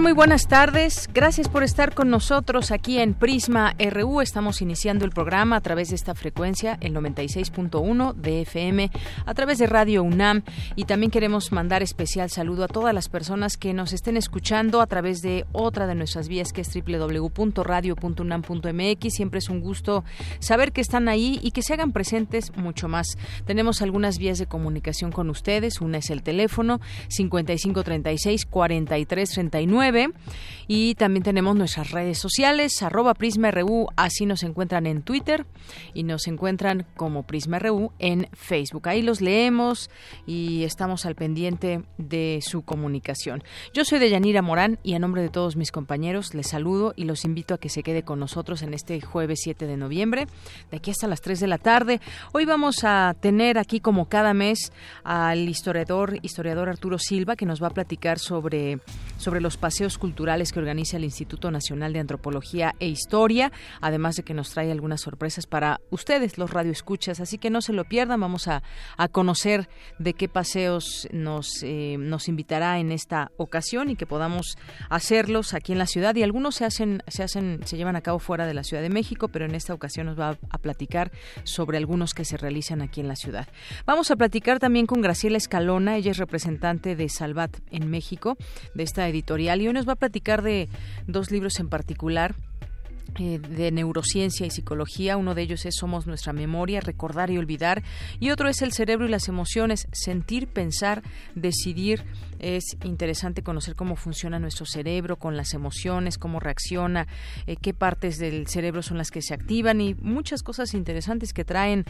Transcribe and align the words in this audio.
Muy 0.00 0.12
buenas 0.12 0.48
tardes. 0.48 1.08
Gracias 1.14 1.48
por 1.48 1.62
estar 1.62 1.94
con 1.94 2.10
nosotros 2.10 2.72
aquí 2.72 2.98
en 2.98 3.14
Prisma 3.14 3.76
RU. 3.78 4.20
Estamos 4.20 4.60
iniciando 4.60 5.04
el 5.04 5.12
programa 5.12 5.54
a 5.56 5.60
través 5.60 5.90
de 5.90 5.94
esta 5.94 6.16
frecuencia, 6.16 6.76
el 6.80 6.92
96.1 6.94 8.14
de 8.14 8.40
FM, 8.42 8.90
a 9.24 9.34
través 9.34 9.58
de 9.58 9.68
Radio 9.68 10.02
UNAM. 10.02 10.42
Y 10.74 10.82
también 10.84 11.12
queremos 11.12 11.52
mandar 11.52 11.80
especial 11.82 12.28
saludo 12.28 12.64
a 12.64 12.68
todas 12.68 12.92
las 12.92 13.08
personas 13.08 13.56
que 13.56 13.72
nos 13.72 13.92
estén 13.92 14.16
escuchando 14.16 14.80
a 14.80 14.88
través 14.88 15.22
de 15.22 15.46
otra 15.52 15.86
de 15.86 15.94
nuestras 15.94 16.26
vías 16.28 16.52
que 16.52 16.62
es 16.62 16.70
www.radio.unam.mx. 16.74 19.14
Siempre 19.14 19.38
es 19.38 19.48
un 19.48 19.60
gusto 19.60 20.02
saber 20.40 20.72
que 20.72 20.80
están 20.80 21.08
ahí 21.08 21.38
y 21.40 21.52
que 21.52 21.62
se 21.62 21.72
hagan 21.72 21.92
presentes 21.92 22.50
mucho 22.56 22.88
más. 22.88 23.16
Tenemos 23.46 23.80
algunas 23.80 24.18
vías 24.18 24.38
de 24.38 24.46
comunicación 24.46 25.12
con 25.12 25.30
ustedes. 25.30 25.80
Una 25.80 25.98
es 25.98 26.10
el 26.10 26.24
teléfono 26.24 26.80
5536 27.08 28.46
4339 28.46 29.83
2019 29.92 30.12
y 30.66 30.94
también 30.94 31.22
tenemos 31.22 31.56
nuestras 31.56 31.90
redes 31.90 32.18
sociales, 32.18 32.82
arroba 32.82 33.14
PrismaRU, 33.14 33.88
así 33.96 34.26
nos 34.26 34.42
encuentran 34.42 34.86
en 34.86 35.02
Twitter 35.02 35.46
y 35.92 36.04
nos 36.04 36.26
encuentran 36.26 36.86
como 36.96 37.24
PrismaRU 37.24 37.92
en 37.98 38.28
Facebook. 38.32 38.88
Ahí 38.88 39.02
los 39.02 39.20
leemos 39.20 39.90
y 40.26 40.64
estamos 40.64 41.04
al 41.06 41.14
pendiente 41.14 41.82
de 41.98 42.40
su 42.42 42.62
comunicación. 42.62 43.42
Yo 43.72 43.84
soy 43.84 43.98
Deyanira 43.98 44.42
Morán 44.42 44.78
y 44.82 44.94
a 44.94 44.98
nombre 44.98 45.22
de 45.22 45.28
todos 45.28 45.56
mis 45.56 45.70
compañeros 45.70 46.34
les 46.34 46.48
saludo 46.48 46.94
y 46.96 47.04
los 47.04 47.24
invito 47.24 47.54
a 47.54 47.58
que 47.58 47.68
se 47.68 47.82
quede 47.82 48.02
con 48.02 48.18
nosotros 48.18 48.62
en 48.62 48.74
este 48.74 49.00
jueves 49.00 49.40
7 49.42 49.66
de 49.66 49.76
noviembre, 49.76 50.26
de 50.70 50.76
aquí 50.76 50.90
hasta 50.90 51.08
las 51.08 51.20
3 51.20 51.40
de 51.40 51.46
la 51.46 51.58
tarde. 51.58 52.00
Hoy 52.32 52.44
vamos 52.44 52.84
a 52.84 53.14
tener 53.20 53.58
aquí 53.58 53.80
como 53.80 54.08
cada 54.08 54.34
mes 54.34 54.72
al 55.02 55.48
historiador, 55.48 56.18
historiador 56.22 56.68
Arturo 56.68 56.98
Silva, 56.98 57.36
que 57.36 57.46
nos 57.46 57.62
va 57.62 57.68
a 57.68 57.70
platicar 57.70 58.18
sobre, 58.18 58.78
sobre 59.18 59.40
los 59.40 59.56
pasajes 59.56 59.98
culturales 59.98 60.52
que 60.54 60.60
organiza 60.60 60.98
el 60.98 61.04
Instituto 61.04 61.50
Nacional 61.50 61.92
de 61.92 61.98
Antropología 61.98 62.76
e 62.78 62.86
Historia, 62.86 63.50
además 63.80 64.14
de 64.14 64.22
que 64.22 64.34
nos 64.34 64.50
trae 64.50 64.70
algunas 64.70 65.00
sorpresas 65.00 65.46
para 65.46 65.80
ustedes, 65.90 66.38
los 66.38 66.52
radioescuchas, 66.52 67.18
así 67.18 67.38
que 67.38 67.50
no 67.50 67.60
se 67.60 67.72
lo 67.72 67.84
pierdan, 67.84 68.20
vamos 68.20 68.46
a, 68.46 68.62
conocer 69.10 69.68
de 69.98 70.14
qué 70.14 70.28
paseos 70.28 71.08
nos, 71.12 71.62
eh, 71.62 71.96
nos 71.98 72.28
invitará 72.28 72.78
en 72.78 72.92
esta 72.92 73.32
ocasión 73.36 73.90
y 73.90 73.96
que 73.96 74.06
podamos 74.06 74.56
hacerlos 74.88 75.54
aquí 75.54 75.72
en 75.72 75.78
la 75.78 75.86
ciudad 75.86 76.14
y 76.14 76.22
algunos 76.22 76.54
se 76.54 76.64
hacen, 76.64 77.02
se 77.08 77.24
hacen, 77.24 77.60
se 77.64 77.76
llevan 77.76 77.96
a 77.96 78.00
cabo 78.00 78.20
fuera 78.20 78.46
de 78.46 78.54
la 78.54 78.62
Ciudad 78.62 78.82
de 78.82 78.90
México, 78.90 79.28
pero 79.28 79.44
en 79.44 79.56
esta 79.56 79.74
ocasión 79.74 80.06
nos 80.06 80.18
va 80.18 80.38
a 80.50 80.58
platicar 80.58 81.10
sobre 81.42 81.78
algunos 81.78 82.14
que 82.14 82.24
se 82.24 82.36
realizan 82.36 82.80
aquí 82.80 83.00
en 83.00 83.08
la 83.08 83.16
ciudad. 83.16 83.48
Vamos 83.86 84.10
a 84.12 84.16
platicar 84.16 84.60
también 84.60 84.86
con 84.86 85.02
Graciela 85.02 85.36
Escalona, 85.36 85.96
ella 85.96 86.12
es 86.12 86.18
representante 86.18 86.94
de 86.94 87.08
Salvat 87.08 87.56
en 87.70 87.90
México, 87.90 88.36
de 88.74 88.84
esta 88.84 89.08
editorial 89.08 89.60
y 89.60 89.66
hoy 89.66 89.72
nos 89.72 89.88
va 89.88 89.94
a 89.94 89.96
platicar 89.96 90.43
de 90.44 90.68
dos 91.08 91.32
libros 91.32 91.58
en 91.58 91.68
particular 91.68 92.36
eh, 93.18 93.38
de 93.38 93.70
neurociencia 93.70 94.44
y 94.44 94.50
psicología. 94.50 95.16
Uno 95.16 95.36
de 95.36 95.42
ellos 95.42 95.64
es 95.66 95.76
Somos 95.76 96.06
nuestra 96.06 96.32
memoria, 96.32 96.80
recordar 96.80 97.30
y 97.30 97.38
olvidar. 97.38 97.84
Y 98.18 98.30
otro 98.30 98.48
es 98.48 98.60
El 98.60 98.72
cerebro 98.72 99.06
y 99.06 99.10
las 99.10 99.28
emociones, 99.28 99.86
sentir, 99.92 100.48
pensar, 100.48 101.02
decidir. 101.36 102.02
Es 102.44 102.76
interesante 102.84 103.42
conocer 103.42 103.74
cómo 103.74 103.96
funciona 103.96 104.38
nuestro 104.38 104.66
cerebro 104.66 105.16
con 105.16 105.34
las 105.34 105.54
emociones, 105.54 106.18
cómo 106.18 106.40
reacciona, 106.40 107.06
eh, 107.46 107.56
qué 107.56 107.72
partes 107.72 108.18
del 108.18 108.46
cerebro 108.48 108.82
son 108.82 108.98
las 108.98 109.10
que 109.10 109.22
se 109.22 109.32
activan 109.32 109.80
y 109.80 109.94
muchas 109.94 110.42
cosas 110.42 110.74
interesantes 110.74 111.32
que 111.32 111.46
traen 111.46 111.86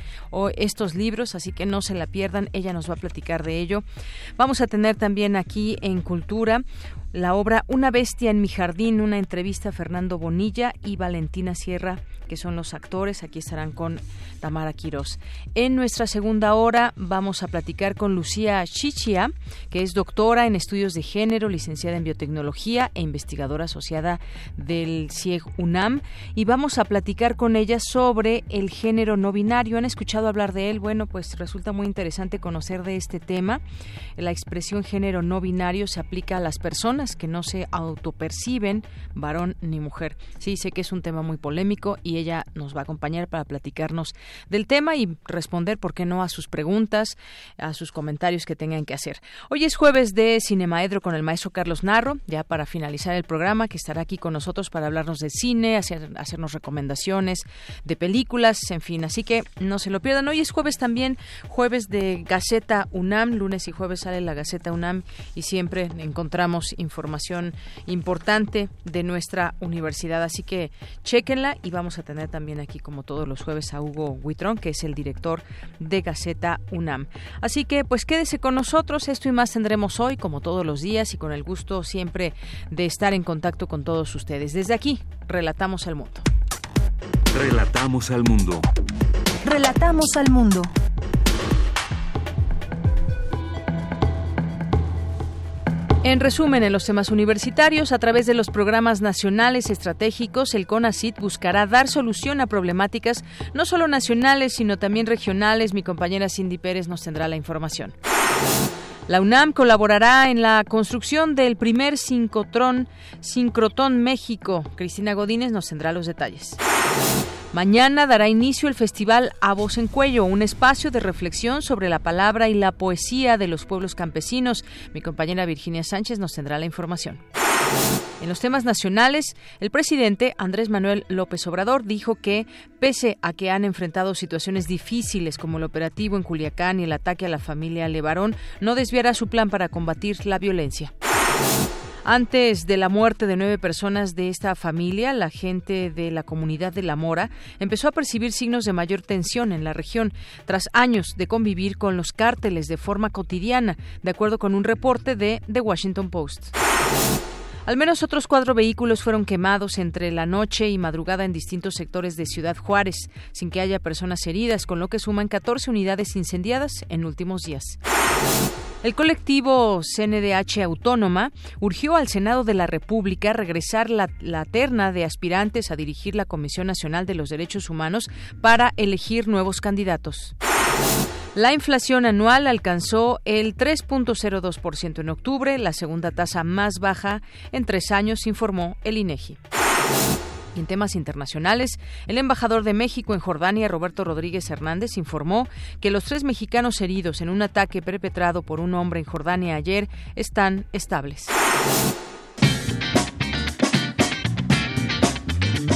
estos 0.57 0.95
libros, 0.95 1.35
así 1.35 1.51
que 1.51 1.67
no 1.67 1.83
se 1.83 1.95
la 1.95 2.07
pierdan. 2.07 2.51
Ella 2.53 2.73
nos 2.73 2.89
va 2.89 2.95
a 2.95 2.99
platicar 2.99 3.43
de 3.43 3.59
ello. 3.59 3.83
Vamos 4.37 4.61
a 4.61 4.69
tener 4.69 4.95
también 4.95 5.35
aquí 5.35 5.77
en 5.81 6.03
Cultura 6.03 6.63
la 7.15 7.35
obra 7.35 7.65
Una 7.69 7.93
bestia 7.93 8.31
en 8.31 8.41
mi 8.41 8.49
jardín, 8.49 9.01
una 9.01 9.19
entrevista 9.19 9.69
a 9.69 9.73
Fernando 9.73 10.19
Bonilla 10.19 10.73
y 10.85 10.97
Valentina 10.97 11.55
Sierra, 11.55 12.01
que 12.25 12.37
son 12.37 12.57
los 12.57 12.75
actores. 12.75 13.23
Aquí 13.23 13.39
estarán 13.39 13.73
con 13.73 14.01
Tamara 14.41 14.73
Quirós. 14.73 15.19
En 15.55 15.77
nuestra 15.77 16.07
segunda 16.07 16.55
hora 16.55 16.93
vamos 16.97 17.43
a 17.43 17.49
platicar 17.49 17.95
con 17.95 18.15
Lucía 18.15 18.65
Chichia, 18.67 19.31
que 19.71 19.83
es 19.83 19.93
doctora 19.93 20.47
en 20.47 20.57
estudios 20.57 20.95
de 20.95 21.03
género, 21.03 21.49
licenciada 21.49 21.97
en 21.97 22.05
biotecnología 22.05 22.91
e 22.95 23.01
investigadora 23.01 23.65
asociada 23.65 24.21
del 24.57 25.09
CIEG 25.11 25.43
UNAM. 25.59 26.01
Y 26.35 26.45
vamos 26.45 26.79
a 26.79 26.85
platicar 26.85 27.37
con 27.37 27.57
ella 27.57 27.79
sobre 27.81 28.45
el 28.49 28.71
género 28.71 29.17
no 29.17 29.33
binario. 29.33 29.79
¿Han 29.79 29.85
escuchado 29.85 30.29
hablar 30.29 30.53
de 30.53 30.71
él? 30.71 30.81
Bueno, 30.81 31.06
pues 31.06 31.39
resulta 31.39 31.73
muy 31.73 31.87
interesante 31.87 32.39
conocer 32.39 32.83
de 32.83 32.97
este 32.97 33.21
tema. 33.21 33.61
La 34.17 34.31
expresión 34.31 34.85
género 34.85 35.23
no 35.23 35.41
binario 35.41 35.87
se 35.87 36.01
aplica 36.01 36.37
a 36.37 36.41
las 36.41 36.59
personas 36.59 37.17
que 37.17 37.29
no 37.29 37.43
se 37.43 37.67
autoperciben 37.71 38.83
varón 39.15 39.56
ni 39.61 39.81
mujer. 39.81 40.17
Sí, 40.39 40.56
sé 40.56 40.71
que 40.71 40.81
es 40.81 40.93
un 40.93 41.03
tema 41.03 41.23
muy 41.23 41.37
polémico 41.37 41.99
y 42.03 42.14
ella 42.17 42.45
nos 42.55 42.75
va 42.75 42.81
a 42.81 42.83
acompañar 42.83 43.29
para 43.29 43.45
platicarnos 43.45 44.15
del 44.49 44.67
tema 44.67 44.97
y 44.97 45.17
responder, 45.27 45.79
¿por 45.79 45.95
qué 45.95 46.05
no?, 46.05 46.23
a 46.23 46.29
sus 46.29 46.49
preguntas, 46.49 47.17
a 47.59 47.75
sus 47.75 47.93
comentarios 47.93 48.47
que 48.47 48.57
tengan 48.57 48.85
que 48.85 48.95
hacer. 48.95 49.21
Hoy 49.51 49.65
es 49.65 49.77
jueves 49.77 50.15
de 50.15 50.39
Cinemaedro 50.41 51.01
con 51.01 51.15
el 51.15 51.23
maestro 51.23 51.51
Carlos 51.51 51.85
Narro, 51.85 52.19
ya 52.27 52.45
para 52.45 52.67
finalizar 52.67 53.15
el 53.15 53.25
programa, 53.25 53.69
que 53.69 53.77
estará 53.77 54.03
aquí 54.03 54.19
con 54.19 54.33
nosotros 54.33 54.71
para 54.71 54.87
hablarnos 54.87 55.19
de 55.19 55.31
cine, 55.31 55.77
hacer, 55.77 56.11
hacernos 56.17 56.53
recomendaciones 56.53 57.41
de 57.85 57.97
películas, 57.97 58.71
en 58.71 58.81
fin, 58.81 59.05
así 59.05 59.25
que 59.25 59.43
no 59.61 59.79
se 59.79 59.91
lo 59.91 60.01
pierdan. 60.01 60.29
Hoy 60.29 60.41
es 60.41 60.51
jueves 60.51 60.79
también, 60.79 61.19
jueves 61.49 61.89
de 61.89 62.25
Gaceta 62.27 62.89
UNAM, 62.93 63.35
lunes 63.35 63.69
y 63.69 63.73
jueves 63.73 64.01
sale 64.01 64.21
la 64.21 64.35
Gaceta 64.35 64.73
UNAM 64.73 65.03
y 65.35 65.43
siempre 65.43 65.91
encontramos 65.99 66.75
información 66.79 67.55
importante 67.87 68.69
de 68.85 69.03
nuestra 69.03 69.55
universidad. 69.61 70.23
Así 70.23 70.43
que 70.43 70.71
chequenla 71.03 71.56
y 71.62 71.71
vamos 71.71 71.99
a 71.99 72.03
tener 72.05 72.29
también 72.29 72.61
aquí, 72.61 72.79
como 72.79 73.03
todos 73.03 73.27
los 73.27 73.43
jueves, 73.43 73.75
a 73.75 73.81
Hugo 73.81 74.19
Huitrón, 74.23 74.56
que 74.56 74.71
es 74.71 74.85
el 74.85 74.95
director 74.95 75.43
de 75.81 76.03
Gaceta 76.03 76.61
UNAM. 76.71 77.06
Así 77.41 77.65
que, 77.65 77.85
pues 77.85 78.05
quédese 78.05 78.39
con 78.39 78.55
nosotros. 78.55 79.09
Esto 79.09 79.29
y 79.29 79.33
más 79.33 79.53
tendremos 79.53 80.01
hoy, 80.01 80.17
como 80.17 80.41
todos 80.41 80.65
los 80.65 80.81
días, 80.81 81.15
y 81.15 81.19
con 81.19 81.33
el 81.33 81.43
gusto 81.43 81.83
siempre 81.83 82.35
de 82.71 82.87
estar 82.87 83.12
en 83.15 83.25
contacto 83.25 83.67
con 83.67 83.85
todos 83.85 84.15
ustedes. 84.15 84.53
Desde 84.53 84.75
aquí, 84.75 85.01
relatamos 85.27 85.87
al 85.87 85.97
mundo. 85.97 86.21
Relatamos 87.37 88.11
al 88.11 88.23
mundo. 88.23 88.61
Relatamos 89.45 90.17
al 90.17 90.31
mundo. 90.31 90.62
En 96.05 96.21
resumen, 96.21 96.62
en 96.62 96.71
los 96.71 96.85
temas 96.85 97.11
universitarios, 97.11 97.91
a 97.91 97.99
través 97.99 98.27
de 98.27 98.35
los 98.35 98.51
programas 98.51 99.01
nacionales 99.01 99.71
estratégicos, 99.71 100.55
el 100.55 100.67
CONACIT 100.67 101.19
buscará 101.19 101.67
dar 101.67 101.89
solución 101.89 102.43
a 102.43 102.47
problemáticas 102.47 103.25
no 103.55 103.65
solo 103.65 103.89
nacionales, 103.89 104.53
sino 104.53 104.79
también 104.79 105.06
regionales. 105.06 105.73
Mi 105.73 105.83
compañera 105.83 106.29
Cindy 106.29 106.59
Pérez 106.59 106.89
nos 106.89 107.01
tendrá 107.01 107.27
la 107.27 107.37
información. 107.37 107.95
La 109.06 109.21
UNAM 109.21 109.53
colaborará 109.53 110.31
en 110.31 110.41
la 110.41 110.65
construcción 110.67 111.35
del 111.35 111.56
primer 111.56 111.99
sincrotrón, 111.99 112.89
Sincrotón 113.21 114.03
México. 114.03 114.65
Cristina 114.77 115.12
Godínez 115.12 115.53
nos 115.53 115.69
tendrá 115.69 115.93
los 115.93 116.06
detalles. 116.06 116.56
Mañana 117.53 118.06
dará 118.06 118.29
inicio 118.29 118.67
el 118.67 118.75
festival 118.75 119.33
A 119.43 119.53
Voz 119.53 119.77
en 119.77 119.89
Cuello, 119.89 120.25
un 120.25 120.41
espacio 120.41 120.91
de 120.91 121.01
reflexión 121.01 121.61
sobre 121.61 121.91
la 121.91 121.99
palabra 121.99 122.49
y 122.49 122.55
la 122.55 122.73
poesía 122.73 123.37
de 123.37 123.47
los 123.47 123.67
pueblos 123.67 123.95
campesinos. 123.95 124.65
Mi 124.95 125.03
compañera 125.03 125.45
Virginia 125.45 125.85
Sánchez 125.85 126.19
nos 126.19 126.33
tendrá 126.33 126.59
la 126.59 126.65
información. 126.65 127.19
En 128.25 128.31
los 128.31 128.40
temas 128.40 128.64
nacionales, 128.64 129.37
el 129.61 129.70
presidente 129.70 130.34
Andrés 130.38 130.70
Manuel 130.70 131.05
López 131.08 131.46
Obrador 131.46 131.84
dijo 131.84 132.14
que, 132.14 132.46
pese 132.81 133.19
a 133.20 133.34
que 133.34 133.50
han 133.50 133.66
enfrentado 133.66 134.14
situaciones 134.14 134.66
difíciles 134.66 135.37
como 135.37 135.58
el 135.58 135.64
operativo 135.64 136.16
en 136.16 136.22
Culiacán 136.22 136.81
y 136.81 136.84
el 136.84 136.93
ataque 136.93 137.26
a 137.26 137.28
la 137.28 137.38
familia 137.38 137.87
Levarón, 137.87 138.34
no 138.62 138.75
desviará 138.75 139.12
su 139.12 139.28
plan 139.28 139.50
para 139.50 139.69
combatir 139.69 140.25
la 140.25 140.38
violencia. 140.38 140.94
Antes 142.06 142.66
de 142.66 142.78
la 142.78 142.88
muerte 142.88 143.26
de 143.26 143.37
nueve 143.37 143.58
personas 143.58 144.14
de 144.14 144.31
esta 144.31 144.55
familia, 144.55 145.12
la 145.12 145.28
gente 145.28 145.90
de 145.90 146.11
la 146.11 146.22
comunidad 146.22 146.72
de 146.72 146.82
La 146.82 146.96
Mora 146.96 147.31
empezó 147.61 147.88
a 147.88 147.93
percibir 147.93 148.32
signos 148.32 148.64
de 148.64 148.72
mayor 148.72 149.02
tensión 149.02 149.52
en 149.52 149.64
la 149.64 149.75
región, 149.75 150.14
tras 150.46 150.70
años 150.72 151.14
de 151.16 151.26
convivir 151.26 151.76
con 151.76 151.99
los 151.99 152.12
cárteles 152.12 152.69
de 152.69 152.78
forma 152.78 153.11
cotidiana, 153.11 153.76
de 154.02 154.11
acuerdo 154.11 154.38
con 154.38 154.55
un 154.55 154.64
reporte 154.64 155.14
de 155.14 155.43
The 155.50 155.61
Washington 155.61 156.08
Post. 156.08 156.55
Al 157.66 157.78
menos 157.78 158.02
otros 158.02 158.26
cuatro 158.26 158.52
vehículos 158.52 159.02
fueron 159.02 159.25
quemados 159.25 159.78
entre 159.78 160.11
la 160.11 160.26
noche 160.26 160.69
y 160.69 160.76
madrugada 160.76 161.25
en 161.25 161.32
distintos 161.32 161.75
sectores 161.75 162.14
de 162.14 162.26
Ciudad 162.26 162.58
Juárez, 162.58 163.08
sin 163.32 163.50
que 163.50 163.61
haya 163.61 163.78
personas 163.78 164.26
heridas, 164.26 164.66
con 164.66 164.81
lo 164.81 164.88
que 164.88 164.99
suman 164.99 165.28
14 165.28 165.70
unidades 165.70 166.14
incendiadas 166.14 166.84
en 166.90 167.06
últimos 167.06 167.40
días. 167.40 167.78
El 168.82 168.94
colectivo 168.94 169.81
CNDH 169.81 170.62
Autónoma 170.62 171.32
urgió 171.58 171.96
al 171.96 172.08
Senado 172.08 172.44
de 172.44 172.52
la 172.52 172.66
República 172.66 173.32
regresar 173.32 173.88
la, 173.88 174.11
la, 174.20 174.44
terna 174.44 174.93
de 174.93 175.05
aspirantes 175.06 175.70
a 175.70 175.76
dirigir 175.76 176.14
la 176.14 176.26
Comisión 176.26 176.66
Nacional 176.66 177.06
de 177.06 177.14
los 177.14 177.31
Derechos 177.31 177.70
Humanos 177.70 178.11
para 178.43 178.75
elegir 178.76 179.26
nuevos 179.26 179.62
candidatos. 179.62 180.37
La 181.35 181.53
inflación 181.53 182.06
anual 182.06 182.47
alcanzó 182.47 183.21
el 183.25 183.56
3.02% 183.56 185.00
en 185.00 185.09
octubre, 185.09 185.59
la 185.59 185.73
segunda 185.73 186.12
tasa 186.12 186.44
más 186.44 186.75
baja 186.81 187.23
en 187.50 187.65
tres 187.65 187.91
años, 187.91 188.29
informó 188.29 188.76
el 188.85 188.99
INEGI. 188.99 189.37
En 190.56 190.67
temas 190.67 190.94
internacionales, 190.94 191.81
el 192.06 192.19
embajador 192.19 192.62
de 192.62 192.73
México 192.73 193.15
en 193.15 193.21
Jordania, 193.21 193.67
Roberto 193.67 194.05
Rodríguez 194.05 194.49
Hernández, 194.49 194.97
informó 194.97 195.49
que 195.81 195.91
los 195.91 196.05
tres 196.05 196.23
mexicanos 196.23 196.81
heridos 196.81 197.21
en 197.21 197.29
un 197.29 197.43
ataque 197.43 197.82
perpetrado 197.82 198.43
por 198.43 198.61
un 198.61 198.75
hombre 198.75 199.00
en 199.00 199.06
Jordania 199.06 199.56
ayer 199.56 199.88
están 200.15 200.67
estables. 200.73 201.26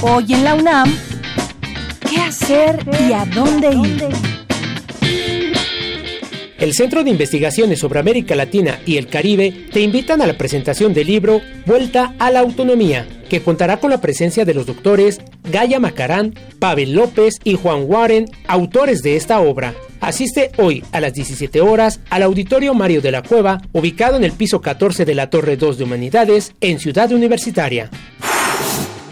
Hoy 0.01 0.33
en 0.33 0.43
la 0.45 0.55
UNAM, 0.55 0.95
¿qué 2.09 2.21
hacer 2.21 2.87
y 3.05 3.11
a 3.11 3.25
dónde 3.25 3.73
ir? 3.73 4.48
El 6.59 6.73
Centro 6.73 7.05
de 7.05 7.09
Investigaciones 7.09 7.79
sobre 7.79 7.99
América 7.99 8.35
Latina 8.35 8.79
y 8.85 8.97
el 8.97 9.07
Caribe 9.07 9.67
te 9.71 9.79
invitan 9.79 10.21
a 10.21 10.27
la 10.27 10.37
presentación 10.37 10.93
del 10.93 11.07
libro 11.07 11.41
Vuelta 11.65 12.13
a 12.19 12.31
la 12.31 12.41
Autonomía, 12.41 13.07
que 13.29 13.41
contará 13.41 13.77
con 13.77 13.89
la 13.89 14.01
presencia 14.01 14.43
de 14.43 14.53
los 14.53 14.65
doctores 14.65 15.21
Gaya 15.49 15.79
Macarán, 15.79 16.35
Pavel 16.59 16.93
López 16.93 17.35
y 17.45 17.55
Juan 17.55 17.85
Warren, 17.85 18.25
autores 18.45 19.01
de 19.01 19.15
esta 19.15 19.39
obra. 19.39 19.73
Asiste 20.01 20.51
hoy 20.57 20.83
a 20.91 20.99
las 20.99 21.13
17 21.13 21.61
horas 21.61 22.01
al 22.09 22.23
Auditorio 22.23 22.73
Mario 22.73 23.01
de 23.01 23.11
la 23.11 23.23
Cueva, 23.23 23.61
ubicado 23.71 24.17
en 24.17 24.25
el 24.25 24.33
piso 24.33 24.59
14 24.59 25.05
de 25.05 25.15
la 25.15 25.29
Torre 25.29 25.55
2 25.55 25.77
de 25.77 25.83
Humanidades, 25.85 26.53
en 26.59 26.79
Ciudad 26.79 27.09
Universitaria. 27.13 27.89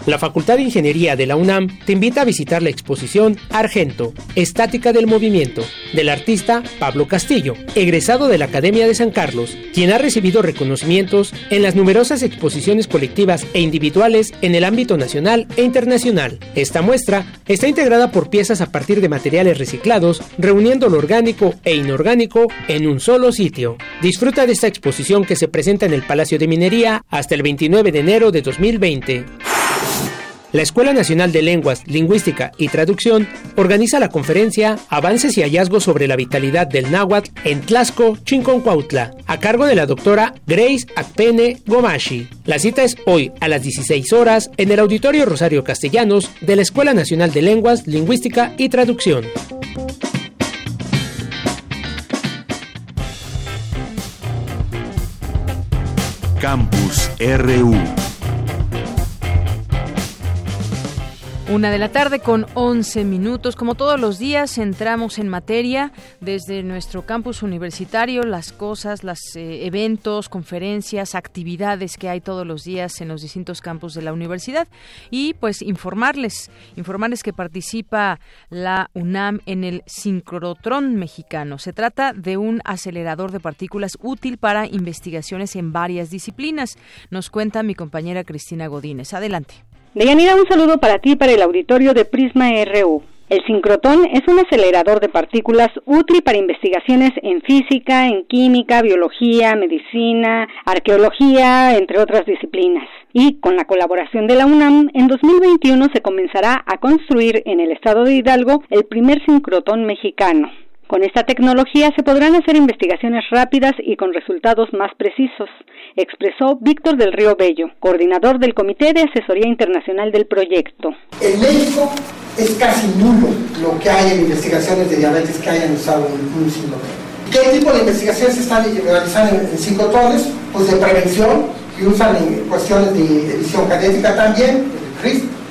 La 0.08 0.18
Facultad 0.18 0.56
de 0.56 0.64
Ingeniería 0.64 1.18
de 1.18 1.26
la 1.26 1.36
UNAM 1.36 1.68
te 1.86 1.92
invita 1.92 2.22
a 2.22 2.26
visitar 2.26 2.64
la 2.64 2.70
exposición 2.70 3.36
Argento, 3.50 4.14
Estática 4.36 4.94
del 4.94 5.06
Movimiento, 5.06 5.66
del 5.92 6.08
artista 6.08 6.64
Pablo 6.80 7.10
Castillo, 7.10 7.56
egresado 7.76 8.30
de 8.30 8.38
la 8.38 8.46
Academia 8.46 8.88
de 8.88 8.96
San 8.96 9.12
Carlos, 9.12 9.58
quien 9.74 9.92
ha 9.92 9.98
recibido 9.98 10.42
reconocimientos 10.42 11.34
en 11.50 11.62
las 11.62 11.76
numerosas 11.76 12.24
exposiciones 12.24 12.88
colectivas 12.88 13.46
e 13.54 13.60
individuales 13.60 14.34
en 14.42 14.56
el 14.56 14.64
ámbito 14.64 14.96
nacional 14.96 15.46
e 15.58 15.64
internacional. 15.64 16.40
Esta 16.56 16.82
muestra 16.82 17.26
está 17.46 17.68
integrada 17.68 18.10
por 18.10 18.30
piezas 18.30 18.62
a 18.62 18.72
partir 18.72 19.02
de 19.02 19.10
materiales 19.10 19.58
reciclados, 19.58 20.22
reuniendo 20.38 20.88
lo 20.88 21.00
orgánico 21.00 21.54
e 21.66 21.76
inorgánico 21.76 22.48
en 22.70 22.88
un 22.88 23.02
solo 23.02 23.34
sitio. 23.34 23.76
Disfruta 24.02 24.46
de 24.46 24.54
esta 24.54 24.68
exposición 24.68 25.26
que 25.26 25.36
se 25.36 25.50
presenta 25.50 25.86
en 25.86 25.92
el 25.92 26.04
Palacio 26.04 26.40
de 26.40 26.48
Minería 26.48 27.04
hasta 27.10 27.36
el 27.36 27.44
29 27.44 27.92
de 27.92 28.00
enero 28.00 28.32
de 28.32 28.42
2020. 28.42 29.47
La 30.54 30.62
Escuela 30.62 30.94
Nacional 30.94 31.34
de 31.34 31.42
Lenguas, 31.42 31.84
Lingüística 31.88 32.54
y 32.58 32.70
Traducción 32.70 33.28
organiza 33.58 34.00
la 34.00 34.08
conferencia 34.08 34.80
Avances 34.88 35.38
y 35.38 35.42
hallazgos 35.42 35.84
sobre 35.84 36.08
la 36.08 36.16
vitalidad 36.16 36.68
del 36.68 36.90
náhuatl 36.90 37.32
en 37.44 37.62
Tlaxco, 37.62 38.18
Chinconcuautla, 38.24 39.12
a 39.26 39.40
cargo 39.40 39.66
de 39.66 39.76
la 39.76 39.86
doctora 39.86 40.34
Grace 40.46 40.88
Akpene 40.96 41.58
Gomashi. 41.66 42.30
La 42.46 42.60
cita 42.60 42.84
es 42.84 42.96
hoy 43.06 43.34
a 43.42 43.50
las 43.50 43.62
16 43.62 44.14
horas 44.14 44.50
en 44.56 44.72
el 44.72 44.80
Auditorio 44.80 45.26
Rosario 45.26 45.66
Castellanos 45.66 46.32
de 46.40 46.56
la 46.56 46.62
Escuela 46.62 46.94
Nacional 46.94 47.34
de 47.34 47.42
Lenguas, 47.42 47.86
Lingüística 47.86 48.54
y 48.58 48.70
Traducción. 48.70 49.26
Campus 56.40 57.10
RU 57.20 58.07
Una 61.50 61.72
de 61.72 61.78
la 61.78 61.94
tarde 61.94 62.20
con 62.20 62.46
11 62.56 63.06
minutos. 63.06 63.56
Como 63.56 63.76
todos 63.76 63.98
los 63.98 64.20
días, 64.20 64.58
entramos 64.58 65.18
en 65.18 65.30
materia 65.30 65.94
desde 66.20 66.62
nuestro 66.62 67.06
campus 67.06 67.42
universitario, 67.42 68.24
las 68.24 68.52
cosas, 68.52 69.06
los 69.06 69.18
eh, 69.38 69.66
eventos, 69.66 70.28
conferencias, 70.28 71.16
actividades 71.16 71.96
que 71.96 72.10
hay 72.10 72.20
todos 72.20 72.46
los 72.46 72.66
días 72.66 73.00
en 73.00 73.08
los 73.08 73.22
distintos 73.22 73.62
campus 73.62 73.94
de 73.94 74.02
la 74.02 74.12
universidad 74.12 74.68
y 75.10 75.36
pues 75.36 75.62
informarles, 75.62 76.52
informarles 76.76 77.24
que 77.24 77.32
participa 77.32 78.20
la 78.50 78.90
UNAM 78.94 79.40
en 79.46 79.64
el 79.64 79.84
sincrotrón 79.86 80.98
mexicano. 80.98 81.60
Se 81.60 81.72
trata 81.72 82.12
de 82.12 82.36
un 82.36 82.60
acelerador 82.66 83.32
de 83.32 83.40
partículas 83.40 83.98
útil 84.02 84.38
para 84.38 84.68
investigaciones 84.68 85.56
en 85.56 85.72
varias 85.72 86.10
disciplinas. 86.10 86.78
Nos 87.10 87.30
cuenta 87.30 87.64
mi 87.64 87.74
compañera 87.74 88.26
Cristina 88.26 88.68
Godínez. 88.68 89.14
Adelante. 89.14 89.64
Deyanira, 89.98 90.36
un 90.36 90.48
saludo 90.48 90.78
para 90.78 91.00
ti 91.00 91.14
y 91.14 91.16
para 91.16 91.32
el 91.32 91.42
auditorio 91.42 91.96
de 91.96 92.06
Prisma 92.06 92.52
RU. 92.66 93.02
El 93.30 93.44
sincrotón 93.48 94.06
es 94.06 94.22
un 94.28 94.38
acelerador 94.38 95.00
de 95.00 95.10
partículas 95.10 95.70
útil 95.86 96.22
para 96.22 96.38
investigaciones 96.38 97.14
en 97.24 97.42
física, 97.42 98.08
en 98.08 98.24
química, 98.26 98.84
biología, 98.84 99.56
medicina, 99.56 100.48
arqueología, 100.66 101.76
entre 101.78 102.00
otras 102.00 102.28
disciplinas. 102.28 102.88
Y 103.12 103.40
con 103.40 103.56
la 103.56 103.66
colaboración 103.66 104.28
de 104.28 104.36
la 104.36 104.46
UNAM, 104.46 104.92
en 104.94 105.08
2021 105.08 105.88
se 105.92 106.04
comenzará 106.04 106.64
a 106.68 106.78
construir 106.78 107.42
en 107.48 107.60
el 107.60 107.72
estado 107.72 108.04
de 108.04 108.14
Hidalgo 108.14 108.62
el 108.70 108.86
primer 108.86 109.26
sincrotón 109.26 109.86
mexicano. 109.86 110.52
Con 110.88 111.04
esta 111.04 111.24
tecnología 111.24 111.92
se 111.98 112.04
podrán 112.04 112.34
hacer 112.36 112.56
investigaciones 112.56 113.26
rápidas 113.30 113.74
y 113.80 113.98
con 113.98 114.14
resultados 114.14 114.70
más 114.72 114.90
precisos, 114.96 115.50
expresó 115.98 116.58
Víctor 116.62 116.96
del 116.96 117.12
Río 117.12 117.36
Bello, 117.36 117.72
coordinador 117.82 118.40
del 118.40 118.54
Comité 118.54 118.94
de 118.94 119.02
Asesoría 119.02 119.48
Internacional 119.48 120.14
del 120.14 120.28
proyecto. 120.28 120.96
En 121.20 121.42
México 121.42 121.92
es 122.38 122.52
casi 122.56 122.88
nulo 123.00 123.28
lo 123.62 123.78
que 123.80 123.90
hay 123.90 124.14
en 124.14 124.22
investigaciones 124.22 124.90
de 124.90 124.96
diabetes 124.96 125.38
que 125.40 125.50
hayan 125.50 125.74
usado 125.74 126.08
un, 126.08 126.44
un 126.44 126.52
¿Qué 127.34 127.60
tipo 127.60 127.74
de 127.74 127.80
investigaciones 127.80 128.36
se 128.36 128.42
están 128.44 128.64
realizando 128.64 129.36
en, 129.36 129.42
en 129.42 129.58
psicotrones? 129.58 130.32
Pues 130.54 130.72
de 130.72 130.78
prevención, 130.78 131.48
que 131.78 131.86
usan 131.86 132.16
en 132.16 132.48
cuestiones 132.48 132.94
de 132.94 133.36
edición 133.36 133.70
genética 133.70 134.16
también, 134.16 134.72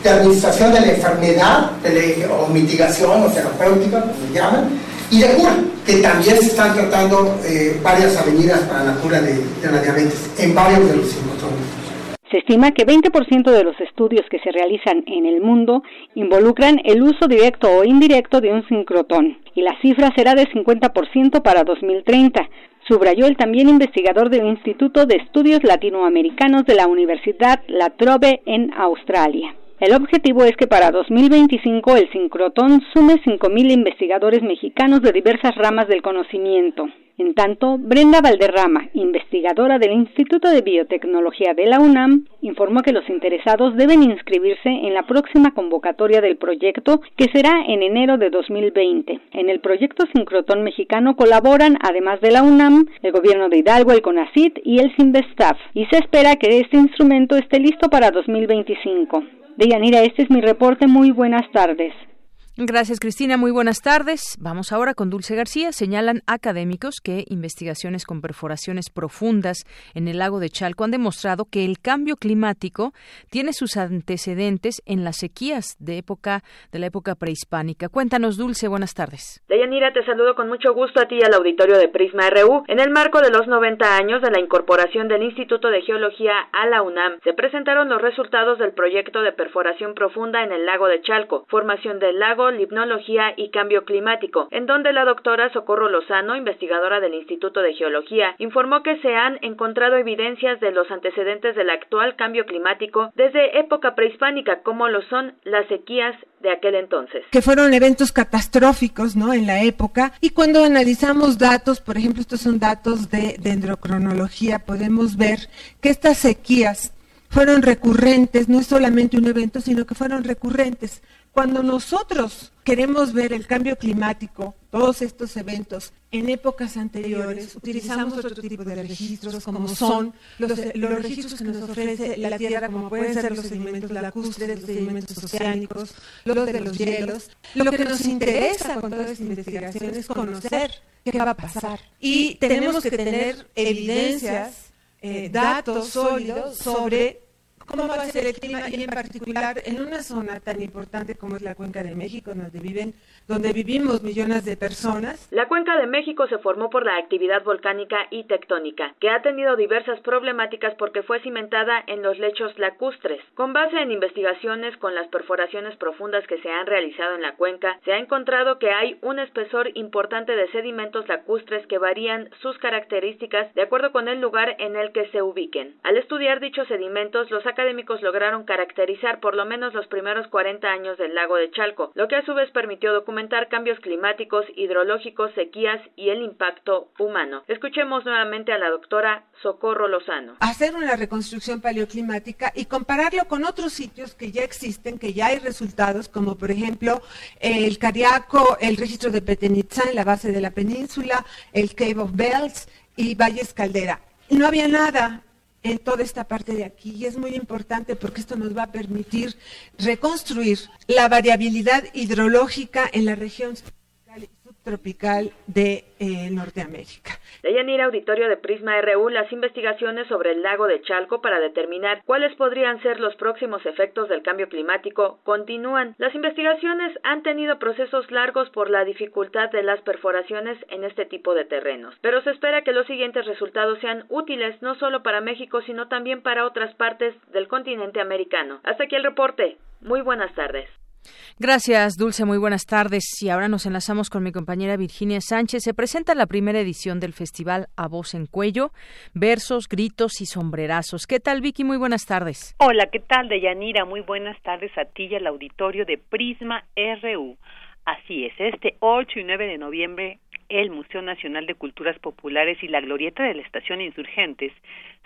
de 0.03 0.09
administración 0.09 0.73
de 0.73 0.81
la 0.81 0.93
enfermedad 0.93 1.71
o 2.31 2.47
mitigación 2.49 3.23
o 3.23 3.27
terapéutica, 3.27 4.01
como 4.01 4.15
se 4.15 4.33
llaman, 4.33 4.71
y 5.11 5.21
de 5.21 5.35
cura, 5.35 5.57
que 5.85 5.99
también 6.03 6.37
se 6.37 6.47
están 6.47 6.75
tratando 6.75 7.39
eh, 7.45 7.79
varias 7.83 8.17
avenidas 8.17 8.61
para 8.63 8.85
la 8.85 8.95
cura 8.95 9.21
de, 9.21 9.35
de, 9.35 9.73
la 9.73 9.83
diabetes 9.83 10.35
en 10.39 10.55
varios 10.55 10.89
de 10.91 10.97
los 10.97 11.07
sincrotrones. 11.07 11.77
Se 12.31 12.39
estima 12.39 12.73
que 12.73 12.85
20% 12.85 13.51
de 13.53 13.63
los 13.63 13.79
estudios 13.81 14.27
que 14.29 14.41
se 14.41 14.51
realizan 14.51 15.05
en 15.07 15.27
el 15.27 15.41
mundo 15.41 15.83
involucran 16.17 16.81
el 16.85 17.03
uso 17.03 17.29
directo 17.29 17.71
o 17.71 17.85
indirecto 17.85 18.41
de 18.41 18.53
un 18.53 18.67
sincrotón, 18.67 19.39
y 19.55 19.63
la 19.63 19.79
cifra 19.81 20.13
será 20.17 20.35
de 20.35 20.49
50% 20.49 21.43
para 21.43 21.63
2030, 21.63 22.49
subrayó 22.89 23.27
el 23.27 23.37
también 23.37 23.69
investigador 23.69 24.29
del 24.29 24.47
Instituto 24.47 25.07
de 25.07 25.17
Estudios 25.17 25.63
Latinoamericanos 25.63 26.65
de 26.65 26.75
la 26.75 26.87
Universidad 26.89 27.61
La 27.69 27.91
Trobe 27.91 28.43
en 28.47 28.73
Australia. 28.75 29.55
El 29.79 29.93
objetivo 29.93 30.43
es 30.45 30.57
que 30.57 30.67
para 30.67 30.91
2025 30.91 31.97
el 31.97 32.11
sincrotón 32.11 32.81
sume 32.95 33.21
5.000 33.23 33.73
investigadores 33.73 34.43
mexicanos 34.43 35.03
de 35.03 35.13
diversas 35.13 35.55
ramas 35.55 35.87
del 35.87 36.01
conocimiento. 36.01 36.89
En 37.19 37.35
tanto, 37.35 37.77
Brenda 37.79 38.23
Valderrama, 38.23 38.89
investigadora 38.95 39.79
del 39.79 39.93
Instituto 39.93 40.49
de 40.49 40.63
Biotecnología 40.63 41.53
de 41.53 41.67
la 41.67 41.79
UNAM, 41.79 42.25
informó 42.41 42.81
que 42.81 42.93
los 42.93 43.07
interesados 43.11 43.77
deben 43.77 44.03
inscribirse 44.03 44.71
en 44.71 44.95
la 44.95 45.03
próxima 45.03 45.53
convocatoria 45.53 46.23
del 46.23 46.39
proyecto 46.39 47.03
que 47.17 47.29
será 47.31 47.63
en 47.69 47.83
enero 47.83 48.17
de 48.17 48.31
2020. 48.31 49.21
En 49.33 49.51
el 49.51 49.61
proyecto 49.61 50.07
Sincrotón 50.15 50.63
Mexicano 50.63 51.17
colaboran, 51.17 51.77
además 51.83 52.23
de 52.23 52.31
la 52.31 52.43
UNAM, 52.43 52.87
el 53.03 53.13
gobierno 53.13 53.51
de 53.51 53.59
Hidalgo, 53.59 53.93
el 53.93 54.01
CONACIT 54.01 54.59
y 54.65 54.79
el 54.79 54.95
CINVESTAF, 54.97 55.59
y 55.75 55.85
se 55.87 55.99
espera 55.99 56.37
que 56.37 56.61
este 56.61 56.79
instrumento 56.79 57.37
esté 57.37 57.61
listo 57.61 57.91
para 57.91 58.11
2025. 58.11 59.23
Deyanira, 59.57 60.03
este 60.03 60.23
es 60.23 60.31
mi 60.31 60.41
reporte. 60.41 60.87
Muy 60.87 61.11
buenas 61.11 61.51
tardes. 61.51 61.95
Gracias, 62.59 63.01
Cristina. 63.01 63.37
Muy 63.37 63.51
buenas 63.51 63.83
tardes. 63.83 64.39
Vamos 64.41 64.73
ahora 64.73 64.95
con 64.95 65.11
Dulce 65.11 65.37
García. 65.37 65.73
Señalan 65.73 66.23
académicos 66.27 67.01
que 67.05 67.27
investigaciones 67.29 68.07
con 68.07 68.23
perforaciones 68.23 68.89
profundas 68.89 69.59
en 69.93 70.09
el 70.09 70.21
lago 70.21 70.41
de 70.41 70.49
Chalco 70.49 70.85
han 70.85 70.91
demostrado 70.91 71.45
que 71.45 71.67
el 71.67 71.81
cambio 71.81 72.17
climático 72.17 72.93
tiene 73.29 73.53
sus 73.53 73.77
antecedentes 73.77 74.81
en 74.87 75.05
las 75.05 75.19
sequías 75.19 75.77
de 75.81 75.99
época 75.99 76.41
de 76.73 76.79
la 76.79 76.87
época 76.87 77.15
prehispánica. 77.15 77.91
Cuéntanos, 77.91 78.39
Dulce. 78.39 78.69
Buenas 78.69 78.95
tardes. 78.95 79.45
Deyanira, 79.51 79.93
te 79.93 80.03
saludo 80.07 80.35
con 80.35 80.49
mucho 80.49 80.73
gusto 80.73 80.99
a 81.03 81.09
ti 81.09 81.17
y 81.17 81.25
al 81.25 81.35
auditorio 81.35 81.77
de 81.77 81.89
Prisma 81.89 82.31
RU. 82.31 82.65
En 82.69 82.81
el 82.81 82.89
marco 82.89 83.21
de 83.21 83.33
los 83.33 83.47
90 83.47 83.99
años 83.99 84.23
de 84.23 84.31
la 84.31 84.41
incorporación 84.41 85.09
del 85.09 85.25
Instituto 85.25 85.69
de 85.69 85.83
Geología 85.83 86.33
a 86.55 86.67
la 86.69 86.81
UNAM, 86.81 87.21
se 87.23 87.35
presentaron 87.35 87.91
los 87.91 88.01
resultados 88.01 88.59
del 88.59 88.73
proyecto 88.73 89.21
de 89.21 89.33
perforación 89.33 89.93
profunda 89.93 90.43
en 90.43 90.53
el 90.53 90.65
lago 90.65 90.89
de 90.89 91.03
Chalco, 91.03 91.45
formación 91.51 91.99
del 91.99 92.19
lago 92.19 92.46
Limnología 92.51 93.35
y 93.37 93.51
Cambio 93.51 93.85
Climático, 93.85 94.49
en 94.51 94.67
donde 94.67 94.93
la 94.93 95.05
doctora 95.05 95.53
Socorro 95.53 95.89
Lozano, 95.89 96.37
investigadora 96.37 97.01
del 97.01 97.15
Instituto 97.15 97.61
de 97.61 97.75
Geología, 97.75 98.35
informó 98.39 98.83
que 98.83 98.99
se 99.01 99.15
han 99.15 99.39
encontrado 99.43 99.97
evidencias 99.97 100.61
de 100.61 100.73
los 100.73 100.91
antecedentes 100.91 101.57
del 101.57 101.71
actual 101.71 102.17
cambio 102.17 102.45
climático 102.47 103.11
desde 103.15 103.59
época 103.59 103.95
prehispánica, 103.95 104.63
como 104.63 104.89
lo 104.89 105.03
son 105.03 105.35
las 105.45 105.67
sequías 105.69 106.15
de 106.41 106.51
aquel 106.51 106.75
entonces. 106.75 107.25
Que 107.31 107.43
fueron 107.43 107.75
eventos 107.75 108.13
catastróficos, 108.13 109.17
¿no? 109.17 109.33
En 109.33 109.47
la 109.47 109.63
época. 109.63 110.13
Y 110.21 110.31
cuando 110.31 110.65
analizamos 110.65 111.39
datos, 111.39 111.81
por 111.81 111.97
ejemplo, 111.97 112.21
estos 112.21 112.41
son 112.41 112.59
datos 112.59 113.11
de 113.11 113.37
dendrocronología, 113.39 114.61
podemos 114.61 115.17
ver 115.17 115.39
que 115.81 115.89
estas 115.89 116.19
sequías 116.19 116.93
fueron 117.29 117.63
recurrentes, 117.63 118.49
no 118.49 118.61
es 118.61 118.67
solamente 118.67 119.19
un 119.19 119.27
evento, 119.27 119.61
sino 119.61 119.85
que 119.85 119.95
fueron 119.95 120.25
recurrentes. 120.25 121.03
Cuando 121.37 121.63
nosotros 121.63 122.51
queremos 122.65 123.13
ver 123.13 123.35
el 123.35 123.47
cambio 123.47 123.77
climático, 123.77 124.55
todos 124.71 125.03
estos 125.03 125.37
eventos 125.37 125.93
en 126.11 126.31
épocas 126.31 126.79
anteriores, 126.79 127.55
utilizamos 127.57 128.25
otro 128.25 128.41
tipo 128.41 128.65
de 128.65 128.75
registros 128.75 129.45
como 129.45 129.69
son 129.69 130.15
los, 130.39 130.57
registros 130.57 131.35
que 131.35 131.45
nos 131.45 131.69
ofrece 131.69 132.17
la 132.17 132.39
Tierra, 132.39 132.71
como 132.71 132.89
pueden 132.89 133.13
ser 133.13 133.37
los 133.37 133.45
sedimentos 133.45 133.91
lacustres, 133.91 134.61
los 134.61 134.67
sedimentos 134.67 135.23
oceánicos, 135.23 135.95
los 136.25 136.47
de 136.47 136.61
los 136.63 136.79
hielos. 136.79 137.29
Lo 137.55 137.71
que 137.71 137.85
nos 137.85 138.01
interesa 138.07 138.81
con 138.81 138.91
toda 138.91 139.07
esta 139.07 139.23
investigación 139.23 139.95
es 139.95 140.07
conocer 140.07 140.71
qué 141.05 141.19
va 141.19 141.33
a 141.33 141.37
pasar. 141.37 141.79
Y 142.01 142.37
tenemos 142.37 142.83
que 142.83 142.93
tener 142.93 143.47
evidencias, 143.55 144.71
eh, 145.03 145.29
datos 145.29 145.91
sólidos 145.91 146.57
sobre 146.57 147.26
cómo 147.67 147.89
va 147.89 147.95
a 147.95 148.07
ser 148.07 148.27
el 148.27 148.35
clima 148.35 148.61
y 148.71 148.83
en 148.83 148.91
particular 148.91 149.57
en 149.65 149.81
una 149.81 150.03
zona 150.03 150.41
tan 150.41 150.63
importante 150.63 151.17
como 151.17 151.37
es 151.37 151.43
la 151.43 151.55
Cuenca 151.55 151.83
de 151.83 151.95
México, 151.95 152.33
donde 152.35 152.61
viven, 152.61 152.95
donde 153.29 153.53
vivimos 153.53 154.03
millones 154.03 154.45
de 154.45 154.57
personas. 154.57 155.29
La 155.31 155.49
Cuenca 155.49 155.77
de 155.77 155.87
México 155.87 156.27
se 156.29 156.39
formó 156.39 156.71
por 156.71 156.85
la 156.85 156.97
actividad 156.97 157.43
volcánica 157.43 158.07
y 158.11 158.25
tectónica, 158.25 158.95
que 159.01 159.11
ha 159.11 159.23
tenido 159.23 159.57
diversas 159.57 160.01
problemáticas 160.01 160.75
porque 160.77 161.03
fue 161.03 161.21
cimentada 161.21 161.83
en 161.87 162.03
los 162.03 162.19
lechos 162.19 162.57
lacustres. 162.59 163.21
Con 163.35 163.53
base 163.53 163.79
en 163.81 163.91
investigaciones 163.91 164.77
con 164.79 164.95
las 164.95 165.09
perforaciones 165.09 165.77
profundas 165.77 166.27
que 166.27 166.41
se 166.43 166.51
han 166.51 166.67
realizado 166.67 167.15
en 167.15 167.23
la 167.23 167.35
cuenca, 167.37 167.79
se 167.85 167.93
ha 167.93 167.99
encontrado 167.99 168.59
que 168.59 168.71
hay 168.71 168.99
un 169.03 169.19
espesor 169.19 169.71
importante 169.75 170.37
de 170.37 170.51
sedimentos 170.53 171.09
lacustres 171.09 171.67
que 171.67 171.79
varían 171.79 172.31
sus 172.41 172.57
características 172.59 173.53
de 173.55 173.63
acuerdo 173.63 173.93
con 173.93 174.09
el 174.09 174.21
lugar 174.21 174.57
en 174.59 174.77
el 174.77 174.93
que 174.93 175.09
se 175.09 175.23
ubiquen. 175.23 175.75
Al 175.83 175.97
estudiar 175.97 176.41
dichos 176.41 176.69
sedimentos, 176.69 177.31
los 177.31 177.47
académicos 177.57 178.03
lograron 178.03 178.45
caracterizar 178.45 179.19
por 179.21 179.35
lo 179.35 179.47
menos 179.47 179.73
los 179.73 179.87
primeros 179.87 180.27
40 180.29 180.69
años 180.69 180.99
del 180.99 181.15
lago 181.15 181.37
de 181.37 181.51
Chalco, 181.51 181.91
lo 181.95 182.07
que 182.07 182.17
a 182.17 182.25
su 182.27 182.35
vez 182.35 182.51
permitió 182.51 182.93
documentar 182.93 183.49
cambios 183.49 183.81
climáticos, 183.81 184.45
hidrológicos, 184.55 185.33
sequías 185.35 185.81
y 185.97 186.11
el 186.11 186.23
impacto 186.23 186.91
humano. 186.99 187.45
Escuchemos 187.49 188.05
nuevamente 188.05 188.53
a 188.53 188.59
la 188.59 188.69
doctora 188.69 189.25
Socorro 189.43 189.89
Lozano. 189.89 190.37
Hacer 190.41 190.75
una 190.75 190.97
reconstrucción 190.97 191.63
paleoclimática 191.63 192.53
y 192.55 192.67
compararlo 192.67 193.25
con 193.27 193.47
otros 193.47 193.73
sitios 193.73 194.15
que 194.15 194.31
ya 194.31 194.43
existen, 194.43 194.99
que 194.99 195.15
ya 195.15 195.29
hay 195.29 195.39
resultados, 195.39 196.11
como 196.11 196.37
por 196.37 196.51
ejemplo 196.51 197.01
el 197.41 197.79
Cariaco, 197.79 198.59
el 198.61 198.77
registro 198.77 199.11
de 199.11 199.23
Petenitzá 199.23 199.89
en 199.89 199.95
la 199.95 200.05
base 200.05 200.31
de 200.31 200.43
la 200.43 200.51
península, 200.51 201.25
el 201.55 201.75
Cave 201.75 202.01
of 202.01 202.11
Bells 202.15 202.69
y 202.97 203.15
Valles 203.15 203.55
Caldera. 203.55 204.01
No 204.29 204.47
había 204.47 204.69
nada, 204.69 205.23
en 205.71 205.79
toda 205.79 206.03
esta 206.03 206.25
parte 206.25 206.55
de 206.55 206.65
aquí 206.65 206.91
y 206.91 207.07
es 207.07 207.17
muy 207.17 207.35
importante 207.35 207.97
porque 207.97 208.21
esto 208.21 208.37
nos 208.37 208.57
va 208.57 208.65
a 208.65 208.73
permitir 208.73 209.37
reconstruir 209.79 210.61
la 210.87 211.09
variabilidad 211.09 211.85
hidrológica 211.93 212.89
en 212.93 213.05
la 213.05 213.17
región 213.17 213.57
subtropical 214.67 215.31
de 215.47 215.85
eh, 216.01 216.29
Norteamérica. 216.31 217.13
Deyanira 217.43 217.85
Auditorio 217.85 218.29
de 218.29 218.37
Prisma 218.37 218.81
RU 218.81 219.09
las 219.11 219.31
investigaciones 219.31 220.09
sobre 220.09 220.33
el 220.33 220.43
lago 220.43 220.67
de 220.67 220.83
Chalco 220.83 221.21
para 221.21 221.39
determinar 221.39 222.03
cuáles 222.05 222.35
podrían 222.35 222.83
ser 222.83 222.99
los 222.99 223.15
próximos 223.15 223.65
efectos 223.65 224.09
del 224.09 224.23
cambio 224.23 224.49
climático 224.49 225.21
continúan. 225.23 225.95
Las 225.99 226.15
investigaciones 226.15 226.99
han 227.05 227.23
tenido 227.23 227.61
procesos 227.61 228.11
largos 228.11 228.51
por 228.51 228.69
la 228.69 228.85
dificultad 228.85 229.51
de 229.51 229.63
las 229.63 229.81
perforaciones 229.83 230.59
en 230.69 230.83
este 230.83 231.07
tipo 231.07 231.35
de 231.35 231.45
terrenos, 231.45 231.95
pero 232.01 232.21
se 232.23 232.31
espera 232.31 232.63
que 232.63 232.73
los 232.73 232.87
siguientes 232.87 233.25
resultados 233.25 233.79
sean 233.81 234.05
útiles 234.09 234.61
no 234.63 234.75
solo 234.77 235.03
para 235.05 235.21
México, 235.21 235.63
sino 235.63 235.87
también 235.87 236.23
para 236.23 236.45
otras 236.45 236.75
partes 236.75 237.15
del 237.31 237.47
continente 237.47 238.01
americano. 238.01 238.61
Hasta 238.65 238.85
aquí 238.85 238.97
el 238.97 239.05
reporte. 239.05 239.59
Muy 239.81 240.01
buenas 240.01 240.35
tardes. 240.35 240.69
Gracias, 241.39 241.97
Dulce. 241.97 242.25
Muy 242.25 242.39
buenas 242.39 242.67
tardes. 242.67 243.05
Y 243.23 243.29
ahora 243.29 243.49
nos 243.49 243.67
enlazamos 243.67 244.11
con 244.11 244.23
mi 244.23 244.33
compañera 244.33 244.77
Virginia 244.77 245.21
Sánchez. 245.21 245.63
Se 245.63 245.75
presenta 245.75 246.15
la 246.15 246.27
primera 246.27 246.61
edición 246.61 247.01
del 247.01 247.13
Festival 247.13 247.67
A 247.77 247.89
Voz 247.89 248.15
en 248.15 248.27
Cuello, 248.27 248.71
versos, 249.15 249.69
gritos 249.69 250.21
y 250.21 250.27
sombrerazos. 250.27 251.07
¿Qué 251.07 251.21
tal, 251.21 251.41
Vicky? 251.41 251.65
Muy 251.65 251.77
buenas 251.77 252.07
tardes. 252.07 252.55
Hola, 252.59 252.87
¿qué 252.91 253.01
tal, 253.01 253.29
Deyanira? 253.29 253.85
Muy 253.85 254.01
buenas 254.01 254.41
tardes 254.43 254.77
a 254.79 254.85
ti 254.85 255.07
y 255.07 255.15
al 255.15 255.27
auditorio 255.27 255.85
de 255.85 255.99
Prisma 255.99 256.65
RU. 257.03 257.37
Así 257.87 258.27
es, 258.27 258.33
este 258.39 258.77
8 258.81 259.21
y 259.21 259.25
9 259.25 259.47
de 259.47 259.59
noviembre 259.59 260.19
el 260.49 260.71
Museo 260.71 261.03
Nacional 261.03 261.47
de 261.47 261.55
Culturas 261.55 261.99
Populares 261.99 262.59
y 262.63 262.69
la 262.69 262.81
Glorieta 262.81 263.23
de 263.23 263.35
la 263.35 263.43
Estación 263.43 263.81
Insurgentes 263.81 264.53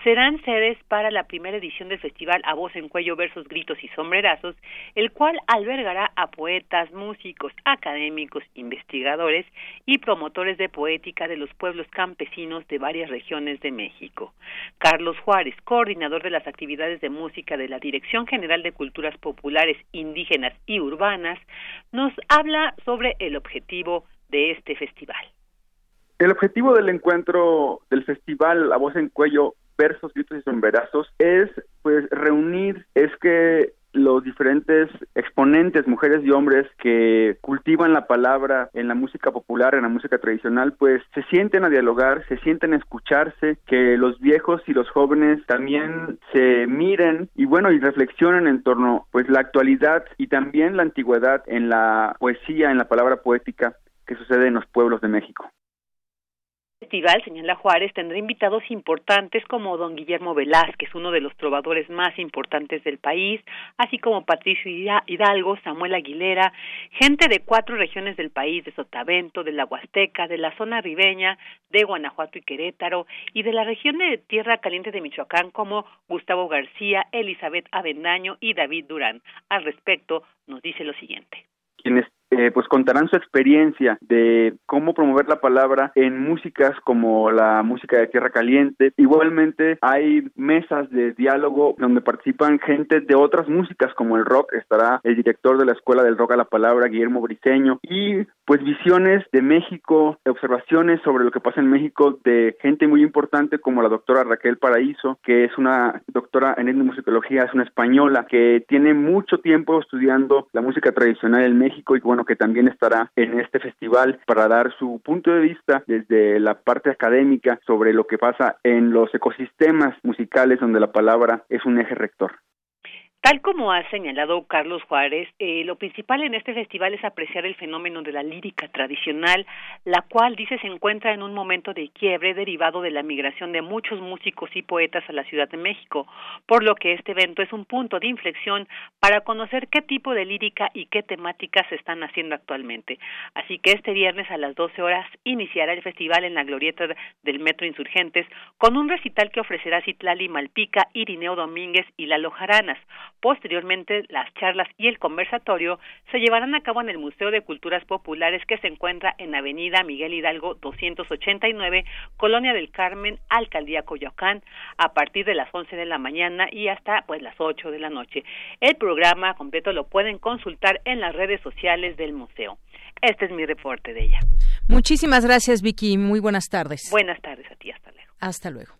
serán 0.02 0.42
sedes 0.44 0.78
para 0.88 1.10
la 1.10 1.24
primera 1.24 1.58
edición 1.58 1.88
del 1.88 1.98
festival 1.98 2.40
A 2.44 2.54
Voz 2.54 2.74
en 2.74 2.88
Cuello 2.88 3.16
versus 3.16 3.46
Gritos 3.48 3.82
y 3.82 3.88
Sombrerazos, 3.88 4.56
el 4.94 5.12
cual 5.12 5.38
albergará 5.46 6.10
a 6.16 6.30
poetas, 6.30 6.90
músicos, 6.92 7.52
académicos, 7.64 8.42
investigadores 8.54 9.44
y 9.84 9.98
promotores 9.98 10.56
de 10.56 10.68
poética 10.68 11.28
de 11.28 11.36
los 11.36 11.52
pueblos 11.54 11.86
campesinos 11.88 12.66
de 12.68 12.78
varias 12.78 13.10
regiones 13.10 13.60
de 13.60 13.72
México. 13.72 14.32
Carlos 14.78 15.18
Juárez, 15.18 15.54
coordinador 15.64 16.22
de 16.22 16.30
las 16.30 16.46
actividades 16.46 17.00
de 17.00 17.10
música 17.10 17.56
de 17.56 17.68
la 17.68 17.78
Dirección 17.78 18.26
General 18.26 18.62
de 18.62 18.72
Culturas 18.72 19.16
Populares, 19.18 19.76
Indígenas 19.92 20.54
y 20.66 20.80
Urbanas, 20.80 21.38
nos 21.92 22.12
habla 22.28 22.74
sobre 22.84 23.16
el 23.18 23.36
objetivo 23.36 24.04
de 24.30 24.52
este 24.52 24.76
festival. 24.76 25.24
El 26.18 26.30
objetivo 26.32 26.74
del 26.74 26.90
encuentro 26.90 27.80
del 27.90 28.04
festival 28.04 28.72
A 28.72 28.76
Voz 28.76 28.94
en 28.96 29.08
Cuello, 29.08 29.54
Versos, 29.78 30.12
Gritos 30.12 30.38
y 30.38 30.42
Sombrerazos 30.42 31.08
es 31.18 31.48
pues 31.82 32.08
reunir, 32.10 32.84
es 32.94 33.10
que 33.22 33.72
los 33.92 34.22
diferentes 34.22 34.88
exponentes, 35.14 35.86
mujeres 35.86 36.20
y 36.24 36.30
hombres 36.30 36.66
que 36.78 37.38
cultivan 37.40 37.92
la 37.92 38.06
palabra 38.06 38.70
en 38.72 38.88
la 38.88 38.94
música 38.94 39.32
popular, 39.32 39.74
en 39.74 39.82
la 39.82 39.88
música 39.88 40.18
tradicional, 40.18 40.74
pues 40.74 41.02
se 41.14 41.22
sienten 41.24 41.64
a 41.64 41.70
dialogar, 41.70 42.24
se 42.28 42.36
sienten 42.38 42.72
a 42.72 42.76
escucharse, 42.76 43.58
que 43.66 43.96
los 43.96 44.20
viejos 44.20 44.62
y 44.66 44.72
los 44.72 44.88
jóvenes 44.90 45.44
también 45.46 46.18
se 46.32 46.66
miren 46.66 47.30
y 47.34 47.46
bueno, 47.46 47.72
y 47.72 47.80
reflexionen 47.80 48.46
en 48.46 48.62
torno 48.62 49.06
pues 49.10 49.28
la 49.28 49.40
actualidad 49.40 50.04
y 50.18 50.28
también 50.28 50.76
la 50.76 50.82
antigüedad 50.82 51.42
en 51.46 51.68
la 51.68 52.14
poesía, 52.18 52.70
en 52.70 52.78
la 52.78 52.88
palabra 52.88 53.22
poética 53.22 53.74
que 54.10 54.16
sucede 54.16 54.48
en 54.48 54.54
los 54.54 54.66
pueblos 54.66 55.00
de 55.00 55.06
México. 55.06 55.48
festival, 56.80 57.22
señala 57.24 57.54
Juárez, 57.54 57.92
tendrá 57.94 58.18
invitados 58.18 58.64
importantes 58.68 59.44
como 59.44 59.76
don 59.76 59.94
Guillermo 59.94 60.34
Velázquez, 60.34 60.92
uno 60.96 61.12
de 61.12 61.20
los 61.20 61.36
trovadores 61.36 61.88
más 61.88 62.18
importantes 62.18 62.82
del 62.82 62.98
país, 62.98 63.40
así 63.76 63.98
como 63.98 64.24
Patricio 64.24 64.68
Hidalgo, 65.06 65.58
Samuel 65.62 65.94
Aguilera, 65.94 66.52
gente 66.90 67.28
de 67.28 67.38
cuatro 67.44 67.76
regiones 67.76 68.16
del 68.16 68.30
país, 68.30 68.64
de 68.64 68.72
Sotavento, 68.72 69.44
de 69.44 69.52
la 69.52 69.66
Huasteca, 69.66 70.26
de 70.26 70.38
la 70.38 70.56
zona 70.56 70.80
ribeña, 70.80 71.38
de 71.68 71.84
Guanajuato 71.84 72.38
y 72.38 72.42
Querétaro, 72.42 73.06
y 73.32 73.44
de 73.44 73.52
la 73.52 73.62
región 73.62 73.98
de 73.98 74.18
Tierra 74.18 74.58
Caliente 74.58 74.90
de 74.90 75.02
Michoacán 75.02 75.52
como 75.52 75.86
Gustavo 76.08 76.48
García, 76.48 77.06
Elizabeth 77.12 77.68
Avendaño 77.70 78.38
y 78.40 78.54
David 78.54 78.86
Durán. 78.88 79.22
Al 79.48 79.62
respecto, 79.62 80.24
nos 80.48 80.60
dice 80.62 80.82
lo 80.82 80.94
siguiente. 80.94 81.46
Quienes 81.76 82.06
eh, 82.30 82.50
pues 82.52 82.68
contarán 82.68 83.08
su 83.08 83.16
experiencia 83.16 83.98
de 84.00 84.54
cómo 84.66 84.94
promover 84.94 85.28
la 85.28 85.40
palabra 85.40 85.92
en 85.94 86.22
músicas 86.22 86.72
como 86.84 87.30
la 87.30 87.62
música 87.62 87.98
de 87.98 88.06
Tierra 88.06 88.30
Caliente. 88.30 88.92
Igualmente 88.96 89.78
hay 89.80 90.28
mesas 90.36 90.88
de 90.90 91.12
diálogo 91.12 91.74
donde 91.78 92.00
participan 92.00 92.58
gente 92.58 93.00
de 93.00 93.14
otras 93.14 93.48
músicas 93.48 93.92
como 93.94 94.16
el 94.16 94.24
rock. 94.24 94.52
Estará 94.54 95.00
el 95.02 95.16
director 95.16 95.58
de 95.58 95.66
la 95.66 95.72
Escuela 95.72 96.02
del 96.02 96.16
Rock 96.16 96.32
a 96.32 96.36
la 96.36 96.44
Palabra, 96.44 96.88
Guillermo 96.88 97.20
Briceño, 97.20 97.80
y 97.82 98.26
pues 98.50 98.64
visiones 98.64 99.24
de 99.30 99.42
México, 99.42 100.18
observaciones 100.26 101.00
sobre 101.04 101.22
lo 101.22 101.30
que 101.30 101.38
pasa 101.38 101.60
en 101.60 101.70
México 101.70 102.18
de 102.24 102.56
gente 102.60 102.88
muy 102.88 103.00
importante 103.00 103.60
como 103.60 103.80
la 103.80 103.88
doctora 103.88 104.24
Raquel 104.24 104.58
Paraíso, 104.58 105.20
que 105.22 105.44
es 105.44 105.56
una 105.56 106.02
doctora 106.08 106.56
en 106.58 106.68
etnomusicología, 106.68 107.44
es 107.44 107.54
una 107.54 107.62
española 107.62 108.26
que 108.28 108.64
tiene 108.66 108.92
mucho 108.92 109.38
tiempo 109.38 109.78
estudiando 109.78 110.48
la 110.52 110.62
música 110.62 110.90
tradicional 110.90 111.44
en 111.44 111.58
México 111.58 111.94
y 111.94 112.00
bueno, 112.00 112.24
que 112.24 112.34
también 112.34 112.66
estará 112.66 113.12
en 113.14 113.38
este 113.38 113.60
festival 113.60 114.18
para 114.26 114.48
dar 114.48 114.76
su 114.80 115.00
punto 115.04 115.30
de 115.30 115.42
vista 115.42 115.84
desde 115.86 116.40
la 116.40 116.54
parte 116.54 116.90
académica 116.90 117.60
sobre 117.64 117.92
lo 117.92 118.08
que 118.08 118.18
pasa 118.18 118.56
en 118.64 118.90
los 118.90 119.14
ecosistemas 119.14 119.94
musicales 120.02 120.58
donde 120.58 120.80
la 120.80 120.90
palabra 120.90 121.44
es 121.50 121.64
un 121.64 121.78
eje 121.78 121.94
rector. 121.94 122.32
Tal 123.22 123.42
como 123.42 123.70
ha 123.70 123.86
señalado 123.90 124.46
Carlos 124.46 124.82
Juárez, 124.84 125.28
eh, 125.38 125.62
lo 125.66 125.76
principal 125.76 126.22
en 126.22 126.32
este 126.32 126.54
festival 126.54 126.94
es 126.94 127.04
apreciar 127.04 127.44
el 127.44 127.54
fenómeno 127.54 128.00
de 128.00 128.12
la 128.12 128.22
lírica 128.22 128.66
tradicional, 128.68 129.46
la 129.84 130.00
cual 130.08 130.36
dice 130.36 130.58
se 130.58 130.66
encuentra 130.66 131.12
en 131.12 131.22
un 131.22 131.34
momento 131.34 131.74
de 131.74 131.90
quiebre 131.90 132.32
derivado 132.32 132.80
de 132.80 132.90
la 132.90 133.02
migración 133.02 133.52
de 133.52 133.60
muchos 133.60 134.00
músicos 134.00 134.48
y 134.54 134.62
poetas 134.62 135.04
a 135.06 135.12
la 135.12 135.24
Ciudad 135.24 135.50
de 135.50 135.58
México, 135.58 136.06
por 136.46 136.62
lo 136.62 136.74
que 136.74 136.94
este 136.94 137.12
evento 137.12 137.42
es 137.42 137.52
un 137.52 137.66
punto 137.66 138.00
de 138.00 138.06
inflexión 138.06 138.66
para 139.00 139.20
conocer 139.20 139.68
qué 139.68 139.82
tipo 139.82 140.14
de 140.14 140.24
lírica 140.24 140.70
y 140.72 140.86
qué 140.86 141.02
temáticas 141.02 141.66
se 141.68 141.74
están 141.74 142.02
haciendo 142.02 142.34
actualmente. 142.34 142.98
Así 143.34 143.58
que 143.58 143.72
este 143.72 143.92
viernes 143.92 144.30
a 144.30 144.38
las 144.38 144.54
12 144.54 144.80
horas 144.80 145.06
iniciará 145.24 145.74
el 145.74 145.82
festival 145.82 146.24
en 146.24 146.32
la 146.32 146.44
glorieta 146.44 146.86
del 147.22 147.38
Metro 147.38 147.66
Insurgentes 147.66 148.26
con 148.56 148.78
un 148.78 148.88
recital 148.88 149.30
que 149.30 149.40
ofrecerá 149.40 149.82
Citlali 149.82 150.30
Malpica, 150.30 150.88
Irineo 150.94 151.36
Domínguez 151.36 151.84
y 151.98 152.06
Lalo 152.06 152.30
Jaranas 152.30 152.78
Posteriormente, 153.20 154.04
las 154.08 154.32
charlas 154.34 154.68
y 154.78 154.88
el 154.88 154.98
conversatorio 154.98 155.78
se 156.10 156.18
llevarán 156.18 156.54
a 156.54 156.62
cabo 156.62 156.80
en 156.80 156.88
el 156.88 156.98
Museo 156.98 157.30
de 157.30 157.42
Culturas 157.42 157.84
Populares 157.84 158.42
que 158.46 158.58
se 158.58 158.66
encuentra 158.66 159.14
en 159.18 159.34
Avenida 159.34 159.82
Miguel 159.84 160.14
Hidalgo 160.14 160.54
289, 160.54 161.84
Colonia 162.16 162.52
del 162.52 162.70
Carmen, 162.70 163.18
Alcaldía 163.28 163.82
Coyoacán, 163.82 164.42
a 164.78 164.92
partir 164.94 165.26
de 165.26 165.34
las 165.34 165.48
11 165.54 165.76
de 165.76 165.86
la 165.86 165.98
mañana 165.98 166.48
y 166.50 166.68
hasta 166.68 167.02
pues 167.06 167.20
las 167.20 167.34
8 167.38 167.70
de 167.70 167.78
la 167.78 167.90
noche. 167.90 168.24
El 168.60 168.76
programa 168.76 169.34
completo 169.34 169.72
lo 169.72 169.84
pueden 169.84 170.18
consultar 170.18 170.80
en 170.84 171.00
las 171.00 171.14
redes 171.14 171.40
sociales 171.42 171.96
del 171.96 172.12
museo. 172.12 172.58
Este 173.02 173.26
es 173.26 173.30
mi 173.30 173.44
reporte 173.46 173.92
de 173.92 174.04
ella. 174.04 174.20
Muchísimas 174.68 175.24
gracias, 175.24 175.62
Vicky. 175.62 175.98
Muy 175.98 176.20
buenas 176.20 176.48
tardes. 176.48 176.88
Buenas 176.90 177.20
tardes 177.20 177.50
a 177.50 177.54
ti. 177.56 177.70
Hasta 177.70 177.90
luego. 177.90 178.12
Hasta 178.20 178.50
luego. 178.50 178.79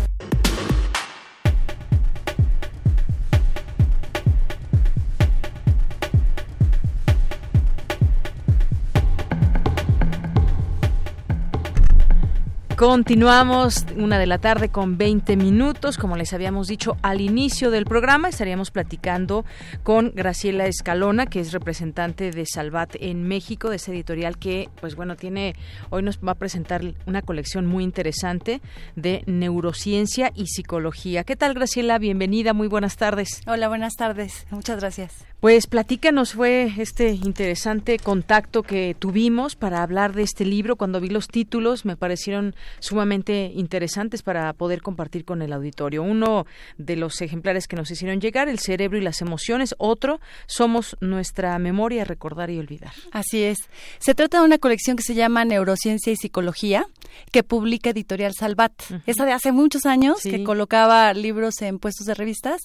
Continuamos 12.81 13.85
una 13.95 14.17
de 14.17 14.25
la 14.25 14.39
tarde 14.39 14.69
con 14.69 14.97
20 14.97 15.37
minutos. 15.37 15.99
Como 15.99 16.17
les 16.17 16.33
habíamos 16.33 16.67
dicho 16.67 16.97
al 17.03 17.21
inicio 17.21 17.69
del 17.69 17.85
programa, 17.85 18.27
estaríamos 18.27 18.71
platicando 18.71 19.45
con 19.83 20.13
Graciela 20.15 20.65
Escalona, 20.65 21.27
que 21.27 21.41
es 21.41 21.51
representante 21.51 22.31
de 22.31 22.43
Salvat 22.47 22.95
en 22.99 23.21
México, 23.27 23.69
de 23.69 23.75
ese 23.75 23.91
editorial 23.91 24.39
que, 24.39 24.71
pues 24.79 24.95
bueno, 24.95 25.15
tiene, 25.15 25.55
hoy 25.91 26.01
nos 26.01 26.17
va 26.17 26.31
a 26.31 26.39
presentar 26.39 26.81
una 27.05 27.21
colección 27.21 27.67
muy 27.67 27.83
interesante 27.83 28.61
de 28.95 29.21
neurociencia 29.27 30.31
y 30.33 30.47
psicología. 30.47 31.23
¿Qué 31.23 31.35
tal, 31.35 31.53
Graciela? 31.53 31.99
Bienvenida, 31.99 32.53
muy 32.53 32.67
buenas 32.67 32.97
tardes. 32.97 33.43
Hola, 33.45 33.67
buenas 33.67 33.93
tardes. 33.93 34.47
Muchas 34.49 34.79
gracias. 34.79 35.23
Pues 35.41 35.65
platícanos, 35.65 36.33
fue 36.33 36.71
este 36.77 37.09
interesante 37.13 37.97
contacto 37.97 38.61
que 38.61 38.95
tuvimos 38.97 39.55
para 39.55 39.81
hablar 39.81 40.13
de 40.13 40.21
este 40.21 40.45
libro. 40.45 40.75
Cuando 40.75 40.99
vi 40.99 41.09
los 41.09 41.27
títulos 41.27 41.83
me 41.83 41.97
parecieron 41.97 42.53
sumamente 42.79 43.51
interesantes 43.55 44.23
para 44.23 44.51
poder 44.53 44.81
compartir 44.81 45.25
con 45.25 45.41
el 45.41 45.53
auditorio. 45.53 46.03
Uno 46.03 46.45
de 46.77 46.95
los 46.95 47.21
ejemplares 47.21 47.67
que 47.67 47.75
nos 47.75 47.91
hicieron 47.91 48.21
llegar, 48.21 48.49
El 48.49 48.59
cerebro 48.59 48.97
y 48.97 49.01
las 49.01 49.21
emociones. 49.21 49.75
Otro, 49.77 50.19
Somos 50.45 50.97
nuestra 50.99 51.57
memoria, 51.59 52.03
recordar 52.03 52.49
y 52.49 52.59
olvidar. 52.59 52.93
Así 53.11 53.43
es. 53.43 53.57
Se 53.99 54.15
trata 54.15 54.39
de 54.39 54.45
una 54.45 54.57
colección 54.57 54.97
que 54.97 55.03
se 55.03 55.13
llama 55.13 55.45
Neurociencia 55.45 56.11
y 56.11 56.15
Psicología, 56.15 56.85
que 57.31 57.43
publica 57.43 57.91
Editorial 57.91 58.33
Salvat. 58.33 58.73
Esa 59.05 59.25
de 59.25 59.33
hace 59.33 59.51
muchos 59.51 59.85
años, 59.85 60.21
que 60.21 60.43
colocaba 60.43 61.13
libros 61.13 61.61
en 61.61 61.79
puestos 61.79 62.07
de 62.07 62.13
revistas. 62.13 62.61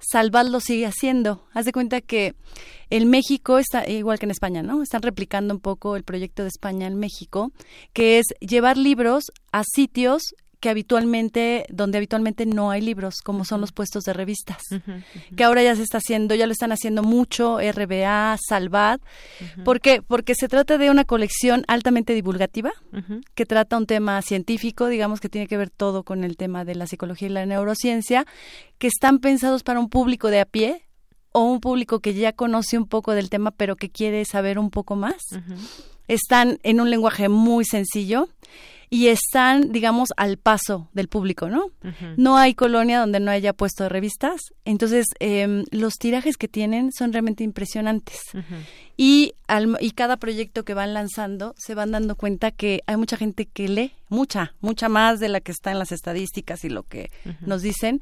Salvat 0.00 0.48
lo 0.48 0.60
sigue 0.60 0.86
haciendo. 0.86 1.46
Haz 1.52 1.66
de 1.66 1.72
cuenta 1.72 2.00
que 2.00 2.34
en 2.88 3.08
México 3.08 3.58
está 3.58 3.88
igual 3.88 4.18
que 4.18 4.26
en 4.26 4.30
España, 4.30 4.62
¿no? 4.62 4.82
Están 4.82 5.02
replicando 5.02 5.54
un 5.54 5.60
poco 5.60 5.94
el 5.94 6.02
proyecto 6.02 6.42
de 6.42 6.48
España 6.48 6.86
en 6.86 6.98
México, 6.98 7.52
que 7.92 8.18
es 8.18 8.26
llevar 8.40 8.76
libros 8.76 9.30
a 9.52 9.62
sitios 9.64 10.34
que 10.60 10.68
habitualmente, 10.68 11.64
donde 11.70 11.98
habitualmente 11.98 12.44
no 12.46 12.70
hay 12.70 12.82
libros, 12.82 13.16
como 13.24 13.44
son 13.44 13.60
los 13.60 13.72
puestos 13.72 14.04
de 14.04 14.12
revistas, 14.12 14.62
que 15.36 15.44
ahora 15.44 15.62
ya 15.62 15.74
se 15.74 15.82
está 15.82 15.98
haciendo, 15.98 16.34
ya 16.34 16.46
lo 16.46 16.52
están 16.52 16.70
haciendo 16.70 17.02
mucho, 17.02 17.58
RBA, 17.58 18.36
Salvat, 18.46 19.00
¿por 19.64 19.80
qué? 19.80 20.02
Porque 20.02 20.34
se 20.34 20.48
trata 20.48 20.76
de 20.76 20.90
una 20.90 21.04
colección 21.04 21.64
altamente 21.66 22.14
divulgativa, 22.14 22.72
que 23.34 23.46
trata 23.46 23.78
un 23.78 23.86
tema 23.86 24.20
científico, 24.22 24.86
digamos 24.86 25.20
que 25.20 25.30
tiene 25.30 25.46
que 25.46 25.56
ver 25.56 25.70
todo 25.70 26.02
con 26.04 26.24
el 26.24 26.36
tema 26.36 26.64
de 26.64 26.74
la 26.74 26.86
psicología 26.86 27.28
y 27.28 27.32
la 27.32 27.46
neurociencia, 27.46 28.26
que 28.78 28.86
están 28.86 29.18
pensados 29.18 29.62
para 29.62 29.80
un 29.80 29.88
público 29.88 30.28
de 30.28 30.40
a 30.40 30.44
pie, 30.44 30.84
o 31.32 31.44
un 31.44 31.60
público 31.60 32.00
que 32.00 32.14
ya 32.14 32.32
conoce 32.32 32.76
un 32.76 32.86
poco 32.86 33.12
del 33.12 33.30
tema 33.30 33.50
pero 33.52 33.76
que 33.76 33.88
quiere 33.88 34.24
saber 34.24 34.58
un 34.58 34.70
poco 34.70 34.96
más. 34.96 35.22
Están 36.08 36.58
en 36.64 36.80
un 36.80 36.90
lenguaje 36.90 37.28
muy 37.28 37.64
sencillo 37.64 38.28
y 38.92 39.06
están, 39.06 39.70
digamos, 39.70 40.08
al 40.16 40.36
paso 40.36 40.90
del 40.92 41.06
público, 41.06 41.48
¿no? 41.48 41.70
No 42.16 42.36
hay 42.36 42.54
colonia 42.54 42.98
donde 42.98 43.20
no 43.20 43.30
haya 43.30 43.52
puesto 43.52 43.84
de 43.84 43.88
revistas, 43.88 44.40
entonces 44.64 45.06
em, 45.20 45.64
los 45.70 45.94
tirajes 45.94 46.36
que 46.36 46.48
tienen 46.48 46.90
son 46.90 47.12
realmente 47.12 47.44
impresionantes. 47.44 48.20
y, 48.96 49.34
al, 49.46 49.76
y 49.80 49.92
cada 49.92 50.16
proyecto 50.16 50.64
que 50.64 50.74
van 50.74 50.92
lanzando 50.92 51.54
se 51.56 51.76
van 51.76 51.92
dando 51.92 52.16
cuenta 52.16 52.50
que 52.50 52.80
hay 52.86 52.96
mucha 52.96 53.16
gente 53.16 53.46
que 53.46 53.68
lee, 53.68 53.92
mucha, 54.08 54.54
mucha 54.60 54.88
más 54.88 55.20
de 55.20 55.28
la 55.28 55.40
que 55.40 55.52
está 55.52 55.70
en 55.70 55.78
las 55.78 55.92
estadísticas 55.92 56.64
y 56.64 56.68
lo 56.68 56.82
que 56.82 57.12
nos 57.42 57.62
dicen, 57.62 58.00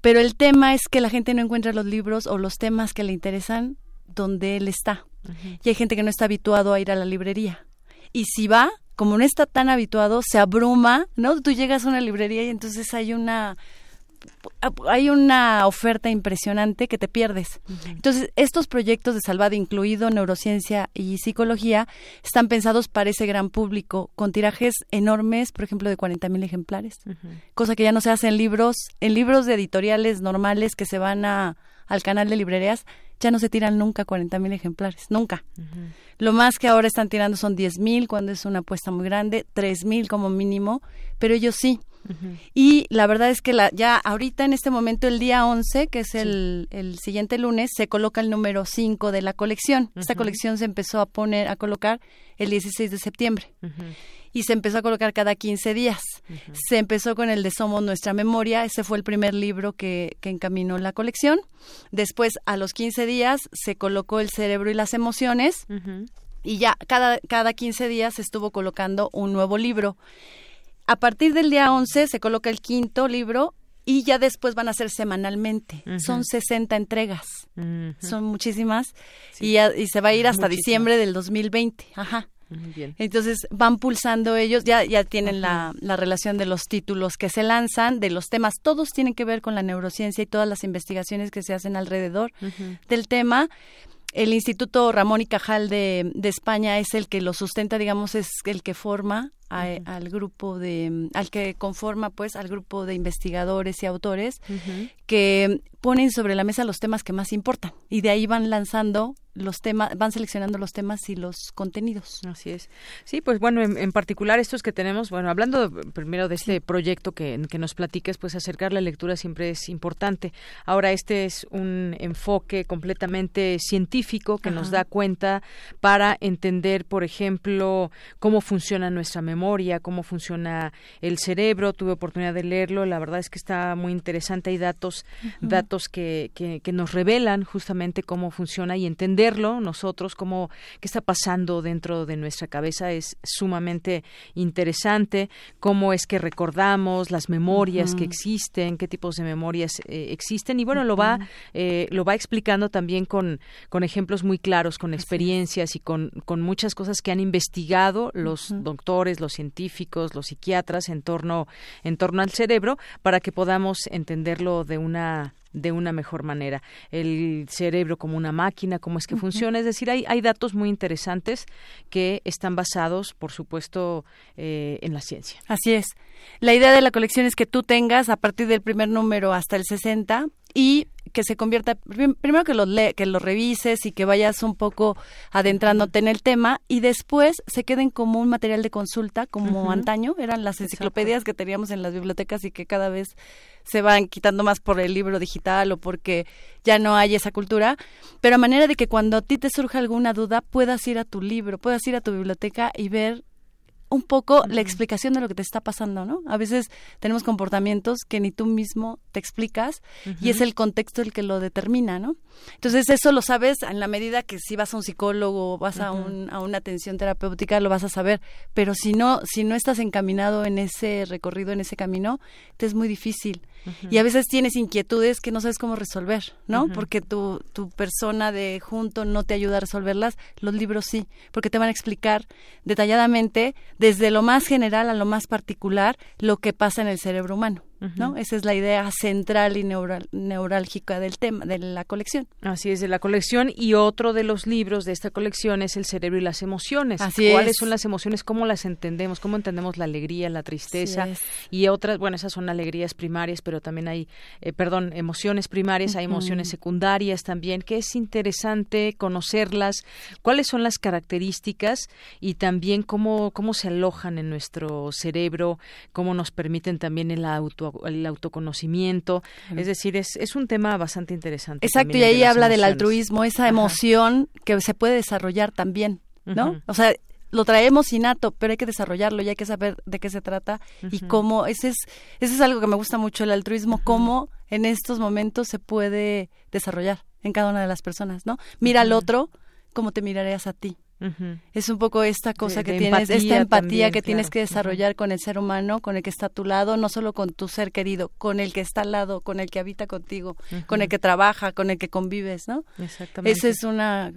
pero 0.00 0.20
el 0.20 0.36
tema 0.36 0.72
es 0.72 0.88
que 0.90 1.02
la 1.02 1.10
gente 1.10 1.34
no 1.34 1.42
encuentra 1.42 1.74
los 1.74 1.84
libros 1.84 2.26
o 2.26 2.38
los 2.38 2.56
temas 2.56 2.94
que 2.94 3.04
le 3.04 3.12
interesan 3.12 3.76
donde 4.06 4.56
él 4.56 4.68
está. 4.68 5.06
Y 5.62 5.68
hay 5.68 5.74
gente 5.74 5.96
que 5.96 6.02
no 6.02 6.10
está 6.10 6.26
habituado 6.26 6.72
a 6.72 6.80
ir 6.80 6.90
a 6.90 6.94
la 6.94 7.06
librería. 7.06 7.66
Y 8.12 8.24
si 8.26 8.46
va, 8.46 8.70
como 8.96 9.18
no 9.18 9.24
está 9.24 9.46
tan 9.46 9.68
habituado, 9.68 10.20
se 10.22 10.38
abruma, 10.38 11.06
¿no? 11.16 11.40
Tú 11.40 11.52
llegas 11.52 11.84
a 11.84 11.88
una 11.88 12.00
librería 12.00 12.44
y 12.44 12.48
entonces 12.48 12.92
hay 12.94 13.12
una 13.12 13.56
hay 14.88 15.10
una 15.10 15.66
oferta 15.66 16.10
impresionante 16.10 16.88
que 16.88 16.98
te 16.98 17.08
pierdes. 17.08 17.60
Entonces, 17.86 18.30
estos 18.36 18.66
proyectos 18.66 19.14
de 19.14 19.20
Salvado, 19.20 19.54
incluido 19.54 20.10
neurociencia 20.10 20.90
y 20.94 21.18
psicología, 21.18 21.88
están 22.22 22.48
pensados 22.48 22.88
para 22.88 23.10
ese 23.10 23.26
gran 23.26 23.50
público, 23.50 24.10
con 24.16 24.32
tirajes 24.32 24.74
enormes, 24.90 25.52
por 25.52 25.64
ejemplo, 25.64 25.88
de 25.88 25.96
40 25.96 26.28
mil 26.28 26.42
ejemplares, 26.42 27.00
cosa 27.54 27.76
que 27.76 27.82
ya 27.82 27.92
no 27.92 28.00
se 28.00 28.10
hace 28.10 28.28
en 28.28 28.36
libros, 28.36 28.76
en 29.00 29.14
libros 29.14 29.46
de 29.46 29.54
editoriales 29.54 30.20
normales 30.20 30.74
que 30.74 30.86
se 30.86 30.98
van 30.98 31.24
a, 31.24 31.56
al 31.86 32.02
canal 32.02 32.28
de 32.28 32.36
librerías, 32.36 32.86
ya 33.24 33.30
no 33.30 33.38
se 33.38 33.48
tiran 33.48 33.78
nunca 33.78 34.04
40 34.04 34.38
mil 34.38 34.52
ejemplares, 34.52 35.06
nunca. 35.08 35.44
Lo 36.18 36.34
más 36.34 36.58
que 36.58 36.68
ahora 36.68 36.86
están 36.86 37.08
tirando 37.08 37.38
son 37.38 37.56
10 37.56 37.78
mil 37.78 38.06
cuando 38.06 38.32
es 38.32 38.44
una 38.44 38.58
apuesta 38.58 38.90
muy 38.90 39.06
grande, 39.06 39.46
3 39.54 39.86
mil 39.86 40.08
como 40.08 40.28
mínimo, 40.28 40.82
pero 41.18 41.34
ellos 41.34 41.56
sí. 41.58 41.80
Y 42.52 42.84
la 42.90 43.06
verdad 43.06 43.30
es 43.30 43.40
que 43.40 43.54
la, 43.54 43.70
ya 43.72 43.96
ahorita 43.96 44.44
en 44.44 44.52
este 44.52 44.68
momento, 44.68 45.08
el 45.08 45.18
día 45.18 45.46
11, 45.46 45.86
que 45.86 46.00
es 46.00 46.14
el, 46.14 46.68
el 46.70 46.98
siguiente 46.98 47.38
lunes, 47.38 47.70
se 47.74 47.88
coloca 47.88 48.20
el 48.20 48.28
número 48.28 48.66
5 48.66 49.10
de 49.10 49.22
la 49.22 49.32
colección. 49.32 49.90
Esta 49.96 50.14
colección 50.14 50.58
se 50.58 50.66
empezó 50.66 51.00
a 51.00 51.06
poner, 51.06 51.48
a 51.48 51.56
colocar 51.56 52.00
el 52.36 52.50
16 52.50 52.90
de 52.90 52.98
septiembre 52.98 53.54
y 54.34 54.42
se 54.42 54.52
empezó 54.52 54.78
a 54.78 54.82
colocar 54.82 55.14
cada 55.14 55.34
15 55.34 55.72
días. 55.72 56.02
Se 56.68 56.76
empezó 56.76 57.14
con 57.14 57.30
el 57.30 57.42
de 57.42 57.50
Somos 57.50 57.82
Nuestra 57.82 58.12
Memoria, 58.12 58.64
ese 58.64 58.84
fue 58.84 58.98
el 58.98 59.04
primer 59.04 59.32
libro 59.32 59.72
que, 59.72 60.18
que 60.20 60.28
encaminó 60.28 60.76
la 60.76 60.92
colección. 60.92 61.40
Después, 61.92 62.34
a 62.44 62.58
los 62.58 62.74
15 62.74 63.06
días, 63.06 63.40
se 63.52 63.76
colocó 63.76 64.20
El 64.20 64.28
Cerebro 64.28 64.70
y 64.70 64.74
las 64.74 64.92
Emociones 64.92 65.66
y 66.42 66.58
ya 66.58 66.76
cada, 66.86 67.18
cada 67.26 67.54
15 67.54 67.88
días 67.88 68.14
se 68.14 68.22
estuvo 68.22 68.50
colocando 68.50 69.08
un 69.12 69.32
nuevo 69.32 69.56
libro. 69.56 69.96
A 70.86 70.96
partir 70.96 71.32
del 71.32 71.48
día 71.48 71.72
11 71.72 72.08
se 72.08 72.20
coloca 72.20 72.50
el 72.50 72.60
quinto 72.60 73.08
libro 73.08 73.54
y 73.86 74.02
ya 74.04 74.18
después 74.18 74.54
van 74.54 74.68
a 74.68 74.74
ser 74.74 74.90
semanalmente. 74.90 75.82
Son 75.98 76.24
60 76.24 76.76
entregas. 76.76 77.48
Son 78.00 78.24
muchísimas. 78.24 78.94
Y, 79.40 79.58
y, 79.58 79.86
se 79.88 80.00
va 80.00 80.10
a 80.10 80.14
ir 80.14 80.26
hasta 80.26 80.48
diciembre 80.48 80.96
del 80.96 81.12
2020. 81.12 81.86
Ajá. 81.94 82.28
Entonces 82.98 83.46
van 83.50 83.78
pulsando 83.78 84.36
ellos, 84.36 84.64
ya, 84.64 84.84
ya 84.84 85.04
tienen 85.04 85.40
la, 85.40 85.72
la, 85.80 85.96
relación 85.96 86.38
de 86.38 86.46
los 86.46 86.62
títulos 86.62 87.16
que 87.16 87.28
se 87.28 87.42
lanzan, 87.42 88.00
de 88.00 88.10
los 88.10 88.28
temas, 88.28 88.54
todos 88.62 88.90
tienen 88.90 89.14
que 89.14 89.24
ver 89.24 89.40
con 89.40 89.54
la 89.54 89.62
neurociencia 89.62 90.22
y 90.22 90.26
todas 90.26 90.48
las 90.48 90.64
investigaciones 90.64 91.30
que 91.30 91.42
se 91.42 91.54
hacen 91.54 91.76
alrededor 91.76 92.32
del 92.88 93.08
tema. 93.08 93.48
El 94.12 94.32
Instituto 94.32 94.92
Ramón 94.92 95.20
y 95.20 95.26
Cajal 95.26 95.68
de, 95.68 96.12
de, 96.14 96.28
España 96.28 96.78
es 96.78 96.94
el 96.94 97.08
que 97.08 97.20
lo 97.20 97.32
sustenta, 97.32 97.78
digamos, 97.78 98.14
es 98.14 98.28
el 98.44 98.62
que 98.62 98.72
forma 98.72 99.32
al 99.48 100.08
grupo 100.08 100.58
de, 100.58 101.08
al 101.14 101.30
que 101.30 101.54
conforma, 101.54 102.10
pues, 102.10 102.34
al 102.36 102.48
grupo 102.48 102.86
de 102.86 102.94
investigadores 102.94 103.82
y 103.82 103.86
autores 103.86 104.40
que 105.06 105.60
ponen 105.84 106.10
sobre 106.10 106.34
la 106.34 106.44
mesa 106.44 106.64
los 106.64 106.78
temas 106.78 107.02
que 107.02 107.12
más 107.12 107.30
importan 107.34 107.74
y 107.90 108.00
de 108.00 108.08
ahí 108.08 108.26
van 108.26 108.48
lanzando 108.48 109.16
los 109.34 109.60
temas, 109.60 109.90
van 109.98 110.12
seleccionando 110.12 110.58
los 110.58 110.72
temas 110.72 111.08
y 111.08 111.16
los 111.16 111.50
contenidos. 111.52 112.20
Así 112.26 112.50
es. 112.50 112.70
Sí, 113.04 113.20
pues 113.20 113.40
bueno, 113.40 113.62
en, 113.62 113.92
particular 113.92 114.38
estos 114.38 114.62
que 114.62 114.72
tenemos, 114.72 115.10
bueno, 115.10 115.28
hablando 115.28 115.70
primero 115.92 116.28
de 116.28 116.36
este 116.36 116.60
proyecto 116.60 117.12
que, 117.12 117.40
que, 117.50 117.58
nos 117.58 117.74
platiques, 117.74 118.16
pues 118.16 118.36
acercar 118.36 118.72
la 118.72 118.80
lectura 118.80 119.16
siempre 119.16 119.50
es 119.50 119.68
importante. 119.68 120.32
Ahora, 120.64 120.92
este 120.92 121.24
es 121.24 121.46
un 121.50 121.96
enfoque 121.98 122.64
completamente 122.64 123.58
científico 123.58 124.38
que 124.38 124.52
nos 124.52 124.70
da 124.70 124.84
cuenta 124.84 125.42
para 125.80 126.16
entender, 126.20 126.84
por 126.84 127.02
ejemplo, 127.02 127.90
cómo 128.20 128.40
funciona 128.40 128.88
nuestra 128.90 129.20
memoria, 129.20 129.80
cómo 129.80 130.04
funciona 130.04 130.72
el 131.00 131.18
cerebro. 131.18 131.72
Tuve 131.72 131.92
oportunidad 131.92 132.34
de 132.34 132.44
leerlo, 132.44 132.86
la 132.86 133.00
verdad 133.00 133.18
es 133.18 133.30
que 133.30 133.38
está 133.38 133.74
muy 133.74 133.90
interesante. 133.90 134.50
Hay 134.50 134.58
datos, 134.58 135.04
datos 135.40 135.73
que, 135.88 136.30
que, 136.34 136.60
que 136.60 136.72
nos 136.72 136.92
revelan 136.92 137.44
justamente 137.44 138.02
cómo 138.02 138.30
funciona 138.30 138.76
y 138.76 138.86
entender 138.86 139.24
nosotros, 139.38 140.14
cómo, 140.14 140.50
qué 140.80 140.86
está 140.86 141.00
pasando 141.00 141.62
dentro 141.62 142.06
de 142.06 142.16
nuestra 142.16 142.46
cabeza 142.46 142.92
es 142.92 143.16
sumamente 143.22 144.04
interesante, 144.34 145.28
cómo 145.60 145.92
es 145.92 146.06
que 146.06 146.18
recordamos 146.18 147.10
las 147.10 147.28
memorias 147.28 147.94
que 147.94 148.04
existen, 148.04 148.76
qué 148.76 148.88
tipos 148.88 149.16
de 149.16 149.24
memorias 149.24 149.80
eh, 149.86 150.08
existen. 150.10 150.60
Y 150.60 150.64
bueno, 150.64 150.84
lo 150.84 150.96
va, 150.96 151.18
eh, 151.52 151.88
lo 151.90 152.04
va 152.04 152.14
explicando 152.14 152.68
también 152.68 153.04
con, 153.04 153.40
con 153.68 153.82
ejemplos 153.82 154.24
muy 154.24 154.38
claros, 154.38 154.78
con 154.78 154.94
experiencias 154.94 155.74
y 155.76 155.80
con, 155.80 156.10
con 156.24 156.40
muchas 156.40 156.74
cosas 156.74 157.00
que 157.02 157.10
han 157.10 157.20
investigado 157.20 158.10
los 158.14 158.48
doctores, 158.50 159.20
los 159.20 159.32
científicos, 159.32 160.14
los 160.14 160.26
psiquiatras 160.26 160.88
en 160.88 161.02
torno, 161.02 161.48
en 161.82 161.96
torno 161.96 162.22
al 162.22 162.30
cerebro 162.30 162.78
para 163.02 163.20
que 163.20 163.32
podamos 163.32 163.78
entenderlo 163.90 164.64
de 164.64 164.78
una 164.78 165.34
de 165.54 165.72
una 165.72 165.92
mejor 165.92 166.22
manera. 166.22 166.62
El 166.90 167.46
cerebro 167.48 167.96
como 167.96 168.18
una 168.18 168.32
máquina, 168.32 168.78
cómo 168.78 168.98
es 168.98 169.06
que 169.06 169.16
funciona. 169.16 169.58
Es 169.58 169.64
decir, 169.64 169.90
hay, 169.90 170.04
hay 170.06 170.20
datos 170.20 170.54
muy 170.54 170.68
interesantes 170.68 171.46
que 171.88 172.20
están 172.24 172.56
basados, 172.56 173.14
por 173.14 173.32
supuesto, 173.32 174.04
eh, 174.36 174.78
en 174.82 174.92
la 174.92 175.00
ciencia. 175.00 175.40
Así 175.46 175.72
es. 175.72 175.86
La 176.40 176.52
idea 176.52 176.72
de 176.72 176.82
la 176.82 176.90
colección 176.90 177.24
es 177.24 177.34
que 177.34 177.46
tú 177.46 177.62
tengas 177.62 178.08
a 178.08 178.16
partir 178.16 178.46
del 178.48 178.60
primer 178.60 178.88
número 178.88 179.32
hasta 179.32 179.56
el 179.56 179.64
60 179.64 180.26
y 180.52 180.88
que 181.14 181.24
se 181.24 181.36
convierta, 181.36 181.76
primero 181.76 182.44
que 182.44 182.52
lo, 182.54 182.66
le, 182.66 182.92
que 182.92 183.06
lo 183.06 183.20
revises 183.20 183.86
y 183.86 183.92
que 183.92 184.04
vayas 184.04 184.42
un 184.42 184.56
poco 184.56 184.98
adentrándote 185.30 186.00
en 186.00 186.08
el 186.08 186.22
tema 186.22 186.60
y 186.68 186.80
después 186.80 187.36
se 187.46 187.64
queden 187.64 187.88
como 187.88 188.20
un 188.20 188.28
material 188.28 188.62
de 188.62 188.70
consulta, 188.70 189.26
como 189.26 189.70
antaño, 189.70 190.16
eran 190.18 190.44
las 190.44 190.60
enciclopedias 190.60 191.24
que 191.24 191.32
teníamos 191.32 191.70
en 191.70 191.82
las 191.82 191.94
bibliotecas 191.94 192.44
y 192.44 192.50
que 192.50 192.66
cada 192.66 192.88
vez 192.88 193.16
se 193.62 193.80
van 193.80 194.08
quitando 194.08 194.42
más 194.42 194.58
por 194.58 194.80
el 194.80 194.92
libro 194.92 195.20
digital 195.20 195.70
o 195.72 195.76
porque 195.76 196.26
ya 196.64 196.80
no 196.80 196.96
hay 196.96 197.14
esa 197.14 197.30
cultura, 197.30 197.76
pero 198.20 198.34
a 198.34 198.38
manera 198.38 198.66
de 198.66 198.74
que 198.74 198.88
cuando 198.88 199.18
a 199.18 199.22
ti 199.22 199.38
te 199.38 199.48
surja 199.48 199.78
alguna 199.78 200.12
duda 200.12 200.40
puedas 200.42 200.86
ir 200.88 200.98
a 200.98 201.04
tu 201.04 201.22
libro, 201.22 201.58
puedas 201.58 201.86
ir 201.86 201.94
a 201.94 202.00
tu 202.00 202.10
biblioteca 202.10 202.72
y 202.76 202.88
ver 202.88 203.24
un 203.88 204.02
poco 204.02 204.44
la 204.48 204.60
explicación 204.60 205.12
de 205.12 205.20
lo 205.20 205.28
que 205.28 205.34
te 205.34 205.42
está 205.42 205.60
pasando, 205.60 206.04
¿no? 206.04 206.22
A 206.26 206.36
veces 206.36 206.70
tenemos 207.00 207.22
comportamientos 207.22 208.00
que 208.08 208.20
ni 208.20 208.30
tú 208.30 208.46
mismo 208.46 208.98
te 209.12 209.20
explicas 209.20 209.82
y 210.20 210.30
es 210.30 210.40
el 210.40 210.54
contexto 210.54 211.02
el 211.02 211.12
que 211.12 211.22
lo 211.22 211.40
determina, 211.40 211.98
¿no? 211.98 212.16
Entonces 212.54 212.88
eso 212.88 213.12
lo 213.12 213.22
sabes 213.22 213.62
en 213.62 213.80
la 213.80 213.86
medida 213.86 214.22
que 214.22 214.38
si 214.38 214.56
vas 214.56 214.74
a 214.74 214.76
un 214.76 214.82
psicólogo 214.82 215.54
o 215.54 215.58
vas 215.58 215.80
a, 215.80 215.92
un, 215.92 216.28
a 216.32 216.40
una 216.40 216.58
atención 216.58 216.98
terapéutica 216.98 217.60
lo 217.60 217.68
vas 217.68 217.84
a 217.84 217.88
saber, 217.88 218.20
pero 218.52 218.74
si 218.74 218.92
no 218.92 219.20
si 219.24 219.44
no 219.44 219.54
estás 219.54 219.78
encaminado 219.78 220.44
en 220.44 220.58
ese 220.58 221.04
recorrido, 221.06 221.52
en 221.52 221.60
ese 221.60 221.76
camino, 221.76 222.20
te 222.56 222.66
es 222.66 222.74
muy 222.74 222.88
difícil. 222.88 223.42
Y 223.90 223.98
a 223.98 224.02
veces 224.02 224.26
tienes 224.26 224.56
inquietudes 224.56 225.20
que 225.20 225.30
no 225.30 225.40
sabes 225.40 225.58
cómo 225.58 225.76
resolver, 225.76 226.34
¿no? 226.46 226.68
Porque 226.68 227.00
tu, 227.00 227.40
tu 227.52 227.70
persona 227.70 228.32
de 228.32 228.60
junto 228.60 229.04
no 229.04 229.24
te 229.24 229.34
ayuda 229.34 229.58
a 229.58 229.60
resolverlas, 229.60 230.16
los 230.40 230.54
libros 230.54 230.86
sí, 230.86 231.06
porque 231.32 231.50
te 231.50 231.58
van 231.58 231.68
a 231.68 231.72
explicar 231.72 232.26
detalladamente 232.64 233.54
desde 233.78 234.10
lo 234.10 234.22
más 234.22 234.46
general 234.46 234.90
a 234.90 234.94
lo 234.94 235.04
más 235.04 235.26
particular 235.26 235.96
lo 236.18 236.36
que 236.38 236.52
pasa 236.52 236.82
en 236.82 236.88
el 236.88 236.98
cerebro 236.98 237.34
humano. 237.34 237.62
¿No? 237.96 238.16
Esa 238.16 238.36
es 238.36 238.44
la 238.44 238.54
idea 238.54 238.90
central 238.90 239.56
y 239.56 239.64
neurálgica 239.64 241.00
del 241.00 241.18
tema, 241.18 241.44
de 241.44 241.58
la 241.58 241.84
colección. 241.84 242.26
Así 242.42 242.70
es, 242.70 242.80
de 242.80 242.88
la 242.88 242.98
colección. 242.98 243.50
Y 243.54 243.74
otro 243.74 244.12
de 244.12 244.24
los 244.24 244.46
libros 244.46 244.84
de 244.84 244.92
esta 244.92 245.10
colección 245.10 245.62
es 245.62 245.76
El 245.76 245.84
cerebro 245.84 246.18
y 246.18 246.22
las 246.22 246.42
emociones. 246.42 247.00
Así 247.00 247.30
¿Cuáles 247.32 247.56
son 247.58 247.70
las 247.70 247.84
emociones? 247.84 248.24
¿Cómo 248.24 248.46
las 248.46 248.64
entendemos? 248.64 249.20
¿Cómo 249.20 249.36
entendemos 249.36 249.76
la 249.76 249.84
alegría, 249.84 250.28
la 250.28 250.42
tristeza? 250.42 251.08
Y 251.50 251.68
otras, 251.68 251.98
bueno, 251.98 252.16
esas 252.16 252.32
son 252.32 252.48
alegrías 252.48 252.94
primarias, 252.94 253.42
pero 253.42 253.60
también 253.60 253.88
hay, 253.88 254.08
eh, 254.40 254.52
perdón, 254.52 254.92
emociones 254.94 255.48
primarias, 255.48 255.96
hay 255.96 256.04
emociones 256.04 256.48
secundarias 256.48 257.22
también, 257.22 257.62
que 257.62 257.78
es 257.78 257.94
interesante 257.94 258.94
conocerlas, 258.96 259.84
cuáles 260.22 260.46
son 260.46 260.62
las 260.62 260.78
características 260.78 261.88
y 262.20 262.34
también 262.34 262.82
cómo, 262.82 263.30
cómo 263.30 263.54
se 263.54 263.68
alojan 263.68 264.18
en 264.18 264.30
nuestro 264.30 264.90
cerebro, 264.92 265.58
cómo 265.92 266.14
nos 266.14 266.30
permiten 266.30 266.78
también 266.78 267.10
el 267.10 267.24
auto 267.24 267.73
el 267.86 268.04
autoconocimiento. 268.06 269.22
Es 269.56 269.66
decir, 269.66 269.96
es, 269.96 270.16
es 270.16 270.36
un 270.36 270.46
tema 270.46 270.76
bastante 270.76 271.14
interesante. 271.14 271.66
Exacto, 271.66 271.96
y 271.96 272.02
ahí 272.02 272.22
habla 272.22 272.48
del 272.48 272.64
altruismo, 272.64 273.24
esa 273.24 273.48
emoción 273.48 274.28
que 274.44 274.60
se 274.60 274.74
puede 274.74 274.94
desarrollar 274.94 275.52
también, 275.52 276.00
¿no? 276.24 276.60
O 276.66 276.74
sea, 276.74 276.94
lo 277.30 277.44
traemos 277.44 277.92
innato, 277.92 278.30
pero 278.30 278.52
hay 278.52 278.56
que 278.56 278.66
desarrollarlo 278.66 279.20
y 279.22 279.28
hay 279.28 279.34
que 279.34 279.46
saber 279.46 279.76
de 279.86 279.98
qué 279.98 280.08
se 280.08 280.20
trata 280.20 280.60
y 280.90 281.00
cómo, 281.00 281.46
ese 281.46 281.68
es, 281.70 281.76
ese 282.20 282.34
es 282.34 282.40
algo 282.40 282.60
que 282.60 282.68
me 282.68 282.76
gusta 282.76 282.96
mucho, 282.96 283.24
el 283.24 283.32
altruismo, 283.32 283.80
cómo 283.82 284.28
en 284.48 284.64
estos 284.64 285.00
momentos 285.00 285.48
se 285.48 285.58
puede 285.58 286.30
desarrollar 286.52 287.04
en 287.22 287.32
cada 287.32 287.50
una 287.50 287.62
de 287.62 287.66
las 287.66 287.82
personas, 287.82 288.24
¿no? 288.24 288.38
Mira 288.60 288.82
al 288.82 288.92
otro, 288.92 289.30
cómo 289.72 289.90
te 289.90 290.00
mirarías 290.00 290.46
a 290.46 290.52
ti. 290.52 290.76
Es 291.52 291.68
un 291.68 291.78
poco 291.78 292.02
esta 292.02 292.32
cosa 292.34 292.62
que 292.62 292.78
tienes, 292.78 293.10
esta 293.10 293.36
empatía 293.36 293.90
que 293.90 294.02
tienes 294.02 294.30
que 294.30 294.40
desarrollar 294.40 294.94
con 294.94 295.12
el 295.12 295.18
ser 295.20 295.38
humano, 295.38 295.80
con 295.80 295.96
el 295.96 296.02
que 296.02 296.10
está 296.10 296.26
a 296.26 296.30
tu 296.30 296.44
lado, 296.44 296.76
no 296.76 296.88
solo 296.88 297.12
con 297.12 297.30
tu 297.30 297.48
ser 297.48 297.72
querido, 297.72 298.10
con 298.16 298.40
el 298.40 298.52
que 298.52 298.60
está 298.60 298.82
al 298.82 298.92
lado, 298.92 299.20
con 299.20 299.40
el 299.40 299.50
que 299.50 299.58
habita 299.58 299.86
contigo, 299.86 300.36
con 300.66 300.82
el 300.82 300.88
que 300.88 300.98
trabaja, 300.98 301.52
con 301.52 301.70
el 301.70 301.78
que 301.78 301.88
convives, 301.88 302.48
¿no? 302.48 302.64
Exactamente. 302.78 303.38
Esa 303.38 303.48
es 303.48 303.64
una 303.64 304.12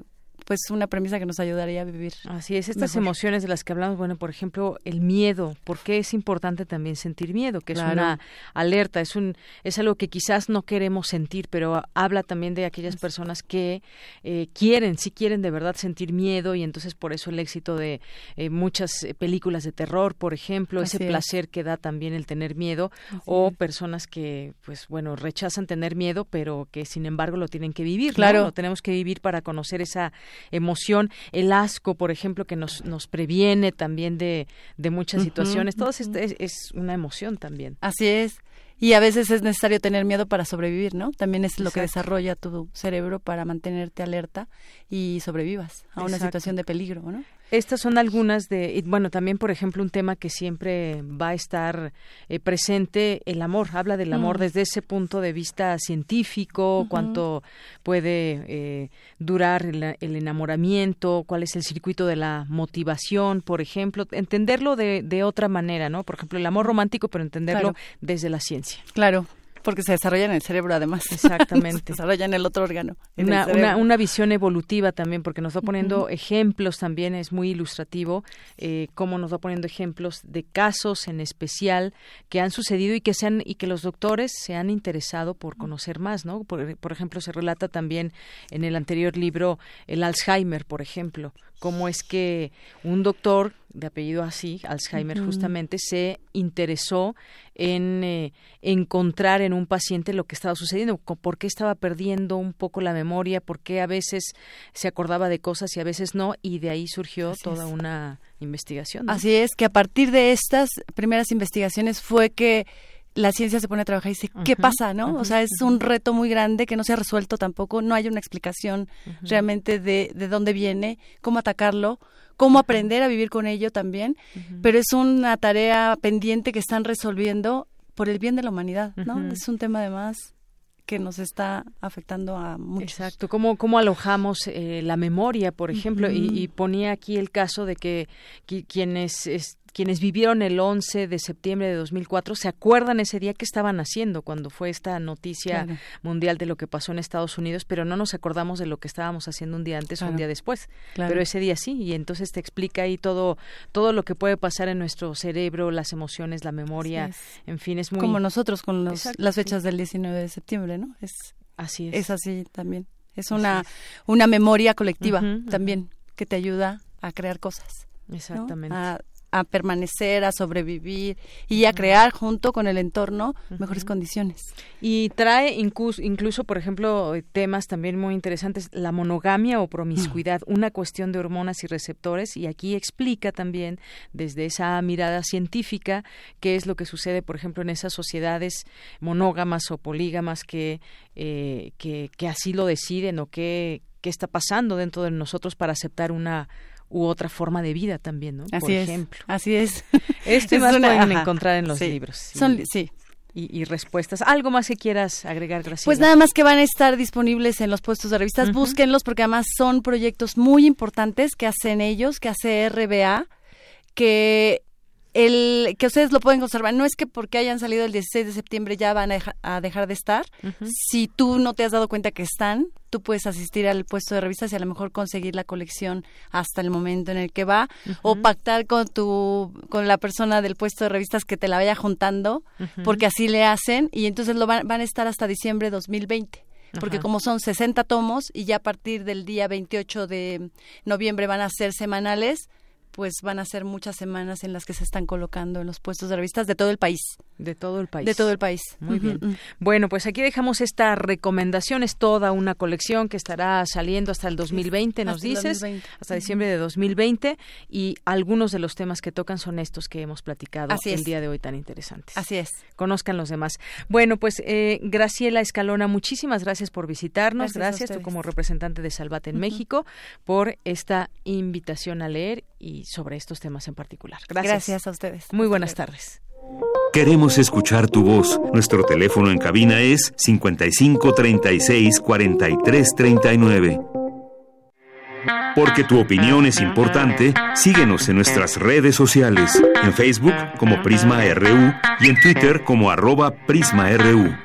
pues 0.48 0.62
una 0.70 0.88
premisa 0.88 1.20
que 1.20 1.26
nos 1.26 1.42
ayudaría 1.42 1.82
a 1.82 1.84
vivir. 1.84 2.14
Así 2.24 2.56
es, 2.56 2.70
estas 2.70 2.96
emociones 2.96 3.44
de 3.44 3.50
las 3.50 3.66
que 3.66 3.74
hablamos, 3.74 3.98
bueno, 3.98 4.16
por 4.16 4.30
ejemplo, 4.30 4.80
el 4.86 5.02
miedo, 5.02 5.58
¿por 5.66 5.78
qué 5.78 5.98
es 5.98 6.14
importante 6.14 6.66
también 6.66 6.96
sentir 6.96 7.34
miedo? 7.34 7.60
Que 7.60 7.74
es 7.74 7.80
una 7.80 8.18
alerta, 8.54 9.02
es 9.02 9.18
un 9.18 9.36
es 9.66 9.78
algo 9.78 9.96
que 9.96 10.08
quizás 10.08 10.48
no 10.48 10.62
queremos 10.62 11.08
sentir, 11.08 11.50
pero 11.50 11.84
habla 11.94 12.24
también 12.24 12.54
de 12.54 12.64
aquellas 12.64 12.96
personas 12.96 13.44
que 13.44 13.84
eh, 14.24 14.48
quieren, 14.54 14.98
sí 14.98 15.12
quieren 15.12 15.42
de 15.42 15.52
verdad 15.52 15.76
sentir 15.76 16.14
miedo 16.14 16.56
y 16.56 16.64
entonces 16.64 16.96
por 16.96 17.12
eso 17.12 17.30
el 17.30 17.40
éxito 17.40 17.76
de 17.76 18.00
eh, 18.38 18.50
muchas 18.50 19.04
eh, 19.04 19.14
películas 19.14 19.66
de 19.66 19.74
terror, 19.74 20.16
por 20.16 20.34
ejemplo, 20.34 20.82
ese 20.82 21.00
placer 21.00 21.50
que 21.50 21.64
da 21.64 21.76
también 21.76 22.14
el 22.14 22.26
tener 22.26 22.56
miedo 22.56 22.90
o 23.26 23.52
personas 23.52 24.08
que 24.08 24.54
pues 24.64 24.88
bueno, 24.88 25.18
rechazan 25.18 25.68
tener 25.68 25.98
miedo, 25.98 26.24
pero 26.24 26.70
que 26.72 26.86
sin 26.86 27.06
embargo 27.06 27.36
lo 27.36 27.50
tienen 27.50 27.74
que 27.74 27.84
vivir, 27.84 28.14
claro, 28.14 28.44
lo 28.44 28.54
tenemos 28.54 28.82
que 28.82 28.92
vivir 28.92 29.20
para 29.20 29.42
conocer 29.42 29.82
esa 29.82 30.14
emoción, 30.52 31.10
el 31.32 31.52
asco, 31.52 31.96
por 31.96 32.12
ejemplo, 32.12 32.46
que 32.46 32.56
nos, 32.56 32.84
nos 32.86 33.08
previene 33.08 33.72
también 33.72 34.18
de, 34.18 34.48
de 34.78 34.90
muchas 34.90 35.24
situaciones. 35.24 35.76
Todo 35.76 35.90
esto 35.90 36.18
es, 36.18 36.72
una 36.74 36.94
emoción 36.94 37.38
también. 37.38 37.78
Así 37.82 38.08
es. 38.08 38.38
Y 38.80 38.94
a 38.94 39.00
veces 39.00 39.32
es 39.32 39.42
necesario 39.42 39.80
tener 39.80 40.06
miedo 40.06 40.28
para 40.28 40.46
sobrevivir, 40.46 40.94
¿no? 40.94 41.12
También 41.12 41.46
es 41.46 41.60
lo 41.60 41.72
que 41.72 41.82
desarrolla 41.82 42.36
tu 42.36 42.70
cerebro 42.74 43.20
para 43.20 43.44
mantenerte 43.44 44.04
alerta 44.04 44.48
y 44.88 45.20
sobrevivas 45.24 45.86
a 45.94 46.04
una 46.04 46.20
situación 46.20 46.56
de 46.56 46.64
peligro, 46.64 47.02
¿no? 47.02 47.24
Estas 47.50 47.80
son 47.80 47.98
algunas 47.98 48.50
de, 48.50 48.84
bueno, 48.86 49.10
también 49.10 49.38
por 49.38 49.52
ejemplo 49.52 49.82
un 49.82 49.90
tema 49.90 50.16
que 50.16 50.30
siempre 50.30 51.02
va 51.02 51.30
a 51.30 51.34
estar 51.34 51.94
eh, 52.28 52.40
presente, 52.40 53.22
el 53.26 53.42
amor, 53.42 53.70
habla 53.74 53.96
del 53.96 54.12
amor 54.12 54.38
mm. 54.38 54.42
desde 54.42 54.62
ese 54.62 54.82
punto 54.82 55.22
de 55.22 55.32
vista 55.32 55.78
científico, 55.80 56.88
cuánto 56.90 57.44
puede 57.84 58.44
eh, 58.48 58.90
durar 59.18 59.66
el, 59.66 59.96
enamoramiento, 60.02 61.24
cuál 61.26 61.44
es 61.44 61.56
el 61.56 61.64
circuito 61.64 62.06
de 62.06 62.18
la 62.18 62.46
motivación, 62.50 63.42
por 63.42 63.62
ejemplo, 63.62 64.06
entenderlo 64.12 64.76
de, 64.76 65.02
de 65.04 65.24
otra 65.24 65.48
manera, 65.48 65.90
¿no? 65.90 66.04
Por 66.04 66.16
ejemplo, 66.16 66.40
el 66.40 66.46
amor 66.46 66.66
romántico, 66.66 67.08
pero 67.08 67.24
entenderlo 67.24 67.76
desde 68.02 68.30
la 68.30 68.42
ciencia. 68.42 68.80
Claro, 68.94 69.26
porque 69.68 69.84
se 69.84 69.92
desarrolla 69.92 70.24
en 70.24 70.32
el 70.32 70.42
cerebro 70.42 70.74
además. 70.74 71.04
Exactamente. 71.12 71.82
se 71.88 71.92
desarrolla 71.92 72.24
en 72.24 72.34
el 72.34 72.46
otro 72.46 72.64
órgano. 72.64 72.96
Una, 73.18 73.76
una, 73.76 73.98
visión 73.98 74.32
evolutiva 74.32 74.94
también, 74.94 75.24
porque 75.24 75.42
nos 75.42 75.58
va 75.58 75.60
poniendo 75.60 76.08
ejemplos 76.08 76.78
también, 76.78 77.14
es 77.16 77.34
muy 77.34 77.50
ilustrativo, 77.50 78.24
eh, 78.58 78.88
cómo 78.94 79.18
nos 79.18 79.34
va 79.34 79.40
poniendo 79.40 79.68
ejemplos 79.68 80.22
de 80.24 80.44
casos 80.44 81.10
en 81.10 81.20
especial 81.20 81.94
que 82.30 82.40
han 82.40 82.52
sucedido 82.52 82.96
y 82.96 83.02
que, 83.02 83.14
se 83.14 83.28
y 83.44 83.56
que 83.56 83.68
los 83.68 83.82
doctores 83.82 84.32
se 84.42 84.56
han 84.56 84.70
interesado 84.70 85.34
por 85.34 85.58
conocer 85.58 86.00
más, 86.00 86.26
¿no? 86.26 86.46
Por, 86.46 86.78
por 86.78 86.94
ejemplo, 86.94 87.20
se 87.20 87.34
relata 87.34 87.68
también 87.68 88.14
en 88.52 88.64
el 88.64 88.74
anterior 88.74 89.18
libro 89.18 89.60
el 89.86 90.02
Alzheimer, 90.02 90.64
por 90.64 90.82
ejemplo, 90.82 91.34
cómo 91.60 91.90
es 91.90 92.04
que 92.04 92.54
un 92.86 93.04
doctor 93.04 93.52
de 93.70 93.88
apellido 93.88 94.24
así, 94.24 94.62
Alzheimer 94.68 95.20
justamente, 95.20 95.78
se 95.80 96.20
interesó 96.34 97.16
en 97.54 98.04
eh, 98.04 98.34
encontrar 98.62 99.42
en 99.42 99.54
un 99.54 99.66
paciente 99.66 100.14
lo 100.14 100.24
que 100.24 100.36
estaba 100.36 100.56
sucediendo, 100.56 100.98
por 100.98 101.38
qué 101.38 101.48
estaba 101.48 101.76
perdiendo 101.76 102.38
un 102.38 102.54
poco 102.54 102.82
la 102.82 102.94
memoria, 102.94 103.42
por 103.42 103.60
qué 103.60 103.82
a 103.82 103.88
veces 103.88 104.34
se 104.74 104.88
acordaba 104.88 105.30
de 105.30 105.40
cosas 105.40 105.76
y 105.76 105.80
a 105.80 105.84
veces 105.84 106.16
no, 106.16 106.34
y 106.42 106.60
de 106.60 106.70
ahí 106.70 106.88
surgió 106.88 107.34
toda 107.44 107.68
una 107.68 108.20
investigación. 108.40 109.10
Así 109.10 109.34
es, 109.34 109.56
que 109.56 109.66
a 109.66 109.70
partir 109.70 110.12
de 110.12 110.32
estas 110.32 110.70
primeras 110.96 111.32
investigaciones 111.32 112.02
fue 112.02 112.30
que 112.30 112.66
la 113.16 113.32
ciencia 113.32 113.60
se 113.60 113.68
pone 113.68 113.82
a 113.82 113.86
trabajar 113.86 114.12
y 114.12 114.14
dice, 114.14 114.30
¿qué 114.46 114.56
pasa? 114.56 114.94
¿no? 114.94 115.16
o 115.16 115.26
sea, 115.26 115.42
es 115.42 115.62
un 115.62 115.80
reto 115.80 116.14
muy 116.14 116.30
grande 116.30 116.66
que 116.66 116.76
no 116.76 116.84
se 116.84 116.94
ha 116.94 116.96
resuelto 116.96 117.38
tampoco, 117.38 117.82
no 117.82 117.96
hay 117.96 118.08
una 118.08 118.20
explicación 118.20 118.88
realmente 119.22 119.80
de, 119.80 120.12
de 120.14 120.28
dónde 120.28 120.54
viene, 120.54 121.00
cómo 121.22 121.40
atacarlo, 121.40 122.00
cómo 122.38 122.60
aprender 122.60 123.04
a 123.04 123.08
vivir 123.08 123.30
con 123.30 123.48
ello 123.48 123.72
también, 123.72 124.16
pero 124.62 124.78
es 124.78 124.94
una 124.94 125.36
tarea 125.38 125.98
pendiente 126.00 126.52
que 126.52 126.60
están 126.60 126.84
resolviendo 126.84 127.68
por 127.96 128.08
el 128.08 128.20
bien 128.20 128.36
de 128.36 128.44
la 128.44 128.52
humanidad, 128.52 128.96
¿no? 128.96 129.28
Es 129.32 129.48
un 129.48 129.58
tema 129.58 129.80
además 129.80 130.36
que 130.86 131.00
nos 131.00 131.20
está 131.20 131.66
afectando 131.82 132.38
a 132.38 132.58
muchos. 132.58 132.92
Exacto, 132.92 133.28
cómo, 133.28 133.58
cómo 133.58 133.78
alojamos 133.78 134.48
eh, 134.48 134.82
la 134.84 134.96
memoria, 134.96 135.52
por 135.52 135.70
ejemplo, 135.70 136.10
y, 136.10 136.48
ponía 136.48 136.94
aquí 136.94 137.18
el 137.18 137.30
caso 137.30 137.66
de 137.66 137.76
que, 137.76 138.08
quienes 138.68 139.28
quienes 139.74 140.00
vivieron 140.00 140.42
el 140.42 140.60
11 140.60 141.08
de 141.08 141.20
septiembre 141.20 141.68
de 141.68 141.76
2004 141.76 142.36
se 142.36 142.48
acuerdan 142.48 143.00
ese 143.00 143.20
día 143.20 143.34
que 143.34 143.46
estaban 143.46 143.80
haciendo 143.80 144.22
cuando 144.22 144.50
fue 144.50 144.70
esta 144.70 145.00
noticia 145.00 145.68
mundial 146.02 146.38
de 146.38 146.46
lo 146.46 146.56
que 146.56 146.68
pasó 146.68 146.92
en 146.92 147.00
Estados 147.00 147.38
Unidos, 147.38 147.66
pero 147.66 147.86
no 147.86 147.98
nos 147.98 148.14
acordamos 148.14 148.60
de 148.60 148.66
lo 148.66 148.78
que 148.78 148.88
estábamos 148.88 149.28
haciendo 149.28 149.58
un 149.58 149.64
día 149.64 149.78
antes 149.78 150.02
o 150.02 150.08
un 150.08 150.16
día 150.16 150.28
después. 150.28 150.70
Pero 150.96 151.22
ese 151.22 151.40
día 151.40 151.56
sí, 151.56 151.74
y 151.74 151.94
entonces 151.94 152.32
te 152.32 152.40
explica 152.40 152.84
ahí 152.84 152.98
todo 152.98 153.38
todo 153.72 153.94
lo 153.94 154.04
que 154.04 154.16
puede 154.16 154.38
pasar 154.38 154.70
en 154.70 154.80
nuestro 154.80 155.14
cerebro, 155.16 155.72
las 155.72 155.94
emociones, 155.94 156.44
la 156.44 156.52
memoria, 156.52 157.12
en 157.46 157.60
fin, 157.60 157.80
es 157.80 157.92
muy 157.92 158.02
como 158.02 158.20
nosotros 158.20 158.62
con 158.62 158.86
las 158.86 159.36
fechas 159.36 159.64
del 159.64 159.78
19 159.78 160.20
de 160.20 160.30
septiembre, 160.30 160.78
¿no? 160.78 160.96
Es 161.02 161.36
así 161.56 161.90
es. 161.90 161.94
Es 161.94 162.10
así 162.10 162.46
también. 162.52 162.88
Es 163.16 163.32
una 163.32 163.64
una 164.06 164.28
memoria 164.28 164.74
colectiva 164.74 165.22
también 165.50 165.90
que 166.16 166.26
te 166.26 166.36
ayuda 166.36 166.82
a 167.02 167.12
crear 167.12 167.40
cosas. 167.40 167.88
Exactamente 168.12 168.76
a 168.76 169.00
permanecer, 169.44 170.24
a 170.24 170.32
sobrevivir 170.32 171.18
y 171.48 171.66
a 171.66 171.74
crear 171.74 172.12
junto 172.12 172.54
con 172.54 172.68
el 172.68 172.78
entorno 172.78 173.36
mejores 173.60 173.86
condiciones. 173.86 174.42
Y 174.82 175.10
trae 175.10 175.54
incluso, 175.54 176.02
incluso, 176.02 176.44
por 176.44 176.58
ejemplo, 176.58 177.14
temas 177.32 177.68
también 177.68 178.00
muy 178.00 178.14
interesantes, 178.14 178.70
la 178.72 178.92
monogamia 178.92 179.62
o 179.62 179.68
promiscuidad, 179.68 180.42
una 180.46 180.72
cuestión 180.72 181.12
de 181.12 181.20
hormonas 181.20 181.64
y 181.64 181.68
receptores, 181.68 182.38
y 182.38 182.48
aquí 182.48 182.76
explica 182.76 183.32
también 183.32 183.80
desde 184.14 184.46
esa 184.46 184.82
mirada 184.82 185.24
científica 185.24 186.04
qué 186.40 186.56
es 186.56 186.66
lo 186.66 186.76
que 186.76 186.86
sucede, 186.86 187.22
por 187.22 187.36
ejemplo, 187.36 187.62
en 187.62 187.70
esas 187.70 187.94
sociedades 187.94 188.66
monógamas 189.00 189.72
o 189.72 189.78
polígamas 189.78 190.44
que, 190.44 190.82
eh, 191.16 191.72
que, 191.78 192.10
que 192.18 192.28
así 192.28 192.54
lo 192.54 192.66
deciden 192.66 193.20
o 193.20 193.28
qué, 193.28 193.82
qué 194.02 194.10
está 194.10 194.28
pasando 194.28 194.76
dentro 194.76 195.04
de 195.04 195.12
nosotros 195.12 195.56
para 195.56 195.74
aceptar 195.74 196.12
una 196.12 196.50
u 196.90 197.04
otra 197.04 197.30
forma 197.30 197.62
de 197.62 197.74
vida 197.74 197.98
también, 197.98 198.38
¿no? 198.38 198.46
Así 198.46 198.60
Por 198.60 198.72
es, 198.72 198.90
ejemplo. 198.90 199.20
Así 199.28 199.56
es. 199.56 199.84
Este 200.26 200.60
más 200.60 200.78
pueden 200.78 201.12
encontrar 201.12 201.58
en 201.58 201.68
los 201.68 201.80
libros. 201.80 202.18
Son, 202.18 202.62
sí. 202.66 202.92
Y, 203.34 203.66
respuestas. 203.66 204.24
¿Algo 204.24 204.50
más 204.50 204.68
que 204.68 204.76
quieras 204.76 205.24
agregar, 205.24 205.62
Graciela? 205.62 205.86
Pues 205.86 206.00
nada 206.00 206.16
más 206.16 206.32
que 206.34 206.42
van 206.42 206.58
a 206.58 206.64
estar 206.64 206.98
disponibles 206.98 207.62
en 207.62 207.70
los 207.70 207.82
puestos 207.82 208.10
de 208.10 208.18
revistas. 208.18 208.52
Búsquenlos 208.52 209.04
porque 209.04 209.22
además 209.22 209.46
son 209.56 209.84
proyectos 209.84 210.38
muy 210.38 210.66
importantes 210.66 211.36
que 211.36 211.46
hacen 211.46 211.80
ellos, 211.80 212.20
que 212.20 212.30
hace 212.30 212.68
RBA, 212.68 213.28
que 213.94 214.64
el 215.18 215.76
que 215.80 215.88
ustedes 215.88 216.12
lo 216.12 216.20
pueden 216.20 216.40
conservar. 216.40 216.76
No 216.76 216.86
es 216.86 216.96
que 216.96 217.08
porque 217.08 217.40
hayan 217.40 217.58
salido 217.60 217.84
el 217.84 217.92
16 217.92 218.28
de 218.28 218.32
septiembre 218.34 218.78
ya 218.78 218.94
van 218.94 219.12
a, 219.42 219.62
dejar 219.62 219.88
de 219.88 219.96
estar. 219.96 220.28
Si 220.64 221.08
tú 221.08 221.40
no 221.40 221.56
te 221.56 221.64
has 221.64 221.72
dado 221.72 221.88
cuenta 221.88 222.12
que 222.12 222.22
están, 222.22 222.68
tú 222.92 223.02
puedes 223.02 223.26
asistir 223.26 223.68
al 223.68 223.84
puesto 223.86 224.14
de 224.14 224.22
revistas 224.22 224.54
y 224.54 224.56
a 224.56 224.60
lo 224.60 224.68
mejor 224.68 224.92
conseguir 224.92 225.34
la 225.34 225.44
colección 225.44 226.06
hasta 226.30 226.62
el 226.62 226.70
momento 226.70 227.10
en 227.10 227.18
el 227.18 227.32
que 227.32 227.46
va 227.46 227.68
o 228.04 228.18
pactar 228.18 228.68
con 228.68 228.88
tu 228.88 229.52
con 229.70 229.88
la 229.88 229.98
persona 229.98 230.44
del 230.44 230.56
puesto 230.56 230.86
de 230.86 230.90
revistas 230.90 231.26
que 231.26 231.36
te 231.36 231.48
la 231.48 231.58
vaya 231.58 231.74
juntando, 231.74 232.44
porque 232.84 233.08
así 233.08 233.28
le 233.28 233.44
hacen 233.44 233.90
y 233.92 234.06
entonces 234.06 234.36
lo 234.36 234.46
van, 234.46 234.68
van 234.68 234.82
a 234.82 234.84
estar 234.84 235.08
hasta 235.08 235.26
diciembre 235.26 235.68
de 235.68 235.72
2020 235.72 236.46
porque 236.80 237.00
como 237.00 237.20
son 237.20 237.40
60 237.40 237.84
tomos 237.84 238.26
y 238.34 238.46
ya 238.46 238.58
a 238.58 238.60
partir 238.60 239.04
del 239.04 239.26
día 239.26 239.48
28 239.48 240.08
de 240.08 240.50
noviembre 240.86 241.28
van 241.28 241.42
a 241.42 241.50
ser 241.50 241.74
semanales, 241.74 242.50
pues 242.98 243.22
van 243.22 243.38
a 243.38 243.46
ser 243.46 243.64
muchas 243.64 243.96
semanas 243.96 244.44
en 244.44 244.54
las 244.54 244.66
que 244.66 244.74
se 244.74 244.84
están 244.84 245.06
colocando 245.06 245.62
en 245.62 245.68
los 245.68 245.80
puestos 245.80 246.10
de 246.10 246.16
revistas 246.16 246.48
de 246.48 246.56
todo 246.56 246.72
el 246.72 246.80
país. 246.80 247.00
De 247.38 247.54
todo 247.54 247.80
el 247.80 247.86
país. 247.86 248.08
De 248.08 248.16
todo 248.16 248.32
el 248.32 248.40
país. 248.40 248.60
Muy 248.80 248.98
bien. 248.98 249.38
Bueno, 249.60 249.88
pues 249.88 250.08
aquí 250.08 250.24
dejamos 250.24 250.62
esta 250.62 250.96
recomendación. 250.96 251.84
Es 251.84 251.98
toda 251.98 252.32
una 252.32 252.56
colección 252.56 253.08
que 253.08 253.16
estará 253.16 253.64
saliendo 253.68 254.12
hasta 254.12 254.28
el 254.28 254.36
2020, 254.36 255.06
nos 255.06 255.22
dices. 255.22 255.64
Hasta 256.00 256.16
diciembre 256.16 256.48
de 256.48 256.58
2020. 256.58 257.38
Y 257.70 257.98
algunos 258.04 258.52
de 258.52 258.58
los 258.58 258.74
temas 258.74 259.00
que 259.02 259.12
tocan 259.12 259.38
son 259.38 259.60
estos 259.60 259.88
que 259.90 260.02
hemos 260.02 260.24
platicado 260.24 260.76
el 260.84 261.04
día 261.04 261.22
de 261.22 261.28
hoy 261.28 261.38
tan 261.38 261.54
interesantes. 261.54 262.18
Así 262.18 262.38
es. 262.38 262.50
Conozcan 262.76 263.16
los 263.16 263.30
demás. 263.30 263.60
Bueno, 263.90 264.18
pues 264.18 264.42
eh, 264.44 264.80
Graciela 264.82 265.42
Escalona, 265.42 265.86
muchísimas 265.86 266.44
gracias 266.44 266.72
por 266.72 266.88
visitarnos. 266.88 267.54
Gracias, 267.54 267.92
tú 267.92 268.02
como 268.02 268.24
representante 268.24 268.82
de 268.82 268.90
Salvate 268.90 269.30
en 269.30 269.38
México 269.38 269.86
por 270.26 270.58
esta 270.64 271.12
invitación 271.26 272.02
a 272.02 272.10
leer 272.10 272.44
y 272.60 272.86
sobre 272.88 273.18
estos 273.18 273.40
temas 273.40 273.68
en 273.68 273.76
particular. 273.76 274.20
Gracias. 274.28 274.54
Gracias 274.54 274.88
a 274.88 274.92
ustedes. 274.92 275.28
Muy 275.32 275.48
buenas 275.48 275.74
tardes. 275.74 276.22
Queremos 276.94 277.38
escuchar 277.38 277.90
tu 277.90 278.04
voz. 278.04 278.40
Nuestro 278.54 278.84
teléfono 278.84 279.30
en 279.30 279.38
cabina 279.38 279.82
es 279.82 280.14
55 280.18 281.14
36 281.14 282.00
43 282.00 282.96
39. 282.96 283.80
Porque 285.56 285.84
tu 285.84 286.00
opinión 286.00 286.46
es 286.46 286.62
importante, 286.62 287.34
síguenos 287.56 288.08
en 288.10 288.16
nuestras 288.16 288.58
redes 288.58 288.96
sociales, 288.96 289.62
en 289.84 289.92
Facebook 289.92 290.36
como 290.58 290.82
Prisma 290.84 291.24
RU 291.34 291.74
y 292.00 292.10
en 292.10 292.22
Twitter 292.22 292.64
como 292.64 292.92
arroba 292.92 293.32
PrismaRU. 293.32 294.36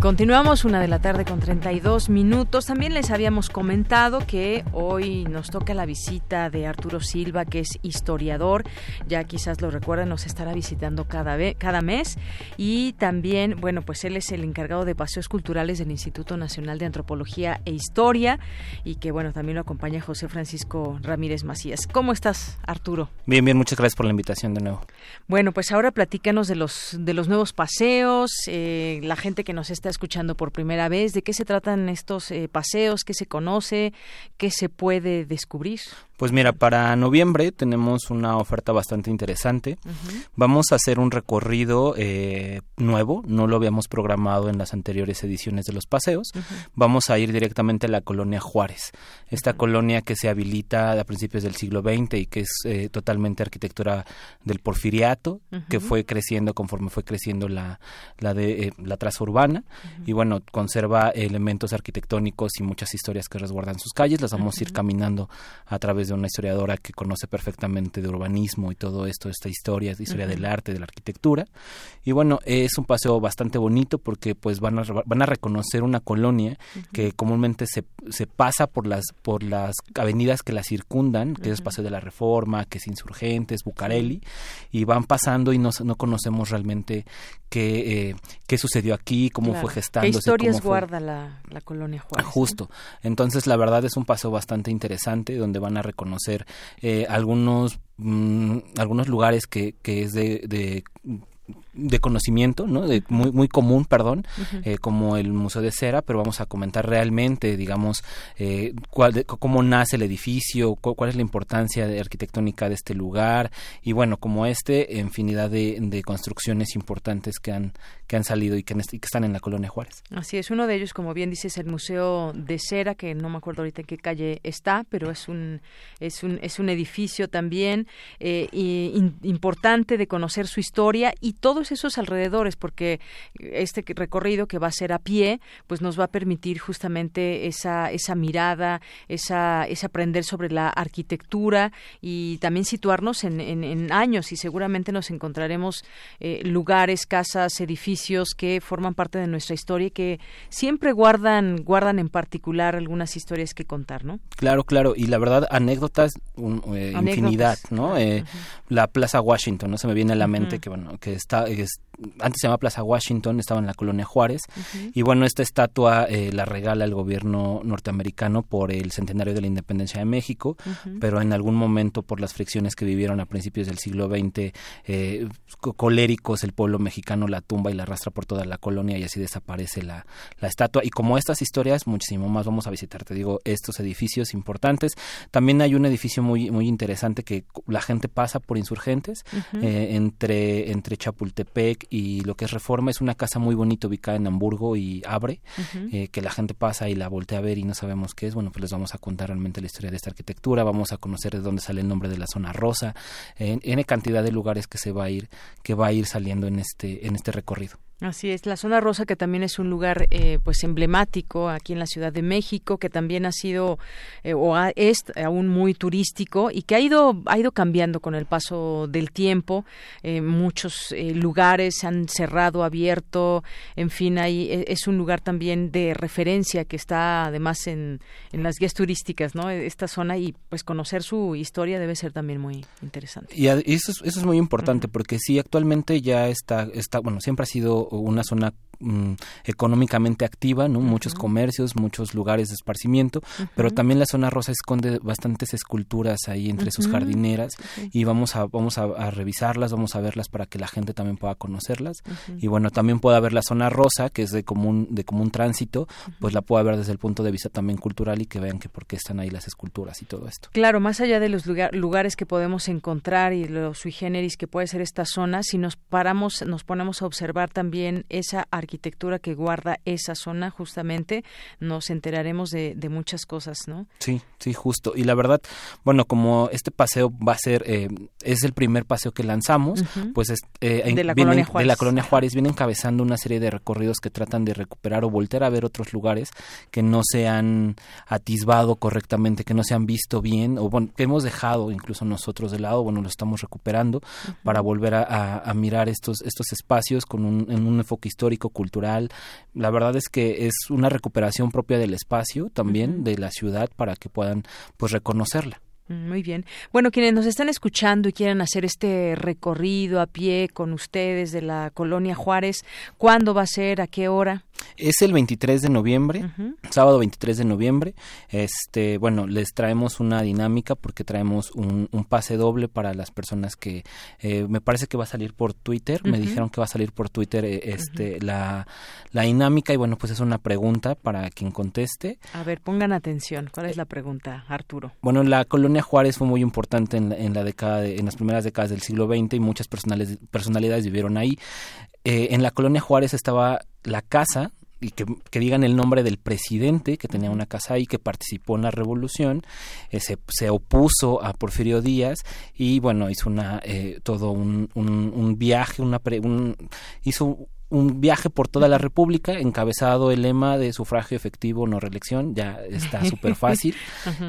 Continuamos 0.00 0.64
una 0.64 0.80
de 0.80 0.88
la 0.88 0.98
tarde 0.98 1.26
con 1.26 1.40
32 1.40 2.08
minutos. 2.08 2.64
También 2.64 2.94
les 2.94 3.10
habíamos 3.10 3.50
comentado 3.50 4.26
que 4.26 4.64
hoy 4.72 5.24
nos 5.24 5.50
toca 5.50 5.74
la 5.74 5.84
visita 5.84 6.48
de 6.48 6.66
Arturo 6.66 7.00
Silva, 7.00 7.44
que 7.44 7.58
es 7.58 7.78
historiador. 7.82 8.64
Ya 9.06 9.22
quizás 9.24 9.60
lo 9.60 9.70
recuerden, 9.70 10.08
nos 10.08 10.24
estará 10.24 10.54
visitando 10.54 11.06
cada, 11.06 11.36
vez, 11.36 11.54
cada 11.58 11.82
mes. 11.82 12.16
Y 12.56 12.94
también, 12.94 13.56
bueno, 13.60 13.82
pues 13.82 14.02
él 14.06 14.16
es 14.16 14.32
el 14.32 14.42
encargado 14.42 14.86
de 14.86 14.94
paseos 14.94 15.28
culturales 15.28 15.78
del 15.78 15.90
Instituto 15.90 16.38
Nacional 16.38 16.78
de 16.78 16.86
Antropología 16.86 17.60
e 17.66 17.72
Historia. 17.72 18.40
Y 18.84 18.94
que, 18.94 19.12
bueno, 19.12 19.34
también 19.34 19.56
lo 19.56 19.60
acompaña 19.60 20.00
José 20.00 20.28
Francisco 20.28 20.98
Ramírez 21.02 21.44
Macías. 21.44 21.86
¿Cómo 21.86 22.12
estás, 22.12 22.58
Arturo? 22.66 23.10
Bien, 23.26 23.44
bien, 23.44 23.58
muchas 23.58 23.78
gracias 23.78 23.96
por 23.96 24.06
la 24.06 24.12
invitación 24.12 24.54
de 24.54 24.62
nuevo. 24.62 24.80
Bueno, 25.28 25.52
pues 25.52 25.70
ahora 25.72 25.90
platícanos 25.90 26.48
de 26.48 26.56
los, 26.56 26.96
de 26.98 27.12
los 27.12 27.28
nuevos 27.28 27.52
paseos, 27.52 28.30
eh, 28.46 29.00
la 29.02 29.16
gente 29.16 29.44
que 29.44 29.52
nos 29.52 29.68
está 29.68 29.89
escuchando 29.90 30.10
escuchando 30.10 30.34
por 30.34 30.50
primera 30.50 30.88
vez, 30.88 31.12
¿de 31.12 31.22
qué 31.22 31.32
se 31.32 31.44
tratan 31.44 31.88
estos 31.88 32.32
eh, 32.32 32.48
paseos? 32.48 33.04
¿Qué 33.04 33.14
se 33.14 33.26
conoce? 33.26 33.92
¿Qué 34.38 34.50
se 34.50 34.68
puede 34.68 35.24
descubrir? 35.24 35.80
Pues 36.16 36.32
mira, 36.32 36.52
para 36.52 36.94
noviembre 36.96 37.50
tenemos 37.50 38.10
una 38.10 38.36
oferta 38.36 38.72
bastante 38.72 39.08
interesante. 39.08 39.78
Vamos 40.36 40.66
a 40.70 40.74
hacer 40.74 40.98
un 40.98 41.10
recorrido 41.10 41.94
eh, 41.96 42.60
nuevo, 42.76 43.22
no 43.26 43.46
lo 43.46 43.56
habíamos 43.56 43.88
programado 43.88 44.50
en 44.50 44.58
las 44.58 44.74
anteriores 44.74 45.24
ediciones 45.24 45.64
de 45.64 45.72
los 45.72 45.86
paseos. 45.86 46.32
Vamos 46.74 47.08
a 47.08 47.18
ir 47.18 47.32
directamente 47.32 47.86
a 47.86 47.88
la 47.88 48.02
colonia 48.02 48.38
Juárez, 48.38 48.92
esta 49.28 49.54
colonia 49.54 50.02
que 50.02 50.14
se 50.14 50.28
habilita 50.28 50.92
a 50.92 51.04
principios 51.04 51.42
del 51.42 51.54
siglo 51.54 51.80
XX 51.80 52.14
y 52.18 52.26
que 52.26 52.40
es 52.40 52.50
eh, 52.66 52.90
totalmente 52.90 53.42
arquitectura 53.42 54.04
del 54.44 54.58
porfiriato, 54.58 55.40
que 55.70 55.80
fue 55.80 56.04
creciendo 56.04 56.52
conforme 56.52 56.90
fue 56.90 57.02
creciendo 57.02 57.48
la, 57.48 57.80
la, 58.18 58.34
de, 58.34 58.64
eh, 58.64 58.72
la 58.76 58.98
traza 58.98 59.24
urbana 59.24 59.64
y 60.06 60.12
bueno, 60.12 60.42
conserva 60.50 61.10
elementos 61.10 61.72
arquitectónicos 61.72 62.52
y 62.58 62.62
muchas 62.62 62.94
historias 62.94 63.28
que 63.28 63.38
resguardan 63.38 63.78
sus 63.78 63.92
calles. 63.92 64.20
Las 64.20 64.32
vamos 64.32 64.58
a 64.58 64.62
ir 64.62 64.72
caminando 64.72 65.28
a 65.66 65.78
través 65.78 66.08
de 66.08 66.14
una 66.14 66.26
historiadora 66.26 66.76
que 66.76 66.92
conoce 66.92 67.26
perfectamente 67.26 68.02
de 68.02 68.08
urbanismo 68.08 68.72
y 68.72 68.74
todo 68.74 69.06
esto, 69.06 69.28
esta 69.28 69.48
historia, 69.48 69.94
historia 69.98 70.26
del 70.26 70.44
arte, 70.44 70.72
de 70.72 70.78
la 70.78 70.84
arquitectura. 70.84 71.46
Y 72.04 72.12
bueno, 72.12 72.40
es 72.44 72.78
un 72.78 72.84
paseo 72.84 73.20
bastante 73.20 73.58
bonito 73.58 73.98
porque 73.98 74.34
pues 74.34 74.60
van 74.60 74.78
a, 74.78 74.82
van 75.04 75.22
a 75.22 75.26
reconocer 75.26 75.82
una 75.82 76.00
colonia 76.00 76.58
que 76.92 77.12
comúnmente 77.12 77.66
se, 77.66 77.84
se 78.10 78.26
pasa 78.26 78.66
por 78.66 78.86
las, 78.86 79.04
por 79.22 79.42
las 79.42 79.76
avenidas 79.94 80.42
que 80.42 80.52
la 80.52 80.62
circundan, 80.62 81.34
que 81.34 81.50
es 81.50 81.60
Paseo 81.60 81.84
de 81.84 81.90
la 81.90 82.00
Reforma, 82.00 82.64
que 82.64 82.78
es 82.78 82.86
Insurgentes, 82.86 83.64
Bucareli, 83.64 84.22
y 84.70 84.84
van 84.84 85.04
pasando 85.04 85.52
y 85.52 85.58
no, 85.58 85.70
no 85.84 85.96
conocemos 85.96 86.50
realmente 86.50 87.04
qué, 87.48 88.08
eh, 88.10 88.14
qué 88.46 88.58
sucedió 88.58 88.94
aquí, 88.94 89.30
cómo 89.30 89.54
fue 89.54 89.69
gestándose. 89.70 90.12
¿Qué 90.12 90.18
historias 90.18 90.60
guarda 90.62 91.00
la, 91.00 91.40
la, 91.50 91.60
colonia 91.60 92.00
Juárez? 92.00 92.26
Justo. 92.26 92.70
Entonces, 93.02 93.46
la 93.46 93.56
verdad 93.56 93.84
es 93.84 93.96
un 93.96 94.04
paseo 94.04 94.30
bastante 94.30 94.70
interesante 94.70 95.36
donde 95.36 95.58
van 95.58 95.76
a 95.76 95.82
conocer 95.92 96.46
eh, 96.82 97.06
algunos 97.08 97.78
mm, 97.96 98.58
algunos 98.78 99.08
lugares 99.08 99.46
que, 99.46 99.76
que 99.82 100.02
es 100.02 100.12
de, 100.12 100.42
de 100.46 100.84
de 101.72 101.98
conocimiento, 102.00 102.66
¿no? 102.66 102.86
De 102.86 103.02
muy 103.08 103.32
muy 103.32 103.48
común, 103.48 103.84
perdón, 103.84 104.26
eh, 104.64 104.78
como 104.78 105.16
el 105.16 105.32
Museo 105.32 105.62
de 105.62 105.72
Cera, 105.72 106.02
pero 106.02 106.18
vamos 106.18 106.40
a 106.40 106.46
comentar 106.46 106.88
realmente, 106.88 107.56
digamos, 107.56 108.02
eh, 108.38 108.74
cuál 108.90 109.24
cómo 109.26 109.62
nace 109.62 109.96
el 109.96 110.02
edificio, 110.02 110.74
cuál 110.74 111.10
es 111.10 111.16
la 111.16 111.22
importancia 111.22 111.86
arquitectónica 112.00 112.68
de 112.68 112.74
este 112.74 112.94
lugar 112.94 113.50
y 113.82 113.92
bueno, 113.92 114.16
como 114.18 114.46
este, 114.46 114.98
infinidad 114.98 115.50
de, 115.50 115.78
de 115.80 116.02
construcciones 116.02 116.74
importantes 116.74 117.38
que 117.38 117.52
han 117.52 117.72
que 118.10 118.16
han 118.16 118.24
salido 118.24 118.56
y 118.56 118.64
que, 118.64 118.74
y 118.74 118.98
que, 118.98 119.06
están 119.06 119.22
en 119.22 119.32
la 119.32 119.38
colonia 119.38 119.68
Juárez. 119.68 120.02
Así 120.10 120.36
es, 120.36 120.50
uno 120.50 120.66
de 120.66 120.74
ellos, 120.74 120.92
como 120.92 121.14
bien 121.14 121.30
dices, 121.30 121.56
el 121.58 121.66
Museo 121.66 122.32
de 122.34 122.58
Cera, 122.58 122.96
que 122.96 123.14
no 123.14 123.30
me 123.30 123.36
acuerdo 123.36 123.62
ahorita 123.62 123.82
en 123.82 123.86
qué 123.86 123.98
calle 123.98 124.40
está, 124.42 124.84
pero 124.88 125.12
es 125.12 125.28
un 125.28 125.60
es 126.00 126.24
un 126.24 126.40
es 126.42 126.58
un 126.58 126.70
edificio 126.70 127.28
también 127.28 127.86
eh, 128.18 128.48
importante 129.22 129.96
de 129.96 130.08
conocer 130.08 130.48
su 130.48 130.58
historia 130.58 131.14
y 131.20 131.34
todos 131.60 131.72
esos 131.72 131.98
alrededores, 131.98 132.56
porque 132.56 133.00
este 133.38 133.84
recorrido 133.88 134.46
que 134.46 134.58
va 134.58 134.68
a 134.68 134.72
ser 134.72 134.94
a 134.94 134.98
pie, 134.98 135.42
pues 135.66 135.82
nos 135.82 136.00
va 136.00 136.04
a 136.04 136.08
permitir 136.08 136.58
justamente 136.58 137.46
esa, 137.46 137.90
esa 137.90 138.14
mirada, 138.14 138.80
esa, 139.08 139.66
ese 139.66 139.84
aprender 139.84 140.24
sobre 140.24 140.50
la 140.50 140.70
arquitectura 140.70 141.70
y 142.00 142.38
también 142.38 142.64
situarnos 142.64 143.24
en, 143.24 143.40
en, 143.42 143.92
años 143.92 144.32
y 144.32 144.36
seguramente 144.36 144.90
nos 144.90 145.10
encontraremos 145.10 145.84
eh, 146.18 146.40
lugares, 146.44 147.04
casas, 147.04 147.60
edificios 147.60 148.30
que 148.34 148.62
forman 148.62 148.94
parte 148.94 149.18
de 149.18 149.26
nuestra 149.26 149.54
historia 149.54 149.88
y 149.88 149.90
que 149.90 150.18
siempre 150.48 150.92
guardan, 150.92 151.62
guardan 151.62 151.98
en 151.98 152.08
particular 152.08 152.74
algunas 152.74 153.16
historias 153.16 153.52
que 153.52 153.66
contar, 153.66 154.06
¿no? 154.06 154.18
Claro, 154.36 154.64
claro, 154.64 154.94
y 154.96 155.08
la 155.08 155.18
verdad, 155.18 155.46
anécdotas, 155.50 156.12
eh, 156.74 156.94
infinidad, 156.98 157.58
¿no? 157.68 157.98
Eh, 157.98 158.24
la 158.70 158.86
Plaza 158.86 159.20
Washington, 159.20 159.72
¿no? 159.72 159.76
Se 159.76 159.86
me 159.86 159.92
viene 159.92 160.14
a 160.14 160.16
la 160.16 160.26
mente 160.26 160.58
que, 160.58 160.70
bueno, 160.70 160.96
que 160.98 161.12
está, 161.12 161.49
I 161.50 161.54
guess 161.54 161.70
antes 162.18 162.40
se 162.40 162.46
llamaba 162.46 162.58
Plaza 162.58 162.82
Washington, 162.82 163.40
estaba 163.40 163.60
en 163.60 163.66
la 163.66 163.74
colonia 163.74 164.04
Juárez, 164.04 164.42
y 164.94 165.02
bueno, 165.02 165.24
esta 165.24 165.42
estatua 165.42 166.04
eh, 166.04 166.32
la 166.32 166.44
regala 166.44 166.84
el 166.84 166.94
gobierno 166.94 167.60
norteamericano 167.64 168.42
por 168.42 168.72
el 168.72 168.92
centenario 168.92 169.34
de 169.34 169.40
la 169.40 169.46
independencia 169.46 169.98
de 169.98 170.04
México, 170.04 170.56
pero 171.00 171.20
en 171.20 171.32
algún 171.32 171.54
momento 171.54 172.02
por 172.02 172.20
las 172.20 172.34
fricciones 172.34 172.74
que 172.74 172.84
vivieron 172.84 173.20
a 173.20 173.26
principios 173.26 173.66
del 173.66 173.78
siglo 173.78 174.08
XX, 174.08 174.52
eh, 174.86 175.28
coléricos, 175.76 176.44
el 176.44 176.52
pueblo 176.52 176.78
mexicano 176.78 177.26
la 177.28 177.40
tumba 177.40 177.70
y 177.70 177.74
la 177.74 177.82
arrastra 177.84 178.10
por 178.10 178.26
toda 178.26 178.44
la 178.44 178.58
colonia 178.58 178.98
y 178.98 179.04
así 179.04 179.20
desaparece 179.20 179.82
la, 179.82 180.06
la 180.40 180.48
estatua. 180.48 180.82
Y 180.84 180.90
como 180.90 181.18
estas 181.18 181.42
historias, 181.42 181.86
muchísimo 181.86 182.28
más 182.28 182.46
vamos 182.46 182.66
a 182.66 182.70
visitar, 182.70 183.04
te 183.04 183.14
digo, 183.14 183.40
estos 183.44 183.80
edificios 183.80 184.34
importantes. 184.34 184.92
También 185.30 185.62
hay 185.62 185.74
un 185.74 185.86
edificio 185.86 186.22
muy, 186.22 186.50
muy 186.50 186.68
interesante 186.68 187.22
que 187.22 187.44
la 187.66 187.80
gente 187.80 188.08
pasa 188.08 188.40
por 188.40 188.58
insurgentes, 188.58 189.24
eh, 189.62 189.88
entre, 189.92 190.70
entre 190.70 190.96
Chapultepec 190.96 191.86
y 191.90 192.22
lo 192.22 192.36
que 192.36 192.44
es 192.46 192.52
Reforma 192.52 192.90
es 192.90 193.00
una 193.00 193.16
casa 193.16 193.38
muy 193.38 193.54
bonita 193.54 193.88
ubicada 193.88 194.16
en 194.16 194.26
Hamburgo 194.26 194.76
y 194.76 195.02
Abre, 195.06 195.40
eh, 195.92 196.08
que 196.08 196.22
la 196.22 196.30
gente 196.30 196.54
pasa 196.54 196.88
y 196.88 196.94
la 196.94 197.08
voltea 197.08 197.38
a 197.38 197.42
ver 197.42 197.58
y 197.58 197.64
no 197.64 197.74
sabemos 197.74 198.14
qué 198.14 198.28
es. 198.28 198.34
Bueno, 198.34 198.52
pues 198.52 198.62
les 198.62 198.72
vamos 198.72 198.94
a 198.94 198.98
contar 198.98 199.28
realmente 199.28 199.60
la 199.60 199.66
historia 199.66 199.90
de 199.90 199.96
esta 199.96 200.10
arquitectura, 200.10 200.62
vamos 200.62 200.92
a 200.92 200.96
conocer 200.96 201.32
de 201.32 201.40
dónde 201.40 201.60
sale 201.60 201.80
el 201.80 201.88
nombre 201.88 202.08
de 202.08 202.16
la 202.16 202.26
zona 202.26 202.52
rosa, 202.52 202.94
en, 203.36 203.60
en 203.62 203.82
cantidad 203.82 204.22
de 204.22 204.30
lugares 204.30 204.68
que 204.68 204.78
se 204.78 204.92
va 204.92 205.04
a 205.04 205.10
ir, 205.10 205.28
que 205.62 205.74
va 205.74 205.88
a 205.88 205.92
ir 205.92 206.06
saliendo 206.06 206.46
en 206.46 206.60
este, 206.60 207.06
en 207.06 207.16
este 207.16 207.32
recorrido. 207.32 207.78
Así 208.00 208.30
es, 208.30 208.46
la 208.46 208.56
zona 208.56 208.80
rosa 208.80 209.04
que 209.04 209.14
también 209.14 209.42
es 209.42 209.58
un 209.58 209.68
lugar 209.68 210.06
eh, 210.10 210.38
pues 210.42 210.64
emblemático 210.64 211.50
aquí 211.50 211.74
en 211.74 211.78
la 211.78 211.86
Ciudad 211.86 212.10
de 212.10 212.22
México, 212.22 212.78
que 212.78 212.88
también 212.88 213.26
ha 213.26 213.32
sido 213.32 213.78
eh, 214.24 214.32
o 214.32 214.56
es 214.74 215.04
aún 215.22 215.48
muy 215.48 215.74
turístico 215.74 216.50
y 216.50 216.62
que 216.62 216.76
ha 216.76 216.80
ido 216.80 217.20
ha 217.26 217.38
ido 217.38 217.52
cambiando 217.52 218.00
con 218.00 218.14
el 218.14 218.24
paso 218.24 218.86
del 218.88 219.10
tiempo. 219.10 219.66
Eh, 220.02 220.22
muchos 220.22 220.94
lugares 221.14 221.76
se 221.80 221.88
han 221.88 222.08
cerrado, 222.08 222.64
abierto, 222.64 223.44
en 223.76 223.90
fin, 223.90 224.18
ahí 224.18 224.48
e, 224.50 224.64
es 224.68 224.86
un 224.86 224.96
lugar 224.96 225.20
también 225.20 225.70
de 225.70 225.92
referencia 225.92 226.64
que 226.64 226.76
está 226.76 227.26
además 227.26 227.66
en, 227.66 228.00
en 228.32 228.42
las 228.42 228.56
guías 228.58 228.72
turísticas, 228.72 229.34
¿no? 229.34 229.50
Esta 229.50 229.88
zona 229.88 230.16
y 230.16 230.34
pues 230.48 230.64
conocer 230.64 231.02
su 231.02 231.36
historia 231.36 231.78
debe 231.78 231.94
ser 231.96 232.12
también 232.12 232.40
muy 232.40 232.64
interesante. 232.80 233.34
Y 233.36 233.48
eso 233.48 233.90
es, 233.92 234.00
eso 234.04 234.20
es 234.20 234.24
muy 234.24 234.38
importante 234.38 234.88
porque 234.88 235.18
sí 235.18 235.38
actualmente 235.38 236.00
ya 236.00 236.28
está 236.28 236.66
está 236.72 237.00
bueno 237.00 237.20
siempre 237.20 237.42
ha 237.42 237.46
sido 237.46 237.89
una 237.90 238.22
zona 238.24 238.52
Mm, 238.82 239.12
económicamente 239.44 240.24
activa, 240.24 240.66
¿no? 240.66 240.80
Muchos 240.80 241.14
comercios, 241.14 241.76
muchos 241.76 242.14
lugares 242.14 242.48
de 242.48 242.54
esparcimiento, 242.54 243.22
pero 243.54 243.70
también 243.70 243.98
la 243.98 244.06
zona 244.06 244.30
rosa 244.30 244.52
esconde 244.52 244.98
bastantes 245.02 245.52
esculturas 245.52 246.28
ahí 246.28 246.48
entre 246.48 246.70
sus 246.70 246.88
jardineras 246.88 247.52
y 247.92 248.04
vamos 248.04 248.36
a 248.36 248.46
vamos 248.46 248.78
a, 248.78 249.10
revisarlas, 249.10 249.72
vamos 249.72 249.96
a 249.96 250.00
verlas 250.00 250.30
para 250.30 250.46
que 250.46 250.58
la 250.58 250.66
gente 250.66 250.94
también 250.94 251.18
pueda 251.18 251.34
conocerlas. 251.34 251.98
Y 252.38 252.46
bueno, 252.46 252.70
también 252.70 253.00
pueda 253.00 253.20
ver 253.20 253.34
la 253.34 253.42
zona 253.42 253.68
rosa 253.68 254.08
que 254.08 254.22
es 254.22 254.30
de 254.30 254.44
común 254.44 254.88
de 254.90 255.04
común 255.04 255.30
tránsito, 255.30 255.86
pues 256.18 256.32
la 256.32 256.40
pueda 256.40 256.62
ver 256.62 256.78
desde 256.78 256.92
el 256.92 256.98
punto 256.98 257.22
de 257.22 257.32
vista 257.32 257.50
también 257.50 257.76
cultural 257.76 258.22
y 258.22 258.26
que 258.26 258.40
vean 258.40 258.58
que 258.58 258.70
por 258.70 258.86
qué 258.86 258.96
están 258.96 259.20
ahí 259.20 259.28
las 259.28 259.46
esculturas 259.46 260.00
y 260.00 260.06
todo 260.06 260.26
esto. 260.26 260.48
Claro, 260.52 260.80
más 260.80 261.02
allá 261.02 261.20
de 261.20 261.28
los 261.28 261.44
lugares 261.46 262.16
que 262.16 262.24
podemos 262.24 262.66
encontrar 262.68 263.34
y 263.34 263.46
los 263.46 263.78
sui 263.78 263.92
generis 263.92 264.38
que 264.38 264.46
puede 264.46 264.66
ser 264.68 264.80
esta 264.80 265.04
zona, 265.04 265.42
si 265.42 265.58
nos 265.58 265.76
paramos, 265.76 266.42
nos 266.46 266.64
ponemos 266.64 267.02
a 267.02 267.06
observar 267.06 267.50
también 267.50 268.06
esa 268.08 268.46
arquitectura 268.50 268.69
arquitectura 268.70 269.18
que 269.18 269.34
guarda 269.34 269.80
esa 269.84 270.14
zona, 270.14 270.50
justamente 270.50 271.24
nos 271.58 271.90
enteraremos 271.90 272.50
de, 272.50 272.76
muchas 272.88 273.26
cosas, 273.26 273.66
¿no? 273.66 273.86
Sí, 273.98 274.20
sí, 274.38 274.52
justo. 274.52 274.92
Y 274.94 275.04
la 275.04 275.14
verdad, 275.14 275.40
bueno, 275.84 276.04
como 276.04 276.48
este 276.52 276.70
paseo 276.70 277.10
va 277.10 277.32
a 277.32 277.38
ser, 277.38 277.64
eh, 277.66 277.88
es 278.22 278.44
el 278.44 278.52
primer 278.52 278.84
paseo 278.84 279.12
que 279.12 279.24
lanzamos, 279.24 279.82
pues 280.14 280.30
es, 280.30 280.40
eh, 280.60 280.92
de, 280.94 281.04
la 281.04 281.14
colonia 281.14 281.44
Juárez. 281.44 281.64
de 281.64 281.68
la 281.68 281.76
colonia 281.76 282.02
Juárez 282.02 282.32
viene 282.32 282.48
encabezando 282.48 283.02
una 283.02 283.16
serie 283.16 283.40
de 283.40 283.50
recorridos 283.50 283.98
que 283.98 284.10
tratan 284.10 284.44
de 284.44 284.54
recuperar 284.54 285.04
o 285.04 285.10
volver 285.10 285.42
a 285.42 285.50
ver 285.50 285.64
otros 285.64 285.92
lugares 285.92 286.30
que 286.70 286.82
no 286.82 287.02
se 287.04 287.26
han 287.26 287.76
atisbado 288.06 288.76
correctamente, 288.76 289.44
que 289.44 289.54
no 289.54 289.64
se 289.64 289.74
han 289.74 289.86
visto 289.86 290.20
bien, 290.20 290.58
o 290.58 290.68
bueno, 290.68 290.90
que 290.96 291.04
hemos 291.04 291.24
dejado 291.24 291.72
incluso 291.72 292.04
nosotros 292.04 292.52
de 292.52 292.60
lado, 292.60 292.84
bueno, 292.84 293.02
lo 293.02 293.08
estamos 293.08 293.40
recuperando 293.40 294.00
para 294.44 294.60
volver 294.60 294.94
a, 294.94 295.52
mirar 295.54 295.88
estos, 295.88 296.22
estos 296.22 296.52
espacios 296.52 297.04
con 297.04 297.24
un, 297.24 297.46
en 297.50 297.66
un 297.66 297.78
enfoque 297.78 298.08
histórico, 298.08 298.50
cultural. 298.60 299.08
La 299.54 299.70
verdad 299.70 299.96
es 299.96 300.10
que 300.10 300.46
es 300.46 300.52
una 300.68 300.90
recuperación 300.90 301.50
propia 301.50 301.78
del 301.78 301.94
espacio 301.94 302.50
también, 302.52 303.04
de 303.04 303.16
la 303.16 303.30
ciudad, 303.30 303.70
para 303.74 303.96
que 303.96 304.10
puedan 304.10 304.42
pues 304.76 304.92
reconocerla. 304.92 305.62
Muy 305.88 306.22
bien. 306.22 306.44
Bueno, 306.72 306.90
quienes 306.90 307.14
nos 307.14 307.24
están 307.24 307.48
escuchando 307.48 308.08
y 308.08 308.12
quieren 308.12 308.42
hacer 308.42 308.66
este 308.66 309.14
recorrido 309.16 310.00
a 310.02 310.06
pie 310.06 310.50
con 310.52 310.74
ustedes 310.74 311.32
de 311.32 311.40
la 311.40 311.70
colonia 311.72 312.14
Juárez, 312.14 312.64
¿cuándo 312.98 313.32
va 313.32 313.42
a 313.42 313.46
ser? 313.46 313.80
¿A 313.80 313.86
qué 313.86 314.08
hora? 314.08 314.44
Es 314.76 315.02
el 315.02 315.12
23 315.12 315.62
de 315.62 315.68
noviembre, 315.68 316.30
sábado 316.70 316.98
23 316.98 317.38
de 317.38 317.44
noviembre. 317.44 317.94
Este, 318.28 318.98
bueno, 318.98 319.26
les 319.26 319.52
traemos 319.54 320.00
una 320.00 320.22
dinámica 320.22 320.74
porque 320.74 321.04
traemos 321.04 321.50
un, 321.52 321.88
pase 322.08 322.36
doble 322.36 322.68
para 322.68 322.94
las 322.94 323.10
personas 323.10 323.56
que 323.56 323.84
eh, 324.20 324.46
me 324.48 324.60
parece 324.60 324.86
que 324.86 324.96
va 324.96 325.04
a 325.04 325.06
salir 325.06 325.34
por 325.34 325.54
Twitter. 325.54 326.00
Me 326.04 326.18
dijeron 326.18 326.50
que 326.50 326.60
va 326.60 326.64
a 326.64 326.68
salir 326.68 326.92
por 326.92 327.10
Twitter 327.10 327.44
eh, 327.44 327.60
este 327.64 328.20
la, 328.20 328.66
la 329.12 329.22
dinámica 329.22 329.72
y 329.72 329.76
bueno, 329.76 329.96
pues 329.96 330.12
es 330.12 330.20
una 330.20 330.38
pregunta 330.38 330.94
para 330.94 331.30
quien 331.30 331.50
conteste. 331.50 332.18
A 332.32 332.42
ver, 332.42 332.60
pongan 332.60 332.92
atención. 332.92 333.50
¿Cuál 333.52 333.66
es 333.66 333.76
la 333.76 333.84
pregunta, 333.84 334.44
Arturo? 334.48 334.92
Bueno, 335.02 335.22
la 335.22 335.44
colonia 335.44 335.82
Juárez 335.82 336.18
fue 336.18 336.26
muy 336.26 336.40
importante 336.40 336.96
en, 336.96 337.12
en 337.12 337.34
la 337.34 337.44
década, 337.44 337.84
en 337.86 338.06
las 338.06 338.16
primeras 338.16 338.44
décadas 338.44 338.70
del 338.70 338.80
siglo 338.80 339.06
XX 339.06 339.34
y 339.34 339.40
muchas 339.40 339.68
personalidades 339.68 340.84
vivieron 340.84 341.16
ahí. 341.16 341.38
Eh, 342.04 342.28
en 342.30 342.42
la 342.42 342.50
colonia 342.50 342.80
Juárez 342.80 343.14
estaba 343.14 343.60
la 343.84 344.02
casa 344.02 344.52
y 344.80 344.92
que, 344.92 345.04
digan 345.38 345.62
el 345.62 345.76
nombre 345.76 346.02
del 346.02 346.16
presidente 346.16 346.96
que 346.96 347.08
tenía 347.08 347.30
una 347.30 347.44
casa 347.46 347.74
ahí 347.74 347.86
que 347.86 347.98
participó 347.98 348.56
en 348.56 348.62
la 348.62 348.70
revolución 348.70 349.42
eh, 349.90 350.00
se, 350.00 350.16
se, 350.28 350.48
opuso 350.48 351.22
a 351.22 351.34
Porfirio 351.34 351.82
Díaz 351.82 352.20
y 352.54 352.80
bueno 352.80 353.10
hizo 353.10 353.28
una 353.28 353.60
eh, 353.62 354.00
todo 354.02 354.30
un, 354.30 354.70
un, 354.74 355.38
viaje 355.38 355.82
una 355.82 356.00
un, 356.22 356.56
hizo 357.02 357.36
un 357.70 358.00
viaje 358.00 358.30
por 358.30 358.48
toda 358.48 358.68
la 358.68 358.78
República, 358.78 359.32
encabezado 359.38 360.10
el 360.10 360.22
lema 360.22 360.58
de 360.58 360.72
sufragio 360.72 361.16
efectivo, 361.16 361.66
no 361.66 361.80
reelección, 361.80 362.34
ya 362.34 362.60
está 362.68 363.04
súper 363.08 363.36
fácil, 363.36 363.74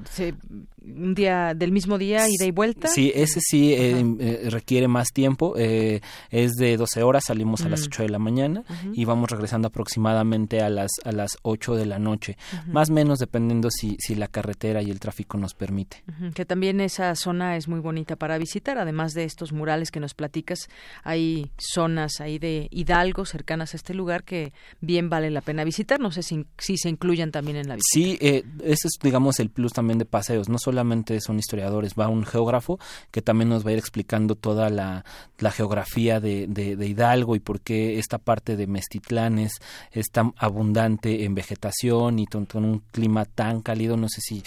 un 0.85 1.15
día 1.15 1.55
del 1.55 1.71
mismo 1.71 1.97
día, 1.97 2.29
ida 2.29 2.45
y 2.45 2.51
vuelta? 2.51 2.89
Sí, 2.89 3.11
ese 3.15 3.39
sí 3.41 3.73
eh, 3.73 4.49
requiere 4.51 4.87
más 4.87 5.07
tiempo. 5.07 5.55
es 5.57 6.51
de 6.59 6.77
12 6.77 7.01
horas, 7.01 7.23
salimos 7.25 7.61
a 7.61 7.69
las 7.69 7.85
8 7.85 8.03
de 8.03 8.09
la 8.09 8.19
mañana 8.19 8.63
y 8.93 9.05
vamos 9.05 9.31
regresando 9.31 9.69
aproximadamente 9.69 10.61
a 10.61 10.69
las, 10.69 10.91
a 11.05 11.11
las 11.11 11.39
8 11.41 11.73
de 11.73 11.87
la 11.87 11.97
noche. 11.97 12.37
Más 12.67 12.91
o 12.91 12.93
menos 12.93 13.17
dependiendo 13.17 13.71
si, 13.71 13.97
si 13.97 14.13
la 14.13 14.27
carretera 14.27 14.83
y 14.83 14.91
el 14.91 14.99
tráfico 14.99 15.39
nos 15.39 15.55
permite. 15.55 16.03
Que 16.35 16.45
también 16.45 16.81
esa 16.81 17.15
zona 17.15 17.55
es 17.55 17.67
muy 17.67 17.79
bonita 17.79 18.15
para 18.15 18.37
visitar, 18.37 18.77
además 18.77 19.15
de 19.15 19.23
estos 19.23 19.53
murales 19.53 19.89
que 19.89 19.99
nos 19.99 20.13
platicas, 20.19 20.67
hay 21.03 21.49
zonas 21.57 22.19
ahí 22.19 22.39
de 22.39 22.67
Hidalgo 22.71 23.23
cercanas 23.23 23.73
a 23.73 23.77
este 23.77 23.93
lugar 23.93 24.25
que 24.25 24.51
bien 24.81 25.09
vale 25.09 25.29
la 25.29 25.39
pena 25.39 25.63
visitar. 25.63 26.01
No 26.01 26.11
sé 26.11 26.23
si, 26.23 26.45
si 26.57 26.75
se 26.77 26.89
incluyan 26.89 27.31
también 27.31 27.55
en 27.55 27.69
la 27.69 27.75
visita. 27.75 27.89
Sí, 27.93 28.17
eh, 28.19 28.43
ese 28.61 28.89
es, 28.89 28.99
digamos, 29.01 29.39
el 29.39 29.49
plus 29.49 29.71
también 29.71 29.97
de 29.97 30.03
paseos. 30.03 30.49
No 30.49 30.57
solamente 30.59 31.21
son 31.21 31.39
historiadores, 31.39 31.93
va 31.97 32.09
un 32.09 32.25
geógrafo 32.25 32.79
que 33.11 33.21
también 33.21 33.47
nos 33.47 33.65
va 33.65 33.69
a 33.69 33.73
ir 33.73 33.79
explicando 33.79 34.35
toda 34.35 34.69
la, 34.69 35.05
geografía 35.51 36.19
de, 36.19 36.47
Hidalgo 36.89 37.35
y 37.37 37.39
por 37.39 37.61
qué 37.61 37.97
esta 37.97 38.17
parte 38.17 38.57
de 38.57 38.67
Mestitlán 38.67 39.39
es, 39.39 39.53
tan 40.11 40.33
abundante 40.37 41.23
en 41.23 41.33
vegetación 41.33 42.19
y 42.19 42.25
con 42.25 42.65
un 42.65 42.79
clima 42.91 43.23
tan 43.23 43.61
cálido. 43.61 43.95
No 43.95 44.09
sé 44.09 44.19
si 44.21 44.43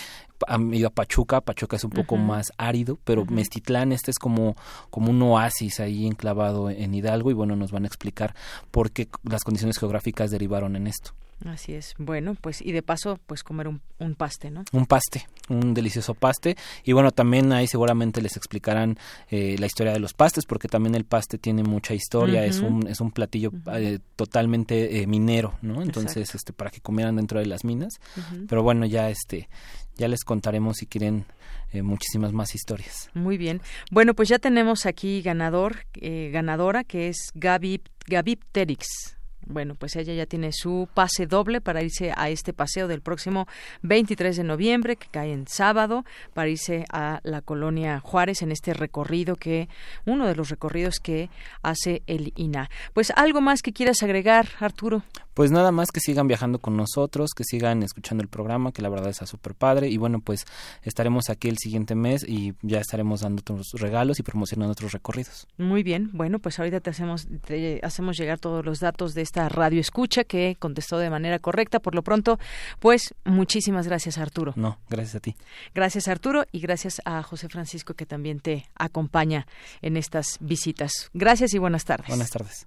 han 0.48 0.72
ido 0.72 0.88
a 0.88 0.90
Pachuca, 0.90 1.40
Pachuca 1.40 1.76
es 1.76 1.84
un 1.84 1.90
poco 1.90 2.16
más 2.16 2.52
árido, 2.56 2.98
pero 3.04 3.24
Mestitlán 3.26 3.92
este 3.92 4.10
es 4.10 4.18
como, 4.18 4.56
como 4.90 5.10
un 5.10 5.22
oasis 5.22 5.80
ahí 5.80 6.06
enclavado 6.06 6.70
en 6.70 6.94
Hidalgo 6.94 7.30
y 7.30 7.34
bueno, 7.34 7.56
nos 7.56 7.72
van 7.72 7.84
a 7.84 7.86
explicar 7.86 8.34
por 8.70 8.90
qué 8.90 9.08
las 9.24 9.44
condiciones 9.44 9.78
geográficas 9.78 10.30
derivaron 10.30 10.76
en 10.76 10.86
esto. 10.86 11.12
Así 11.46 11.74
es. 11.74 11.94
Bueno, 11.98 12.36
pues 12.40 12.62
y 12.62 12.72
de 12.72 12.82
paso, 12.82 13.18
pues 13.26 13.42
comer 13.42 13.68
un, 13.68 13.80
un, 13.98 14.14
paste, 14.14 14.50
¿no? 14.50 14.64
Un 14.72 14.86
paste, 14.86 15.26
un 15.48 15.74
delicioso 15.74 16.14
paste. 16.14 16.56
Y 16.84 16.92
bueno, 16.92 17.10
también 17.10 17.52
ahí 17.52 17.66
seguramente 17.66 18.22
les 18.22 18.36
explicarán 18.36 18.98
eh, 19.30 19.56
la 19.58 19.66
historia 19.66 19.92
de 19.92 19.98
los 19.98 20.14
pastes, 20.14 20.44
porque 20.46 20.68
también 20.68 20.94
el 20.94 21.04
paste 21.04 21.38
tiene 21.38 21.62
mucha 21.62 21.94
historia. 21.94 22.44
Es 22.44 22.60
un 22.60 22.86
es 22.86 23.00
un 23.00 23.10
platillo 23.10 23.50
eh, 23.74 23.98
totalmente 24.16 25.00
eh, 25.00 25.06
minero, 25.06 25.54
¿no? 25.62 25.82
Entonces, 25.82 26.34
este 26.34 26.52
para 26.52 26.70
que 26.70 26.80
comieran 26.80 27.16
dentro 27.16 27.40
de 27.40 27.46
las 27.46 27.64
minas. 27.64 28.00
Pero 28.48 28.62
bueno, 28.62 28.86
ya 28.86 29.10
este 29.10 29.48
ya 29.96 30.08
les 30.08 30.24
contaremos 30.24 30.78
si 30.78 30.86
quieren 30.86 31.24
muchísimas 31.74 32.32
más 32.32 32.54
historias. 32.54 33.10
Muy 33.14 33.38
bien. 33.38 33.62
Bueno, 33.90 34.14
pues 34.14 34.28
ya 34.28 34.38
tenemos 34.38 34.84
aquí 34.84 35.22
ganador, 35.22 35.86
ganadora, 35.94 36.84
que 36.84 37.08
es 37.08 37.30
Gabi 37.34 37.80
Gabi 38.06 38.36
Terix. 38.52 39.16
Bueno, 39.44 39.74
pues 39.74 39.96
ella 39.96 40.14
ya 40.14 40.26
tiene 40.26 40.52
su 40.52 40.88
pase 40.94 41.26
doble 41.26 41.60
para 41.60 41.82
irse 41.82 42.12
a 42.16 42.28
este 42.28 42.52
paseo 42.52 42.86
del 42.86 43.00
próximo 43.00 43.46
23 43.82 44.36
de 44.36 44.44
noviembre, 44.44 44.96
que 44.96 45.08
cae 45.08 45.32
en 45.32 45.48
sábado, 45.48 46.04
para 46.32 46.48
irse 46.48 46.84
a 46.92 47.20
la 47.24 47.42
colonia 47.42 47.98
Juárez 48.00 48.42
en 48.42 48.52
este 48.52 48.72
recorrido 48.72 49.36
que, 49.36 49.68
uno 50.04 50.26
de 50.26 50.36
los 50.36 50.48
recorridos 50.48 51.00
que 51.00 51.28
hace 51.62 52.02
el 52.06 52.32
INA. 52.36 52.70
Pues 52.94 53.10
algo 53.16 53.40
más 53.40 53.62
que 53.62 53.72
quieras 53.72 54.02
agregar, 54.02 54.48
Arturo. 54.60 55.02
Pues 55.34 55.50
nada 55.50 55.72
más 55.72 55.90
que 55.90 56.00
sigan 56.00 56.28
viajando 56.28 56.58
con 56.58 56.76
nosotros, 56.76 57.30
que 57.36 57.44
sigan 57.44 57.82
escuchando 57.82 58.22
el 58.22 58.28
programa, 58.28 58.72
que 58.72 58.82
la 58.82 58.88
verdad 58.88 59.08
está 59.08 59.26
súper 59.26 59.54
padre. 59.54 59.88
Y 59.88 59.96
bueno, 59.96 60.20
pues 60.20 60.46
estaremos 60.82 61.30
aquí 61.30 61.48
el 61.48 61.58
siguiente 61.58 61.94
mes 61.94 62.24
y 62.26 62.54
ya 62.62 62.80
estaremos 62.80 63.20
dando 63.20 63.40
otros 63.40 63.72
regalos 63.74 64.18
y 64.18 64.22
promocionando 64.22 64.72
otros 64.72 64.92
recorridos. 64.92 65.46
Muy 65.58 65.82
bien, 65.82 66.10
bueno, 66.12 66.38
pues 66.38 66.58
ahorita 66.58 66.80
te 66.80 66.90
hacemos, 66.90 67.28
te 67.46 67.80
hacemos 67.82 68.16
llegar 68.16 68.38
todos 68.38 68.64
los 68.64 68.80
datos 68.80 69.14
de 69.14 69.22
esta 69.22 69.48
radio 69.48 69.80
escucha 69.80 70.24
que 70.24 70.56
contestó 70.58 70.98
de 70.98 71.10
manera 71.10 71.38
correcta. 71.38 71.80
Por 71.80 71.94
lo 71.94 72.02
pronto, 72.02 72.38
pues 72.78 73.14
muchísimas 73.24 73.86
gracias, 73.86 74.18
Arturo. 74.18 74.52
No, 74.56 74.78
gracias 74.88 75.16
a 75.16 75.20
ti. 75.20 75.36
Gracias, 75.74 76.08
Arturo, 76.08 76.44
y 76.52 76.60
gracias 76.60 77.00
a 77.04 77.22
José 77.22 77.48
Francisco 77.48 77.94
que 77.94 78.06
también 78.06 78.40
te 78.40 78.66
acompaña 78.74 79.46
en 79.80 79.96
estas 79.96 80.38
visitas. 80.40 81.10
Gracias 81.14 81.54
y 81.54 81.58
buenas 81.58 81.84
tardes. 81.84 82.08
Buenas 82.08 82.30
tardes. 82.30 82.66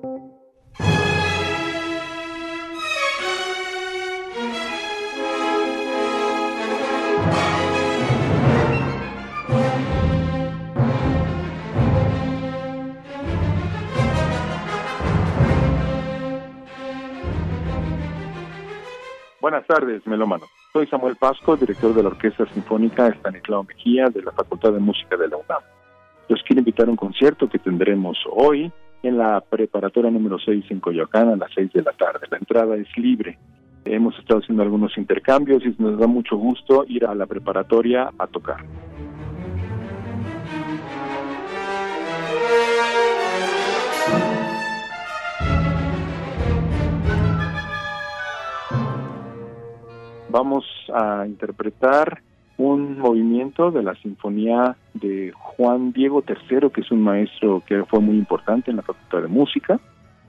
Buenas 19.51 19.67
tardes, 19.67 20.07
melómano. 20.07 20.45
Soy 20.71 20.87
Samuel 20.87 21.17
Pasco, 21.17 21.57
director 21.57 21.93
de 21.93 22.01
la 22.01 22.07
Orquesta 22.07 22.45
Sinfónica 22.53 23.09
Estanislao 23.09 23.65
Mejía 23.65 24.05
de 24.07 24.21
la 24.21 24.31
Facultad 24.31 24.71
de 24.71 24.79
Música 24.79 25.17
de 25.17 25.27
la 25.27 25.35
UNAM. 25.35 25.61
Los 26.29 26.41
quiero 26.43 26.61
invitar 26.61 26.87
a 26.87 26.91
un 26.91 26.95
concierto 26.95 27.49
que 27.49 27.59
tendremos 27.59 28.17
hoy 28.31 28.71
en 29.03 29.17
la 29.17 29.41
preparatoria 29.41 30.09
número 30.09 30.39
6 30.39 30.63
en 30.69 30.79
Coyoacán 30.79 31.27
a 31.27 31.35
las 31.35 31.51
6 31.53 31.73
de 31.73 31.81
la 31.81 31.91
tarde. 31.91 32.27
La 32.31 32.37
entrada 32.37 32.77
es 32.77 32.87
libre. 32.95 33.37
Hemos 33.83 34.17
estado 34.19 34.39
haciendo 34.39 34.63
algunos 34.63 34.97
intercambios 34.97 35.65
y 35.65 35.75
nos 35.79 35.99
da 35.99 36.07
mucho 36.07 36.37
gusto 36.37 36.85
ir 36.87 37.05
a 37.05 37.13
la 37.13 37.25
preparatoria 37.25 38.09
a 38.17 38.27
tocar. 38.27 38.63
Vamos 50.31 50.65
a 50.93 51.25
interpretar 51.27 52.21
un 52.57 52.97
movimiento 52.99 53.71
de 53.71 53.83
la 53.83 53.95
sinfonía 53.95 54.75
de 54.93 55.31
Juan 55.35 55.91
Diego 55.91 56.23
III, 56.27 56.69
que 56.69 56.81
es 56.81 56.91
un 56.91 57.01
maestro 57.01 57.63
que 57.65 57.83
fue 57.85 57.99
muy 57.99 58.17
importante 58.17 58.71
en 58.71 58.77
la 58.77 58.83
Facultad 58.83 59.21
de 59.21 59.27
Música. 59.27 59.79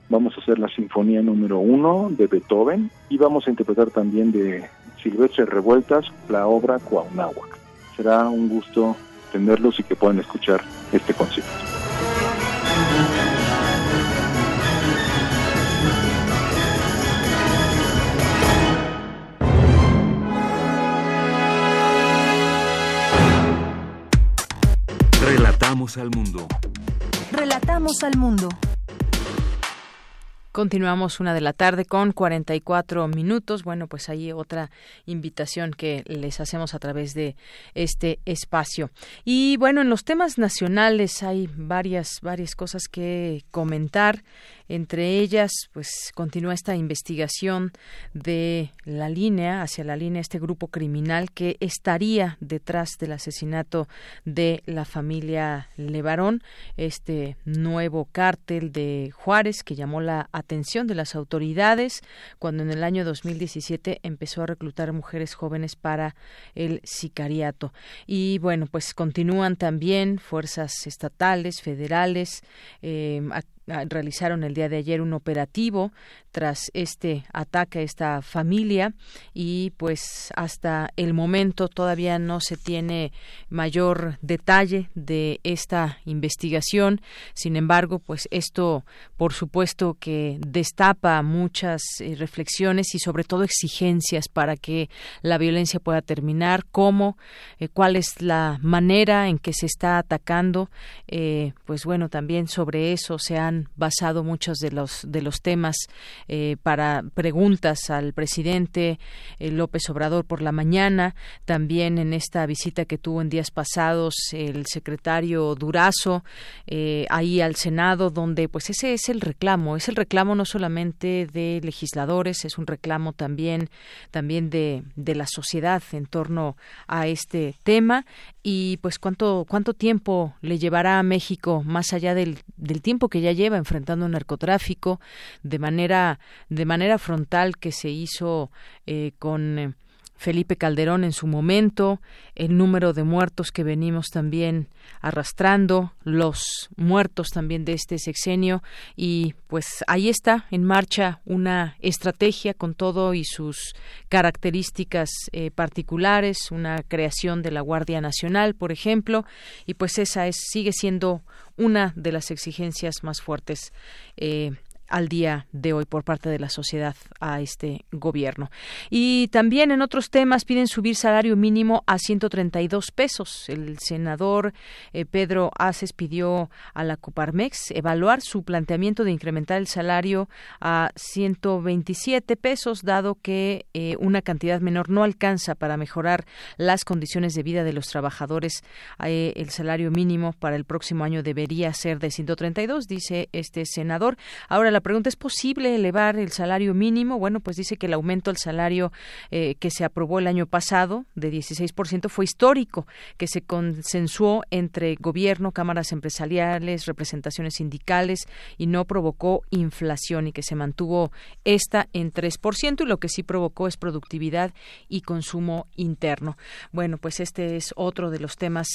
Vamos 0.09 0.37
a 0.37 0.41
hacer 0.41 0.59
la 0.59 0.67
sinfonía 0.67 1.21
número 1.21 1.59
uno 1.59 2.09
de 2.11 2.27
Beethoven 2.27 2.91
y 3.09 3.17
vamos 3.17 3.47
a 3.47 3.51
interpretar 3.51 3.89
también 3.91 4.31
de 4.31 4.63
Silvestre 5.01 5.45
Revueltas 5.45 6.05
la 6.29 6.47
obra 6.47 6.79
Cuauhnáhuac. 6.79 7.57
Será 7.95 8.27
un 8.27 8.49
gusto 8.49 8.95
tenerlos 9.31 9.79
y 9.79 9.83
que 9.83 9.95
puedan 9.95 10.19
escuchar 10.19 10.61
este 10.91 11.13
concierto. 11.13 11.51
Relatamos 25.73 25.97
al 25.97 26.11
mundo. 26.11 26.47
Relatamos 27.31 28.03
al 28.03 28.15
mundo. 28.15 28.49
Continuamos 30.51 31.19
una 31.19 31.33
de 31.33 31.41
la 31.41 31.51
tarde 31.51 31.83
con 31.83 32.11
44 32.11 33.07
minutos. 33.07 33.63
Bueno, 33.63 33.87
pues 33.87 34.07
hay 34.07 34.31
otra 34.33 34.69
invitación 35.07 35.71
que 35.71 36.03
les 36.05 36.39
hacemos 36.39 36.75
a 36.75 36.79
través 36.79 37.15
de 37.15 37.35
este 37.73 38.19
espacio. 38.25 38.91
Y 39.25 39.57
bueno, 39.57 39.81
en 39.81 39.89
los 39.89 40.03
temas 40.03 40.37
nacionales 40.37 41.23
hay 41.23 41.49
varias, 41.55 42.19
varias 42.21 42.53
cosas 42.53 42.83
que 42.87 43.43
comentar. 43.49 44.23
Entre 44.69 45.19
ellas, 45.19 45.51
pues 45.71 46.11
continúa 46.15 46.53
esta 46.53 46.75
investigación 46.75 47.71
de 48.13 48.71
la 48.85 49.09
línea, 49.09 49.61
hacia 49.61 49.83
la 49.83 49.95
línea, 49.95 50.21
este 50.21 50.39
grupo 50.39 50.67
criminal 50.67 51.31
que 51.31 51.57
estaría 51.59 52.37
detrás 52.39 52.91
del 52.99 53.11
asesinato 53.11 53.87
de 54.25 54.63
la 54.65 54.85
familia 54.85 55.69
Levarón, 55.75 56.41
este 56.77 57.37
nuevo 57.45 58.07
cártel 58.11 58.71
de 58.71 59.11
Juárez 59.13 59.63
que 59.63 59.75
llamó 59.75 60.01
la 60.01 60.29
atención 60.31 60.87
de 60.87 60.95
las 60.95 61.15
autoridades 61.15 62.01
cuando 62.39 62.63
en 62.63 62.71
el 62.71 62.83
año 62.83 63.05
2017 63.05 63.99
empezó 64.03 64.43
a 64.43 64.47
reclutar 64.47 64.93
mujeres 64.93 65.33
jóvenes 65.33 65.75
para 65.75 66.15
el 66.55 66.81
sicariato. 66.83 67.73
Y 68.07 68.37
bueno, 68.39 68.67
pues 68.67 68.93
continúan 68.93 69.55
también 69.55 70.19
fuerzas 70.19 70.87
estatales, 70.87 71.61
federales, 71.61 72.43
eh, 72.81 73.21
realizaron 73.65 74.43
el 74.43 74.53
día 74.53 74.69
de 74.69 74.77
ayer 74.77 75.01
un 75.01 75.13
operativo 75.13 75.91
tras 76.31 76.71
este 76.73 77.23
ataque 77.31 77.79
a 77.79 77.81
esta 77.83 78.21
familia 78.21 78.93
y 79.33 79.71
pues 79.77 80.33
hasta 80.35 80.89
el 80.95 81.13
momento 81.13 81.67
todavía 81.67 82.19
no 82.19 82.39
se 82.39 82.57
tiene 82.57 83.11
mayor 83.49 84.17
detalle 84.21 84.89
de 84.95 85.39
esta 85.43 85.99
investigación. 86.05 87.01
Sin 87.33 87.55
embargo, 87.55 87.99
pues 87.99 88.27
esto 88.31 88.83
por 89.15 89.33
supuesto 89.33 89.95
que 89.99 90.39
destapa 90.45 91.21
muchas 91.21 91.83
eh, 91.99 92.15
reflexiones 92.17 92.95
y 92.95 92.99
sobre 92.99 93.23
todo 93.23 93.43
exigencias 93.43 94.27
para 94.27 94.55
que 94.55 94.89
la 95.21 95.37
violencia 95.37 95.79
pueda 95.79 96.01
terminar, 96.01 96.65
cómo, 96.71 97.17
eh, 97.59 97.69
cuál 97.69 97.95
es 97.95 98.21
la 98.21 98.59
manera 98.61 99.27
en 99.27 99.37
que 99.37 99.53
se 99.53 99.67
está 99.67 99.97
atacando. 99.97 100.69
Eh, 101.07 101.53
pues 101.65 101.85
bueno, 101.85 102.09
también 102.09 102.47
sobre 102.47 102.91
eso 102.91 103.19
se 103.19 103.37
han 103.37 103.52
basado 103.75 104.23
muchos 104.23 104.57
de 104.57 104.71
los 104.71 105.01
de 105.07 105.21
los 105.21 105.41
temas 105.41 105.75
eh, 106.27 106.57
para 106.63 107.03
preguntas 107.13 107.89
al 107.89 108.13
presidente 108.13 108.99
eh, 109.39 109.51
López 109.51 109.89
Obrador 109.89 110.25
por 110.25 110.41
la 110.41 110.51
mañana, 110.51 111.15
también 111.45 111.97
en 111.97 112.13
esta 112.13 112.45
visita 112.45 112.85
que 112.85 112.97
tuvo 112.97 113.21
en 113.21 113.29
días 113.29 113.51
pasados 113.51 114.15
el 114.31 114.65
secretario 114.65 115.55
Durazo 115.55 116.23
eh, 116.67 117.05
ahí 117.09 117.41
al 117.41 117.55
Senado, 117.55 118.09
donde 118.09 118.49
pues 118.49 118.69
ese 118.69 118.93
es 118.93 119.09
el 119.09 119.21
reclamo, 119.21 119.75
es 119.75 119.89
el 119.89 119.95
reclamo 119.95 120.35
no 120.35 120.45
solamente 120.45 121.27
de 121.31 121.59
legisladores, 121.63 122.45
es 122.45 122.57
un 122.57 122.67
reclamo 122.67 123.13
también 123.13 123.69
también 124.11 124.49
de, 124.49 124.83
de 124.95 125.15
la 125.15 125.27
sociedad 125.27 125.83
en 125.91 126.05
torno 126.05 126.55
a 126.87 127.07
este 127.07 127.55
tema. 127.63 128.05
Y 128.45 128.77
pues 128.77 128.99
cuánto 128.99 129.45
cuánto 129.47 129.73
tiempo 129.73 130.33
le 130.41 130.57
llevará 130.59 130.99
a 130.99 131.03
México 131.03 131.63
más 131.63 131.93
allá 131.93 132.13
del, 132.13 132.39
del 132.57 132.81
tiempo 132.81 133.09
que 133.09 133.21
ya 133.21 133.31
lleva 133.31 133.42
enfrentando 133.51 134.07
narcotráfico 134.07 134.99
de 135.43 135.59
manera 135.59 136.19
de 136.49 136.65
manera 136.65 136.97
frontal 136.97 137.57
que 137.57 137.71
se 137.71 137.89
hizo 137.89 138.51
eh, 138.85 139.11
con 139.19 139.59
eh, 139.59 139.73
Felipe 140.15 140.55
Calderón 140.55 141.03
en 141.03 141.11
su 141.11 141.27
momento, 141.27 142.01
el 142.35 142.57
número 142.57 142.93
de 142.93 143.03
muertos 143.03 143.51
que 143.51 143.63
venimos 143.63 144.07
también 144.07 144.69
arrastrando, 145.01 145.93
los 146.03 146.69
muertos 146.75 147.29
también 147.29 147.65
de 147.65 147.73
este 147.73 147.99
sexenio 147.99 148.63
y 148.95 149.35
pues 149.47 149.83
ahí 149.87 150.09
está 150.09 150.45
en 150.51 150.63
marcha 150.63 151.21
una 151.25 151.75
estrategia 151.79 152.53
con 152.53 152.73
todo 152.73 153.13
y 153.13 153.25
sus 153.25 153.75
características 154.09 155.09
eh, 155.31 155.51
particulares, 155.51 156.51
una 156.51 156.83
creación 156.87 157.41
de 157.41 157.51
la 157.51 157.61
Guardia 157.61 158.01
Nacional, 158.01 158.55
por 158.55 158.71
ejemplo, 158.71 159.25
y 159.65 159.73
pues 159.73 159.97
esa 159.97 160.27
es 160.27 160.37
sigue 160.51 160.71
siendo 160.71 161.21
una 161.57 161.93
de 161.95 162.11
las 162.11 162.31
exigencias 162.31 163.03
más 163.03 163.21
fuertes 163.21 163.73
eh, 164.17 164.53
al 164.87 165.07
día 165.07 165.47
de 165.51 165.73
hoy 165.73 165.85
por 165.85 166.03
parte 166.03 166.29
de 166.29 166.39
la 166.39 166.49
sociedad 166.49 166.95
a 167.19 167.41
este 167.41 167.85
gobierno. 167.91 168.51
Y 168.89 169.27
también 169.29 169.71
en 169.71 169.81
otros 169.81 170.09
temas 170.09 170.45
piden 170.45 170.67
subir 170.67 170.95
salario 170.95 171.35
mínimo 171.35 171.83
a 171.87 171.97
132 171.97 172.91
pesos. 172.91 173.49
El 173.49 173.79
senador 173.79 174.53
eh, 174.93 175.05
Pedro 175.05 175.51
Aces 175.57 175.93
pidió 175.93 176.49
a 176.73 176.83
la 176.83 176.97
Coparmex 176.97 177.71
evaluar 177.71 178.21
su 178.21 178.43
planteamiento 178.43 179.03
de 179.03 179.11
incrementar 179.11 179.57
el 179.57 179.67
salario 179.67 180.29
a 180.59 180.91
127 180.95 182.35
pesos, 182.35 182.83
dado 182.83 183.15
que 183.15 183.65
eh, 183.73 183.95
una 183.99 184.21
cantidad 184.21 184.61
menor 184.61 184.89
no 184.89 185.03
alcanza 185.03 185.55
para 185.55 185.77
mejorar 185.77 186.25
las 186.57 186.85
condiciones 186.85 187.33
de 187.33 187.43
vida 187.43 187.63
de 187.63 187.73
los 187.73 187.87
trabajadores. 187.87 188.63
Eh, 189.03 189.33
el 189.35 189.49
salario 189.49 189.91
mínimo 189.91 190.33
para 190.33 190.55
el 190.55 190.65
próximo 190.65 191.03
año 191.03 191.23
debería 191.23 191.73
ser 191.73 191.99
de 191.99 192.11
132, 192.11 192.87
dice 192.87 193.29
este 193.31 193.65
senador. 193.65 194.17
Ahora 194.49 194.71
la 194.73 194.81
pregunta 194.81 195.09
es 195.09 195.15
posible 195.15 195.75
elevar 195.75 196.17
el 196.17 196.31
salario 196.31 196.73
mínimo. 196.73 197.17
Bueno, 197.17 197.39
pues 197.39 197.55
dice 197.57 197.77
que 197.77 197.85
el 197.85 197.93
aumento 197.93 198.29
al 198.29 198.37
salario 198.37 198.91
eh, 199.31 199.55
que 199.59 199.71
se 199.71 199.85
aprobó 199.85 200.19
el 200.19 200.27
año 200.27 200.45
pasado 200.45 201.05
de 201.15 201.31
16% 201.31 202.09
fue 202.09 202.25
histórico, 202.25 202.87
que 203.17 203.27
se 203.27 203.41
consensuó 203.41 204.43
entre 204.51 204.95
gobierno, 204.95 205.51
cámaras 205.51 205.91
empresariales, 205.91 206.85
representaciones 206.85 207.55
sindicales 207.55 208.27
y 208.57 208.67
no 208.67 208.85
provocó 208.85 209.43
inflación 209.49 210.27
y 210.27 210.33
que 210.33 210.43
se 210.43 210.55
mantuvo 210.55 211.11
esta 211.45 211.87
en 211.93 212.11
3% 212.11 212.81
y 212.81 212.85
lo 212.85 212.97
que 212.97 213.09
sí 213.09 213.23
provocó 213.23 213.67
es 213.67 213.77
productividad 213.77 214.53
y 214.89 215.01
consumo 215.01 215.67
interno. 215.75 216.37
Bueno, 216.71 216.97
pues 216.97 217.19
este 217.19 217.55
es 217.55 217.73
otro 217.75 218.09
de 218.09 218.19
los 218.19 218.35
temas 218.35 218.67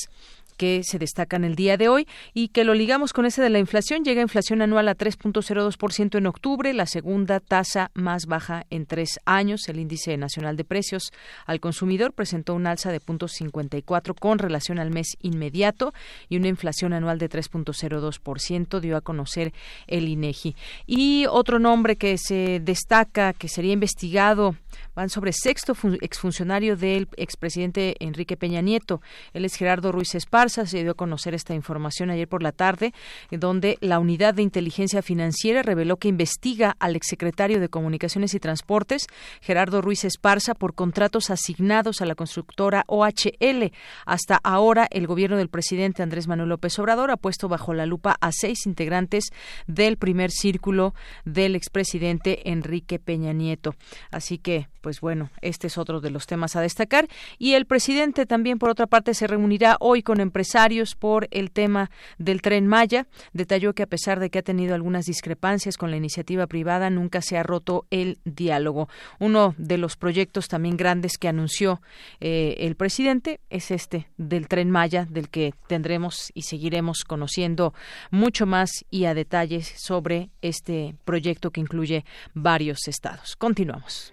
que 0.59 0.83
se 0.85 0.99
destacan 0.99 1.45
el 1.45 1.55
día 1.55 1.79
de 1.79 1.89
hoy 1.89 2.07
y 2.35 2.49
que 2.49 2.65
lo 2.65 2.75
ligamos 2.75 3.15
con 3.15 3.25
ese 3.25 3.41
de 3.41 3.49
la 3.49 3.61
inflación. 3.61 4.05
Llega 4.05 4.21
inflación 4.21 4.61
anual 4.61 4.89
a 4.89 4.97
3.02% 4.97 5.79
en 5.97 6.27
octubre, 6.27 6.75
la 6.75 6.87
segunda 6.87 7.41
tasa 7.41 7.91
más 7.95 8.27
baja 8.27 8.67
en 8.69 8.85
tres 8.85 9.19
años. 9.25 9.69
El 9.69 9.81
índice 9.81 10.17
nacional 10.19 10.57
de 10.57 10.65
precios 10.65 11.13
al 11.47 11.61
consumidor 11.61 12.13
presentó 12.13 12.55
un 12.55 12.67
alza 12.67 12.93
de 12.93 13.01
0.54 13.01 14.15
con 14.15 14.39
relación 14.39 14.79
al 14.79 14.91
mes 14.91 15.17
inmediato 15.23 15.95
y 16.29 16.37
una 16.37 16.49
inflación 16.49 16.93
anual 16.93 17.19
de 17.19 17.31
3.02% 17.31 18.81
dio 18.81 18.97
a 18.97 19.01
conocer 19.01 19.55
el 19.87 20.09
INEGI. 20.09 20.55
Y 20.87 21.25
otro 21.31 21.59
nombre 21.59 21.97
que 21.97 22.19
se 22.19 22.61
destaca 22.61 23.33
que 23.33 23.49
sería 23.49 23.73
investigado 23.73 24.57
van 24.95 25.09
sobre 25.09 25.33
sexto 25.33 25.77
exfuncionario 26.01 26.77
del 26.77 27.09
expresidente 27.17 27.97
Enrique 28.01 28.37
Peña 28.37 28.61
Nieto. 28.61 29.01
Él 29.33 29.45
es 29.45 29.55
Gerardo 29.55 29.93
Ruiz 29.93 30.15
Esparza. 30.15 30.67
Se 30.67 30.83
dio 30.83 30.93
a 30.93 30.95
conocer 30.95 31.35
esta 31.35 31.55
información 31.55 32.11
ayer 32.11 32.29
por 32.29 32.43
la 32.43 32.53
tarde, 32.53 32.93
donde 33.31 33.79
la 33.81 33.99
Unidad 33.99 34.35
de 34.35 34.43
Inteligencia 34.43 35.03
Financiera 35.03 35.63
reveló 35.63 35.97
que 35.97 36.09
investiga 36.09 36.77
al 36.79 36.97
exsecretario 36.97 37.61
de 37.61 37.69
Comunicaciones 37.69 38.35
y 38.35 38.41
Transportes, 38.41 39.07
Gerardo 39.41 39.83
Ruiz 39.83 40.05
Esparza, 40.05 40.55
por 40.55 40.75
contratos 40.75 41.31
asignados 41.31 42.01
a 42.01 42.07
la 42.07 42.15
constructora 42.15 42.85
OHL. 42.87 43.73
Hasta 44.07 44.41
ahora, 44.43 44.87
el 44.91 45.07
gobierno 45.07 45.37
del 45.37 45.49
presidente 45.49 46.03
Andrés 46.03 46.29
Manuel 46.29 46.51
López 46.51 46.79
Obrador 46.79 47.11
ha 47.11 47.17
puesto 47.17 47.49
bajo 47.49 47.75
la 47.75 47.87
lupa 47.87 48.17
a 48.21 48.33
seis 48.33 48.67
integrantes 48.67 49.31
del 49.67 49.97
primer 49.97 50.31
círculo 50.31 50.95
del 51.25 51.57
expresidente 51.57 52.51
Enrique 52.51 52.99
Peña 52.99 53.33
Nieto. 53.33 53.75
Así 54.11 54.39
que, 54.39 54.68
pues 54.81 55.01
bueno, 55.01 55.31
este 55.43 55.67
es 55.67 55.79
otro 55.79 56.01
de 56.01 56.11
los 56.11 56.27
temas 56.27 56.57
a 56.57 56.61
destacar. 56.61 57.09
Y 57.39 57.55
el 57.55 57.67
presidente 57.67 58.27
también, 58.27 58.59
por 58.59 58.71
otra 58.71 58.87
parte, 58.87 59.15
se 59.15 59.27
reunirá 59.27 59.77
hoy 59.81 60.03
con 60.03 60.21
empresarios 60.21 60.95
por 60.95 61.29
el 61.31 61.51
tema 61.51 61.91
del 62.19 62.43
tren 62.43 62.67
Maya. 62.67 63.07
Detalló 63.33 63.75
que 63.75 63.83
a 63.83 63.87
pesar 63.87 64.21
de 64.21 64.31
que 64.31 64.39
ha 64.39 64.43
tenido 64.43 64.75
algunas 64.75 65.07
discrepancias 65.07 65.77
con 65.77 65.91
la 65.91 65.97
iniciativa 65.97 66.47
privada, 66.47 66.91
nunca 66.91 67.23
se 67.23 67.37
ha 67.37 67.43
roto 67.43 67.87
el 67.91 68.19
diálogo. 68.25 68.89
Uno 69.19 69.55
de 69.59 69.79
los 69.79 69.97
proyectos 69.97 70.49
también 70.49 70.77
grandes 70.77 71.19
que 71.19 71.29
anunció 71.29 71.81
eh, 72.21 72.55
el 72.59 72.77
presidente 72.77 73.41
es 73.51 73.71
este 73.71 74.09
del 74.17 74.49
tren 74.49 74.71
Maya, 74.71 75.07
del 75.09 75.29
que 75.29 75.55
tendremos 75.67 76.31
y 76.35 76.43
seguiremos 76.43 77.05
conociendo 77.05 77.75
mucho 78.11 78.47
más 78.47 78.71
y 78.91 79.05
a 79.05 79.15
detalles 79.15 79.73
sobre 79.77 80.31
este 80.43 80.95
proyecto 81.05 81.51
que 81.51 81.61
incluye 81.61 82.05
varios 82.35 82.89
estados. 82.89 83.37
Continuamos. 83.37 84.13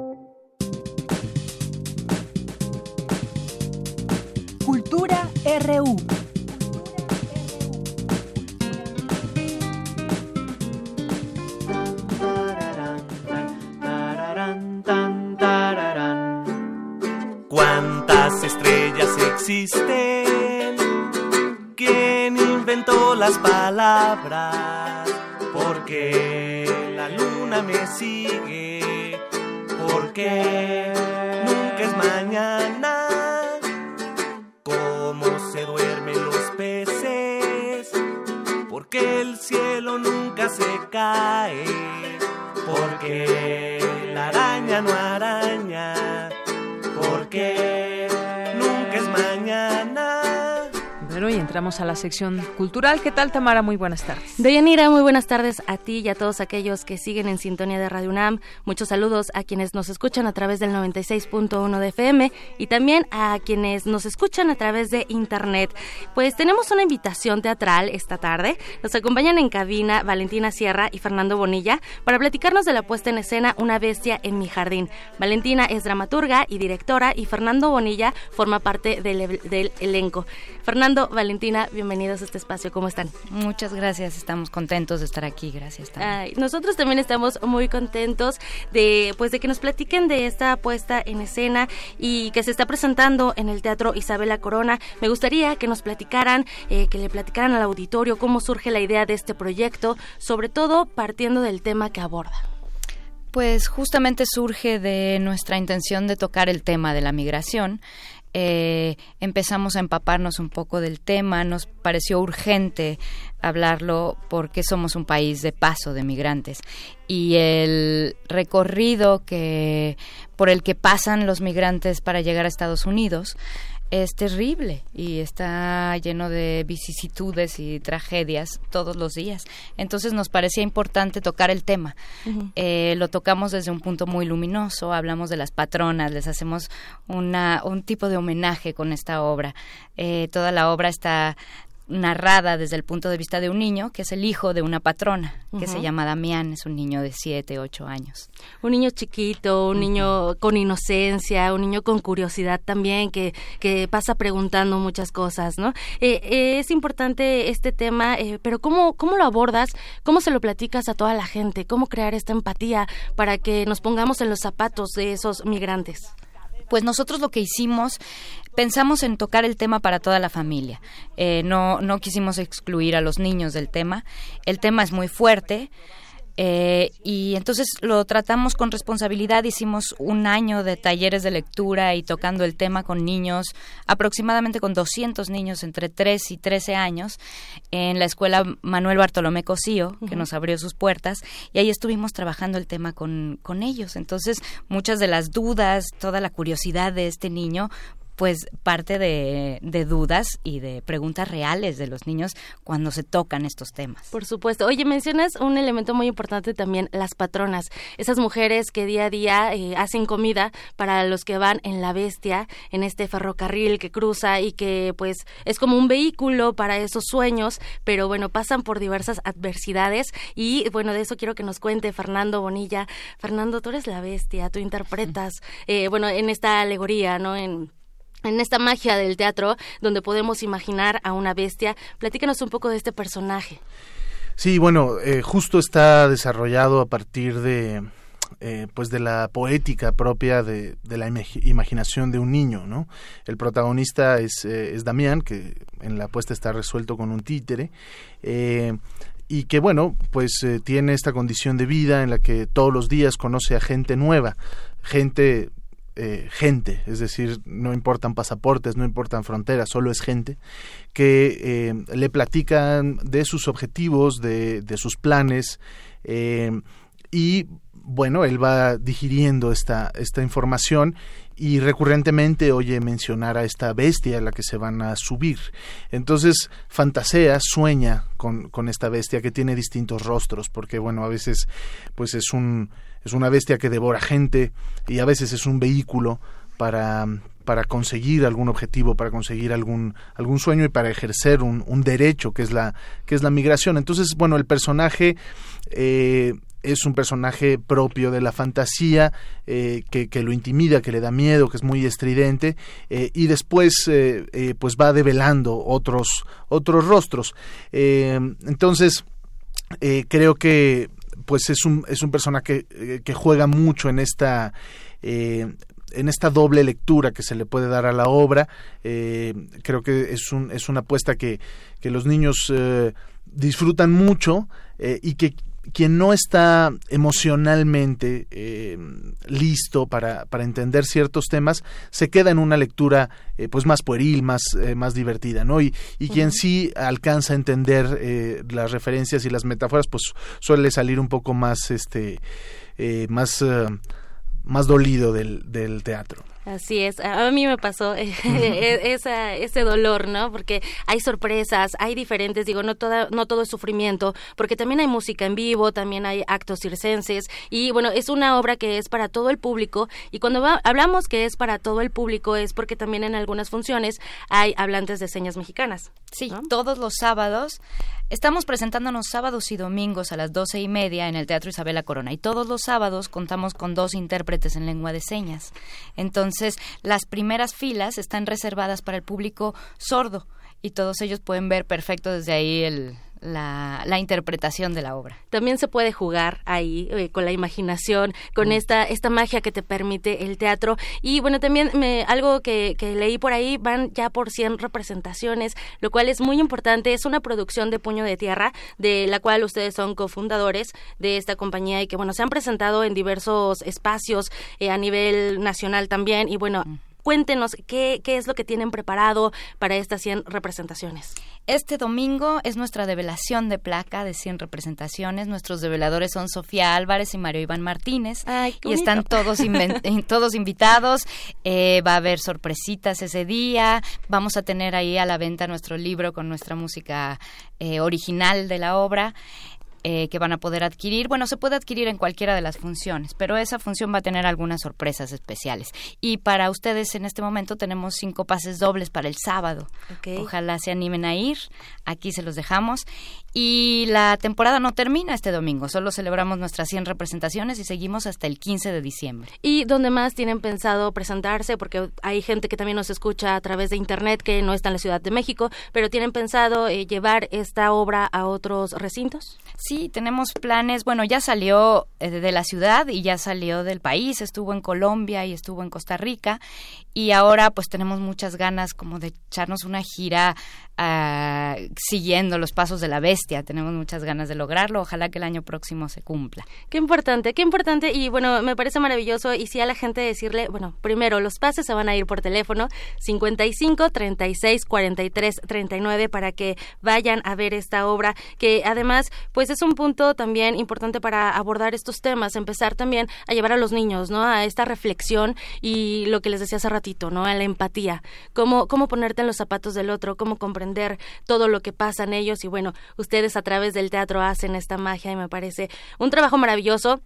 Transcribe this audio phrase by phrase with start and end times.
[23.21, 25.07] las palabras?
[25.53, 26.65] Porque
[26.95, 29.15] la luna me sigue,
[29.87, 30.91] porque
[31.45, 33.07] nunca es mañana.
[34.63, 37.91] ¿Cómo se duermen los peces?
[38.71, 41.63] Porque el cielo nunca se cae,
[42.65, 43.79] porque
[44.15, 46.29] la araña no araña
[46.99, 47.90] porque
[51.41, 53.01] entramos a la sección cultural.
[53.01, 53.61] ¿Qué tal, Tamara?
[53.61, 54.35] Muy buenas tardes.
[54.37, 57.89] Deyanira, muy buenas tardes a ti y a todos aquellos que siguen en sintonía de
[57.89, 58.39] Radio UNAM.
[58.63, 63.39] Muchos saludos a quienes nos escuchan a través del 96.1 de FM y también a
[63.43, 65.75] quienes nos escuchan a través de Internet.
[66.13, 68.57] Pues tenemos una invitación teatral esta tarde.
[68.83, 73.17] Nos acompañan en cabina Valentina Sierra y Fernando Bonilla para platicarnos de la puesta en
[73.17, 74.89] escena Una bestia en mi jardín.
[75.17, 80.27] Valentina es dramaturga y directora y Fernando Bonilla forma parte del, del elenco.
[80.63, 81.30] Fernando, Valentina,
[81.71, 82.71] bienvenidos a este espacio.
[82.71, 83.09] ¿Cómo están?
[83.29, 85.51] Muchas gracias, estamos contentos de estar aquí.
[85.51, 85.91] Gracias.
[85.95, 88.35] Ay, nosotros también estamos muy contentos
[88.71, 91.67] de, pues, de que nos platiquen de esta puesta en escena
[91.97, 94.79] y que se está presentando en el Teatro Isabela Corona.
[95.01, 99.05] Me gustaría que nos platicaran, eh, que le platicaran al auditorio cómo surge la idea
[99.05, 102.33] de este proyecto, sobre todo partiendo del tema que aborda.
[103.31, 107.79] Pues justamente surge de nuestra intención de tocar el tema de la migración
[108.33, 112.97] eh, empezamos a empaparnos un poco del tema, nos pareció urgente
[113.41, 116.59] hablarlo porque somos un país de paso de migrantes.
[117.07, 119.97] Y el recorrido que
[120.35, 123.35] por el que pasan los migrantes para llegar a Estados Unidos
[123.91, 129.43] es terrible y está lleno de vicisitudes y tragedias todos los días.
[129.75, 131.95] Entonces nos parecía importante tocar el tema.
[132.55, 136.71] eh, lo tocamos desde un punto muy luminoso, hablamos de las patronas, les hacemos
[137.07, 139.53] una, un tipo de homenaje con esta obra.
[139.97, 141.35] Eh, toda la obra está
[141.91, 144.79] narrada desde el punto de vista de un niño, que es el hijo de una
[144.79, 148.29] patrona, que se llama Damián, es un niño de 7, 8 años.
[148.61, 154.15] Un niño chiquito, un niño con inocencia, un niño con curiosidad también, que, que pasa
[154.15, 155.73] preguntando muchas cosas, ¿no?
[155.99, 159.69] Eh, eh, es importante este tema, eh, pero ¿cómo, ¿cómo lo abordas?
[160.03, 161.65] ¿Cómo se lo platicas a toda la gente?
[161.65, 165.99] ¿Cómo crear esta empatía para que nos pongamos en los zapatos de esos migrantes?
[166.71, 167.99] Pues nosotros lo que hicimos,
[168.55, 170.81] pensamos en tocar el tema para toda la familia.
[171.17, 174.05] Eh, no, no quisimos excluir a los niños del tema.
[174.45, 175.69] El tema es muy fuerte.
[176.37, 179.43] eh, y entonces lo tratamos con responsabilidad.
[179.43, 183.47] Hicimos un año de talleres de lectura y tocando el tema con niños,
[183.85, 187.19] aproximadamente con 200 niños entre 3 y 13 años,
[187.69, 191.19] en la escuela Manuel Bartolomé Cosío, que nos abrió sus puertas,
[191.53, 193.95] y ahí estuvimos trabajando el tema con, con ellos.
[193.95, 194.37] Entonces,
[194.69, 197.69] muchas de las dudas, toda la curiosidad de este niño,
[198.21, 203.45] pues parte de, de dudas y de preguntas reales de los niños cuando se tocan
[203.47, 204.09] estos temas.
[204.11, 204.67] Por supuesto.
[204.67, 207.71] Oye, mencionas un elemento muy importante también, las patronas.
[207.97, 211.93] Esas mujeres que día a día eh, hacen comida para los que van en la
[211.93, 217.05] bestia, en este ferrocarril que cruza y que pues es como un vehículo para esos
[217.07, 221.91] sueños, pero bueno, pasan por diversas adversidades y bueno, de eso quiero que nos cuente
[221.91, 222.87] Fernando Bonilla.
[223.17, 227.35] Fernando, tú eres la bestia, tú interpretas, eh, bueno, en esta alegoría, ¿no?
[227.35, 227.71] En
[228.23, 231.75] en esta magia del teatro donde podemos imaginar a una bestia.
[231.97, 233.59] Platícanos un poco de este personaje.
[234.35, 237.83] Sí, bueno, eh, justo está desarrollado a partir de
[238.39, 242.87] eh, pues de la poética propia de, de la imagi- imaginación de un niño, ¿no?
[243.25, 247.71] El protagonista es, eh, es Damián, que en la apuesta está resuelto con un títere,
[248.23, 248.77] eh,
[249.27, 252.87] y que bueno, pues eh, tiene esta condición de vida en la que todos los
[252.87, 254.37] días conoce a gente nueva,
[254.81, 255.49] gente
[256.03, 260.39] eh, gente, es decir, no importan pasaportes, no importan fronteras, solo es gente
[260.93, 265.59] que eh, le platican de sus objetivos, de, de sus planes
[266.03, 266.59] eh,
[267.11, 270.95] y bueno, él va digiriendo esta, esta información
[271.35, 275.39] y recurrentemente oye mencionar a esta bestia a la que se van a subir.
[275.91, 281.47] Entonces fantasea, sueña con, con esta bestia que tiene distintos rostros, porque bueno, a veces
[281.95, 282.69] pues es un
[283.03, 284.51] es una bestia que devora gente
[284.87, 286.19] y a veces es un vehículo
[286.57, 287.07] para
[287.45, 292.43] para conseguir algún objetivo, para conseguir algún algún sueño y para ejercer un, derecho que
[292.43, 292.75] es la
[293.05, 293.77] que es la migración.
[293.77, 295.17] Entonces, bueno, el personaje
[295.71, 296.33] eh,
[296.63, 299.13] es un personaje propio de la fantasía
[299.47, 302.55] eh, que, que lo intimida, que le da miedo, que es muy estridente
[302.89, 307.33] eh, y después eh, eh, pues va develando otros otros rostros.
[307.71, 309.05] Entonces
[310.09, 310.89] creo que
[311.25, 312.65] pues es un es un personaje
[313.03, 314.53] que juega mucho en esta
[315.01, 318.49] en esta doble lectura que se le puede dar a la obra
[318.81, 321.39] creo que es un es una apuesta que
[321.79, 322.51] que los niños
[323.25, 324.49] disfrutan mucho
[325.01, 325.35] y que
[325.73, 328.77] quien no está emocionalmente eh,
[329.27, 334.23] listo para, para entender ciertos temas se queda en una lectura eh, pues más pueril,
[334.23, 335.61] más, eh, más divertida, ¿no?
[335.61, 340.71] Y, y quien sí alcanza a entender eh, las referencias y las metáforas, pues suele
[340.71, 342.19] salir un poco más, este,
[343.09, 343.43] más,
[344.43, 346.23] más dolido del, del teatro.
[346.51, 348.11] Así es, a mí me pasó eh,
[348.93, 350.31] esa, ese dolor, ¿no?
[350.31, 354.87] Porque hay sorpresas, hay diferentes, digo, no, toda, no todo es sufrimiento, porque también hay
[354.87, 359.07] música en vivo, también hay actos circenses, y bueno, es una obra que es para
[359.07, 362.75] todo el público, y cuando va- hablamos que es para todo el público es porque
[362.75, 363.99] también en algunas funciones
[364.29, 365.91] hay hablantes de señas mexicanas.
[366.11, 367.61] Sí, todos los sábados.
[368.11, 372.11] Estamos presentándonos sábados y domingos a las doce y media en el Teatro Isabela Corona
[372.11, 375.53] y todos los sábados contamos con dos intérpretes en lengua de señas.
[375.95, 380.27] Entonces, las primeras filas están reservadas para el público sordo
[380.61, 385.17] y todos ellos pueden ver perfecto desde ahí el, la, la interpretación de la obra.
[385.29, 389.63] También se puede jugar ahí eh, con la imaginación, con esta esta magia que te
[389.63, 390.77] permite el teatro.
[391.01, 395.53] Y bueno, también me, algo que, que leí por ahí, van ya por 100 representaciones,
[395.79, 396.93] lo cual es muy importante.
[396.93, 401.35] Es una producción de Puño de Tierra, de la cual ustedes son cofundadores de esta
[401.35, 406.27] compañía y que bueno, se han presentado en diversos espacios eh, a nivel nacional también.
[406.27, 406.63] Y bueno,
[407.03, 411.13] cuéntenos qué, qué es lo que tienen preparado para estas 100 representaciones.
[411.47, 415.27] Este domingo es nuestra develación de placa de 100 representaciones.
[415.27, 418.23] Nuestros develadores son Sofía Álvarez y Mario Iván Martínez.
[418.63, 421.05] y están todos, inven- eh, todos invitados.
[421.43, 423.81] Eh, va a haber sorpresitas ese día.
[424.07, 427.19] Vamos a tener ahí a la venta nuestro libro con nuestra música
[427.59, 429.13] eh, original de la obra.
[429.83, 431.07] Eh, que van a poder adquirir.
[431.07, 434.25] Bueno, se puede adquirir en cualquiera de las funciones, pero esa función va a tener
[434.25, 435.69] algunas sorpresas especiales.
[435.99, 439.67] Y para ustedes en este momento tenemos cinco pases dobles para el sábado.
[440.19, 441.37] Ojalá se animen a ir.
[441.85, 442.85] Aquí se los dejamos.
[443.33, 448.27] Y la temporada no termina este domingo, solo celebramos nuestras 100 representaciones y seguimos hasta
[448.27, 449.31] el 15 de diciembre.
[449.41, 451.57] ¿Y dónde más tienen pensado presentarse?
[451.57, 454.73] Porque hay gente que también nos escucha a través de Internet que no está en
[454.73, 459.39] la Ciudad de México, pero ¿tienen pensado eh, llevar esta obra a otros recintos?
[459.57, 460.83] Sí, tenemos planes.
[460.83, 465.25] Bueno, ya salió eh, de la ciudad y ya salió del país, estuvo en Colombia
[465.25, 466.41] y estuvo en Costa Rica
[466.93, 470.35] y ahora pues tenemos muchas ganas como de echarnos una gira
[470.77, 473.43] uh, siguiendo los pasos de la bestia.
[473.43, 474.81] Tenemos muchas ganas de lograrlo.
[474.81, 476.45] Ojalá que el año próximo se cumpla.
[476.69, 477.91] Qué importante, qué importante.
[477.93, 479.33] Y bueno, me parece maravilloso.
[479.33, 482.21] Y si a la gente decirle, bueno, primero, los pases se van a ir por
[482.21, 482.67] teléfono
[482.99, 489.61] 55 36 43 39 para que vayan a ver esta obra, que además, pues es
[489.61, 494.09] un punto también importante para abordar estos temas, empezar también a llevar a los niños,
[494.09, 494.23] ¿no?
[494.23, 497.25] A esta reflexión y lo que les decía hace ratito, ¿no?
[497.25, 498.01] A la empatía.
[498.33, 502.13] Cómo, cómo ponerte en los zapatos del otro, cómo comprender todo lo que pasa en
[502.13, 505.69] ellos y bueno, ustedes a través del teatro hacen esta magia y me parece
[505.99, 506.99] un trabajo maravilloso.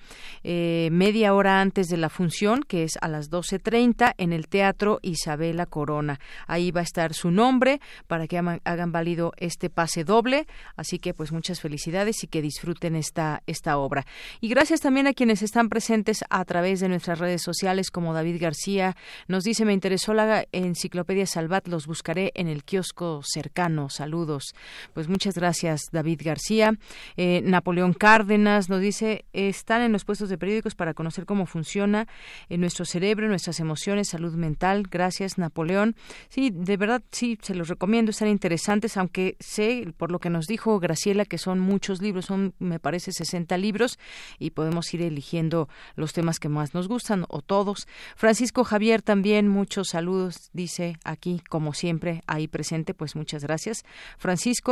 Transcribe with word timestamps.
eh, 0.44 0.88
media 0.92 1.34
hora 1.34 1.60
antes 1.60 1.88
de 1.88 1.96
la 1.96 2.08
función, 2.08 2.62
que 2.62 2.84
es 2.84 2.98
a 3.00 3.08
las 3.08 3.30
12.30, 3.30 4.14
en 4.18 4.32
el 4.32 4.48
Teatro 4.48 4.98
Isabela 5.02 5.66
Corona. 5.66 6.20
Ahí 6.46 6.70
va 6.70 6.80
a 6.80 6.84
estar 6.84 7.14
su 7.14 7.30
nombre 7.30 7.80
para 8.06 8.26
que 8.26 8.38
hagan 8.38 8.92
válido 8.92 9.32
este 9.36 9.70
pase 9.70 10.04
doble. 10.04 10.46
Así 10.76 10.98
que, 10.98 11.14
pues, 11.14 11.32
muchas 11.32 11.60
felicidades 11.60 12.22
y 12.24 12.26
que 12.26 12.42
disfruten 12.42 12.96
esta, 12.96 13.42
esta 13.46 13.78
obra. 13.78 14.06
Y 14.40 14.48
gracias 14.48 14.80
también 14.80 15.06
a 15.06 15.14
quienes 15.14 15.42
están 15.42 15.68
presentes 15.68 16.24
a 16.28 16.44
través 16.44 16.80
de 16.80 16.88
nuestras 16.88 17.18
redes 17.18 17.42
sociales, 17.42 17.90
como 17.90 18.12
David 18.12 18.40
García. 18.40 18.96
Nos 19.28 19.44
dice, 19.44 19.64
me 19.64 19.72
interesó 19.72 20.14
la 20.14 20.44
enciclopedia 20.52 21.26
Salvat, 21.26 21.68
los 21.68 21.86
buscaré 21.86 22.32
en 22.34 22.48
el 22.48 22.64
kiosco 22.64 23.22
cercano. 23.24 23.88
Saludos. 23.88 24.54
Pues 24.94 25.08
muchas 25.08 25.34
gracias, 25.34 25.82
David 25.92 26.20
García. 26.24 26.78
Eh, 27.16 27.40
Napoleón 27.44 27.92
Cárdenas 27.92 28.68
nos 28.68 28.80
dice, 28.80 29.24
están 29.32 29.82
en 29.82 29.92
los 29.92 30.04
puestos 30.04 30.28
de 30.28 30.38
periódicos 30.38 30.74
para 30.74 30.94
conocer 30.94 31.26
cómo 31.26 31.46
funciona 31.46 32.06
en 32.48 32.60
nuestro 32.60 32.84
cerebro, 32.84 33.28
nuestras 33.28 33.60
emociones, 33.60 34.08
salud 34.08 34.34
mental. 34.34 34.84
Gracias, 34.90 35.38
Napoleón. 35.38 35.96
Sí, 36.28 36.50
de 36.50 36.76
verdad, 36.76 37.02
sí, 37.10 37.38
se 37.42 37.54
los 37.54 37.68
recomiendo, 37.68 38.10
están 38.10 38.28
interesantes, 38.28 38.96
aunque 38.96 39.36
sé, 39.40 39.92
por 39.96 40.10
lo 40.10 40.18
que 40.18 40.30
nos 40.30 40.46
dijo 40.46 40.78
Graciela, 40.78 41.24
que 41.24 41.38
son 41.38 41.60
muchos 41.60 42.00
libros, 42.00 42.26
son, 42.26 42.54
me 42.58 42.78
parece, 42.78 43.12
60 43.12 43.56
libros, 43.58 43.98
y 44.38 44.50
podemos 44.50 44.92
ir 44.94 45.02
eligiendo 45.02 45.68
los 45.96 46.12
temas 46.12 46.38
que 46.38 46.48
más 46.48 46.74
nos 46.74 46.88
gustan, 46.88 47.24
o 47.28 47.42
todos. 47.42 47.86
Francisco 48.16 48.64
Javier 48.64 49.02
también, 49.02 49.48
muchos 49.48 49.88
saludos, 49.88 50.50
dice 50.52 50.96
aquí, 51.04 51.42
como 51.48 51.74
siempre, 51.74 52.22
ahí 52.26 52.48
presente, 52.48 52.94
pues 52.94 53.16
muchas 53.16 53.42
gracias. 53.42 53.84
Francisco 54.18 54.71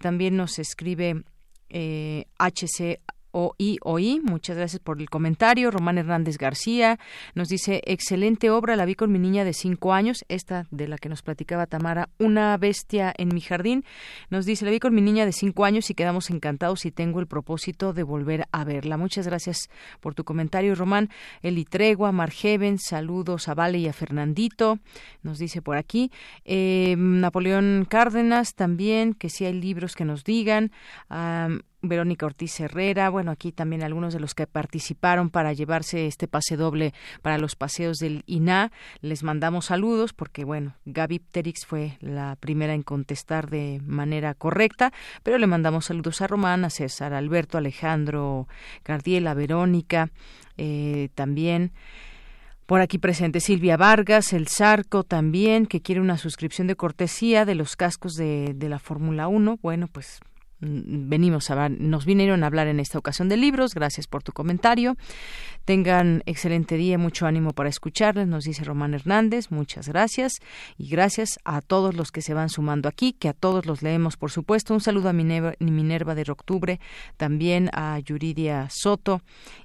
también 0.00 0.36
nos 0.36 0.58
escribe 0.58 1.22
eh, 1.68 2.26
HC 2.38 3.00
OI, 3.32 3.78
OI, 3.82 4.20
muchas 4.22 4.56
gracias 4.56 4.80
por 4.80 5.00
el 5.00 5.10
comentario. 5.10 5.70
Román 5.70 5.98
Hernández 5.98 6.38
García 6.38 6.98
nos 7.34 7.48
dice, 7.48 7.82
excelente 7.84 8.50
obra, 8.50 8.76
la 8.76 8.84
vi 8.84 8.94
con 8.94 9.10
mi 9.10 9.18
niña 9.18 9.44
de 9.44 9.52
cinco 9.52 9.92
años, 9.92 10.24
esta 10.28 10.66
de 10.70 10.88
la 10.88 10.98
que 10.98 11.08
nos 11.08 11.22
platicaba 11.22 11.66
Tamara, 11.66 12.08
Una 12.18 12.56
bestia 12.56 13.12
en 13.16 13.28
mi 13.34 13.40
jardín. 13.40 13.84
Nos 14.30 14.44
dice, 14.44 14.64
la 14.64 14.70
vi 14.70 14.78
con 14.78 14.94
mi 14.94 15.00
niña 15.00 15.26
de 15.26 15.32
cinco 15.32 15.64
años 15.64 15.90
y 15.90 15.94
quedamos 15.94 16.30
encantados 16.30 16.84
y 16.86 16.90
tengo 16.90 17.20
el 17.20 17.26
propósito 17.26 17.92
de 17.92 18.02
volver 18.02 18.46
a 18.52 18.64
verla. 18.64 18.96
Muchas 18.96 19.26
gracias 19.26 19.68
por 20.00 20.14
tu 20.14 20.24
comentario, 20.24 20.74
Román. 20.74 21.08
Eli 21.42 21.64
Tregua, 21.64 22.12
Margeven, 22.12 22.78
saludos 22.78 23.48
a 23.48 23.54
Vale 23.54 23.78
y 23.78 23.88
a 23.88 23.92
Fernandito, 23.92 24.78
nos 25.22 25.38
dice 25.38 25.62
por 25.62 25.76
aquí. 25.76 26.10
Eh, 26.44 26.94
Napoleón 26.98 27.86
Cárdenas 27.88 28.54
también, 28.54 29.14
que 29.14 29.30
si 29.30 29.44
hay 29.44 29.54
libros 29.54 29.94
que 29.94 30.04
nos 30.04 30.24
digan. 30.24 30.70
Verónica 31.82 32.26
Ortiz 32.26 32.60
Herrera, 32.60 33.10
bueno, 33.10 33.32
aquí 33.32 33.50
también 33.50 33.82
algunos 33.82 34.14
de 34.14 34.20
los 34.20 34.34
que 34.34 34.46
participaron 34.46 35.30
para 35.30 35.52
llevarse 35.52 36.06
este 36.06 36.28
pase 36.28 36.56
doble 36.56 36.94
para 37.22 37.38
los 37.38 37.56
paseos 37.56 37.98
del 37.98 38.22
INA. 38.26 38.70
Les 39.00 39.24
mandamos 39.24 39.66
saludos 39.66 40.12
porque, 40.12 40.44
bueno, 40.44 40.76
Gaby 40.84 41.18
Pterix 41.18 41.66
fue 41.66 41.98
la 42.00 42.36
primera 42.38 42.74
en 42.74 42.82
contestar 42.82 43.50
de 43.50 43.80
manera 43.84 44.34
correcta, 44.34 44.92
pero 45.24 45.38
le 45.38 45.48
mandamos 45.48 45.86
saludos 45.86 46.20
a 46.20 46.28
Román, 46.28 46.64
a 46.64 46.70
César, 46.70 47.14
Alberto, 47.14 47.58
Alejandro, 47.58 48.46
Cardiela, 48.84 49.34
Verónica, 49.34 50.10
eh, 50.56 51.08
también. 51.16 51.72
Por 52.66 52.80
aquí 52.80 52.98
presente 52.98 53.40
Silvia 53.40 53.76
Vargas, 53.76 54.32
el 54.32 54.46
Zarco 54.46 55.02
también, 55.02 55.66
que 55.66 55.82
quiere 55.82 56.00
una 56.00 56.16
suscripción 56.16 56.68
de 56.68 56.76
cortesía 56.76 57.44
de 57.44 57.56
los 57.56 57.74
cascos 57.74 58.14
de, 58.14 58.54
de 58.54 58.68
la 58.68 58.78
Fórmula 58.78 59.26
1. 59.26 59.58
Bueno, 59.60 59.88
pues 59.88 60.20
venimos 60.62 61.50
a 61.50 61.68
nos 61.68 62.06
vinieron 62.06 62.44
a 62.44 62.46
hablar 62.46 62.68
en 62.68 62.80
esta 62.80 62.98
ocasión 62.98 63.28
de 63.28 63.36
libros. 63.36 63.74
Gracias 63.74 64.06
por 64.06 64.22
tu 64.22 64.32
comentario. 64.32 64.96
Tengan 65.64 66.22
excelente 66.26 66.76
día, 66.76 66.98
mucho 66.98 67.26
ánimo 67.26 67.52
para 67.52 67.68
escucharles, 67.68 68.26
nos 68.26 68.44
dice 68.44 68.64
Román 68.64 68.94
Hernández. 68.94 69.50
Muchas 69.50 69.88
gracias 69.88 70.34
y 70.78 70.88
gracias 70.88 71.38
a 71.44 71.60
todos 71.60 71.94
los 71.94 72.10
que 72.10 72.22
se 72.22 72.34
van 72.34 72.48
sumando 72.48 72.88
aquí, 72.88 73.12
que 73.12 73.28
a 73.28 73.32
todos 73.32 73.66
los 73.66 73.82
leemos, 73.82 74.16
por 74.16 74.30
supuesto. 74.30 74.74
Un 74.74 74.80
saludo 74.80 75.08
a 75.08 75.12
Minerva, 75.12 75.54
Minerva 75.58 76.14
de 76.14 76.22
Octubre, 76.30 76.80
también 77.16 77.68
a 77.72 77.98
Yuridia 77.98 78.68
Soto 78.70 79.22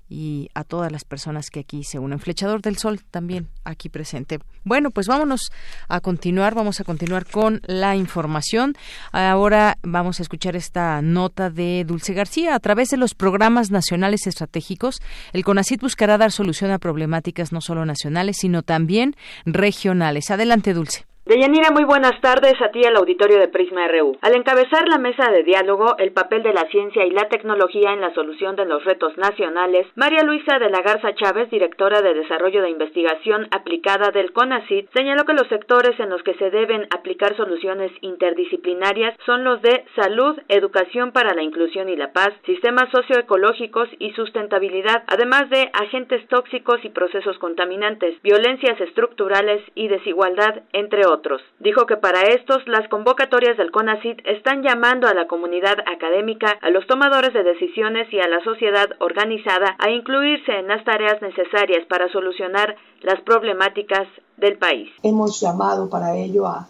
y 0.10 0.50
a 0.54 0.64
todas 0.64 0.92
las 0.92 1.04
personas 1.04 1.50
que 1.50 1.60
aquí 1.60 1.84
se 1.84 2.00
unen. 2.00 2.20
Flechador 2.20 2.62
del 2.62 2.78
Sol 2.78 3.02
también 3.12 3.50
aquí 3.64 3.90
presente. 3.90 4.40
Bueno, 4.64 4.92
pues 4.92 5.08
vámonos 5.08 5.52
a 5.88 6.00
continuar, 6.00 6.56
vamos 6.56 6.80
a 6.80 6.84
continuar 6.84 7.26
con 7.26 7.62
la 7.66 7.96
información. 7.96 8.76
Ahora 9.12 9.78
vamos 9.84 10.20
a 10.20 10.24
escuchar 10.24 10.56
esta 10.56 10.87
nota 11.02 11.50
de 11.50 11.84
Dulce 11.86 12.14
García. 12.14 12.56
A 12.56 12.60
través 12.60 12.90
de 12.90 12.98
los 12.98 13.14
programas 13.14 13.72
nacionales 13.72 14.28
estratégicos, 14.28 15.02
el 15.34 15.44
CONACIT 15.44 15.82
buscará 15.82 16.18
dar 16.18 16.32
solución 16.32 16.72
a 16.72 16.80
problemáticas 16.80 17.52
no 17.52 17.62
solo 17.62 17.86
nacionales, 17.86 18.38
sino 18.40 18.64
también 18.64 19.16
regionales. 19.46 20.32
Adelante, 20.32 20.74
Dulce. 20.74 21.06
Deyanira, 21.28 21.72
muy 21.72 21.84
buenas 21.84 22.22
tardes 22.22 22.54
a 22.62 22.72
ti 22.72 22.86
al 22.86 22.96
auditorio 22.96 23.38
de 23.38 23.50
Prisma 23.50 23.86
RU. 23.90 24.16
Al 24.22 24.34
encabezar 24.34 24.88
la 24.88 24.98
mesa 24.98 25.30
de 25.30 25.44
diálogo, 25.44 25.98
el 25.98 26.14
papel 26.14 26.42
de 26.42 26.54
la 26.54 26.64
ciencia 26.72 27.06
y 27.06 27.10
la 27.10 27.28
tecnología 27.28 27.92
en 27.92 28.00
la 28.00 28.14
solución 28.14 28.56
de 28.56 28.64
los 28.64 28.86
retos 28.86 29.18
nacionales, 29.18 29.88
María 29.96 30.24
Luisa 30.24 30.58
de 30.58 30.70
la 30.70 30.82
Garza 30.82 31.14
Chávez, 31.16 31.50
directora 31.50 32.02
de 32.02 32.14
Desarrollo 32.14 32.62
de 32.62 32.70
Investigación 32.70 33.50
Aplicada 33.52 34.12
del 34.12 34.32
CONACID, 34.32 34.86
señaló 34.96 35.26
que 35.26 35.34
los 35.34 35.50
sectores 35.50 36.00
en 36.00 36.12
los 36.12 36.24
que 36.24 36.34
se 36.36 36.50
deben 36.50 36.88
aplicar 36.96 37.36
soluciones 37.36 37.92
interdisciplinarias 38.00 39.14
son 39.26 39.44
los 39.44 39.62
de 39.62 39.84
salud, 39.98 40.40
educación 40.48 41.12
para 41.12 41.34
la 41.34 41.44
inclusión 41.44 41.90
y 41.90 41.98
la 41.98 42.14
paz, 42.14 42.30
sistemas 42.46 42.90
socioecológicos 42.96 43.90
y 44.00 44.14
sustentabilidad, 44.14 45.04
además 45.08 45.50
de 45.50 45.72
agentes 45.74 46.26
tóxicos 46.30 46.80
y 46.86 46.90
procesos 46.90 47.38
contaminantes, 47.40 48.16
violencias 48.22 48.80
estructurales 48.80 49.62
y 49.76 49.90
desigualdad, 49.90 50.62
entre 50.72 51.02
otros. 51.06 51.17
Dijo 51.60 51.86
que 51.86 51.98
para 51.98 52.22
estos 52.22 52.68
las 52.68 52.88
convocatorias 52.90 53.58
del 53.58 53.72
CONACIT 53.72 54.20
están 54.26 54.62
llamando 54.64 55.08
a 55.08 55.14
la 55.14 55.28
comunidad 55.28 55.78
académica, 55.86 56.58
a 56.62 56.70
los 56.70 56.86
tomadores 56.88 57.34
de 57.34 57.44
decisiones 57.44 58.12
y 58.12 58.20
a 58.20 58.28
la 58.28 58.44
sociedad 58.44 58.90
organizada 59.00 59.76
a 59.80 59.90
incluirse 59.90 60.52
en 60.52 60.68
las 60.68 60.84
tareas 60.84 61.22
necesarias 61.22 61.86
para 61.88 62.12
solucionar 62.12 62.76
las 63.02 63.22
problemáticas 63.22 64.08
del 64.38 64.58
país. 64.58 64.90
Hemos 65.04 65.40
llamado 65.40 65.90
para 65.90 66.16
ello 66.16 66.46
a, 66.46 66.68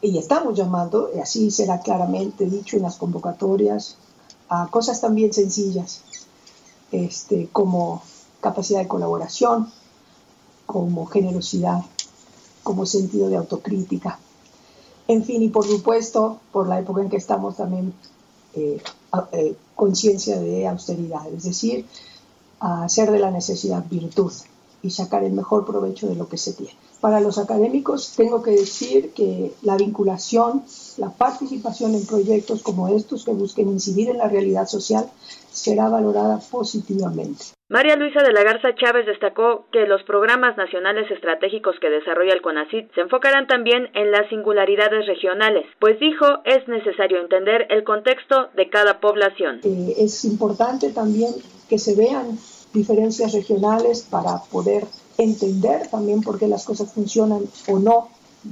y 0.00 0.18
estamos 0.18 0.56
llamando, 0.56 1.10
y 1.14 1.20
así 1.20 1.50
será 1.50 1.80
claramente 1.80 2.46
dicho 2.46 2.76
en 2.76 2.82
las 2.82 2.96
convocatorias, 2.96 3.98
a 4.48 4.68
cosas 4.70 5.00
también 5.00 5.32
sencillas, 5.32 6.04
este, 6.92 7.48
como 7.52 8.02
capacidad 8.40 8.80
de 8.80 8.88
colaboración, 8.88 9.70
como 10.66 11.06
generosidad, 11.06 11.82
como 12.66 12.84
sentido 12.84 13.28
de 13.28 13.36
autocrítica. 13.36 14.18
En 15.06 15.22
fin, 15.22 15.40
y 15.40 15.50
por 15.50 15.64
supuesto, 15.64 16.40
por 16.50 16.66
la 16.66 16.80
época 16.80 17.00
en 17.00 17.08
que 17.08 17.16
estamos 17.16 17.56
también, 17.56 17.94
eh, 18.54 18.82
eh, 19.30 19.54
conciencia 19.76 20.40
de 20.40 20.66
austeridad, 20.66 21.24
es 21.32 21.44
decir, 21.44 21.86
hacer 22.58 23.12
de 23.12 23.20
la 23.20 23.30
necesidad 23.30 23.84
virtud 23.88 24.32
y 24.82 24.90
sacar 24.90 25.22
el 25.22 25.32
mejor 25.32 25.64
provecho 25.64 26.08
de 26.08 26.16
lo 26.16 26.28
que 26.28 26.38
se 26.38 26.54
tiene. 26.54 26.74
Para 27.00 27.20
los 27.20 27.38
académicos 27.38 28.14
tengo 28.16 28.42
que 28.42 28.50
decir 28.50 29.12
que 29.12 29.54
la 29.62 29.76
vinculación, 29.76 30.64
la 30.96 31.10
participación 31.10 31.94
en 31.94 32.04
proyectos 32.04 32.62
como 32.62 32.88
estos 32.88 33.24
que 33.24 33.32
busquen 33.32 33.68
incidir 33.68 34.08
en 34.08 34.18
la 34.18 34.28
realidad 34.28 34.66
social 34.66 35.08
será 35.56 35.88
valorada 35.88 36.38
positivamente. 36.50 37.56
María 37.68 37.96
Luisa 37.96 38.22
de 38.22 38.32
la 38.32 38.44
Garza 38.44 38.74
Chávez 38.76 39.06
destacó 39.06 39.66
que 39.72 39.86
los 39.86 40.02
programas 40.04 40.56
nacionales 40.56 41.10
estratégicos 41.10 41.74
que 41.80 41.90
desarrolla 41.90 42.34
el 42.34 42.42
CONACID 42.42 42.84
se 42.94 43.00
enfocarán 43.00 43.46
también 43.48 43.88
en 43.94 44.12
las 44.12 44.28
singularidades 44.28 45.06
regionales, 45.06 45.66
pues 45.80 45.98
dijo 45.98 46.26
es 46.44 46.68
necesario 46.68 47.20
entender 47.20 47.66
el 47.70 47.82
contexto 47.82 48.50
de 48.54 48.68
cada 48.68 49.00
población. 49.00 49.60
Eh, 49.64 49.94
es 49.98 50.24
importante 50.24 50.90
también 50.90 51.32
que 51.68 51.78
se 51.78 51.96
vean 51.96 52.38
diferencias 52.72 53.32
regionales 53.32 54.06
para 54.08 54.42
poder 54.52 54.84
entender 55.18 55.88
también 55.88 56.20
por 56.20 56.38
qué 56.38 56.46
las 56.46 56.64
cosas 56.64 56.92
funcionan 56.92 57.42
o 57.68 57.78
no 57.78 58.08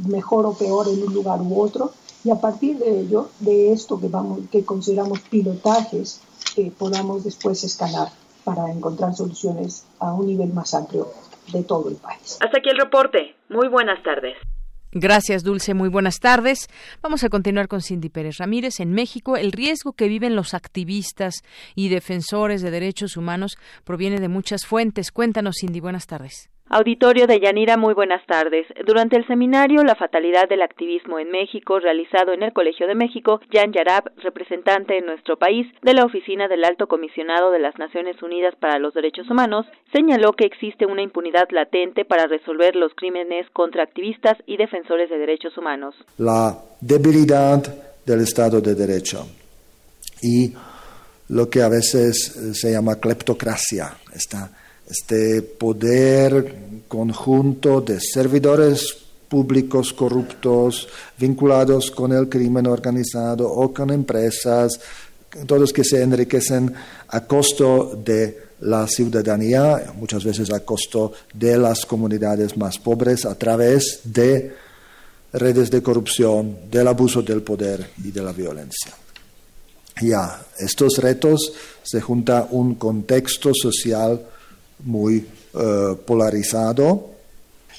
mejor 0.08 0.46
o 0.46 0.54
peor 0.54 0.88
en 0.88 1.02
un 1.06 1.14
lugar 1.14 1.40
u 1.40 1.60
otro 1.60 1.92
y 2.24 2.30
a 2.30 2.40
partir 2.40 2.78
de 2.78 3.00
ello, 3.00 3.28
de 3.40 3.72
esto 3.72 4.00
que, 4.00 4.08
vamos, 4.08 4.40
que 4.50 4.64
consideramos 4.64 5.20
pilotajes, 5.20 6.20
que 6.54 6.70
podamos 6.70 7.24
después 7.24 7.62
escalar 7.64 8.08
para 8.44 8.70
encontrar 8.70 9.14
soluciones 9.14 9.86
a 9.98 10.12
un 10.12 10.26
nivel 10.26 10.52
más 10.52 10.74
amplio 10.74 11.08
de 11.52 11.62
todo 11.62 11.88
el 11.88 11.96
país. 11.96 12.38
Hasta 12.40 12.58
aquí 12.58 12.70
el 12.70 12.78
reporte. 12.78 13.34
Muy 13.48 13.68
buenas 13.68 14.02
tardes. 14.02 14.36
Gracias, 14.96 15.42
Dulce. 15.42 15.74
Muy 15.74 15.88
buenas 15.88 16.20
tardes. 16.20 16.68
Vamos 17.02 17.24
a 17.24 17.28
continuar 17.28 17.66
con 17.66 17.80
Cindy 17.80 18.10
Pérez 18.10 18.36
Ramírez. 18.38 18.78
En 18.78 18.92
México, 18.92 19.36
el 19.36 19.50
riesgo 19.50 19.92
que 19.92 20.06
viven 20.06 20.36
los 20.36 20.54
activistas 20.54 21.42
y 21.74 21.88
defensores 21.88 22.62
de 22.62 22.70
derechos 22.70 23.16
humanos 23.16 23.56
proviene 23.82 24.20
de 24.20 24.28
muchas 24.28 24.64
fuentes. 24.64 25.10
Cuéntanos, 25.10 25.56
Cindy. 25.60 25.80
Buenas 25.80 26.06
tardes. 26.06 26.48
Auditorio 26.70 27.26
de 27.26 27.38
Yanira, 27.40 27.76
muy 27.76 27.92
buenas 27.92 28.24
tardes. 28.26 28.66
Durante 28.86 29.16
el 29.16 29.26
seminario 29.26 29.84
La 29.84 29.94
fatalidad 29.94 30.48
del 30.48 30.62
activismo 30.62 31.18
en 31.18 31.30
México, 31.30 31.78
realizado 31.78 32.32
en 32.32 32.42
el 32.42 32.54
Colegio 32.54 32.86
de 32.86 32.94
México, 32.94 33.40
Jan 33.52 33.72
Yarab, 33.72 34.10
representante 34.16 34.96
en 34.98 35.04
nuestro 35.04 35.36
país 35.36 35.66
de 35.82 35.92
la 35.92 36.04
Oficina 36.04 36.48
del 36.48 36.64
Alto 36.64 36.88
Comisionado 36.88 37.50
de 37.50 37.58
las 37.58 37.78
Naciones 37.78 38.20
Unidas 38.22 38.54
para 38.58 38.78
los 38.78 38.94
Derechos 38.94 39.30
Humanos, 39.30 39.66
señaló 39.92 40.32
que 40.32 40.46
existe 40.46 40.86
una 40.86 41.02
impunidad 41.02 41.46
latente 41.50 42.06
para 42.06 42.26
resolver 42.26 42.74
los 42.76 42.92
crímenes 42.94 43.46
contra 43.52 43.82
activistas 43.82 44.38
y 44.46 44.56
defensores 44.56 45.10
de 45.10 45.18
derechos 45.18 45.56
humanos. 45.58 45.94
La 46.16 46.58
debilidad 46.80 47.62
del 48.06 48.20
Estado 48.22 48.62
de 48.62 48.74
Derecho 48.74 49.26
y 50.22 50.52
lo 51.28 51.48
que 51.48 51.62
a 51.62 51.68
veces 51.68 52.58
se 52.58 52.72
llama 52.72 52.96
cleptocracia, 52.96 53.96
está 54.14 54.50
este 54.88 55.42
poder 55.42 56.82
conjunto 56.88 57.80
de 57.80 58.00
servidores 58.00 58.96
públicos 59.28 59.92
corruptos 59.92 60.86
vinculados 61.18 61.90
con 61.90 62.12
el 62.12 62.28
crimen 62.28 62.66
organizado 62.66 63.50
o 63.50 63.72
con 63.72 63.90
empresas, 63.90 64.78
todos 65.46 65.72
que 65.72 65.82
se 65.82 66.02
enriquecen 66.02 66.72
a 67.08 67.20
costo 67.26 68.00
de 68.04 68.44
la 68.60 68.86
ciudadanía, 68.86 69.92
muchas 69.96 70.24
veces 70.24 70.52
a 70.52 70.60
costo 70.60 71.12
de 71.32 71.58
las 71.58 71.84
comunidades 71.84 72.56
más 72.56 72.78
pobres, 72.78 73.24
a 73.24 73.34
través 73.34 74.00
de 74.04 74.54
redes 75.32 75.70
de 75.70 75.82
corrupción, 75.82 76.70
del 76.70 76.86
abuso 76.86 77.22
del 77.22 77.42
poder 77.42 77.90
y 78.04 78.12
de 78.12 78.22
la 78.22 78.32
violencia. 78.32 78.92
Ya, 80.00 80.44
estos 80.58 80.98
retos 80.98 81.52
se 81.82 82.00
junta 82.00 82.48
un 82.50 82.76
contexto 82.76 83.52
social 83.52 84.20
muy 84.80 85.26
eh, 85.54 85.96
polarizado 86.06 87.10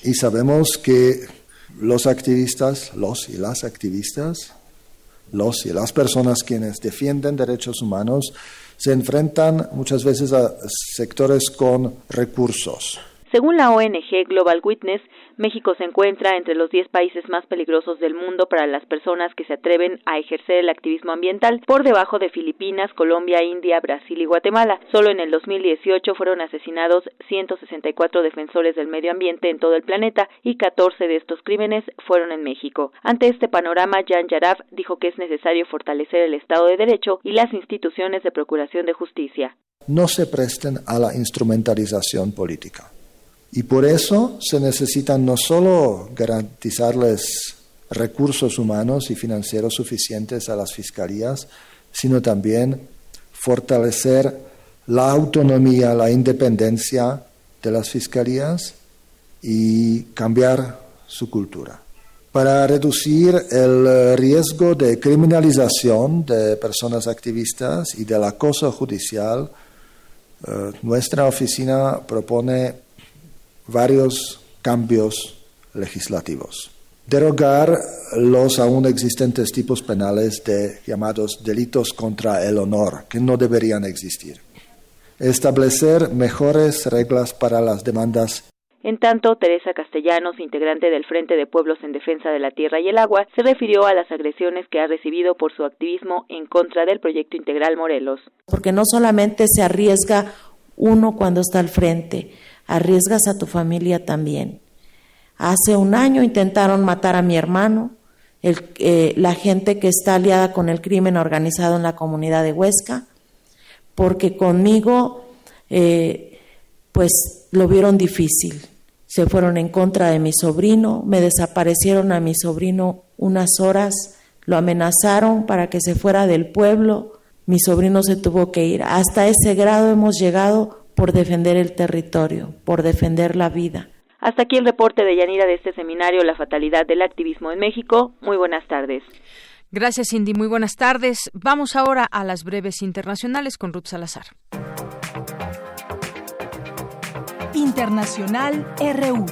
y 0.03 0.13
sabemos 0.13 0.77
que 0.77 1.21
los 1.79 2.07
activistas, 2.07 2.95
los 2.95 3.29
y 3.29 3.37
las 3.37 3.63
activistas, 3.63 4.55
los 5.31 5.65
y 5.65 5.73
las 5.73 5.91
personas 5.91 6.43
quienes 6.43 6.77
defienden 6.77 7.35
derechos 7.35 7.81
humanos 7.81 8.33
se 8.77 8.91
enfrentan 8.91 9.69
muchas 9.71 10.03
veces 10.03 10.33
a 10.33 10.53
sectores 10.67 11.49
con 11.49 11.95
recursos. 12.09 12.99
Según 13.31 13.57
la 13.57 13.71
ONG 13.71 14.27
Global 14.27 14.61
Witness, 14.63 15.01
México 15.37 15.75
se 15.75 15.83
encuentra 15.83 16.37
entre 16.37 16.55
los 16.55 16.69
10 16.69 16.87
países 16.89 17.27
más 17.29 17.45
peligrosos 17.45 17.99
del 17.99 18.13
mundo 18.13 18.47
para 18.47 18.67
las 18.67 18.85
personas 18.85 19.33
que 19.35 19.45
se 19.45 19.53
atreven 19.53 19.99
a 20.05 20.17
ejercer 20.17 20.57
el 20.57 20.69
activismo 20.69 21.11
ambiental, 21.11 21.61
por 21.67 21.83
debajo 21.83 22.19
de 22.19 22.29
Filipinas, 22.29 22.93
Colombia, 22.93 23.43
India, 23.43 23.79
Brasil 23.79 24.21
y 24.21 24.25
Guatemala. 24.25 24.79
Solo 24.91 25.09
en 25.09 25.19
el 25.19 25.31
2018 25.31 26.15
fueron 26.15 26.41
asesinados 26.41 27.03
164 27.27 28.21
defensores 28.21 28.75
del 28.75 28.87
medio 28.87 29.11
ambiente 29.11 29.49
en 29.49 29.59
todo 29.59 29.75
el 29.75 29.83
planeta 29.83 30.29
y 30.43 30.57
14 30.57 31.07
de 31.07 31.17
estos 31.17 31.39
crímenes 31.43 31.83
fueron 32.07 32.31
en 32.31 32.43
México. 32.43 32.91
Ante 33.03 33.27
este 33.27 33.47
panorama, 33.47 33.97
Jan 34.07 34.27
Yaraf 34.27 34.59
dijo 34.71 34.97
que 34.97 35.09
es 35.09 35.17
necesario 35.17 35.65
fortalecer 35.65 36.21
el 36.21 36.33
Estado 36.33 36.67
de 36.67 36.77
Derecho 36.77 37.19
y 37.23 37.31
las 37.31 37.53
instituciones 37.53 38.23
de 38.23 38.31
procuración 38.31 38.85
de 38.85 38.93
justicia. 38.93 39.55
No 39.87 40.07
se 40.07 40.25
presten 40.25 40.77
a 40.87 40.97
la 40.97 41.13
instrumentalización 41.13 42.33
política. 42.33 42.91
Y 43.55 43.63
por 43.63 43.85
eso 43.85 44.37
se 44.41 44.59
necesitan 44.59 45.25
no 45.25 45.37
solo 45.37 46.09
garantizarles 46.13 47.55
recursos 47.89 48.59
humanos 48.59 49.09
y 49.11 49.15
financieros 49.15 49.75
suficientes 49.75 50.49
a 50.49 50.57
las 50.57 50.73
fiscalías, 50.73 51.47
sino 51.89 52.21
también 52.21 52.81
fortalecer 53.31 54.37
la 54.87 55.09
autonomía, 55.09 55.93
la 55.93 56.11
independencia 56.11 57.23
de 57.63 57.71
las 57.71 57.89
fiscalías 57.89 58.73
y 59.41 60.01
cambiar 60.13 60.81
su 61.07 61.29
cultura. 61.29 61.79
Para 62.33 62.67
reducir 62.67 63.41
el 63.51 64.17
riesgo 64.17 64.75
de 64.75 64.99
criminalización 64.99 66.25
de 66.25 66.57
personas 66.57 67.07
activistas 67.07 67.95
y 67.95 68.03
del 68.03 68.25
acoso 68.25 68.69
judicial, 68.73 69.49
eh, 70.45 70.71
nuestra 70.81 71.25
oficina 71.25 72.01
propone 72.05 72.84
varios 73.67 74.41
cambios 74.61 75.45
legislativos. 75.73 76.71
Derogar 77.05 77.77
los 78.17 78.59
aún 78.59 78.85
existentes 78.85 79.51
tipos 79.51 79.81
penales 79.83 80.43
de 80.43 80.79
llamados 80.87 81.43
delitos 81.43 81.93
contra 81.93 82.43
el 82.47 82.57
honor, 82.57 83.05
que 83.07 83.19
no 83.19 83.37
deberían 83.37 83.83
existir. 83.83 84.41
Establecer 85.19 86.09
mejores 86.09 86.87
reglas 86.87 87.33
para 87.33 87.61
las 87.61 87.83
demandas 87.83 88.43
en 88.85 88.99
tanto, 88.99 89.35
Teresa 89.37 89.73
Castellanos, 89.73 90.39
integrante 90.39 90.91
del 90.91 91.05
Frente 91.05 91.35
de 91.35 91.47
Pueblos 91.47 91.79
en 91.81 91.91
Defensa 91.91 92.29
de 92.29 92.37
la 92.37 92.51
Tierra 92.51 92.79
y 92.79 92.87
el 92.87 92.99
Agua, 92.99 93.25
se 93.35 93.41
refirió 93.41 93.87
a 93.87 93.95
las 93.95 94.11
agresiones 94.11 94.67
que 94.69 94.79
ha 94.79 94.85
recibido 94.85 95.33
por 95.33 95.51
su 95.55 95.65
activismo 95.65 96.27
en 96.29 96.45
contra 96.45 96.85
del 96.85 96.99
proyecto 96.99 97.35
integral 97.35 97.77
Morelos. 97.77 98.19
Porque 98.45 98.71
no 98.71 98.83
solamente 98.85 99.45
se 99.47 99.63
arriesga 99.63 100.33
uno 100.75 101.15
cuando 101.15 101.41
está 101.41 101.57
al 101.57 101.69
frente, 101.69 102.29
arriesgas 102.67 103.27
a 103.27 103.37
tu 103.37 103.45
familia 103.45 104.05
también. 104.05 104.61
Hace 105.37 105.75
un 105.75 105.95
año 105.95 106.23
intentaron 106.23 106.83
matar 106.83 107.15
a 107.15 107.21
mi 107.21 107.37
hermano, 107.37 107.91
eh, 108.41 109.13
la 109.17 109.33
gente 109.33 109.79
que 109.79 109.87
está 109.87 110.15
aliada 110.15 110.53
con 110.53 110.69
el 110.69 110.81
crimen 110.81 111.17
organizado 111.17 111.75
en 111.75 111.83
la 111.83 111.95
comunidad 111.95 112.43
de 112.43 112.53
Huesca, 112.53 113.05
porque 113.95 114.37
conmigo 114.37 115.25
eh, 115.69 116.39
pues 116.91 117.47
lo 117.51 117.67
vieron 117.67 117.97
difícil 117.97 118.61
se 119.15 119.27
fueron 119.27 119.55
en 119.55 119.69
contra 119.69 120.09
de 120.09 120.19
mi 120.19 120.31
sobrino, 120.33 121.01
me 121.05 121.21
desaparecieron 121.21 122.11
a 122.11 122.19
mi 122.19 122.33
sobrino 122.35 123.03
unas 123.15 123.61
horas, 123.61 123.93
lo 124.43 124.57
amenazaron 124.57 125.45
para 125.45 125.69
que 125.69 125.79
se 125.79 125.95
fuera 125.95 126.27
del 126.27 126.51
pueblo, 126.51 127.13
mi 127.45 127.57
sobrino 127.57 128.03
se 128.03 128.17
tuvo 128.17 128.51
que 128.51 128.65
ir. 128.65 128.83
Hasta 128.83 129.27
ese 129.27 129.55
grado 129.55 129.89
hemos 129.89 130.19
llegado 130.19 130.84
por 130.95 131.11
defender 131.11 131.57
el 131.57 131.75
territorio, 131.75 132.53
por 132.63 132.83
defender 132.83 133.35
la 133.35 133.49
vida. 133.49 133.89
Hasta 134.19 134.43
aquí 134.43 134.57
el 134.57 134.65
reporte 134.65 135.03
de 135.03 135.15
Yanira 135.15 135.45
de 135.45 135.55
este 135.55 135.73
seminario 135.73 136.23
La 136.23 136.35
fatalidad 136.35 136.87
del 136.87 137.01
activismo 137.01 137.51
en 137.51 137.59
México. 137.59 138.13
Muy 138.21 138.37
buenas 138.37 138.65
tardes. 138.67 139.03
Gracias, 139.71 140.07
Cindy. 140.09 140.33
Muy 140.33 140.47
buenas 140.47 140.75
tardes. 140.75 141.29
Vamos 141.33 141.75
ahora 141.75 142.07
a 142.09 142.23
las 142.23 142.43
breves 142.43 142.81
internacionales 142.81 143.57
con 143.57 143.73
Ruth 143.73 143.87
Salazar. 143.87 144.25
Internacional 147.53 148.65
RU. 148.79 149.25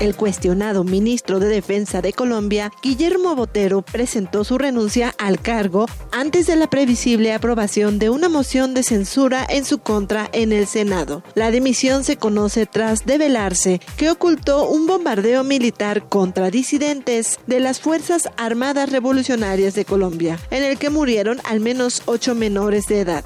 El 0.00 0.16
cuestionado 0.16 0.82
ministro 0.82 1.40
de 1.40 1.48
Defensa 1.48 2.00
de 2.00 2.14
Colombia, 2.14 2.72
Guillermo 2.82 3.36
Botero, 3.36 3.82
presentó 3.82 4.44
su 4.44 4.56
renuncia 4.56 5.14
al 5.18 5.38
cargo 5.40 5.84
antes 6.10 6.46
de 6.46 6.56
la 6.56 6.70
previsible 6.70 7.34
aprobación 7.34 7.98
de 7.98 8.08
una 8.08 8.30
moción 8.30 8.72
de 8.72 8.82
censura 8.82 9.46
en 9.46 9.66
su 9.66 9.80
contra 9.80 10.30
en 10.32 10.52
el 10.52 10.66
Senado. 10.66 11.22
La 11.34 11.50
dimisión 11.50 12.02
se 12.02 12.16
conoce 12.16 12.64
tras 12.64 13.04
develarse 13.04 13.82
que 13.98 14.10
ocultó 14.10 14.70
un 14.70 14.86
bombardeo 14.86 15.44
militar 15.44 16.08
contra 16.08 16.50
disidentes 16.50 17.38
de 17.46 17.60
las 17.60 17.78
Fuerzas 17.78 18.30
Armadas 18.38 18.90
Revolucionarias 18.90 19.74
de 19.74 19.84
Colombia, 19.84 20.38
en 20.50 20.64
el 20.64 20.78
que 20.78 20.88
murieron 20.88 21.42
al 21.44 21.60
menos 21.60 22.04
ocho 22.06 22.34
menores 22.34 22.86
de 22.86 23.00
edad. 23.00 23.24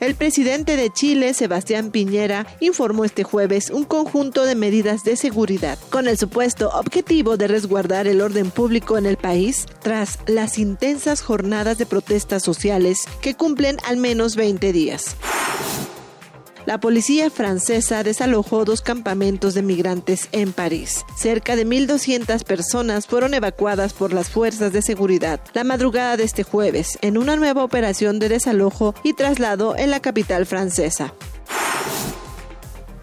El 0.00 0.14
presidente 0.16 0.76
de 0.76 0.90
Chile, 0.90 1.34
Sebastián 1.34 1.90
Piñera, 1.90 2.46
informó 2.60 3.04
este 3.04 3.22
jueves 3.22 3.70
un 3.70 3.84
conjunto 3.84 4.44
de 4.44 4.54
medidas 4.54 5.04
de 5.04 5.16
seguridad 5.16 5.78
con 5.90 6.08
el 6.08 6.18
supuesto 6.18 6.70
objetivo 6.70 7.36
de 7.36 7.48
resguardar 7.48 8.06
el 8.06 8.20
orden 8.20 8.50
público 8.50 8.98
en 8.98 9.06
el 9.06 9.16
país 9.16 9.66
tras 9.82 10.18
las 10.26 10.58
intensas 10.58 11.22
jornadas 11.22 11.78
de 11.78 11.86
protestas 11.86 12.42
sociales 12.42 13.04
que 13.20 13.34
cumplen 13.34 13.78
al 13.86 13.96
menos 13.96 14.36
20 14.36 14.72
días. 14.72 15.16
La 16.66 16.80
policía 16.80 17.28
francesa 17.28 18.02
desalojó 18.02 18.64
dos 18.64 18.80
campamentos 18.80 19.52
de 19.52 19.62
migrantes 19.62 20.28
en 20.32 20.52
París. 20.52 21.04
Cerca 21.14 21.56
de 21.56 21.66
1.200 21.66 22.42
personas 22.44 23.06
fueron 23.06 23.34
evacuadas 23.34 23.92
por 23.92 24.14
las 24.14 24.30
fuerzas 24.30 24.72
de 24.72 24.80
seguridad 24.80 25.40
la 25.52 25.62
madrugada 25.62 26.16
de 26.16 26.24
este 26.24 26.42
jueves 26.42 26.98
en 27.02 27.18
una 27.18 27.36
nueva 27.36 27.64
operación 27.64 28.18
de 28.18 28.30
desalojo 28.30 28.94
y 29.02 29.12
traslado 29.12 29.76
en 29.76 29.90
la 29.90 30.00
capital 30.00 30.46
francesa. 30.46 31.12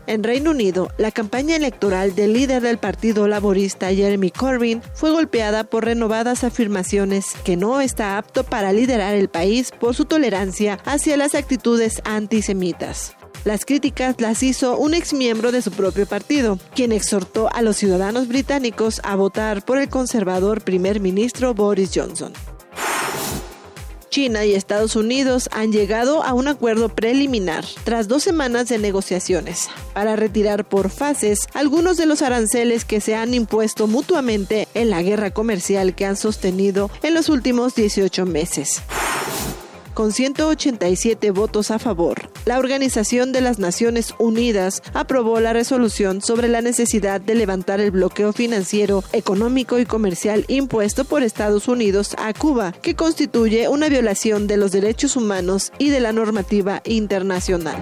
En 0.08 0.24
Reino 0.24 0.52
Unido, 0.52 0.90
la 0.98 1.12
campaña 1.12 1.56
electoral 1.56 2.16
del 2.16 2.34
líder 2.34 2.64
del 2.64 2.80
Partido 2.80 3.28
Laborista 3.28 3.94
Jeremy 3.94 4.32
Corbyn 4.32 4.82
fue 4.96 5.12
golpeada 5.12 5.64
por 5.64 5.86
renovadas 5.86 6.44
afirmaciones 6.44 7.28
que 7.46 7.56
no 7.56 7.80
está 7.80 8.18
apto 8.18 8.44
para 8.44 8.74
liderar 8.74 9.14
el 9.14 9.30
país 9.30 9.72
por 9.80 9.96
su 9.96 10.06
tolerancia 10.06 10.80
hacia 10.86 11.16
las 11.16 11.36
actitudes 11.36 12.02
antisemitas. 12.04 13.16
Las 13.44 13.66
críticas 13.66 14.16
las 14.20 14.44
hizo 14.44 14.78
un 14.78 14.94
exmiembro 14.94 15.52
de 15.52 15.62
su 15.62 15.72
propio 15.72 16.06
partido, 16.06 16.60
quien 16.76 16.92
exhortó 16.92 17.50
a 17.52 17.62
los 17.62 17.78
ciudadanos 17.78 18.28
británicos 18.28 19.02
a 19.04 19.16
votar 19.16 19.66
por 19.66 19.80
el 19.80 19.90
conservador 19.90 20.62
primer 20.62 21.00
ministro 21.00 21.54
Boris 21.54 21.92
Johnson. 21.94 22.34
China 24.12 24.44
y 24.44 24.54
Estados 24.54 24.98
Unidos 24.98 25.48
han 25.54 25.72
llegado 25.72 26.22
a 26.22 26.34
un 26.34 26.50
acuerdo 26.50 26.90
preliminar 26.90 27.64
tras 27.86 28.10
dos 28.10 28.22
semanas 28.22 28.68
de 28.68 28.78
negociaciones 28.78 29.70
para 29.94 30.18
retirar 30.18 30.66
por 30.66 30.90
fases 30.90 31.48
algunos 31.54 31.96
de 31.96 32.06
los 32.06 32.22
aranceles 32.22 32.84
que 32.84 33.00
se 33.00 33.16
han 33.16 33.34
impuesto 33.34 33.88
mutuamente 33.88 34.68
en 34.74 34.90
la 34.90 35.02
guerra 35.02 35.32
comercial 35.32 35.96
que 35.96 36.06
han 36.06 36.18
sostenido 36.18 36.92
en 37.04 37.14
los 37.14 37.30
últimos 37.30 37.74
18 37.74 38.26
meses 38.26 38.82
con 39.94 40.12
187 40.12 41.32
votos 41.32 41.72
a 41.72 41.80
favor. 41.80 42.30
La 42.46 42.60
Organización 42.60 43.32
de 43.32 43.42
las 43.42 43.60
Naciones 43.60 44.14
Unidas 44.18 44.82
aprobó 44.94 45.40
la 45.40 45.54
resolución 45.54 46.22
sobre 46.22 46.48
la 46.48 46.62
necesidad 46.62 47.22
de 47.22 47.36
levantar 47.36 47.80
el 47.80 47.92
bloqueo 47.92 48.34
financiero, 48.34 49.04
económico 49.14 49.80
y 49.80 49.86
comercial 49.86 50.46
impuesto 50.48 51.06
por 51.06 51.24
Estados 51.24 51.68
Unidos 51.68 52.16
a 52.18 52.34
Cuba, 52.34 52.74
que 52.82 52.96
constituye 52.96 53.68
una 53.68 53.90
violación 53.90 54.48
de 54.48 54.58
los 54.58 54.72
derechos 54.72 55.16
humanos 55.16 55.72
y 55.78 55.90
de 55.90 56.00
la 56.00 56.14
normativa 56.14 56.82
internacional. 56.86 57.82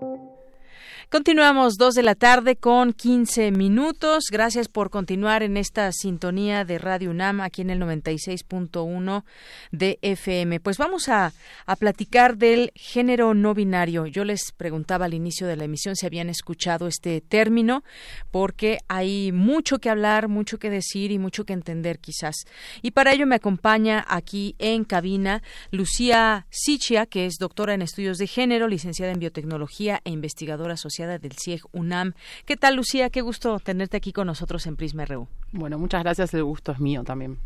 Continuamos 1.11 1.75
dos 1.75 1.95
de 1.95 2.03
la 2.03 2.15
tarde 2.15 2.55
con 2.55 2.93
15 2.93 3.51
minutos. 3.51 4.27
Gracias 4.31 4.69
por 4.69 4.89
continuar 4.89 5.43
en 5.43 5.57
esta 5.57 5.91
sintonía 5.91 6.63
de 6.63 6.77
Radio 6.77 7.09
UNAM 7.09 7.41
aquí 7.41 7.63
en 7.63 7.69
el 7.69 7.81
96.1 7.81 9.25
de 9.73 9.99
FM. 10.01 10.61
Pues 10.61 10.77
vamos 10.77 11.09
a, 11.09 11.33
a 11.65 11.75
platicar 11.75 12.37
del 12.37 12.71
género 12.75 13.33
no 13.33 13.53
binario. 13.53 14.05
Yo 14.05 14.23
les 14.23 14.53
preguntaba 14.53 15.03
al 15.03 15.13
inicio 15.13 15.47
de 15.47 15.57
la 15.57 15.65
emisión 15.65 15.97
si 15.97 16.05
habían 16.05 16.29
escuchado 16.29 16.87
este 16.87 17.19
término 17.19 17.83
porque 18.31 18.77
hay 18.87 19.33
mucho 19.33 19.79
que 19.79 19.89
hablar, 19.89 20.29
mucho 20.29 20.59
que 20.59 20.69
decir 20.69 21.11
y 21.11 21.19
mucho 21.19 21.43
que 21.43 21.51
entender 21.51 21.99
quizás. 21.99 22.45
Y 22.81 22.91
para 22.91 23.11
ello 23.11 23.27
me 23.27 23.35
acompaña 23.35 24.05
aquí 24.07 24.55
en 24.59 24.85
cabina 24.85 25.43
Lucía 25.71 26.47
Sichia, 26.49 27.05
que 27.05 27.25
es 27.25 27.33
doctora 27.37 27.73
en 27.73 27.81
estudios 27.81 28.17
de 28.17 28.27
género, 28.27 28.69
licenciada 28.69 29.11
en 29.11 29.19
biotecnología 29.19 29.99
e 30.05 30.11
investigadora 30.11 30.77
social 30.77 31.00
del 31.07 31.33
CIEG 31.33 31.61
UNAM. 31.71 32.13
¿Qué 32.45 32.57
tal, 32.57 32.75
Lucía? 32.75 33.09
Qué 33.09 33.21
gusto 33.21 33.59
tenerte 33.59 33.97
aquí 33.97 34.11
con 34.13 34.27
nosotros 34.27 34.65
en 34.67 34.75
Prisma 34.75 35.05
RU. 35.05 35.27
Bueno, 35.51 35.77
muchas 35.77 36.03
gracias. 36.03 36.33
El 36.33 36.43
gusto 36.43 36.71
es 36.71 36.79
mío 36.79 37.03
también. 37.03 37.37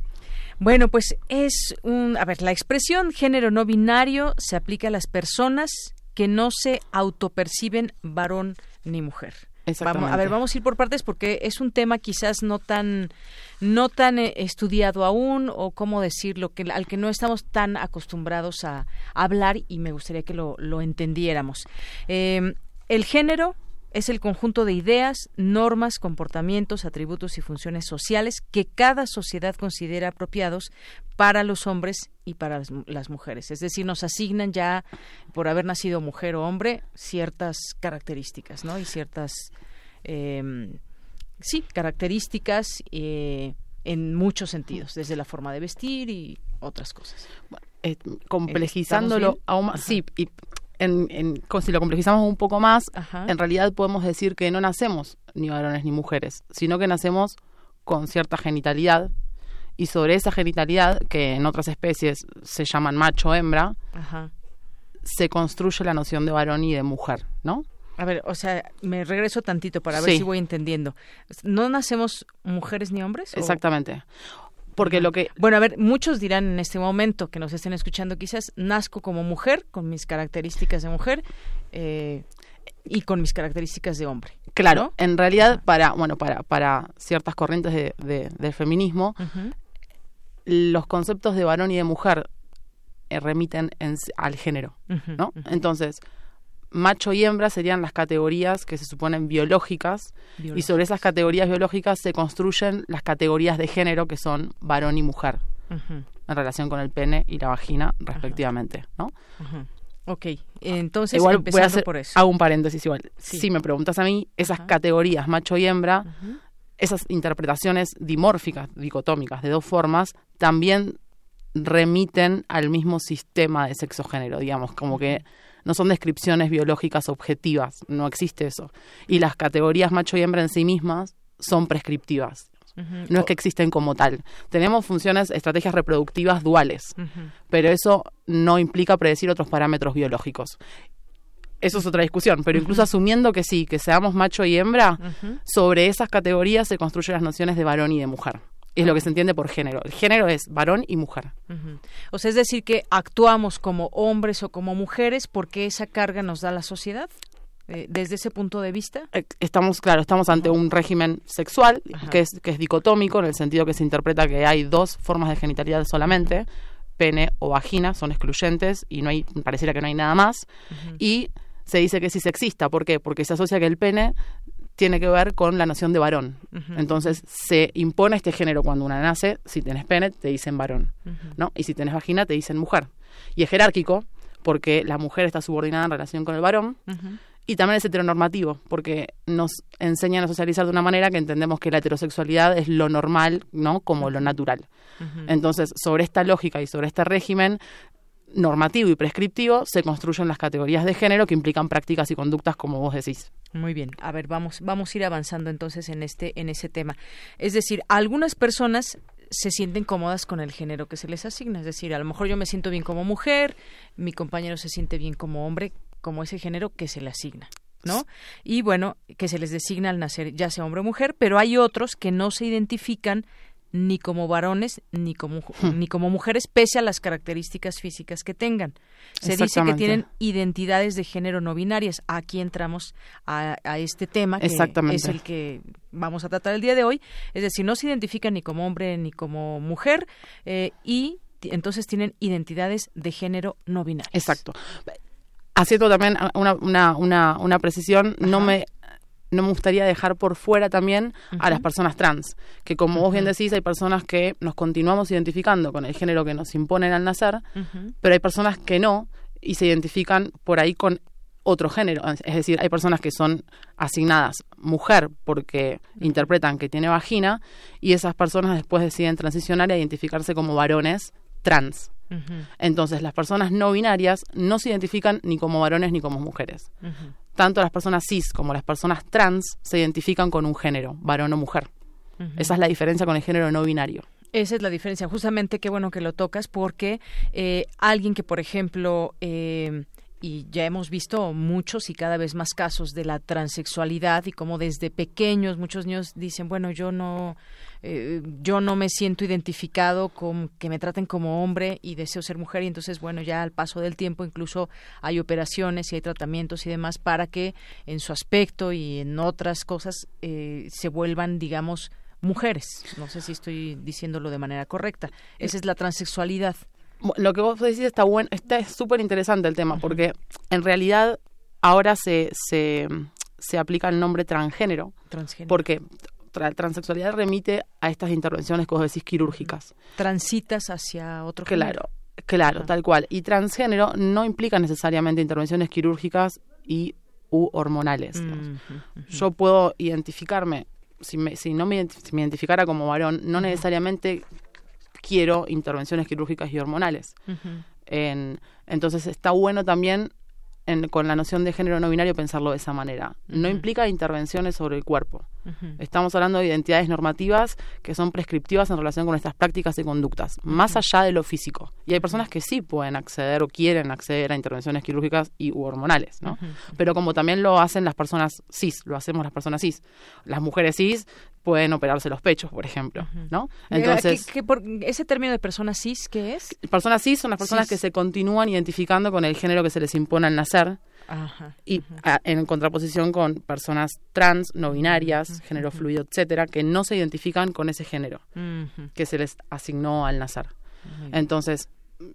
Bueno, 0.59 0.87
pues 0.87 1.15
es 1.29 1.75
un. 1.83 2.17
A 2.17 2.25
ver, 2.25 2.41
la 2.41 2.51
expresión 2.51 3.11
género 3.11 3.51
no 3.51 3.65
binario 3.65 4.33
se 4.37 4.55
aplica 4.55 4.87
a 4.87 4.91
las 4.91 5.07
personas 5.07 5.71
que 6.13 6.27
no 6.27 6.49
se 6.51 6.79
autoperciben 6.91 7.93
varón 8.01 8.55
ni 8.83 9.01
mujer. 9.01 9.33
Vamos, 9.81 10.11
a 10.11 10.15
ver, 10.15 10.29
vamos 10.29 10.53
a 10.53 10.57
ir 10.59 10.63
por 10.63 10.75
partes 10.75 11.01
porque 11.01 11.39
es 11.41 11.59
un 11.59 11.71
tema 11.71 11.97
quizás 11.97 12.43
no 12.43 12.59
tan 12.59 13.09
no 13.59 13.89
tan 13.89 14.19
eh, 14.19 14.33
estudiado 14.37 15.03
aún 15.03 15.51
o 15.53 15.71
cómo 15.71 16.01
decirlo 16.01 16.53
que 16.53 16.63
al 16.71 16.85
que 16.85 16.97
no 16.97 17.09
estamos 17.09 17.45
tan 17.45 17.75
acostumbrados 17.75 18.63
a, 18.63 18.85
hablar 19.15 19.57
y 19.67 19.79
me 19.79 19.91
gustaría 19.91 20.21
que 20.21 20.35
lo, 20.35 20.55
lo 20.59 20.81
entendiéramos. 20.81 21.65
Eh, 22.07 22.53
el 22.89 23.05
género 23.05 23.55
es 23.95 24.09
el 24.09 24.19
conjunto 24.19 24.65
de 24.65 24.73
ideas, 24.73 25.29
normas, 25.37 25.99
comportamientos, 25.99 26.83
atributos 26.83 27.37
y 27.37 27.41
funciones 27.41 27.85
sociales 27.85 28.41
que 28.51 28.65
cada 28.65 29.07
sociedad 29.07 29.55
considera 29.55 30.09
apropiados 30.09 30.71
para 31.15 31.45
los 31.45 31.65
hombres 31.65 32.09
y 32.25 32.33
para 32.33 32.61
las, 32.87 33.09
mujeres. 33.09 33.51
Es 33.51 33.59
decir, 33.59 33.85
nos 33.85 34.03
asignan 34.03 34.51
ya, 34.51 34.83
por 35.33 35.47
haber 35.47 35.63
nacido 35.63 36.01
mujer 36.01 36.35
o 36.35 36.45
hombre, 36.45 36.83
ciertas 36.93 37.55
características, 37.79 38.65
¿no? 38.65 38.77
Y 38.77 38.83
ciertas, 38.83 39.31
em, 40.03 40.73
sí, 41.39 41.63
características 41.73 42.83
eh, 42.91 43.55
en 43.85 44.13
muchos 44.13 44.49
sentidos, 44.49 44.93
desde 44.93 45.15
la 45.15 45.23
forma 45.23 45.53
de 45.53 45.61
vestir 45.61 46.09
y 46.09 46.37
otras 46.59 46.91
cosas. 46.91 47.29
Eh, 47.81 47.95
complejizándolo 48.27 49.37
aún 49.45 49.67
más, 49.67 49.81
sí, 49.81 50.03
y 50.17 50.27
en, 50.79 51.43
si 51.61 51.71
lo 51.71 51.79
complejizamos 51.79 52.27
un 52.27 52.35
poco 52.35 52.59
más, 52.59 52.85
en 53.27 53.37
realidad 53.37 53.73
podemos 53.73 54.03
decir 54.03 54.35
que 54.35 54.51
no 54.51 54.61
nacemos 54.61 55.17
ni 55.33 55.49
varones 55.49 55.83
ni 55.83 55.91
mujeres, 55.91 56.43
sino 56.51 56.79
que 56.79 56.87
nacemos 56.87 57.35
con 57.83 58.07
cierta 58.07 58.37
genitalidad 58.37 59.09
y 59.77 59.87
sobre 59.87 60.15
esa 60.15 60.31
genitalidad, 60.31 60.99
que 61.09 61.35
en 61.35 61.45
otras 61.45 61.67
especies 61.67 62.25
se 62.43 62.65
llaman 62.65 62.95
macho 62.95 63.35
hembra, 63.35 63.75
se 65.03 65.29
construye 65.29 65.83
la 65.83 65.93
noción 65.93 66.25
de 66.25 66.31
varón 66.31 66.63
y 66.63 66.73
de 66.73 66.83
mujer, 66.83 67.25
¿no? 67.43 67.63
A 67.97 68.03
ver, 68.03 68.21
o 68.25 68.35
sea, 68.35 68.71
me 68.81 69.05
regreso 69.05 69.41
tantito 69.41 69.81
para 69.81 70.01
ver 70.01 70.17
si 70.17 70.23
voy 70.23 70.37
entendiendo. 70.37 70.95
¿No 71.43 71.69
nacemos 71.69 72.25
mujeres 72.43 72.91
ni 72.91 73.01
hombres? 73.01 73.33
Exactamente. 73.35 74.03
Porque 74.75 75.01
lo 75.01 75.11
que... 75.11 75.29
Bueno, 75.37 75.57
a 75.57 75.59
ver, 75.59 75.77
muchos 75.77 76.19
dirán 76.19 76.45
en 76.45 76.59
este 76.59 76.79
momento 76.79 77.29
que 77.29 77.39
nos 77.39 77.53
estén 77.53 77.73
escuchando 77.73 78.17
quizás, 78.17 78.51
nazco 78.55 79.01
como 79.01 79.23
mujer, 79.23 79.65
con 79.71 79.89
mis 79.89 80.05
características 80.05 80.83
de 80.83 80.89
mujer 80.89 81.23
eh, 81.71 82.23
y 82.83 83.01
con 83.01 83.21
mis 83.21 83.33
características 83.33 83.97
de 83.97 84.05
hombre. 84.05 84.33
Claro, 84.53 84.93
en 84.97 85.17
realidad 85.17 85.61
para, 85.63 85.91
bueno, 85.93 86.17
para, 86.17 86.43
para 86.43 86.89
ciertas 86.97 87.35
corrientes 87.35 87.73
de, 87.73 87.93
del 87.97 88.53
feminismo, 88.53 89.15
los 90.45 90.85
conceptos 90.85 91.35
de 91.35 91.43
varón 91.43 91.71
y 91.71 91.77
de 91.77 91.83
mujer 91.83 92.29
eh, 93.09 93.19
remiten 93.19 93.71
al 94.17 94.35
género, 94.35 94.77
¿no? 95.07 95.33
Entonces, 95.49 95.99
macho 96.75 97.13
y 97.13 97.23
hembra 97.23 97.49
serían 97.49 97.81
las 97.81 97.93
categorías 97.93 98.65
que 98.65 98.77
se 98.77 98.85
suponen 98.85 99.27
biológicas, 99.27 100.13
y 100.37 100.61
sobre 100.61 100.83
esas 100.83 100.99
categorías 100.99 101.47
biológicas 101.47 101.99
se 101.99 102.13
construyen 102.13 102.83
las 102.87 103.01
categorías 103.01 103.57
de 103.57 103.67
género 103.67 104.05
que 104.05 104.17
son 104.17 104.53
varón 104.59 104.97
y 104.97 105.03
mujer 105.03 105.39
en 105.69 106.35
relación 106.35 106.69
con 106.69 106.79
el 106.79 106.89
pene 106.89 107.23
y 107.27 107.39
la 107.39 107.47
vagina 107.47 107.95
respectivamente, 107.99 108.85
¿no? 108.97 109.11
Ok, 110.07 110.27
entonces 110.61 111.17
igual 111.17 111.39
voy 111.39 111.61
a 111.61 111.65
hacer, 111.65 111.83
por 111.83 111.97
eso. 111.97 112.19
Hago 112.19 112.29
un 112.29 112.37
paréntesis 112.37 112.85
igual. 112.85 113.01
Si 113.17 113.49
me 113.49 113.59
preguntas 113.61 113.97
a 113.97 114.03
mí, 114.03 114.27
esas 114.37 114.59
categorías 114.61 115.27
macho 115.27 115.57
y 115.57 115.65
hembra, 115.65 116.05
esas 116.77 117.05
interpretaciones 117.07 117.95
dimórficas, 117.99 118.69
dicotómicas 118.75 119.41
de 119.41 119.49
dos 119.49 119.65
formas, 119.65 120.13
también 120.37 120.99
remiten 121.55 122.43
al 122.49 122.69
mismo 122.69 122.99
sistema 122.99 123.67
de 123.67 123.75
sexo-género, 123.75 124.39
digamos, 124.39 124.73
como 124.73 124.99
que 124.99 125.23
no 125.65 125.73
son 125.73 125.89
descripciones 125.89 126.49
biológicas 126.49 127.09
objetivas, 127.09 127.75
no 127.87 128.07
existe 128.07 128.47
eso. 128.47 128.71
Y 129.07 129.19
las 129.19 129.35
categorías 129.35 129.91
macho 129.91 130.15
y 130.15 130.21
hembra 130.21 130.41
en 130.41 130.49
sí 130.49 130.63
mismas 130.63 131.15
son 131.39 131.67
prescriptivas. 131.67 132.49
No 133.09 133.19
es 133.19 133.25
que 133.25 133.31
existen 133.31 133.71
como 133.71 133.95
tal. 133.95 134.21
Tenemos 134.49 134.85
funciones, 134.85 135.31
estrategias 135.31 135.73
reproductivas 135.73 136.43
duales, 136.43 136.93
pero 137.49 137.69
eso 137.69 138.03
no 138.27 138.59
implica 138.59 138.97
predecir 138.97 139.29
otros 139.29 139.47
parámetros 139.49 139.93
biológicos. 139.93 140.57
Eso 141.61 141.79
es 141.79 141.85
otra 141.85 142.01
discusión, 142.01 142.43
pero 142.43 142.59
incluso 142.59 142.81
asumiendo 142.81 143.31
que 143.31 143.43
sí, 143.43 143.65
que 143.65 143.79
seamos 143.79 144.13
macho 144.13 144.43
y 144.43 144.57
hembra, 144.57 144.99
sobre 145.45 145.87
esas 145.87 146.09
categorías 146.09 146.67
se 146.67 146.77
construyen 146.77 147.13
las 147.13 147.23
nociones 147.23 147.55
de 147.55 147.63
varón 147.63 147.93
y 147.93 147.99
de 147.99 148.07
mujer 148.07 148.41
es 148.75 148.85
lo 148.85 148.93
que 148.93 149.01
se 149.01 149.09
entiende 149.09 149.33
por 149.33 149.47
género. 149.47 149.81
El 149.83 149.91
género 149.91 150.27
es 150.27 150.47
varón 150.49 150.83
y 150.87 150.97
mujer. 150.97 151.31
O 152.11 152.19
sea, 152.19 152.29
es 152.29 152.35
decir, 152.35 152.63
que 152.63 152.83
actuamos 152.89 153.57
como 153.57 153.87
hombres 153.87 154.43
o 154.43 154.49
como 154.49 154.75
mujeres 154.75 155.27
porque 155.27 155.65
esa 155.65 155.87
carga 155.87 156.21
nos 156.21 156.41
da 156.41 156.51
la 156.51 156.61
sociedad. 156.61 157.09
Eh, 157.67 157.87
desde 157.89 158.13
ese 158.13 158.29
punto 158.29 158.61
de 158.61 158.71
vista 158.71 159.09
eh, 159.11 159.23
estamos 159.39 159.81
claro 159.81 159.99
estamos 159.99 160.29
ante 160.29 160.51
un 160.51 160.69
régimen 160.69 161.23
sexual 161.25 161.81
que 162.11 162.19
es 162.19 162.39
que 162.43 162.51
es 162.51 162.59
dicotómico 162.59 163.17
en 163.17 163.25
el 163.25 163.33
sentido 163.33 163.65
que 163.65 163.73
se 163.73 163.81
interpreta 163.81 164.27
que 164.27 164.45
hay 164.45 164.65
dos 164.65 164.97
formas 164.97 165.29
de 165.29 165.35
genitalidad 165.35 165.83
solamente 165.83 166.45
pene 166.95 167.31
o 167.39 167.49
vagina 167.49 167.95
son 167.95 168.11
excluyentes 168.11 168.85
y 168.87 169.01
no 169.01 169.09
hay 169.09 169.23
pareciera 169.43 169.73
que 169.73 169.81
no 169.81 169.87
hay 169.87 169.95
nada 169.95 170.13
más 170.13 170.45
y 170.99 171.31
se 171.63 171.79
dice 171.79 171.99
que 171.99 172.05
es 172.05 172.13
sexista 172.13 172.69
¿por 172.69 172.85
qué? 172.85 172.99
porque 172.99 173.25
se 173.25 173.33
asocia 173.33 173.59
que 173.59 173.65
el 173.65 173.77
pene 173.77 174.13
tiene 174.75 174.99
que 174.99 175.07
ver 175.07 175.33
con 175.33 175.57
la 175.57 175.65
noción 175.65 175.93
de 175.93 175.99
varón. 175.99 176.37
Entonces 176.77 177.23
se 177.27 177.71
impone 177.73 178.15
este 178.15 178.31
género 178.31 178.63
cuando 178.63 178.85
una 178.85 179.01
nace, 179.01 179.39
si 179.45 179.61
tienes 179.61 179.85
pene 179.85 180.11
te 180.11 180.27
dicen 180.29 180.57
varón, 180.57 180.91
¿no? 181.37 181.51
Y 181.55 181.63
si 181.63 181.73
tienes 181.73 181.93
vagina 181.93 182.25
te 182.25 182.33
dicen 182.33 182.57
mujer. 182.57 182.87
Y 183.35 183.43
es 183.43 183.49
jerárquico 183.49 184.03
porque 184.43 184.83
la 184.85 184.97
mujer 184.97 185.25
está 185.25 185.41
subordinada 185.41 185.85
en 185.85 185.91
relación 185.91 186.25
con 186.25 186.35
el 186.35 186.41
varón. 186.41 186.77
Y 187.47 187.57
también 187.57 187.77
es 187.77 187.85
heteronormativo, 187.85 188.59
porque 188.67 189.13
nos 189.27 189.51
enseñan 189.77 190.23
a 190.23 190.27
socializar 190.27 190.65
de 190.65 190.71
una 190.71 190.81
manera 190.81 191.11
que 191.11 191.19
entendemos 191.19 191.59
que 191.59 191.69
la 191.69 191.77
heterosexualidad 191.77 192.57
es 192.57 192.67
lo 192.67 192.89
normal, 192.89 193.45
¿no? 193.51 193.81
Como 193.81 194.09
lo 194.09 194.19
natural. 194.19 194.65
Entonces, 195.27 195.69
sobre 195.75 196.03
esta 196.03 196.23
lógica 196.23 196.61
y 196.61 196.67
sobre 196.67 196.87
este 196.87 197.03
régimen, 197.03 197.59
normativo 198.35 198.89
y 198.89 198.95
prescriptivo 198.95 199.63
se 199.65 199.81
construyen 199.81 200.27
las 200.27 200.37
categorías 200.37 200.85
de 200.85 200.93
género 200.93 201.25
que 201.25 201.33
implican 201.33 201.69
prácticas 201.69 202.11
y 202.11 202.15
conductas 202.15 202.55
como 202.55 202.79
vos 202.79 202.93
decís. 202.93 203.31
Muy 203.53 203.73
bien, 203.73 203.91
a 204.01 204.11
ver, 204.11 204.27
vamos, 204.27 204.59
vamos 204.61 204.93
a 204.93 204.97
ir 204.97 205.05
avanzando 205.05 205.49
entonces 205.49 205.89
en 205.89 206.03
este, 206.03 206.39
en 206.39 206.49
ese 206.49 206.69
tema. 206.69 206.97
Es 207.37 207.53
decir, 207.53 207.81
algunas 207.87 208.35
personas 208.35 208.99
se 209.31 209.51
sienten 209.51 209.83
cómodas 209.83 210.25
con 210.25 210.39
el 210.39 210.51
género 210.51 210.87
que 210.87 210.97
se 210.97 211.07
les 211.07 211.25
asigna. 211.25 211.59
Es 211.59 211.65
decir, 211.65 211.93
a 211.95 211.99
lo 211.99 212.05
mejor 212.05 212.27
yo 212.27 212.37
me 212.37 212.45
siento 212.45 212.69
bien 212.69 212.83
como 212.83 213.03
mujer, 213.03 213.55
mi 213.95 214.11
compañero 214.11 214.57
se 214.57 214.69
siente 214.69 214.97
bien 214.97 215.13
como 215.13 215.47
hombre, 215.47 215.73
como 216.01 216.23
ese 216.23 216.37
género 216.37 216.69
que 216.69 216.87
se 216.87 217.01
le 217.01 217.09
asigna. 217.09 217.49
¿no? 217.83 218.05
Y 218.43 218.63
bueno, 218.63 218.97
que 219.17 219.27
se 219.27 219.37
les 219.39 219.51
designa 219.51 219.91
al 219.91 219.99
nacer, 219.99 220.33
ya 220.33 220.49
sea 220.49 220.65
hombre 220.65 220.81
o 220.81 220.83
mujer, 220.83 221.15
pero 221.17 221.37
hay 221.37 221.55
otros 221.55 221.95
que 221.95 222.11
no 222.11 222.31
se 222.31 222.45
identifican 222.45 223.25
ni 223.75 223.99
como 223.99 224.27
varones 224.27 224.81
ni 224.91 225.13
como, 225.13 225.39
hmm. 225.39 225.77
ni 225.77 225.87
como 225.87 226.09
mujeres, 226.09 226.47
pese 226.47 226.79
a 226.79 226.81
las 226.81 226.99
características 226.99 227.79
físicas 227.81 228.23
que 228.23 228.33
tengan. 228.33 228.73
Se 229.19 229.35
dice 229.35 229.61
que 229.63 229.73
tienen 229.73 230.05
identidades 230.17 230.95
de 230.95 231.03
género 231.03 231.41
no 231.41 231.53
binarias. 231.53 232.01
Aquí 232.07 232.39
entramos 232.39 232.95
a, 233.25 233.57
este 233.77 234.07
tema, 234.07 234.39
que 234.39 234.47
es 234.47 235.05
el 235.05 235.21
que 235.21 235.61
vamos 235.91 236.23
a 236.23 236.29
tratar 236.29 236.55
el 236.55 236.61
día 236.61 236.75
de 236.75 236.83
hoy. 236.83 237.01
Es 237.33 237.43
decir, 237.43 237.65
no 237.65 237.75
se 237.75 237.87
identifican 237.87 238.33
ni 238.33 238.41
como 238.41 238.65
hombre 238.65 238.97
ni 238.97 239.11
como 239.11 239.59
mujer 239.59 240.07
eh, 240.45 240.71
y 240.83 241.19
entonces 241.41 241.85
tienen 241.85 242.15
identidades 242.19 242.89
de 242.95 243.11
género 243.11 243.57
no 243.65 243.83
binarias. 243.83 244.15
Exacto 244.15 244.53
haciendo 245.55 245.89
también 245.89 246.17
una, 246.33 246.53
una, 246.55 246.97
una, 246.97 247.37
una 247.39 247.59
precisión, 247.59 248.15
no 248.19 248.41
me 248.41 248.65
no 249.31 249.43
me 249.43 249.49
gustaría 249.49 249.85
dejar 249.85 250.15
por 250.15 250.35
fuera 250.35 250.69
también 250.69 251.13
a 251.39 251.49
las 251.49 251.59
personas 251.59 251.95
trans, 251.95 252.35
que 252.63 252.75
como 252.75 253.01
vos 253.01 253.11
bien 253.11 253.25
decís, 253.25 253.51
hay 253.53 253.61
personas 253.61 254.03
que 254.03 254.35
nos 254.39 254.55
continuamos 254.55 255.11
identificando 255.11 255.73
con 255.73 255.85
el 255.85 255.95
género 255.95 256.25
que 256.25 256.33
nos 256.33 256.53
imponen 256.55 256.93
al 256.93 257.03
nacer, 257.03 257.39
pero 258.01 258.13
hay 258.13 258.19
personas 258.19 258.57
que 258.57 258.79
no 258.79 259.07
y 259.41 259.55
se 259.55 259.65
identifican 259.65 260.31
por 260.43 260.59
ahí 260.59 260.73
con 260.73 260.99
otro 261.43 261.69
género. 261.69 262.01
Es 262.23 262.35
decir, 262.35 262.59
hay 262.59 262.69
personas 262.69 262.99
que 262.99 263.11
son 263.11 263.43
asignadas 263.77 264.37
mujer 264.57 265.09
porque 265.23 265.79
interpretan 265.99 266.57
que 266.57 266.69
tiene 266.69 266.87
vagina 266.87 267.41
y 267.79 267.93
esas 267.93 268.15
personas 268.15 268.55
después 268.55 268.81
deciden 268.83 269.15
transicionar 269.15 269.71
e 269.71 269.77
identificarse 269.77 270.33
como 270.33 270.55
varones 270.55 271.13
trans. 271.43 271.91
Entonces, 272.59 273.01
las 273.01 273.13
personas 273.13 273.51
no 273.51 273.71
binarias 273.71 274.23
no 274.33 274.59
se 274.59 274.69
identifican 274.69 275.19
ni 275.23 275.37
como 275.37 275.59
varones 275.59 275.91
ni 275.91 276.01
como 276.01 276.19
mujeres 276.19 276.71
tanto 277.35 277.61
las 277.61 277.71
personas 277.71 278.03
cis 278.07 278.33
como 278.33 278.53
las 278.53 278.63
personas 278.63 279.03
trans 279.05 279.57
se 279.61 279.79
identifican 279.79 280.31
con 280.31 280.45
un 280.45 280.55
género, 280.55 280.95
varón 280.99 281.33
o 281.33 281.37
mujer. 281.37 281.69
Esa 282.37 282.53
es 282.53 282.59
la 282.59 282.67
diferencia 282.67 283.05
con 283.05 283.17
el 283.17 283.21
género 283.21 283.51
no 283.51 283.63
binario. 283.63 284.03
Esa 284.31 284.55
es 284.55 284.61
la 284.61 284.69
diferencia. 284.69 285.07
Justamente 285.07 285.59
qué 285.59 285.69
bueno 285.69 285.91
que 285.91 286.01
lo 286.01 286.13
tocas 286.13 286.47
porque 286.47 286.99
eh, 287.33 287.65
alguien 287.77 288.13
que, 288.13 288.23
por 288.23 288.39
ejemplo, 288.39 289.15
eh, 289.21 289.83
y 290.25 290.47
ya 290.49 290.65
hemos 290.65 290.89
visto 290.89 291.33
muchos 291.33 291.91
y 291.91 291.93
cada 291.93 292.17
vez 292.17 292.33
más 292.33 292.55
casos 292.55 292.93
de 292.93 293.05
la 293.05 293.19
transexualidad 293.19 294.25
y 294.25 294.31
como 294.31 294.57
desde 294.57 294.89
pequeños 294.89 295.57
muchos 295.57 295.85
niños 295.85 296.13
dicen, 296.15 296.49
bueno, 296.49 296.71
yo 296.71 296.91
no 296.91 297.37
eh, 297.83 298.23
yo 298.41 298.59
no 298.59 298.75
me 298.75 298.89
siento 298.89 299.23
identificado 299.23 300.09
con 300.09 300.49
que 300.57 300.67
me 300.67 300.79
traten 300.79 301.05
como 301.05 301.43
hombre 301.43 301.77
y 301.83 301.93
deseo 301.93 302.23
ser 302.23 302.39
mujer 302.39 302.63
y 302.63 302.67
entonces 302.67 302.99
bueno 302.99 303.21
ya 303.21 303.43
al 303.43 303.51
paso 303.51 303.81
del 303.81 303.95
tiempo 303.95 304.25
incluso 304.25 304.67
hay 305.03 305.19
operaciones 305.19 305.91
y 305.91 305.95
hay 305.95 306.01
tratamientos 306.01 306.65
y 306.65 306.71
demás 306.71 306.97
para 306.97 307.27
que 307.27 307.53
en 307.85 307.99
su 307.99 308.11
aspecto 308.11 308.71
y 308.71 309.01
en 309.01 309.19
otras 309.19 309.63
cosas 309.63 310.07
eh, 310.23 310.69
se 310.71 310.89
vuelvan 310.89 311.37
digamos 311.37 311.91
mujeres. 312.21 312.65
No 312.97 313.07
sé 313.07 313.21
si 313.21 313.33
estoy 313.33 313.75
diciéndolo 313.75 314.31
de 314.31 314.39
manera 314.39 314.65
correcta. 314.65 315.11
Esa 315.37 315.57
es 315.57 315.65
la 315.65 315.75
transexualidad 315.75 316.55
lo 317.17 317.33
que 317.33 317.41
vos 317.41 317.59
decís 317.59 317.79
está 317.79 318.03
bueno 318.03 318.29
está 318.31 318.63
súper 318.63 318.99
interesante 318.99 319.47
el 319.47 319.55
tema 319.55 319.77
porque 319.77 320.13
en 320.49 320.63
realidad 320.63 321.19
ahora 321.61 321.95
se, 321.95 322.31
se 322.49 322.87
se 323.47 323.57
aplica 323.57 323.89
el 323.89 323.99
nombre 323.99 324.25
transgénero. 324.25 324.93
Transgénero. 325.09 325.49
Porque 325.49 325.81
transexualidad 326.31 327.13
remite 327.13 327.63
a 327.79 327.89
estas 327.89 328.09
intervenciones 328.09 328.67
que 328.67 328.75
vos 328.75 328.81
decís 328.81 329.03
quirúrgicas. 329.03 329.73
Transitas 329.95 330.69
hacia 330.69 331.23
otro 331.23 331.45
claro, 331.45 331.63
género. 331.63 331.89
Claro, 332.25 332.65
tal 332.65 332.83
cual. 332.83 333.05
Y 333.09 333.21
transgénero 333.21 333.93
no 333.95 334.25
implica 334.25 334.59
necesariamente 334.59 335.21
intervenciones 335.21 335.69
quirúrgicas 335.69 336.41
y 336.63 336.95
u 337.29 337.49
hormonales. 337.53 338.21
Yo 339.09 339.31
puedo 339.31 339.75
identificarme, 339.77 340.67
si, 340.99 341.17
me, 341.17 341.35
si 341.35 341.53
no 341.53 341.65
me, 341.65 341.87
si 341.87 342.15
me 342.15 342.21
identificara 342.21 342.65
como 342.65 342.87
varón, 342.87 343.21
no 343.23 343.41
necesariamente 343.41 344.23
quiero 345.05 345.45
intervenciones 345.47 346.07
quirúrgicas 346.07 346.51
y 346.51 346.59
hormonales. 346.59 347.15
en, 347.85 348.39
entonces 348.67 349.07
está 349.07 349.31
bueno 349.31 349.63
también 349.63 350.09
con 350.89 351.07
la 351.07 351.15
noción 351.15 351.43
de 351.43 351.53
género 351.53 351.79
no 351.79 351.89
binario 351.89 352.15
pensarlo 352.15 352.49
de 352.49 352.57
esa 352.57 352.73
manera. 352.73 353.15
No 353.27 353.47
implica 353.47 353.87
intervenciones 353.87 354.55
sobre 354.55 354.75
el 354.77 354.83
cuerpo. 354.83 355.25
Estamos 355.77 356.15
hablando 356.15 356.39
de 356.39 356.47
identidades 356.47 356.89
normativas 356.89 357.55
que 357.83 357.93
son 357.93 358.11
prescriptivas 358.11 358.71
en 358.71 358.77
relación 358.77 359.05
con 359.05 359.11
nuestras 359.11 359.35
prácticas 359.35 359.77
y 359.77 359.83
conductas, 359.83 360.39
más 360.41 360.75
allá 360.75 361.03
de 361.03 361.11
lo 361.11 361.21
físico. 361.21 361.71
Y 361.85 361.93
hay 361.93 361.99
personas 361.99 362.29
que 362.29 362.41
sí 362.41 362.63
pueden 362.63 362.95
acceder 362.95 363.43
o 363.43 363.47
quieren 363.47 363.91
acceder 363.91 364.31
a 364.31 364.35
intervenciones 364.35 364.83
quirúrgicas 364.83 365.31
y 365.37 365.51
u 365.51 365.61
hormonales, 365.61 366.19
¿no? 366.23 366.39
Pero 366.77 366.95
como 366.95 367.13
también 367.13 367.43
lo 367.43 367.59
hacen 367.59 367.85
las 367.85 367.93
personas 367.93 368.41
cis, 368.49 368.81
lo 368.85 368.97
hacemos 368.97 369.23
las 369.23 369.31
personas 369.31 369.61
cis. 369.61 369.83
Las 370.23 370.41
mujeres 370.41 370.77
cis 370.77 371.05
pueden 371.45 371.73
operarse 371.73 372.09
los 372.09 372.21
pechos, 372.21 372.49
por 372.49 372.65
ejemplo, 372.65 373.07
¿no? 373.29 373.49
Entonces, 373.69 374.25
¿Qué, 374.25 374.41
por, 374.41 374.63
ese 374.81 375.05
término 375.05 375.31
de 375.31 375.37
personas 375.37 375.77
cis 375.79 376.09
qué 376.09 376.35
es? 376.35 376.57
Personas 376.71 377.03
cis 377.03 377.19
son 377.19 377.29
las 377.29 377.37
personas 377.37 377.69
que 377.69 377.77
se 377.77 377.91
continúan 377.91 378.49
identificando 378.49 379.11
con 379.11 379.23
el 379.23 379.37
género 379.37 379.61
que 379.61 379.69
se 379.69 379.79
les 379.79 379.93
impone 379.93 380.25
al 380.25 380.35
nacer 380.35 380.79
y 381.63 381.83
en 382.23 382.45
contraposición 382.47 383.11
con 383.11 383.35
personas 383.35 383.91
trans, 384.11 384.49
no 384.55 384.71
binarias, 384.71 385.39
género 385.41 385.69
fluido, 385.69 386.03
etcétera, 386.09 386.47
que 386.47 386.63
no 386.63 386.83
se 386.83 386.95
identifican 386.95 387.51
con 387.51 387.69
ese 387.69 387.85
género 387.85 388.19
que 388.95 389.05
se 389.05 389.19
les 389.19 389.37
asignó 389.51 390.07
al 390.07 390.17
nacer. 390.17 390.47
Entonces, 391.11 391.69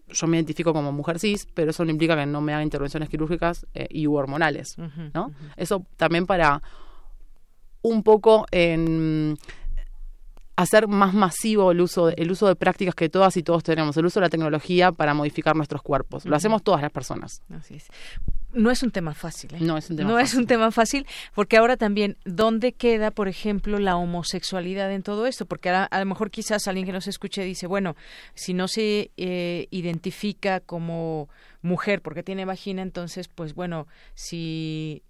yo 0.09 0.27
me 0.27 0.39
identifico 0.39 0.73
como 0.73 0.91
mujer 0.91 1.21
cis, 1.21 1.47
pero 1.55 1.71
eso 1.71 1.85
no 1.85 1.93
implica 1.93 2.17
que 2.17 2.27
no 2.27 2.41
me 2.41 2.53
haga 2.53 2.65
intervenciones 2.65 3.09
quirúrgicas 3.09 3.65
eh, 3.75 3.87
y 3.91 4.07
hormonales, 4.07 4.77
¿no? 5.15 5.31
Eso 5.57 5.87
también 5.97 6.27
para 6.27 6.61
un 7.83 8.03
poco 8.03 8.47
en 8.51 9.39
hacer 10.61 10.89
más 10.89 11.15
masivo 11.15 11.71
el 11.71 11.81
uso, 11.81 12.11
el 12.11 12.31
uso 12.31 12.47
de 12.47 12.55
prácticas 12.55 12.95
que 12.95 13.09
todas 13.09 13.37
y 13.37 13.43
todos 13.43 13.63
tenemos, 13.63 13.97
el 13.97 14.05
uso 14.05 14.21
de 14.21 14.27
la 14.27 14.31
tecnología 14.31 14.93
para 14.93 15.15
modificar 15.15 15.57
nuestros 15.57 15.81
cuerpos. 15.81 16.27
Lo 16.27 16.37
hacemos 16.37 16.63
todas 16.63 16.83
las 16.83 16.93
personas. 16.93 17.43
Así 17.51 17.77
es. 17.77 17.87
No 18.53 18.71
es 18.71 18.83
un 18.83 18.91
tema 18.91 19.15
fácil. 19.15 19.55
¿eh? 19.55 19.59
No 19.61 19.79
es 19.79 19.89
un 19.89 19.97
tema 19.97 20.11
no 20.11 20.17
fácil. 20.17 20.29
es 20.29 20.35
un 20.35 20.47
tema 20.47 20.71
fácil 20.71 21.07
porque 21.35 21.57
ahora 21.57 21.77
también, 21.77 22.19
¿dónde 22.25 22.73
queda, 22.73 23.11
por 23.11 23.29
ejemplo, 23.29 23.79
la 23.79 23.97
homosexualidad 23.97 24.93
en 24.93 25.03
todo 25.03 25.27
esto? 25.27 25.47
Porque 25.47 25.71
a, 25.71 25.89
lo 25.99 26.07
mejor 26.07 26.31
quizás 26.31 26.69
alguien 26.69 26.85
que 26.85 26.93
nos 26.93 27.07
escuche 27.09 27.43
dice, 27.43 27.67
bueno, 27.67 27.97
si 28.35 28.53
no 28.53 28.69
se 28.69 29.13
eh, 29.17 29.67
identifica 29.71 30.61
como 30.61 31.29
mujer 31.63 32.03
porque 32.03 32.23
tiene 32.23 32.45
vagina, 32.45 32.83
entonces, 32.83 33.29
pues 33.29 33.55
bueno, 33.55 33.87
si 34.15 35.03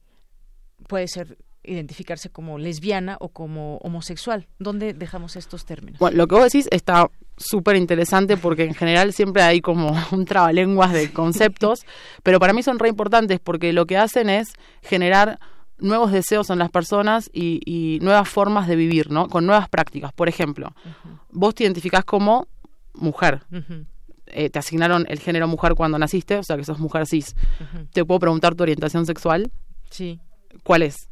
puede 0.87 1.09
ser 1.09 1.37
identificarse 1.63 2.31
como 2.31 2.59
lesbiana 2.59 3.17
o 3.21 3.29
como 3.29 3.77
homosexual. 3.79 4.47
¿Dónde 4.59 4.95
dejamos 4.95 5.37
estos 5.37 5.65
términos? 5.65 5.99
Bueno, 5.99 6.17
lo 6.17 6.27
que 6.27 6.35
vos 6.35 6.45
decís 6.45 6.69
está 6.71 7.11
súper 7.37 7.77
interesante 7.77 8.37
porque 8.37 8.65
en 8.65 8.75
general 8.75 9.13
siempre 9.13 9.43
hay 9.43 9.61
como 9.61 9.93
un 10.13 10.25
trabalenguas 10.25 10.93
de 10.93 11.13
conceptos, 11.13 11.81
pero 12.23 12.39
para 12.39 12.53
mí 12.53 12.63
son 12.63 12.79
re 12.79 12.89
importantes 12.89 13.41
porque 13.41 13.73
lo 13.73 13.87
que 13.87 13.97
hacen 13.97 14.31
es 14.31 14.53
generar 14.83 15.39
nuevos 15.79 16.13
deseos 16.13 16.51
en 16.51 16.59
las 16.59 16.71
personas 16.71 17.31
y, 17.33 17.99
nuevas 18.03 18.29
formas 18.29 18.69
de 18.69 18.77
vivir, 18.77 19.11
¿no? 19.11 19.29
Con 19.29 19.47
nuevas 19.47 19.69
prácticas. 19.69 20.13
Por 20.13 20.29
ejemplo, 20.29 20.75
vos 21.31 21.55
te 21.55 21.65
identificás 21.65 22.05
como 22.05 22.47
mujer. 22.95 23.43
Eh, 24.27 24.51
te 24.51 24.59
asignaron 24.59 25.07
el 25.09 25.19
género 25.19 25.49
mujer 25.49 25.75
cuando 25.75 25.99
naciste, 25.99 26.37
o 26.37 26.43
sea 26.43 26.57
que 26.57 26.65
sos 26.65 26.79
mujer 26.79 27.07
cis. 27.07 27.35
¿Te 27.93 28.05
puedo 28.05 28.21
preguntar 28.21 28.55
tu 28.55 28.63
orientación 28.63 29.07
sexual? 29.07 29.51
Sí. 29.91 30.21
¿Cuál 30.63 30.83
es? 30.83 31.10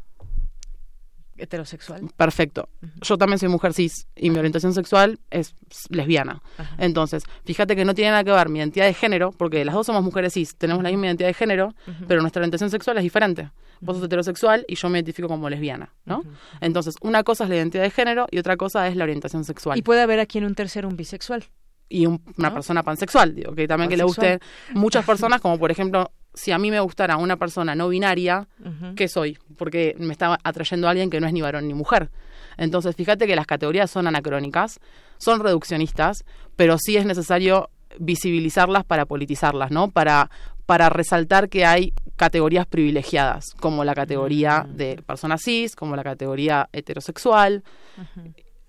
Heterosexual. 1.39 2.03
Perfecto. 2.17 2.69
Yo 3.01 3.17
también 3.17 3.39
soy 3.39 3.49
mujer 3.49 3.73
cis 3.75 4.07
y 4.17 4.31
mi 4.31 4.39
orientación 4.39 4.75
sexual 4.75 5.19
es 5.31 5.55
lesbiana. 5.91 6.43
Entonces, 6.79 7.25
fíjate 7.45 7.77
que 7.77 7.85
no 7.85 7.95
tiene 7.95 8.11
nada 8.11 8.25
que 8.25 8.31
ver 8.31 8.49
mi 8.49 8.59
identidad 8.59 8.87
de 8.87 8.95
género, 8.95 9.33
porque 9.33 9.65
las 9.65 9.75
dos 9.75 9.87
somos 9.87 10.03
mujeres 10.03 10.35
cis, 10.35 10.57
tenemos 10.57 10.83
la 10.83 10.91
misma 10.91 11.07
identidad 11.07 11.29
de 11.29 11.35
género, 11.35 11.75
pero 12.07 12.21
nuestra 12.21 12.41
orientación 12.41 12.71
sexual 12.71 12.99
es 12.99 13.03
diferente. 13.03 13.51
Vos 13.81 13.97
sos 13.97 14.07
heterosexual 14.07 14.65
y 14.67 14.75
yo 14.75 14.89
me 14.89 14.99
identifico 14.99 15.29
como 15.29 15.49
lesbiana, 15.49 15.95
¿no? 16.05 16.23
Entonces, 16.61 16.97
una 17.01 17.23
cosa 17.23 17.45
es 17.45 17.51
la 17.51 17.57
identidad 17.57 17.85
de 17.85 17.91
género 17.91 18.27
y 18.31 18.39
otra 18.39 18.57
cosa 18.57 18.89
es 18.89 18.97
la 18.97 19.05
orientación 19.05 19.45
sexual. 19.45 19.79
Y 19.79 19.83
puede 19.83 20.03
haber 20.03 20.19
aquí 20.21 20.39
en 20.39 20.45
un 20.45 20.55
tercero 20.55 20.89
un 20.89 20.97
bisexual 20.97 21.45
y 21.89 22.07
una 22.07 22.53
persona 22.53 22.83
pansexual, 22.83 23.35
digo, 23.35 23.55
que 23.55 23.67
también 23.67 23.89
que 23.89 23.97
le 23.97 24.05
guste 24.05 24.41
muchas 24.75 25.05
personas, 25.05 25.41
como 25.41 25.59
por 25.59 25.71
ejemplo 25.71 26.11
si 26.39 26.53
a 26.53 26.59
mí 26.59 26.71
me 26.71 26.81
gustara 26.81 27.17
una 27.17 27.37
persona 27.37 27.75
no 27.75 27.89
binaria, 27.89 28.47
¿qué 28.95 29.09
soy? 29.09 29.39
Porque 29.57 29.97
me 29.99 30.13
está 30.13 30.39
atrayendo 30.43 30.87
a 30.87 30.91
alguien 30.91 31.11
que 31.11 31.21
no 31.21 31.27
es 31.27 31.33
ni 31.33 31.43
varón 31.43 31.67
ni 31.67 31.75
mujer. 31.75 32.11
Entonces, 32.57 32.95
fíjate 32.95 33.27
que 33.27 33.35
las 33.35 33.47
categorías 33.47 33.91
son 33.91 34.07
anacrónicas, 34.07 34.81
son 35.19 35.41
reduccionistas, 35.41 36.25
pero 36.57 36.77
sí 36.79 36.97
es 36.97 37.05
necesario 37.05 37.71
visibilizarlas 37.99 38.85
para 38.85 39.07
politizarlas, 39.07 39.71
¿no? 39.71 39.91
Para, 39.91 40.31
para 40.67 40.89
resaltar 40.91 41.49
que 41.49 41.67
hay 41.67 41.93
categorías 42.17 42.67
privilegiadas, 42.67 43.47
como 43.61 43.85
la 43.85 43.95
categoría 43.95 44.67
de 44.69 45.03
persona 45.05 45.39
cis, 45.39 45.75
como 45.75 45.97
la 45.97 46.05
categoría 46.05 46.69
heterosexual. 46.73 47.65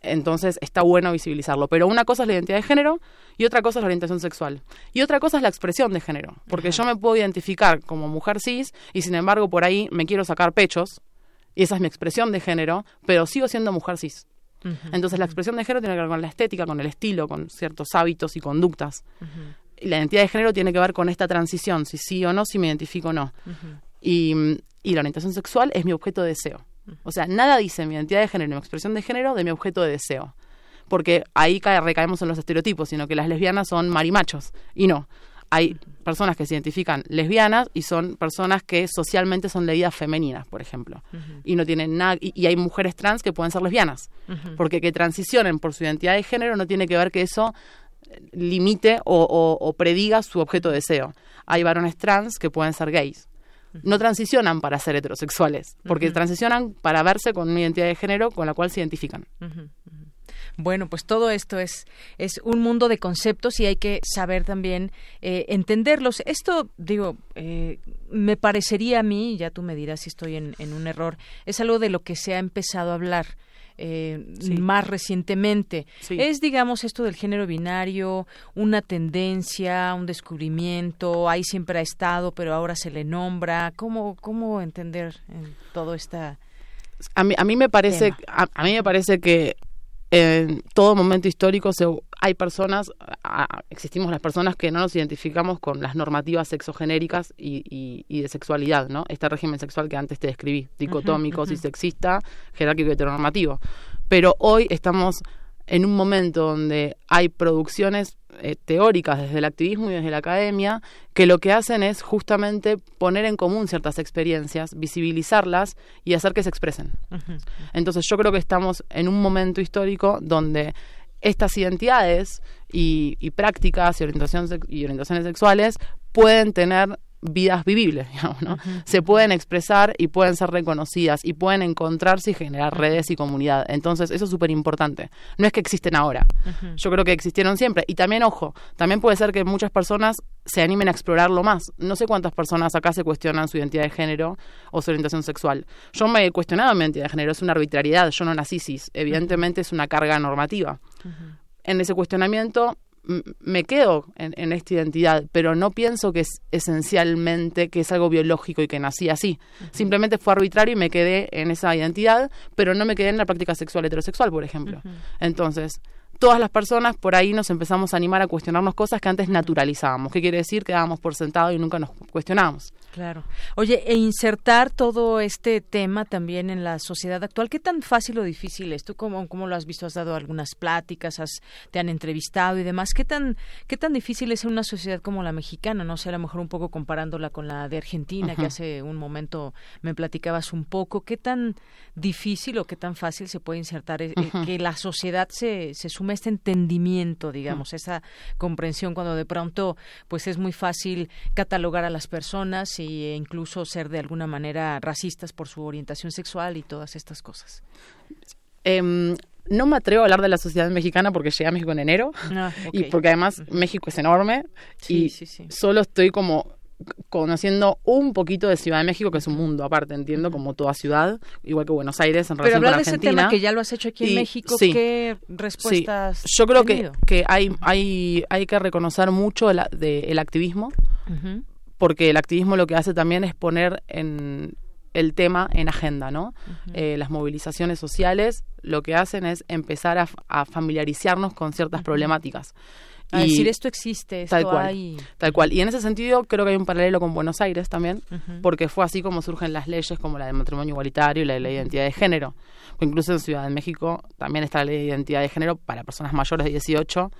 Entonces 0.01 0.57
está 0.61 0.81
bueno 0.81 1.11
visibilizarlo. 1.11 1.67
Pero 1.67 1.87
una 1.87 2.05
cosa 2.05 2.23
es 2.23 2.27
la 2.27 2.33
identidad 2.33 2.57
de 2.57 2.63
género 2.63 2.99
y 3.37 3.45
otra 3.45 3.61
cosa 3.61 3.79
es 3.79 3.83
la 3.83 3.87
orientación 3.87 4.19
sexual. 4.19 4.61
Y 4.93 5.01
otra 5.01 5.19
cosa 5.19 5.37
es 5.37 5.43
la 5.43 5.49
expresión 5.49 5.91
de 5.91 5.99
género. 5.99 6.35
Porque 6.47 6.71
yo 6.71 6.85
me 6.85 6.95
puedo 6.95 7.15
identificar 7.15 7.81
como 7.81 8.07
mujer 8.07 8.39
cis 8.39 8.73
y 8.93 9.01
sin 9.01 9.15
embargo 9.15 9.49
por 9.49 9.63
ahí 9.63 9.89
me 9.91 10.05
quiero 10.05 10.23
sacar 10.23 10.53
pechos 10.53 11.01
y 11.55 11.63
esa 11.63 11.75
es 11.75 11.81
mi 11.81 11.87
expresión 11.87 12.31
de 12.31 12.39
género, 12.39 12.85
pero 13.05 13.25
sigo 13.25 13.47
siendo 13.47 13.71
mujer 13.71 13.97
cis. 13.97 14.25
Entonces 14.91 15.19
la 15.19 15.25
expresión 15.25 15.55
de 15.55 15.63
género 15.63 15.81
tiene 15.81 15.95
que 15.95 16.01
ver 16.01 16.09
con 16.09 16.21
la 16.21 16.27
estética, 16.27 16.65
con 16.65 16.79
el 16.79 16.85
estilo, 16.85 17.27
con 17.27 17.49
ciertos 17.49 17.89
hábitos 17.93 18.35
y 18.35 18.39
conductas. 18.39 19.03
Y 19.77 19.87
la 19.87 19.97
identidad 19.97 20.21
de 20.21 20.27
género 20.27 20.53
tiene 20.53 20.73
que 20.73 20.79
ver 20.79 20.93
con 20.93 21.09
esta 21.09 21.27
transición, 21.27 21.85
si 21.85 21.97
sí 21.97 22.25
o 22.25 22.33
no, 22.33 22.45
si 22.45 22.59
me 22.59 22.67
identifico 22.67 23.09
o 23.09 23.13
no. 23.13 23.33
y, 24.01 24.57
y 24.83 24.93
la 24.93 25.01
orientación 25.01 25.33
sexual 25.33 25.71
es 25.73 25.85
mi 25.85 25.93
objeto 25.93 26.21
de 26.21 26.29
deseo. 26.29 26.65
O 27.03 27.11
sea, 27.11 27.27
nada 27.27 27.57
dice 27.57 27.85
mi 27.85 27.95
identidad 27.95 28.21
de 28.21 28.27
género, 28.27 28.49
mi 28.49 28.57
expresión 28.57 28.93
de 28.93 29.01
género 29.01 29.33
de 29.33 29.43
mi 29.43 29.51
objeto 29.51 29.81
de 29.81 29.91
deseo. 29.91 30.35
Porque 30.87 31.23
ahí 31.33 31.59
cae, 31.59 31.79
recaemos 31.81 32.21
en 32.21 32.27
los 32.27 32.37
estereotipos, 32.37 32.89
sino 32.89 33.07
que 33.07 33.15
las 33.15 33.27
lesbianas 33.27 33.67
son 33.69 33.89
marimachos. 33.89 34.53
Y 34.73 34.87
no. 34.87 35.07
Hay 35.51 35.79
personas 36.03 36.35
que 36.35 36.45
se 36.45 36.55
identifican 36.55 37.03
lesbianas 37.07 37.69
y 37.73 37.81
son 37.81 38.15
personas 38.17 38.61
que 38.63 38.87
socialmente 38.87 39.49
son 39.49 39.65
leídas 39.65 39.95
femeninas, 39.95 40.47
por 40.47 40.61
ejemplo. 40.61 41.03
Y 41.43 41.55
no 41.55 41.65
tienen 41.65 41.97
nada. 41.97 42.17
Y, 42.19 42.45
hay 42.45 42.55
mujeres 42.55 42.95
trans 42.95 43.23
que 43.23 43.33
pueden 43.33 43.51
ser 43.51 43.61
lesbianas. 43.61 44.09
Porque 44.57 44.81
que 44.81 44.91
transicionen 44.91 45.59
por 45.59 45.73
su 45.73 45.83
identidad 45.83 46.15
de 46.15 46.23
género 46.23 46.55
no 46.55 46.67
tiene 46.67 46.87
que 46.87 46.97
ver 46.97 47.11
que 47.11 47.21
eso 47.21 47.53
limite 48.31 48.99
o 49.05 49.75
prediga 49.77 50.21
su 50.23 50.39
objeto 50.39 50.69
de 50.69 50.75
deseo. 50.75 51.13
Hay 51.45 51.63
varones 51.63 51.97
trans 51.97 52.37
que 52.37 52.49
pueden 52.49 52.73
ser 52.73 52.91
gays 52.91 53.28
no 53.83 53.99
transicionan 53.99 54.61
para 54.61 54.79
ser 54.79 54.95
heterosexuales, 54.95 55.77
porque 55.83 56.11
transicionan 56.11 56.73
para 56.73 57.03
verse 57.03 57.33
con 57.33 57.49
una 57.49 57.61
identidad 57.61 57.87
de 57.87 57.95
género 57.95 58.31
con 58.31 58.45
la 58.45 58.53
cual 58.53 58.71
se 58.71 58.79
identifican. 58.79 59.25
Bueno, 60.57 60.89
pues 60.89 61.05
todo 61.05 61.29
esto 61.29 61.57
es, 61.57 61.85
es 62.17 62.41
un 62.43 62.59
mundo 62.59 62.89
de 62.89 62.97
conceptos 62.97 63.59
y 63.61 63.65
hay 63.65 63.77
que 63.77 64.01
saber 64.03 64.43
también 64.43 64.91
eh, 65.21 65.45
entenderlos. 65.47 66.21
Esto, 66.25 66.69
digo, 66.77 67.15
eh, 67.35 67.79
me 68.09 68.35
parecería 68.35 68.99
a 68.99 69.03
mí, 69.03 69.37
ya 69.37 69.51
tú 69.51 69.61
me 69.61 69.73
dirás 69.73 70.01
si 70.01 70.09
estoy 70.09 70.35
en, 70.35 70.55
en 70.59 70.73
un 70.73 70.87
error, 70.87 71.17
es 71.45 71.61
algo 71.61 71.79
de 71.79 71.89
lo 71.89 72.01
que 72.01 72.17
se 72.17 72.35
ha 72.35 72.39
empezado 72.39 72.91
a 72.91 72.95
hablar 72.95 73.37
eh, 73.81 74.19
más 74.59 74.85
recientemente. 74.87 75.87
Es, 76.09 76.41
digamos, 76.41 76.83
esto 76.83 77.03
del 77.03 77.15
género 77.15 77.47
binario, 77.47 78.27
una 78.55 78.81
tendencia, 78.81 79.93
un 79.93 80.05
descubrimiento, 80.05 81.29
ahí 81.29 81.43
siempre 81.43 81.79
ha 81.79 81.81
estado, 81.81 82.33
pero 82.33 82.53
ahora 82.53 82.75
se 82.75 82.91
le 82.91 83.05
nombra. 83.05 83.71
¿Cómo, 83.75 84.15
cómo 84.19 84.61
entender 84.61 85.15
todo 85.73 85.93
esta... 85.93 86.37
A 87.15 87.23
mí, 87.23 87.33
a 87.37 87.45
mí 87.45 87.55
me 87.55 87.69
parece, 87.69 88.13
a, 88.27 88.63
mí 88.63 88.73
me 88.73 88.83
parece 88.83 89.21
que 89.21 89.55
en 90.11 90.63
todo 90.73 90.95
momento 90.95 91.27
histórico 91.27 91.71
se, 91.71 91.85
hay 92.19 92.33
personas, 92.33 92.91
existimos 93.69 94.09
las 94.09 94.19
personas 94.19 94.55
que 94.55 94.71
no 94.71 94.79
nos 94.79 94.95
identificamos 94.95 95.59
con 95.59 95.81
las 95.81 95.95
normativas 95.95 96.47
sexogenéricas 96.47 97.33
y, 97.37 97.63
y, 98.07 98.21
de 98.21 98.27
sexualidad, 98.27 98.89
¿no? 98.89 99.05
Este 99.07 99.29
régimen 99.29 99.59
sexual 99.59 99.87
que 99.87 99.97
antes 99.97 100.19
te 100.19 100.27
describí, 100.27 100.67
dicotómico, 100.79 101.43
y 101.49 101.57
sexista, 101.57 102.21
jerárquico 102.53 102.89
y 102.89 102.93
heteronormativo. 102.93 103.59
Pero 104.07 104.35
hoy 104.39 104.67
estamos 104.71 105.21
en 105.69 105.85
un 105.85 105.95
momento 105.95 106.47
donde 106.47 106.97
hay 107.07 107.29
producciones 107.29 108.17
eh, 108.41 108.55
teóricas 108.65 109.21
desde 109.21 109.37
el 109.37 109.45
activismo 109.45 109.89
y 109.89 109.93
desde 109.93 110.09
la 110.09 110.17
academia 110.17 110.81
que 111.13 111.27
lo 111.27 111.37
que 111.37 111.53
hacen 111.53 111.83
es 111.83 112.01
justamente 112.01 112.77
poner 112.97 113.25
en 113.25 113.37
común 113.37 113.67
ciertas 113.67 113.99
experiencias, 113.99 114.73
visibilizarlas 114.75 115.77
y 116.03 116.15
hacer 116.15 116.33
que 116.33 116.41
se 116.41 116.49
expresen. 116.49 116.93
Entonces 117.73 118.05
yo 118.09 118.17
creo 118.17 118.31
que 118.31 118.39
estamos 118.39 118.83
en 118.89 119.07
un 119.07 119.21
momento 119.21 119.61
histórico 119.61 120.17
donde 120.21 120.73
estas 121.21 121.55
identidades 121.57 122.41
y, 122.71 123.15
prácticas 123.31 124.01
y, 124.01 124.05
y 124.05 124.83
orientaciones 124.85 125.23
sexuales 125.23 125.75
pueden 126.11 126.53
tener 126.53 126.97
vidas 127.21 127.65
vivibles, 127.65 128.09
digamos, 128.13 128.41
¿no? 128.41 128.57
Se 128.85 129.01
pueden 129.01 129.31
expresar 129.31 129.93
y 129.97 130.07
pueden 130.07 130.35
ser 130.35 130.51
reconocidas 130.51 131.21
y 131.23 131.33
pueden 131.33 131.61
encontrarse 131.61 132.31
y 132.31 132.33
generar 132.33 132.77
redes 132.77 133.09
y 133.11 133.15
comunidad. 133.15 133.65
Entonces, 133.67 134.11
eso 134.11 134.25
es 134.25 134.31
súper 134.31 134.51
importante. 134.51 135.09
No 135.37 135.45
es 135.45 135.53
que 135.53 135.59
existen 135.59 135.95
ahora. 135.95 136.25
Yo 136.75 136.91
creo 136.91 137.03
que 137.03 137.11
existieron 137.11 137.57
siempre. 137.57 137.83
Y 137.87 137.95
también, 137.95 138.23
ojo, 138.23 138.53
también 138.75 139.01
puede 139.01 139.17
ser 139.17 139.31
que 139.31 139.43
muchas 139.43 139.71
personas 139.71 140.17
se 140.45 140.61
animen 140.61 140.87
a 140.87 140.91
explorarlo 140.91 141.43
más. 141.43 141.71
No 141.77 141.95
sé 141.95 142.07
cuántas 142.07 142.33
personas 142.33 142.75
acá 142.75 142.93
se 142.93 143.03
cuestionan 143.03 143.47
su 143.47 143.57
identidad 143.57 143.83
de 143.83 143.89
género 143.89 144.37
o 144.71 144.81
su 144.81 144.91
orientación 144.91 145.23
sexual. 145.23 145.65
Yo 145.93 146.07
me 146.07 146.25
he 146.25 146.31
cuestionado 146.31 146.73
mi 146.73 146.81
identidad 146.81 147.05
de 147.05 147.09
género, 147.09 147.31
es 147.31 147.41
una 147.41 147.51
arbitrariedad, 147.51 148.09
yo 148.09 148.25
no 148.25 148.33
nací 148.33 148.59
cis. 148.59 148.89
Evidentemente 148.93 149.61
es 149.61 149.71
una 149.71 149.87
carga 149.87 150.17
normativa. 150.19 150.79
En 151.63 151.81
ese 151.81 151.93
cuestionamiento 151.93 152.77
me 153.39 153.63
quedo 153.63 154.05
en, 154.15 154.51
esta 154.53 154.75
identidad, 154.75 155.25
pero 155.31 155.55
no 155.55 155.71
pienso 155.71 156.13
que 156.13 156.21
es 156.21 156.41
esencialmente 156.51 157.69
que 157.69 157.81
es 157.81 157.91
algo 157.91 158.09
biológico 158.09 158.61
y 158.61 158.67
que 158.67 158.79
nací 158.79 159.09
así. 159.09 159.39
Simplemente 159.71 160.17
fue 160.17 160.33
arbitrario 160.33 160.73
y 160.73 160.75
me 160.75 160.89
quedé 160.89 161.27
en 161.31 161.49
esa 161.49 161.75
identidad, 161.75 162.31
pero 162.55 162.75
no 162.75 162.85
me 162.85 162.95
quedé 162.95 163.09
en 163.09 163.17
la 163.17 163.25
práctica 163.25 163.55
sexual 163.55 163.85
heterosexual, 163.85 164.29
por 164.29 164.43
ejemplo. 164.43 164.81
Entonces, 165.19 165.81
todas 166.19 166.39
las 166.39 166.49
personas 166.49 166.97
por 166.97 167.15
ahí 167.15 167.33
nos 167.33 167.49
empezamos 167.49 167.93
a 167.93 167.97
animar 167.97 168.21
a 168.21 168.27
cuestionarnos 168.27 168.75
cosas 168.75 169.01
que 169.01 169.09
antes 169.09 169.27
naturalizábamos. 169.27 170.11
¿Qué 170.11 170.21
quiere 170.21 170.37
decir? 170.37 170.63
Que 170.63 170.73
dábamos 170.73 170.99
por 170.99 171.15
sentado 171.15 171.51
y 171.51 171.57
nunca 171.57 171.79
nos 171.79 171.89
cuestionábamos. 172.11 172.73
Claro. 172.93 173.23
Oye, 173.55 173.83
e 173.85 173.95
insertar 173.95 174.71
todo 174.71 175.19
este 175.19 175.61
tema 175.61 176.05
también 176.05 176.49
en 176.49 176.63
la 176.63 176.79
sociedad 176.79 177.23
actual, 177.23 177.49
¿qué 177.49 177.59
tan 177.59 177.81
fácil 177.81 178.17
o 178.17 178.23
difícil 178.23 178.73
es? 178.73 178.83
¿Tú 178.83 178.95
cómo, 178.95 179.27
cómo 179.27 179.47
lo 179.47 179.55
has 179.55 179.65
visto? 179.65 179.85
¿Has 179.85 179.93
dado 179.93 180.15
algunas 180.15 180.55
pláticas? 180.55 181.19
Has, 181.19 181.41
¿Te 181.69 181.79
han 181.79 181.89
entrevistado 181.89 182.57
y 182.57 182.63
demás? 182.63 182.93
¿Qué 182.95 183.05
tan, 183.05 183.37
¿Qué 183.67 183.77
tan 183.77 183.93
difícil 183.93 184.31
es 184.31 184.43
en 184.43 184.51
una 184.51 184.63
sociedad 184.63 185.01
como 185.01 185.21
la 185.21 185.31
mexicana? 185.31 185.83
No 185.83 185.97
sé, 185.97 186.09
a 186.09 186.13
lo 186.13 186.19
mejor 186.19 186.41
un 186.41 186.47
poco 186.47 186.69
comparándola 186.69 187.29
con 187.29 187.47
la 187.47 187.69
de 187.69 187.77
Argentina, 187.77 188.35
que 188.35 188.47
hace 188.47 188.81
un 188.81 188.95
momento 188.95 189.53
me 189.81 189.93
platicabas 189.93 190.51
un 190.51 190.65
poco. 190.65 191.01
¿Qué 191.01 191.17
tan 191.17 191.55
difícil 191.95 192.57
o 192.57 192.65
qué 192.65 192.75
tan 192.75 192.95
fácil 192.95 193.27
se 193.27 193.39
puede 193.39 193.59
insertar 193.59 194.01
eh, 194.01 194.13
que 194.45 194.57
la 194.57 194.75
sociedad 194.75 195.27
se, 195.29 195.73
se 195.75 195.89
sume 195.89 196.13
a 196.13 196.15
este 196.15 196.29
entendimiento, 196.29 197.31
digamos, 197.31 197.73
esa 197.73 198.01
comprensión 198.37 198.93
cuando 198.93 199.15
de 199.15 199.25
pronto 199.25 199.77
pues 200.07 200.27
es 200.27 200.37
muy 200.37 200.53
fácil 200.53 201.09
catalogar 201.33 201.83
a 201.83 201.89
las 201.89 202.07
personas 202.07 202.78
e 202.83 203.15
incluso 203.15 203.65
ser 203.65 203.89
de 203.89 203.99
alguna 203.99 204.27
manera 204.27 204.79
racistas 204.81 205.33
por 205.33 205.47
su 205.47 205.63
orientación 205.63 206.11
sexual 206.11 206.57
y 206.57 206.63
todas 206.63 206.95
estas 206.95 207.21
cosas. 207.21 207.63
Em, 208.63 209.15
no 209.49 209.65
me 209.65 209.77
atrevo 209.77 210.01
a 210.01 210.05
hablar 210.05 210.21
de 210.21 210.29
la 210.29 210.37
sociedad 210.37 210.69
mexicana 210.69 211.11
porque 211.11 211.31
llegué 211.31 211.47
a 211.47 211.51
México 211.51 211.71
en 211.71 211.79
enero 211.79 212.11
ah, 212.31 212.51
y 212.73 212.83
porque 212.83 213.07
además 213.07 213.41
México 213.51 213.89
es 213.89 213.97
enorme 213.97 214.45
y 214.87 215.09
solo 215.49 215.81
estoy 215.81 216.09
como 216.09 216.59
conociendo 217.09 217.79
un 217.83 218.13
poquito 218.13 218.47
de 218.47 218.55
Ciudad 218.55 218.77
de 218.77 218.85
México, 218.85 219.11
que 219.11 219.17
es 219.17 219.27
un 219.27 219.35
mundo 219.35 219.65
aparte, 219.65 219.93
entiendo, 219.93 220.31
como 220.31 220.53
toda 220.53 220.73
ciudad, 220.73 221.19
igual 221.43 221.65
que 221.65 221.73
Buenos 221.73 221.99
Aires 221.99 222.29
en 222.31 222.37
relación 222.37 222.61
Pero 222.61 222.67
hablar 222.69 222.85
de 222.85 222.89
ese 222.89 222.97
tema 222.97 223.29
que 223.29 223.39
ya 223.39 223.51
lo 223.51 223.59
has 223.59 223.73
hecho 223.73 223.89
aquí 223.89 224.09
en 224.09 224.15
México, 224.15 224.55
¿qué 224.57 225.17
respuestas 225.27 226.23
Yo 226.25 226.45
creo 226.45 226.63
que, 226.63 226.89
que 227.05 227.25
hay, 227.27 227.51
hay, 227.61 228.23
hay 228.29 228.45
que 228.45 228.59
reconocer 228.59 229.11
mucho 229.11 229.49
el, 229.49 229.61
de, 229.71 230.01
el 230.01 230.19
activismo, 230.19 230.71
porque 231.79 232.11
el 232.11 232.17
activismo 232.17 232.57
lo 232.57 232.67
que 232.67 232.75
hace 232.75 232.93
también 232.93 233.23
es 233.23 233.33
poner 233.33 233.81
en 233.87 234.55
el 234.93 235.13
tema 235.13 235.49
en 235.51 235.69
agenda, 235.69 236.11
¿no? 236.11 236.33
Eh, 236.73 236.97
las 236.97 237.09
movilizaciones 237.09 237.79
sociales 237.79 238.43
lo 238.61 238.81
que 238.83 238.95
hacen 238.95 239.25
es 239.25 239.45
empezar 239.47 239.97
a, 239.97 240.45
familiarizarnos 240.45 241.33
con 241.33 241.53
ciertas 241.53 241.81
problemáticas. 241.81 242.53
A 243.11 243.21
decir 243.21 243.47
esto 243.47 243.67
existe, 243.67 244.23
esto 244.23 244.35
tal 244.35 244.43
cual, 244.43 244.65
hay. 244.67 244.97
Tal 245.17 245.33
cual. 245.33 245.51
Y 245.51 245.61
en 245.61 245.69
ese 245.69 245.81
sentido 245.81 246.25
creo 246.25 246.45
que 246.45 246.51
hay 246.51 246.57
un 246.57 246.65
paralelo 246.65 246.99
con 246.99 247.13
Buenos 247.13 247.41
Aires 247.41 247.67
también, 247.69 248.03
porque 248.43 248.67
fue 248.67 248.83
así 248.85 249.01
como 249.01 249.21
surgen 249.21 249.53
las 249.53 249.67
leyes 249.67 249.97
como 249.97 250.19
la 250.19 250.25
de 250.25 250.33
matrimonio 250.33 250.73
igualitario 250.73 251.23
y 251.23 251.25
la 251.25 251.35
de 251.35 251.39
la 251.39 251.49
identidad 251.49 251.85
de 251.85 251.91
género. 251.91 252.35
O 252.77 252.85
incluso 252.85 253.13
en 253.13 253.19
Ciudad 253.19 253.43
de 253.43 253.49
México 253.49 254.03
también 254.17 254.43
está 254.43 254.59
la 254.59 254.65
ley 254.65 254.79
de 254.79 254.83
identidad 254.85 255.21
de 255.21 255.29
género 255.29 255.55
para 255.55 255.83
personas 255.83 256.13
mayores 256.13 256.43
de 256.43 256.51
18. 256.51 257.11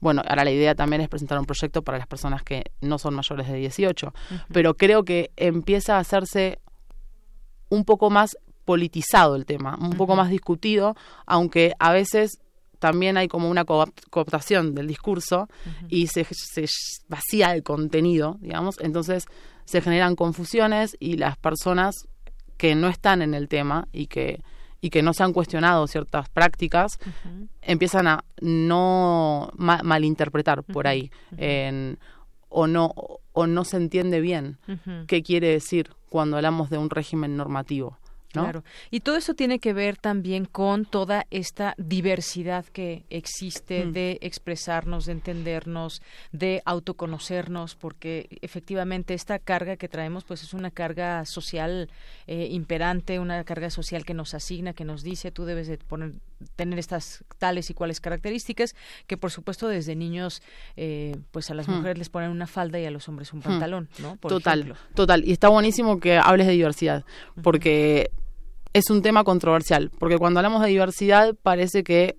Bueno, 0.00 0.22
ahora 0.26 0.44
la 0.44 0.50
idea 0.50 0.74
también 0.74 1.02
es 1.02 1.08
presentar 1.08 1.38
un 1.38 1.44
proyecto 1.44 1.82
para 1.82 1.98
las 1.98 2.06
personas 2.06 2.42
que 2.42 2.64
no 2.80 2.98
son 2.98 3.14
mayores 3.14 3.48
de 3.48 3.56
18, 3.56 4.14
pero 4.52 4.74
creo 4.74 5.04
que 5.04 5.30
empieza 5.36 5.96
a 5.96 6.00
hacerse 6.00 6.60
un 7.68 7.84
poco 7.84 8.10
más 8.10 8.36
politizado 8.64 9.34
el 9.34 9.46
tema, 9.46 9.76
un 9.80 9.94
poco 9.94 10.14
más 10.14 10.30
discutido, 10.30 10.94
aunque 11.26 11.72
a 11.78 11.92
veces 11.92 12.38
también 12.78 13.16
hay 13.16 13.26
como 13.26 13.50
una 13.50 13.64
cooptación 13.64 14.74
del 14.74 14.86
discurso 14.86 15.48
y 15.88 16.06
se, 16.06 16.24
se 16.30 16.66
vacía 17.08 17.54
el 17.54 17.62
contenido, 17.62 18.36
digamos, 18.40 18.76
entonces 18.80 19.24
se 19.64 19.80
generan 19.80 20.16
confusiones 20.16 20.96
y 21.00 21.16
las 21.16 21.36
personas 21.36 21.94
que 22.56 22.74
no 22.74 22.88
están 22.88 23.22
en 23.22 23.34
el 23.34 23.48
tema 23.48 23.88
y 23.92 24.06
que 24.06 24.42
y 24.80 24.90
que 24.90 25.02
no 25.02 25.12
se 25.12 25.22
han 25.22 25.32
cuestionado 25.32 25.86
ciertas 25.86 26.28
prácticas, 26.28 26.98
empiezan 27.62 28.06
a 28.06 28.24
no 28.40 29.50
malinterpretar 29.56 30.62
por 30.62 30.86
ahí 30.86 31.10
o 32.48 32.66
no 32.66 32.92
o 33.32 33.46
no 33.46 33.64
se 33.64 33.76
entiende 33.76 34.20
bien 34.20 34.58
qué 35.06 35.22
quiere 35.22 35.48
decir 35.48 35.90
cuando 36.08 36.36
hablamos 36.36 36.70
de 36.70 36.78
un 36.78 36.90
régimen 36.90 37.36
normativo. 37.36 37.98
Claro. 38.42 38.64
Y 38.90 39.00
todo 39.00 39.16
eso 39.16 39.34
tiene 39.34 39.58
que 39.58 39.72
ver 39.72 39.96
también 39.96 40.44
con 40.44 40.84
toda 40.84 41.26
esta 41.30 41.74
diversidad 41.78 42.64
que 42.66 43.04
existe 43.10 43.86
mm. 43.86 43.92
de 43.92 44.18
expresarnos, 44.20 45.06
de 45.06 45.12
entendernos, 45.12 46.02
de 46.32 46.62
autoconocernos, 46.64 47.74
porque 47.74 48.28
efectivamente 48.42 49.14
esta 49.14 49.38
carga 49.38 49.76
que 49.76 49.88
traemos 49.88 50.24
pues 50.24 50.42
es 50.42 50.54
una 50.54 50.70
carga 50.70 51.24
social 51.24 51.88
eh, 52.26 52.48
imperante, 52.50 53.18
una 53.18 53.44
carga 53.44 53.70
social 53.70 54.04
que 54.04 54.14
nos 54.14 54.34
asigna, 54.34 54.72
que 54.72 54.84
nos 54.84 55.02
dice 55.02 55.30
tú 55.30 55.44
debes 55.44 55.68
de 55.68 55.78
poner, 55.78 56.12
tener 56.56 56.78
estas 56.78 57.24
tales 57.38 57.70
y 57.70 57.74
cuales 57.74 58.00
características, 58.00 58.74
que 59.06 59.16
por 59.16 59.30
supuesto 59.30 59.68
desde 59.68 59.96
niños 59.96 60.42
eh, 60.76 61.16
pues 61.30 61.50
a 61.50 61.54
las 61.54 61.68
mm. 61.68 61.72
mujeres 61.72 61.98
les 61.98 62.08
ponen 62.08 62.30
una 62.30 62.46
falda 62.46 62.78
y 62.78 62.86
a 62.86 62.90
los 62.90 63.08
hombres 63.08 63.32
un 63.32 63.40
mm. 63.40 63.42
pantalón, 63.42 63.88
¿no? 63.98 64.16
total, 64.20 64.74
total. 64.94 65.24
Y 65.24 65.32
está 65.32 65.48
buenísimo 65.48 66.00
que 66.00 66.18
hables 66.18 66.46
de 66.46 66.52
diversidad, 66.52 67.04
porque 67.42 68.10
es 68.72 68.90
un 68.90 69.02
tema 69.02 69.24
controversial, 69.24 69.90
porque 69.98 70.18
cuando 70.18 70.40
hablamos 70.40 70.62
de 70.62 70.68
diversidad 70.68 71.34
parece 71.42 71.82
que 71.82 72.16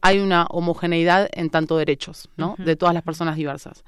hay 0.00 0.18
una 0.18 0.46
homogeneidad 0.50 1.28
en 1.32 1.48
tanto 1.48 1.76
derechos, 1.76 2.28
¿no? 2.36 2.56
De 2.58 2.76
todas 2.76 2.94
las 2.94 3.04
personas 3.04 3.36
diversas. 3.36 3.84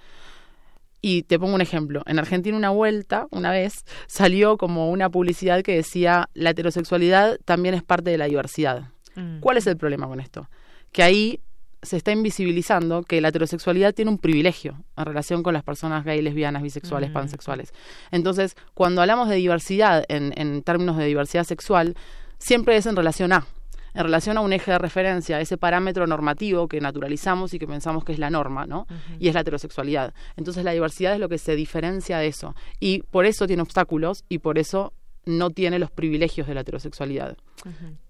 Y 1.01 1.25
te 1.25 1.39
pongo 1.39 1.55
un 1.55 1.61
ejemplo. 1.61 2.03
En 2.07 2.19
Argentina 2.19 2.57
una 2.57 2.71
vuelta, 2.71 3.27
una 3.31 3.51
vez, 3.51 3.85
salió 4.07 4.57
como 4.57 4.91
una 4.91 5.11
publicidad 5.11 5.63
que 5.63 5.75
decía 5.75 6.31
la 6.33 6.51
heterosexualidad 6.51 7.39
también 7.45 7.75
es 7.75 7.83
parte 7.83 8.11
de 8.11 8.17
la 8.17 8.27
diversidad. 8.27 8.91
Mm. 9.17 9.41
¿Cuál 9.41 9.57
es 9.57 9.67
el 9.67 9.77
problema 9.77 10.07
con 10.07 10.21
esto? 10.21 10.49
Que 10.93 11.03
ahí 11.03 11.41
se 11.85 11.97
está 11.97 12.13
invisibilizando 12.13 13.03
que 13.03 13.21
la 13.21 13.29
heterosexualidad 13.29 13.95
tiene 13.95 14.11
un 14.11 14.19
privilegio 14.19 14.85
en 14.97 15.05
relación 15.05 15.43
con 15.43 15.55
las 15.55 15.63
personas 15.63 16.05
gay, 16.05 16.21
lesbianas, 16.23 16.63
bisexuales, 16.63 17.11
mm. 17.11 17.13
pansexuales. 17.13 17.73
Entonces, 18.11 18.57
cuando 18.75 19.01
hablamos 19.01 19.29
de 19.29 19.37
diversidad 19.37 20.05
en, 20.09 20.33
en, 20.37 20.63
términos 20.63 20.97
de 20.97 21.05
diversidad 21.07 21.45
sexual, 21.45 21.97
siempre 22.39 22.77
es 22.77 22.87
en 22.87 22.97
relación 22.97 23.33
a, 23.33 23.47
en 23.95 24.03
relación 24.03 24.37
a 24.37 24.41
un 24.41 24.53
eje 24.53 24.73
de 24.73 24.79
referencia, 24.79 25.41
ese 25.41 25.57
parámetro 25.57 26.07
normativo 26.07 26.67
que 26.69 26.81
naturalizamos 26.81 27.55
y 27.55 27.59
que 27.59 27.67
pensamos 27.67 28.05
que 28.05 28.13
es 28.13 28.19
la 28.19 28.31
norma, 28.31 28.67
¿no? 28.67 28.87
Y 29.21 29.29
es 29.29 29.35
la 29.35 29.41
heterosexualidad. 29.41 30.13
Entonces, 30.37 30.65
la 30.65 30.73
diversidad 30.73 31.15
es 31.15 31.21
lo 31.21 31.29
que 31.29 31.39
se 31.39 31.55
diferencia 31.55 32.19
de 32.19 32.27
eso. 32.27 32.55
Y 32.81 33.03
por 33.03 33.25
eso 33.27 33.47
tiene 33.47 33.63
obstáculos 33.63 34.25
y 34.29 34.39
por 34.39 34.59
eso 34.59 34.93
no 35.27 35.51
tiene 35.51 35.79
los 35.79 35.91
privilegios 35.91 36.47
de 36.47 36.55
la 36.55 36.61
heterosexualidad. 36.61 37.37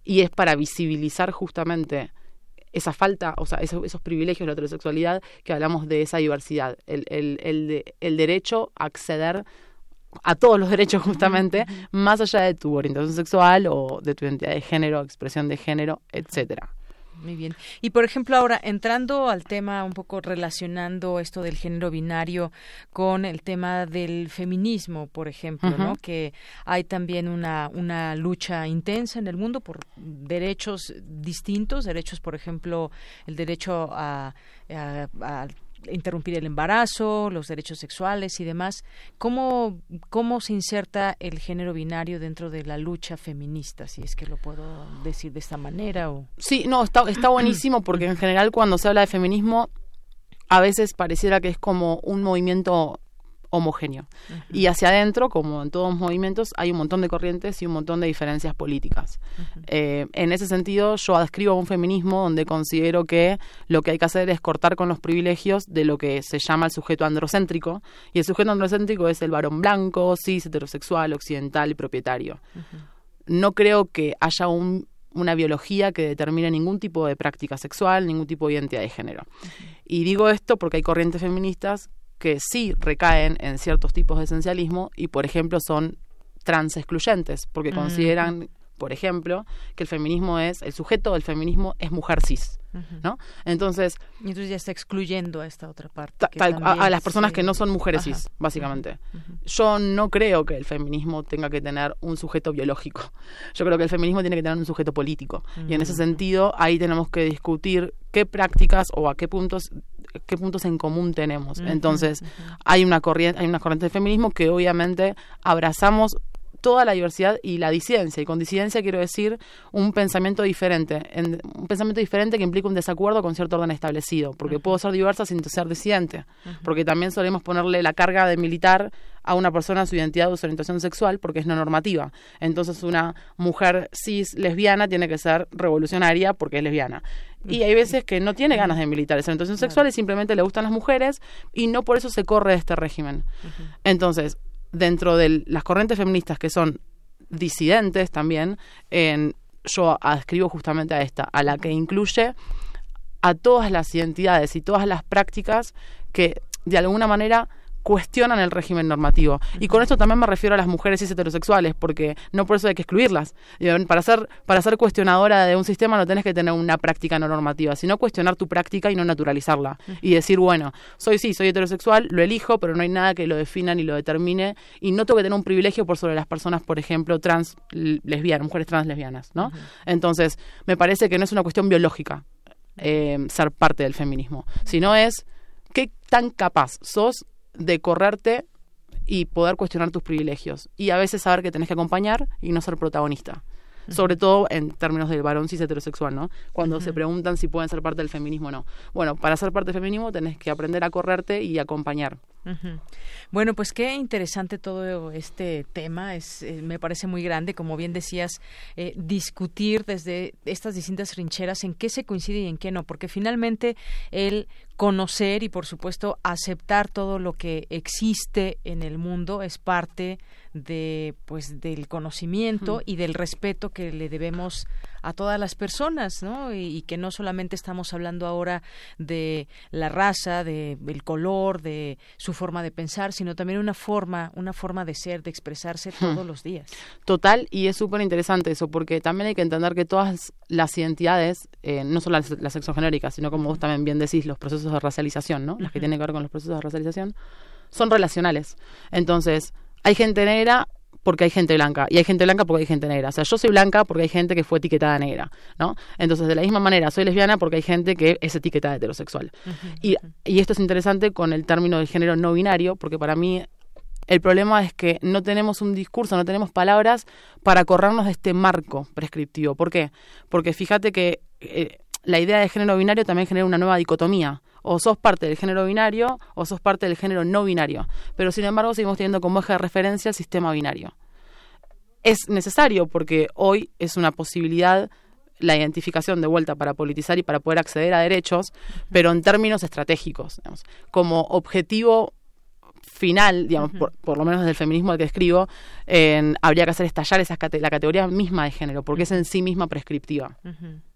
Y 0.05 0.20
es 0.20 0.30
para 0.30 0.56
visibilizar 0.56 1.30
justamente 1.30 2.10
esa 2.74 2.92
falta, 2.92 3.34
o 3.38 3.46
sea, 3.46 3.59
esos, 3.59 3.84
esos, 3.84 4.01
privilegios 4.01 4.40
de 4.40 4.46
la 4.46 4.52
heterosexualidad, 4.52 5.22
que 5.44 5.52
hablamos 5.52 5.88
de 5.88 6.02
esa 6.02 6.18
diversidad, 6.18 6.76
el, 6.86 7.05
el, 7.09 7.38
el, 7.42 7.84
el 8.01 8.16
derecho 8.16 8.72
a 8.76 8.84
acceder 8.84 9.44
a 10.22 10.34
todos 10.34 10.60
los 10.60 10.70
derechos 10.70 11.02
justamente, 11.02 11.66
más 11.90 12.20
allá 12.20 12.40
de 12.40 12.55
tu 12.55 12.76
orientación 12.76 13.14
sexual 13.14 13.66
o 13.68 14.01
de 14.02 14.14
tu 14.14 14.24
identidad 14.24 14.52
de 14.52 14.60
género, 14.60 15.01
expresión 15.02 15.48
de 15.48 15.56
género, 15.56 16.02
etcétera. 16.12 16.68
Muy 17.24 17.36
bien. 17.36 17.56
Y 17.80 17.90
por 17.90 18.05
ejemplo, 18.05 18.36
ahora 18.36 18.60
entrando 18.62 19.30
al 19.30 19.44
tema 19.44 19.82
un 19.82 19.94
poco 19.94 20.20
relacionando 20.20 21.18
esto 21.20 21.40
del 21.42 21.56
género 21.56 21.90
binario 21.90 22.52
con 22.92 23.24
el 23.24 23.42
tema 23.42 23.86
del 23.86 24.28
feminismo, 24.28 25.06
por 25.06 25.26
ejemplo, 25.26 25.70
¿no? 25.78 25.96
Que 25.96 26.34
hay 26.66 26.84
también 26.84 27.28
una, 27.28 27.70
una 27.72 28.14
lucha 28.14 28.66
intensa 28.66 29.18
en 29.18 29.26
el 29.26 29.38
mundo 29.38 29.60
por 29.60 29.80
derechos 29.96 30.92
distintos, 31.02 31.86
derechos, 31.86 32.20
por 32.20 32.34
ejemplo, 32.34 32.90
el 33.26 33.36
derecho 33.36 33.88
a, 33.90 34.34
a 34.68 35.46
interrumpir 35.90 36.36
el 36.36 36.47
embarazo, 36.47 37.31
los 37.31 37.48
derechos 37.48 37.78
sexuales 37.78 38.40
y 38.40 38.44
demás. 38.44 38.85
¿Cómo, 39.19 39.81
¿Cómo 40.11 40.40
se 40.40 40.52
inserta 40.52 41.16
el 41.20 41.39
género 41.39 41.73
binario 41.73 42.20
dentro 42.20 42.51
de 42.51 42.65
la 42.65 42.78
lucha 42.78 43.16
feminista, 43.16 43.86
si 43.89 44.02
es 44.02 44.16
que 44.16 44.27
lo 44.27 44.36
puedo 44.36 44.86
decir 45.02 45.32
de 45.32 45.40
esta 45.40 45.56
manera? 45.56 46.11
O... 46.11 46.27
Sí, 46.39 46.65
no, 46.66 46.82
está, 46.82 47.02
está 47.09 47.28
buenísimo 47.28 47.82
porque 47.82 48.06
en 48.06 48.16
general 48.16 48.51
cuando 48.51 48.78
se 48.78 48.89
habla 48.89 49.02
de 49.02 49.06
feminismo 49.06 49.70
a 50.48 50.61
veces 50.61 50.94
pareciera 50.94 51.40
que 51.40 51.48
es 51.48 51.59
como 51.59 52.01
un 52.02 52.23
movimiento 52.23 53.01
homogéneo. 53.55 54.06
Y 54.52 54.66
hacia 54.66 54.89
adentro, 54.89 55.28
como 55.28 55.62
en 55.62 55.70
todos 55.70 55.90
los 55.90 55.98
movimientos, 55.98 56.52
hay 56.56 56.70
un 56.72 56.78
montón 56.78 57.01
de 57.01 57.09
corrientes 57.09 57.62
y 57.62 57.66
un 57.66 57.72
montón 57.72 58.01
de 58.01 58.06
diferencias 58.06 58.55
políticas. 58.55 59.20
Eh, 59.66 60.06
en 60.12 60.32
ese 60.32 60.47
sentido, 60.47 60.97
yo 60.97 61.16
adscribo 61.16 61.55
un 61.55 61.66
feminismo 61.66 62.22
donde 62.22 62.44
considero 62.44 63.05
que 63.05 63.39
lo 63.68 63.82
que 63.82 63.93
hay 63.93 63.98
que 63.98 64.05
hacer 64.05 64.28
es 64.31 64.40
cortar 64.40 64.76
con 64.76 64.89
los 64.89 64.98
privilegios 64.98 65.66
de 65.66 65.85
lo 65.85 65.98
que 65.98 66.22
se 66.22 66.39
llama 66.39 66.66
el 66.66 66.72
sujeto 66.72 67.05
androcéntrico. 67.05 67.82
Y 68.12 68.18
el 68.18 68.24
sujeto 68.24 68.51
androcéntrico 68.51 69.09
es 69.09 69.22
el 69.22 69.31
varón 69.31 69.60
blanco, 69.60 70.14
cis, 70.16 70.47
heterosexual, 70.47 71.12
occidental 71.12 71.70
y 71.70 71.74
propietario. 71.74 72.40
No 73.26 73.52
creo 73.52 73.86
que 73.86 74.14
haya 74.20 74.48
una 74.48 75.35
biología 75.35 75.93
que 75.93 76.09
determine 76.09 76.51
ningún 76.51 76.81
tipo 76.81 77.06
de 77.06 77.16
práctica 77.16 77.56
sexual, 77.56 78.06
ningún 78.06 78.26
tipo 78.26 78.48
de 78.48 78.55
identidad 78.55 78.82
de 78.82 78.89
género. 78.89 79.24
Y 79.85 80.05
digo 80.05 80.28
esto 80.28 80.56
porque 80.56 80.78
hay 80.78 80.82
corrientes 80.82 81.20
feministas 81.20 81.90
que 82.24 82.40
sí 82.40 82.72
recaen 82.80 83.36
en 83.38 83.59
ciertos 83.59 83.92
tipos 83.92 84.16
de 84.16 84.24
esencialismo 84.24 84.90
y, 84.96 85.09
por 85.09 85.26
ejemplo, 85.26 85.59
son 85.60 85.98
trans 86.42 86.74
excluyentes, 86.78 87.46
porque 87.52 87.70
consideran, 87.70 88.48
por 88.78 88.94
ejemplo, 88.94 89.44
que 89.74 89.82
el 89.82 89.88
feminismo 89.88 90.38
es, 90.38 90.62
el 90.62 90.72
sujeto 90.72 91.12
del 91.12 91.22
feminismo 91.22 91.74
es 91.78 91.90
mujer 91.90 92.20
cis. 92.26 92.60
¿no? 93.02 93.18
Entonces... 93.44 93.96
Y 94.20 94.28
entonces 94.28 94.48
ya 94.48 94.56
está 94.56 94.72
excluyendo 94.72 95.42
a 95.42 95.46
esta 95.46 95.68
otra 95.68 95.90
parte. 95.90 96.26
a, 96.40 96.88
las 96.88 97.02
personas 97.02 97.30
que 97.30 97.42
no 97.42 97.52
son 97.52 97.68
mujeres 97.68 98.05
cis, 98.05 98.30
básicamente. 98.38 98.98
Yo 99.44 99.78
no 99.78 100.09
creo 100.09 100.46
que 100.46 100.56
el 100.56 100.64
feminismo 100.64 101.24
tenga 101.24 101.51
que 101.51 101.60
tener 101.60 101.94
un 102.01 102.16
sujeto 102.16 102.52
biológico. 102.52 103.12
Yo 103.52 103.66
creo 103.66 103.76
que 103.76 103.84
el 103.84 103.90
feminismo 103.90 104.22
tiene 104.22 104.36
que 104.36 104.42
tener 104.42 104.56
un 104.56 104.64
sujeto 104.64 104.94
político. 104.94 105.44
Y 105.68 105.74
en 105.74 105.82
ese 105.82 105.92
sentido, 105.92 106.55
ahí 106.56 106.78
tenemos 106.78 107.10
que 107.10 107.26
discutir 107.26 107.92
qué 108.12 108.24
prácticas 108.24 108.86
o 108.94 109.10
a 109.10 109.14
qué 109.14 109.28
puntos 109.28 109.70
qué 110.26 110.36
puntos 110.36 110.64
en 110.64 110.78
común 110.78 111.14
tenemos. 111.14 111.58
Entonces, 111.58 112.22
hay 112.64 112.84
una 112.84 113.00
corriente, 113.00 113.40
hay 113.40 113.46
una 113.46 113.60
corriente 113.60 113.86
de 113.86 113.90
feminismo 113.90 114.30
que 114.30 114.50
obviamente 114.50 115.14
abrazamos 115.42 116.16
toda 116.64 116.86
la 116.86 116.92
diversidad 116.92 117.36
y 117.42 117.58
la 117.58 117.68
disidencia. 117.68 118.22
Y 118.22 118.24
con 118.24 118.38
disidencia 118.38 118.80
quiero 118.80 118.98
decir 118.98 119.38
un 119.70 119.92
pensamiento 119.92 120.42
diferente, 120.42 121.02
un 121.54 121.66
pensamiento 121.66 122.00
diferente 122.00 122.38
que 122.38 122.42
implica 122.42 122.66
un 122.66 122.74
desacuerdo 122.74 123.20
con 123.20 123.34
cierto 123.34 123.56
orden 123.56 123.70
establecido, 123.70 124.32
porque 124.32 124.58
puedo 124.58 124.78
ser 124.78 124.92
diversa 124.92 125.26
sin 125.26 125.44
ser 125.44 125.68
disidente, 125.68 126.24
porque 126.62 126.82
también 126.82 127.12
solemos 127.12 127.42
ponerle 127.42 127.82
la 127.82 127.92
carga 127.92 128.26
de 128.26 128.38
militar 128.38 128.92
a 129.22 129.34
una 129.34 129.52
persona 129.52 129.84
su 129.84 129.94
identidad 129.94 130.32
o 130.32 130.38
su 130.38 130.46
orientación 130.46 130.80
sexual 130.80 131.18
porque 131.18 131.40
es 131.40 131.46
no 131.46 131.54
normativa. 131.54 132.12
Entonces 132.40 132.82
una 132.82 133.14
mujer 133.36 133.90
cis 133.92 134.32
lesbiana 134.32 134.88
tiene 134.88 135.06
que 135.06 135.18
ser 135.18 135.46
revolucionaria 135.50 136.32
porque 136.32 136.56
es 136.56 136.62
lesbiana. 136.62 137.02
Y 137.46 137.62
hay 137.62 137.74
veces 137.74 138.04
que 138.04 138.20
no 138.20 138.32
tiene 138.32 138.56
ganas 138.56 138.78
de 138.78 138.86
militar 138.86 139.18
esa 139.18 139.32
orientación 139.32 139.58
sexual 139.58 139.86
y 139.86 139.92
simplemente 139.92 140.34
le 140.34 140.40
gustan 140.40 140.64
las 140.64 140.72
mujeres 140.72 141.20
y 141.52 141.66
no 141.66 141.82
por 141.82 141.98
eso 141.98 142.08
se 142.08 142.24
corre 142.24 142.52
de 142.52 142.56
este 142.56 142.74
régimen. 142.74 143.24
Entonces, 143.84 144.38
dentro 144.74 145.16
de 145.16 145.44
las 145.46 145.64
corrientes 145.64 145.96
feministas 145.96 146.38
que 146.38 146.51
son 146.51 146.80
disidentes 147.30 148.10
también, 148.10 148.59
en, 148.90 149.34
yo 149.64 149.96
adscribo 150.01 150.48
justamente 150.48 150.94
a 150.94 151.01
esta, 151.01 151.24
a 151.24 151.42
la 151.42 151.56
que 151.56 151.70
incluye 151.70 152.34
a 153.22 153.34
todas 153.34 153.70
las 153.70 153.94
identidades 153.94 154.55
y 154.56 154.60
todas 154.60 154.86
las 154.86 155.02
prácticas 155.02 155.74
que 156.12 156.42
de 156.64 156.78
alguna 156.78 157.06
manera 157.06 157.48
cuestionan 157.85 158.40
el 158.40 158.51
régimen 158.51 158.89
normativo. 158.89 159.40
Y 159.61 159.69
con 159.69 159.82
esto 159.82 159.97
también 159.97 160.19
me 160.19 160.27
refiero 160.27 160.55
a 160.55 160.56
las 160.56 160.66
mujeres 160.66 161.01
cis 161.01 161.11
heterosexuales, 161.11 161.74
porque 161.78 162.16
no 162.32 162.47
por 162.47 162.56
eso 162.56 162.66
hay 162.66 162.74
que 162.74 162.82
excluirlas. 162.82 163.35
Para 163.86 164.02
ser, 164.02 164.28
para 164.47 164.61
ser 164.62 164.77
cuestionadora 164.77 165.44
de 165.44 165.55
un 165.55 165.65
sistema 165.65 165.97
no 165.97 166.06
tenés 166.06 166.24
que 166.24 166.35
tener 166.35 166.52
una 166.52 166.78
práctica 166.78 167.19
no 167.19 167.28
normativa, 167.28 167.77
sino 167.77 167.98
cuestionar 167.98 168.36
tu 168.36 168.48
práctica 168.48 168.90
y 168.90 168.97
no 168.97 169.05
naturalizarla. 169.05 169.78
Y 170.01 170.15
decir, 170.15 170.39
bueno, 170.40 170.73
soy 170.97 171.19
sí, 171.19 171.35
soy 171.35 171.48
heterosexual, 171.48 172.09
lo 172.11 172.23
elijo, 172.23 172.59
pero 172.59 172.74
no 172.74 172.82
hay 172.82 172.89
nada 172.89 173.15
que 173.15 173.27
lo 173.27 173.36
defina 173.36 173.74
ni 173.74 173.82
lo 173.82 173.94
determine, 173.94 174.56
y 174.81 174.93
no 174.93 175.05
tengo 175.05 175.19
que 175.19 175.24
tener 175.24 175.36
un 175.36 175.44
privilegio 175.44 175.85
por 175.85 175.98
sobre 175.98 176.15
las 176.15 176.27
personas, 176.27 176.62
por 176.62 176.78
ejemplo, 176.78 177.19
trans 177.19 177.56
lesbianas, 177.70 178.47
mujeres 178.47 178.66
trans 178.66 178.86
lesbianas, 178.86 179.31
¿no? 179.35 179.52
Entonces, 179.85 180.39
me 180.65 180.78
parece 180.78 181.11
que 181.11 181.19
no 181.19 181.24
es 181.24 181.32
una 181.32 181.43
cuestión 181.43 181.69
biológica 181.69 182.24
eh, 182.78 183.19
ser 183.28 183.52
parte 183.52 183.82
del 183.82 183.93
feminismo, 183.93 184.47
sino 184.65 184.94
es 184.94 185.27
qué 185.74 185.90
tan 186.09 186.31
capaz 186.31 186.78
sos 186.81 187.27
de 187.55 187.81
correrte 187.81 188.47
y 189.06 189.26
poder 189.26 189.56
cuestionar 189.56 189.90
tus 189.90 190.02
privilegios. 190.02 190.68
Y 190.76 190.90
a 190.90 190.97
veces 190.97 191.22
saber 191.22 191.43
que 191.43 191.51
tenés 191.51 191.68
que 191.68 191.74
acompañar 191.74 192.28
y 192.40 192.52
no 192.52 192.60
ser 192.60 192.76
protagonista. 192.76 193.43
Sobre 193.89 194.16
todo 194.16 194.47
en 194.48 194.70
términos 194.70 195.10
del 195.10 195.22
varón 195.22 195.47
cis 195.47 195.60
heterosexual, 195.60 196.14
¿no? 196.14 196.31
Cuando 196.52 196.81
se 196.81 196.94
preguntan 196.94 197.36
si 197.36 197.48
pueden 197.48 197.68
ser 197.68 197.82
parte 197.82 197.98
del 197.98 198.09
feminismo 198.09 198.48
o 198.48 198.51
no. 198.51 198.66
Bueno, 198.94 199.14
para 199.14 199.36
ser 199.36 199.52
parte 199.52 199.72
del 199.72 199.81
feminismo 199.81 200.10
tenés 200.10 200.39
que 200.39 200.51
aprender 200.51 200.85
a 200.85 200.90
correrte 200.90 201.43
y 201.43 201.59
acompañar. 201.59 202.16
Bueno, 203.31 203.55
pues 203.55 203.72
qué 203.72 203.94
interesante 203.94 204.59
todo 204.59 205.10
este 205.12 205.64
tema. 205.72 206.14
Es, 206.14 206.43
eh, 206.43 206.60
me 206.62 206.78
parece 206.78 207.06
muy 207.06 207.22
grande, 207.22 207.55
como 207.55 207.76
bien 207.76 207.93
decías, 207.93 208.40
eh, 208.76 208.93
discutir 208.97 209.85
desde 209.85 210.35
estas 210.44 210.74
distintas 210.74 211.10
trincheras 211.10 211.64
en 211.64 211.74
qué 211.74 211.89
se 211.89 212.05
coincide 212.05 212.40
y 212.40 212.47
en 212.47 212.59
qué 212.59 212.70
no, 212.70 212.85
porque 212.85 213.09
finalmente 213.09 213.76
el 214.10 214.48
conocer 214.76 215.42
y, 215.42 215.48
por 215.48 215.66
supuesto, 215.66 216.18
aceptar 216.22 216.88
todo 216.88 217.18
lo 217.18 217.34
que 217.34 217.66
existe 217.70 218.59
en 218.64 218.82
el 218.82 218.98
mundo 218.98 219.42
es 219.42 219.59
parte 219.59 220.18
de, 220.52 221.14
pues, 221.24 221.60
del 221.60 221.88
conocimiento 221.88 222.82
y 222.84 222.96
del 222.96 223.14
respeto 223.14 223.70
que 223.70 223.92
le 223.92 224.09
debemos 224.09 224.66
a 225.05 225.12
todas 225.12 225.39
las 225.39 225.55
personas, 225.55 226.22
¿no? 226.22 226.52
Y, 226.52 226.82
que 226.82 226.97
no 226.97 227.10
solamente 227.10 227.56
estamos 227.56 227.93
hablando 227.93 228.26
ahora 228.26 228.62
de 228.98 229.48
la 229.70 229.89
raza, 229.89 230.44
de 230.44 230.76
el 230.86 231.05
color, 231.05 231.62
de 231.62 231.98
su 232.16 232.32
forma 232.32 232.62
de 232.62 232.70
pensar, 232.70 233.12
sino 233.12 233.35
también 233.35 233.59
una 233.59 233.74
forma, 233.74 234.32
una 234.35 234.52
forma 234.52 234.85
de 234.85 234.94
ser, 234.94 235.22
de 235.22 235.31
expresarse 235.31 235.93
todos 235.93 236.26
los 236.26 236.43
días. 236.43 236.70
Total, 237.05 237.47
y 237.51 237.68
es 237.68 237.76
súper 237.76 238.01
interesante 238.01 238.51
eso, 238.51 238.68
porque 238.68 239.01
también 239.01 239.28
hay 239.28 239.35
que 239.35 239.43
entender 239.43 239.74
que 239.74 239.85
todas 239.85 240.32
las 240.48 240.76
identidades, 240.76 241.48
eh, 241.62 241.85
no 241.85 242.01
solo 242.01 242.18
las, 242.18 242.31
las 242.31 242.52
sexogenéricas, 242.52 243.14
sino 243.14 243.31
como 243.31 243.48
vos 243.48 243.59
también 243.59 243.85
bien 243.85 243.98
decís, 243.98 244.26
los 244.26 244.39
procesos 244.39 244.72
de 244.72 244.81
racialización, 244.81 245.47
¿no? 245.47 245.56
Las 245.60 245.72
que 245.72 245.81
tienen 245.81 245.98
que 245.98 246.06
ver 246.06 246.12
con 246.12 246.22
los 246.22 246.31
procesos 246.31 246.56
de 246.56 246.60
racialización, 246.60 247.14
son 247.70 247.90
relacionales. 247.90 248.56
Entonces, 248.90 249.52
hay 249.82 249.94
gente 249.94 250.24
negra 250.24 250.68
porque 251.05 251.22
hay 251.24 251.31
gente 251.31 251.55
blanca 251.55 251.86
y 251.89 251.98
hay 251.98 252.05
gente 252.05 252.24
blanca 252.24 252.44
porque 252.44 252.62
hay 252.62 252.66
gente 252.66 252.89
negra. 252.89 253.10
O 253.10 253.12
sea, 253.12 253.22
yo 253.22 253.39
soy 253.39 253.51
blanca 253.51 253.85
porque 253.85 254.02
hay 254.02 254.09
gente 254.09 254.35
que 254.35 254.43
fue 254.43 254.59
etiquetada 254.59 254.98
negra, 254.98 255.31
¿no? 255.59 255.76
Entonces, 255.98 256.26
de 256.26 256.35
la 256.35 256.43
misma 256.43 256.59
manera, 256.59 256.90
soy 256.90 257.05
lesbiana 257.05 257.39
porque 257.39 257.56
hay 257.56 257.62
gente 257.62 257.94
que 257.94 258.18
es 258.20 258.35
etiquetada 258.35 258.74
heterosexual. 258.74 259.31
y, 259.81 259.94
y 260.24 260.40
esto 260.40 260.55
es 260.55 260.59
interesante 260.59 261.12
con 261.12 261.32
el 261.32 261.47
término 261.47 261.78
de 261.78 261.86
género 261.86 262.16
no 262.16 262.32
binario, 262.32 262.74
porque 262.74 262.98
para 262.98 263.14
mí 263.14 263.44
el 264.06 264.20
problema 264.20 264.62
es 264.62 264.72
que 264.72 264.98
no 265.02 265.22
tenemos 265.22 265.62
un 265.62 265.74
discurso, 265.74 266.16
no 266.16 266.24
tenemos 266.24 266.51
palabras 266.51 267.06
para 267.43 267.64
corrernos 267.64 268.06
de 268.06 268.10
este 268.10 268.35
marco 268.35 268.89
prescriptivo. 268.94 269.55
¿Por 269.55 269.70
qué? 269.70 269.93
Porque 270.28 270.52
fíjate 270.52 270.93
que 270.93 271.20
eh, 271.40 271.78
la 272.05 272.20
idea 272.20 272.39
de 272.39 272.48
género 272.48 272.76
binario 272.76 273.05
también 273.05 273.26
genera 273.26 273.47
una 273.47 273.59
nueva 273.59 273.76
dicotomía 273.76 274.43
o 274.62 274.78
sos 274.78 274.97
parte 274.97 275.26
del 275.26 275.36
género 275.36 275.66
binario 275.66 276.18
o 276.35 276.47
sos 276.47 276.60
parte 276.60 276.86
del 276.86 276.97
género 276.97 277.24
no 277.24 277.44
binario. 277.44 277.86
Pero 278.16 278.32
sin 278.32 278.44
embargo 278.44 278.74
seguimos 278.74 278.97
teniendo 278.97 279.20
como 279.20 279.40
eje 279.40 279.52
de 279.52 279.59
referencia 279.59 280.09
el 280.09 280.14
sistema 280.14 280.52
binario. 280.52 280.94
Es 282.02 282.28
necesario 282.28 282.86
porque 282.86 283.28
hoy 283.35 283.70
es 283.78 283.97
una 283.97 284.12
posibilidad 284.12 284.90
la 285.39 285.56
identificación 285.56 286.20
de 286.20 286.26
vuelta 286.26 286.55
para 286.55 286.74
politizar 286.74 287.18
y 287.18 287.22
para 287.22 287.40
poder 287.40 287.59
acceder 287.59 287.93
a 287.93 288.01
derechos, 288.01 288.52
pero 288.90 289.10
en 289.10 289.22
términos 289.22 289.62
estratégicos. 289.62 290.40
Como 290.90 291.22
objetivo 291.22 292.14
final, 292.82 293.48
digamos, 293.48 293.72
por, 293.72 294.16
lo 294.16 294.24
menos 294.24 294.40
desde 294.40 294.51
el 294.51 294.56
feminismo 294.56 294.93
al 294.93 294.98
que 294.98 295.05
escribo, 295.05 295.48
habría 296.40 296.64
que 296.64 296.70
hacer 296.70 296.86
estallar 296.86 297.20
esa 297.20 297.36
la 297.60 297.70
categoría 297.70 298.06
misma 298.06 298.44
de 298.44 298.51
género, 298.51 298.82
porque 298.82 299.02
es 299.02 299.12
en 299.12 299.24
sí 299.24 299.43
misma 299.43 299.66
prescriptiva. 299.66 300.39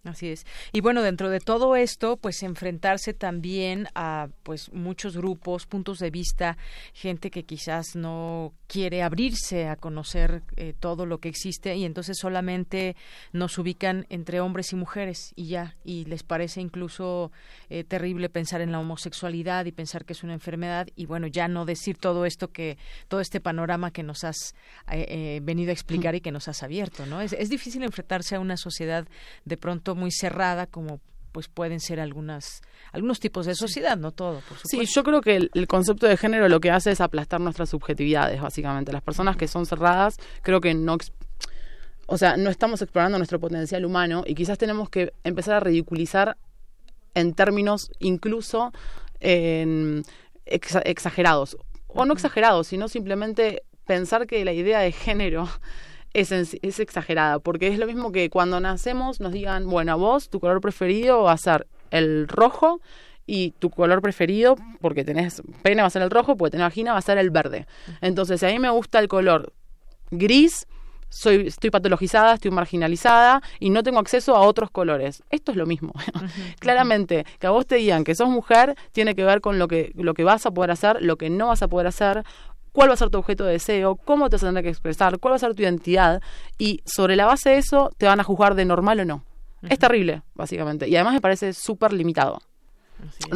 Así 0.04 0.28
es. 0.28 0.46
Y 0.72 0.80
bueno, 0.80 1.02
dentro 1.02 1.28
de 1.28 1.40
todo 1.40 1.74
esto, 1.74 2.16
pues 2.16 2.42
enfrentarse 2.44 3.14
también 3.14 3.88
a 3.96 4.28
pues 4.44 4.72
muchos 4.72 5.16
grupos, 5.16 5.66
puntos 5.66 5.98
de 5.98 6.10
vista, 6.10 6.56
gente 6.94 7.30
que 7.30 7.42
quizás 7.42 7.96
no 7.96 8.54
quiere 8.68 9.02
abrirse 9.02 9.66
a 9.66 9.74
conocer 9.74 10.42
eh, 10.56 10.72
todo 10.78 11.04
lo 11.04 11.18
que 11.18 11.28
existe 11.28 11.74
y 11.74 11.84
entonces 11.84 12.16
solamente 12.18 12.94
nos 13.32 13.58
ubican 13.58 14.06
entre 14.08 14.40
hombres 14.40 14.72
y 14.72 14.76
mujeres 14.76 15.32
y 15.34 15.48
ya, 15.48 15.76
y 15.84 16.04
les 16.04 16.22
parece 16.22 16.60
incluso 16.60 17.32
eh, 17.68 17.82
terrible 17.82 18.28
pensar 18.28 18.60
en 18.60 18.70
la 18.70 18.78
homosexualidad 18.78 19.64
y 19.64 19.72
pensar 19.72 20.04
que 20.04 20.12
es 20.12 20.22
una 20.22 20.34
enfermedad 20.34 20.86
y 20.94 21.06
bueno, 21.06 21.26
ya 21.26 21.48
no 21.48 21.64
decir 21.64 21.98
todo 21.98 22.24
esto 22.24 22.52
que, 22.52 22.78
todo 23.08 23.20
este 23.20 23.40
panorama 23.40 23.90
que 23.90 24.04
nos 24.04 24.22
has 24.22 24.54
eh, 24.90 25.40
venido 25.42 25.70
a 25.70 25.72
explicar 25.72 26.14
y 26.14 26.20
que 26.20 26.30
nos 26.30 26.46
has 26.46 26.62
abierto, 26.62 27.04
¿no? 27.04 27.20
Es, 27.20 27.32
es 27.32 27.48
difícil 27.48 27.82
enfrentarse 27.82 28.36
a 28.36 28.40
una 28.40 28.56
sociedad 28.56 29.06
de 29.44 29.56
pronto 29.56 29.88
muy 29.94 30.10
cerrada 30.10 30.66
como 30.66 31.01
pues 31.32 31.47
pueden 31.48 31.78
ser 31.78 32.01
algunas 32.01 32.62
algunos 32.93 33.20
tipos 33.20 33.47
de 33.47 33.55
sociedad, 33.55 33.97
no 33.97 34.12
todo, 34.12 34.40
por 34.40 34.59
supuesto. 34.59 34.69
Sí, 34.69 34.86
yo 34.86 35.05
creo 35.05 35.20
que 35.20 35.36
el, 35.52 35.66
concepto 35.69 36.06
de 36.06 36.16
género 36.16 36.48
lo 36.48 36.59
que 36.59 36.70
hace 36.70 36.90
es 36.90 37.01
aplastar 37.01 37.40
nuestras 37.40 37.69
subjetividades, 37.69 38.40
básicamente. 38.40 38.93
Las 38.93 39.02
personas 39.02 39.36
que 39.36 39.47
son 39.47 39.66
cerradas, 39.66 40.16
creo 40.43 40.60
que 40.60 40.74
no 40.74 40.97
o 42.10 42.16
sea, 42.16 42.39
no 42.39 42.48
estamos 42.48 42.81
explorando 42.81 43.19
nuestro 43.19 43.39
potencial 43.39 43.85
humano 43.85 44.24
y 44.27 44.35
quizás 44.35 44.56
tenemos 44.56 44.89
que 44.89 45.12
empezar 45.24 45.56
a 45.56 45.60
ridiculizar 45.60 46.39
en 47.15 47.35
términos 47.35 47.90
incluso 47.98 48.73
exagerados 50.81 51.59
o 51.89 52.06
no 52.06 52.15
exagerados, 52.15 52.69
sino 52.69 52.89
simplemente 52.89 53.62
pensar 53.86 54.27
que 54.27 54.44
la 54.44 54.52
idea 54.52 54.78
de 54.78 54.93
género 54.93 55.48
es, 56.14 56.32
es 56.32 56.80
exagerada, 56.80 57.39
porque 57.39 57.68
es 57.68 57.78
lo 57.78 57.86
mismo 57.86 58.12
que 58.12 58.30
cuando 58.30 58.60
nacemos 58.60 59.20
nos 59.20 59.32
digan, 59.32 59.68
bueno, 59.68 59.93
a 59.93 59.97
vos 59.97 60.28
tu 60.28 60.40
color 60.40 60.60
preferido 60.60 61.22
va 61.22 61.32
a 61.32 61.39
ser 61.39 61.66
el 61.90 62.28
rojo 62.28 62.80
y 63.26 63.51
tu 63.52 63.70
color 63.70 64.01
preferido, 64.01 64.56
porque 64.80 65.05
tenés 65.05 65.43
pene 65.62 65.82
va 65.82 65.89
a 65.89 65.90
ser 65.90 66.02
el 66.02 66.10
rojo, 66.10 66.36
porque 66.36 66.52
tenés 66.52 66.64
vagina 66.64 66.93
va 66.93 66.98
a 66.98 67.02
ser 67.02 67.18
el 67.18 67.30
verde. 67.30 67.66
Entonces, 68.01 68.40
si 68.40 68.47
a 68.47 68.48
mí 68.48 68.59
me 68.59 68.70
gusta 68.70 68.98
el 68.98 69.09
color 69.09 69.52
gris, 70.10 70.66
soy, 71.10 71.47
estoy 71.47 71.70
patologizada, 71.70 72.35
estoy 72.35 72.51
marginalizada 72.51 73.43
y 73.60 73.70
no 73.70 73.82
tengo 73.82 73.98
acceso 73.98 74.35
a 74.35 74.40
otros 74.40 74.70
colores. 74.70 75.22
Esto 75.30 75.52
es 75.52 75.59
lo 75.59 75.66
mismo. 75.66 75.93
Claramente, 76.59 77.24
que 77.39 77.47
a 77.47 77.51
vos 77.51 77.66
te 77.66 77.76
digan 77.76 78.05
que 78.05 78.14
sos 78.14 78.28
mujer 78.28 78.74
tiene 78.93 79.14
que 79.14 79.24
ver 79.24 79.40
con 79.40 79.59
lo 79.59 79.68
que, 79.68 79.93
lo 79.94 80.14
que 80.14 80.24
vas 80.24 80.47
a 80.47 80.51
poder 80.51 80.70
hacer, 80.70 81.02
lo 81.02 81.16
que 81.16 81.30
no 81.30 81.48
vas 81.48 81.62
a 81.62 81.68
poder 81.68 81.86
hacer, 81.86 82.24
cuál 82.78 82.90
va 82.90 82.94
a 82.94 82.96
ser 82.96 83.10
tu 83.10 83.18
objeto 83.18 83.44
de 83.44 83.55
deseo, 83.55 83.96
cómo 83.96 84.30
te 84.30 84.36
vas 84.36 84.44
a 84.44 84.46
tener 84.46 84.62
que 84.62 84.68
expresar, 84.68 85.18
cuál 85.18 85.32
va 85.32 85.36
a 85.36 85.40
ser 85.40 85.52
tu 85.52 85.62
identidad 85.62 86.22
y 86.59 86.80
sobre 86.84 87.16
la 87.16 87.26
base 87.26 87.50
de 87.50 87.59
eso 87.59 87.90
te 87.98 88.06
van 88.06 88.20
a 88.20 88.22
juzgar 88.22 88.55
de 88.55 88.64
normal 88.64 89.00
o 89.00 89.05
no. 89.05 89.24
Es 89.68 89.80
terrible, 89.80 90.22
básicamente. 90.36 90.88
Y 90.88 90.94
además 90.94 91.14
me 91.14 91.20
parece 91.20 91.55
súper 91.55 91.92
limitado. 91.92 92.38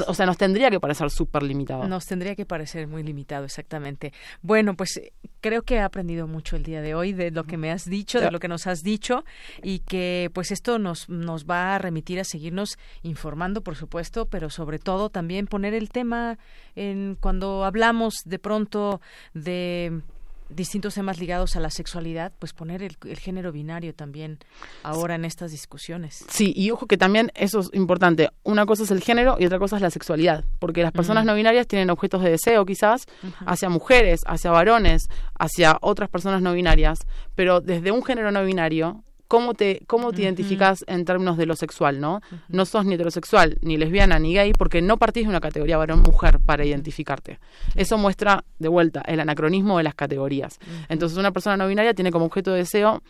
O 0.07 0.15
sea, 0.15 0.27
nos 0.27 0.39
tendría 0.39 0.71
que 0.71 0.81
parecer 0.81 1.11
súper 1.11 1.43
limitado. 1.43 1.87
Nos 1.87 2.07
tendría 2.07 2.35
que 2.35 2.47
parecer 2.47 2.87
muy 2.89 3.03
limitado, 3.03 3.45
exactamente. 3.45 4.13
Bueno, 4.43 4.75
pues 4.75 5.01
creo 5.41 5.63
que 5.63 5.77
he 5.77 5.81
aprendido 5.81 6.27
mucho 6.27 6.57
el 6.57 6.63
día 6.63 6.81
de 6.83 6.95
hoy 6.95 7.13
de 7.13 7.31
lo 7.31 7.45
que 7.45 7.57
me 7.57 7.71
has 7.71 7.85
dicho, 7.85 8.21
de 8.21 8.31
lo 8.31 8.41
que 8.41 8.49
nos 8.49 8.67
has 8.67 8.83
dicho 8.83 9.25
y 9.63 9.81
que 9.81 10.31
pues 10.33 10.51
esto 10.51 10.79
nos, 10.79 11.09
nos 11.09 11.47
va 11.47 11.75
a 11.75 11.79
remitir 11.79 12.21
a 12.21 12.25
seguirnos 12.25 12.79
informando, 13.03 13.63
por 13.63 13.77
supuesto, 13.77 14.27
pero 14.27 14.51
sobre 14.51 14.79
todo 14.79 15.11
también 15.11 15.47
poner 15.47 15.75
el 15.75 15.91
tema 15.91 16.39
en 16.75 17.17
cuando 17.21 17.65
hablamos 17.65 18.15
de 18.25 18.39
pronto 18.39 19.01
de 19.35 20.03
distintos 20.55 20.95
temas 20.95 21.19
ligados 21.19 21.57
a 21.57 21.61
la 21.61 21.71
sexualidad, 21.71 22.33
pues 22.39 22.53
poner 22.53 22.83
el, 22.83 22.97
género 23.17 23.53
binario 23.53 23.95
también 23.95 24.39
ahora 24.83 25.15
en 25.15 25.25
estas 25.25 25.51
discusiones. 25.51 26.25
Sí, 26.29 26.53
y 26.57 26.71
ojo 26.71 26.87
que 26.87 26.97
también 26.97 27.31
eso 27.35 27.61
es 27.61 27.71
importante. 27.73 28.31
Una 28.43 28.67
cosa 28.67 28.83
es 28.85 28.91
el 28.91 29.01
género 29.01 29.37
y 29.39 29.47
otra 29.47 29.59
cosa 29.59 29.77
es 29.77 29.83
la 29.83 29.91
sexualidad, 29.91 30.45
porque 30.59 30.83
las 30.83 30.93
personas 30.93 31.25
no 31.25 31.35
binarias 31.35 31.67
tienen 31.67 31.91
objetos 31.91 32.23
de 32.23 32.31
deseo 32.31 32.65
quizás 32.65 33.07
hacia 33.47 33.69
mujeres, 33.69 34.21
hacia 34.27 34.51
varones, 34.51 35.09
hacia 35.39 35.79
otras 35.81 36.09
personas 36.09 36.43
no 36.43 36.53
binarias, 36.53 37.01
pero 37.35 37.61
desde 37.61 37.91
un 37.91 38.05
género 38.05 38.31
no 38.31 38.45
binario 38.45 39.05
cómo 39.33 39.55
te, 39.55 39.81
cómo 39.87 40.13
te 40.13 40.21
identificas 40.21 40.85
en 40.87 41.07
términos 41.07 41.39
de 41.39 41.47
lo 41.47 41.57
sexual, 41.57 42.01
¿no? 42.01 42.21
No 42.51 42.67
sos 42.67 42.85
ni 42.85 42.97
heterosexual, 42.97 43.57
ni 43.63 43.79
lesbiana, 43.79 44.19
ni 44.19 44.35
gay, 44.35 44.53
porque 44.53 44.83
no 44.83 44.99
partís 44.99 45.23
de 45.23 45.31
una 45.31 45.41
categoría 45.41 45.79
varón-mujer 45.79 46.39
para 46.39 46.67
identificarte. 46.67 47.39
Eso 47.75 47.97
muestra, 47.97 48.45
de 48.59 48.69
vuelta, 48.69 49.01
el 49.07 49.21
anacronismo 49.21 49.79
de 49.79 49.85
las 49.85 49.95
categorías. 49.95 50.59
Entonces, 50.91 51.17
una 51.17 51.33
persona 51.33 51.57
no 51.57 51.67
binaria 51.67 51.95
tiene 51.95 52.13
como 52.13 52.27
objeto 52.27 52.51
de 52.51 52.59
deseo 52.59 53.03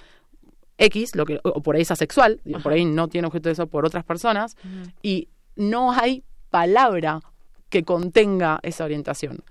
X, 0.78 1.16
lo 1.16 1.26
que, 1.26 1.40
o 1.42 1.60
por 1.60 1.74
ahí 1.74 1.82
es 1.82 1.90
asexual, 1.90 2.40
por 2.62 2.72
ahí 2.72 2.84
no 2.84 3.08
tiene 3.08 3.26
objeto 3.26 3.48
de 3.48 3.54
deseo 3.54 3.66
por 3.66 3.84
otras 3.84 4.04
personas, 4.04 4.56
y 5.02 5.26
no 5.56 5.90
hay 5.90 6.22
palabra 6.50 7.18
que 7.68 7.82
contenga 7.82 8.60
esa 8.62 8.84
orientación, 8.84 9.42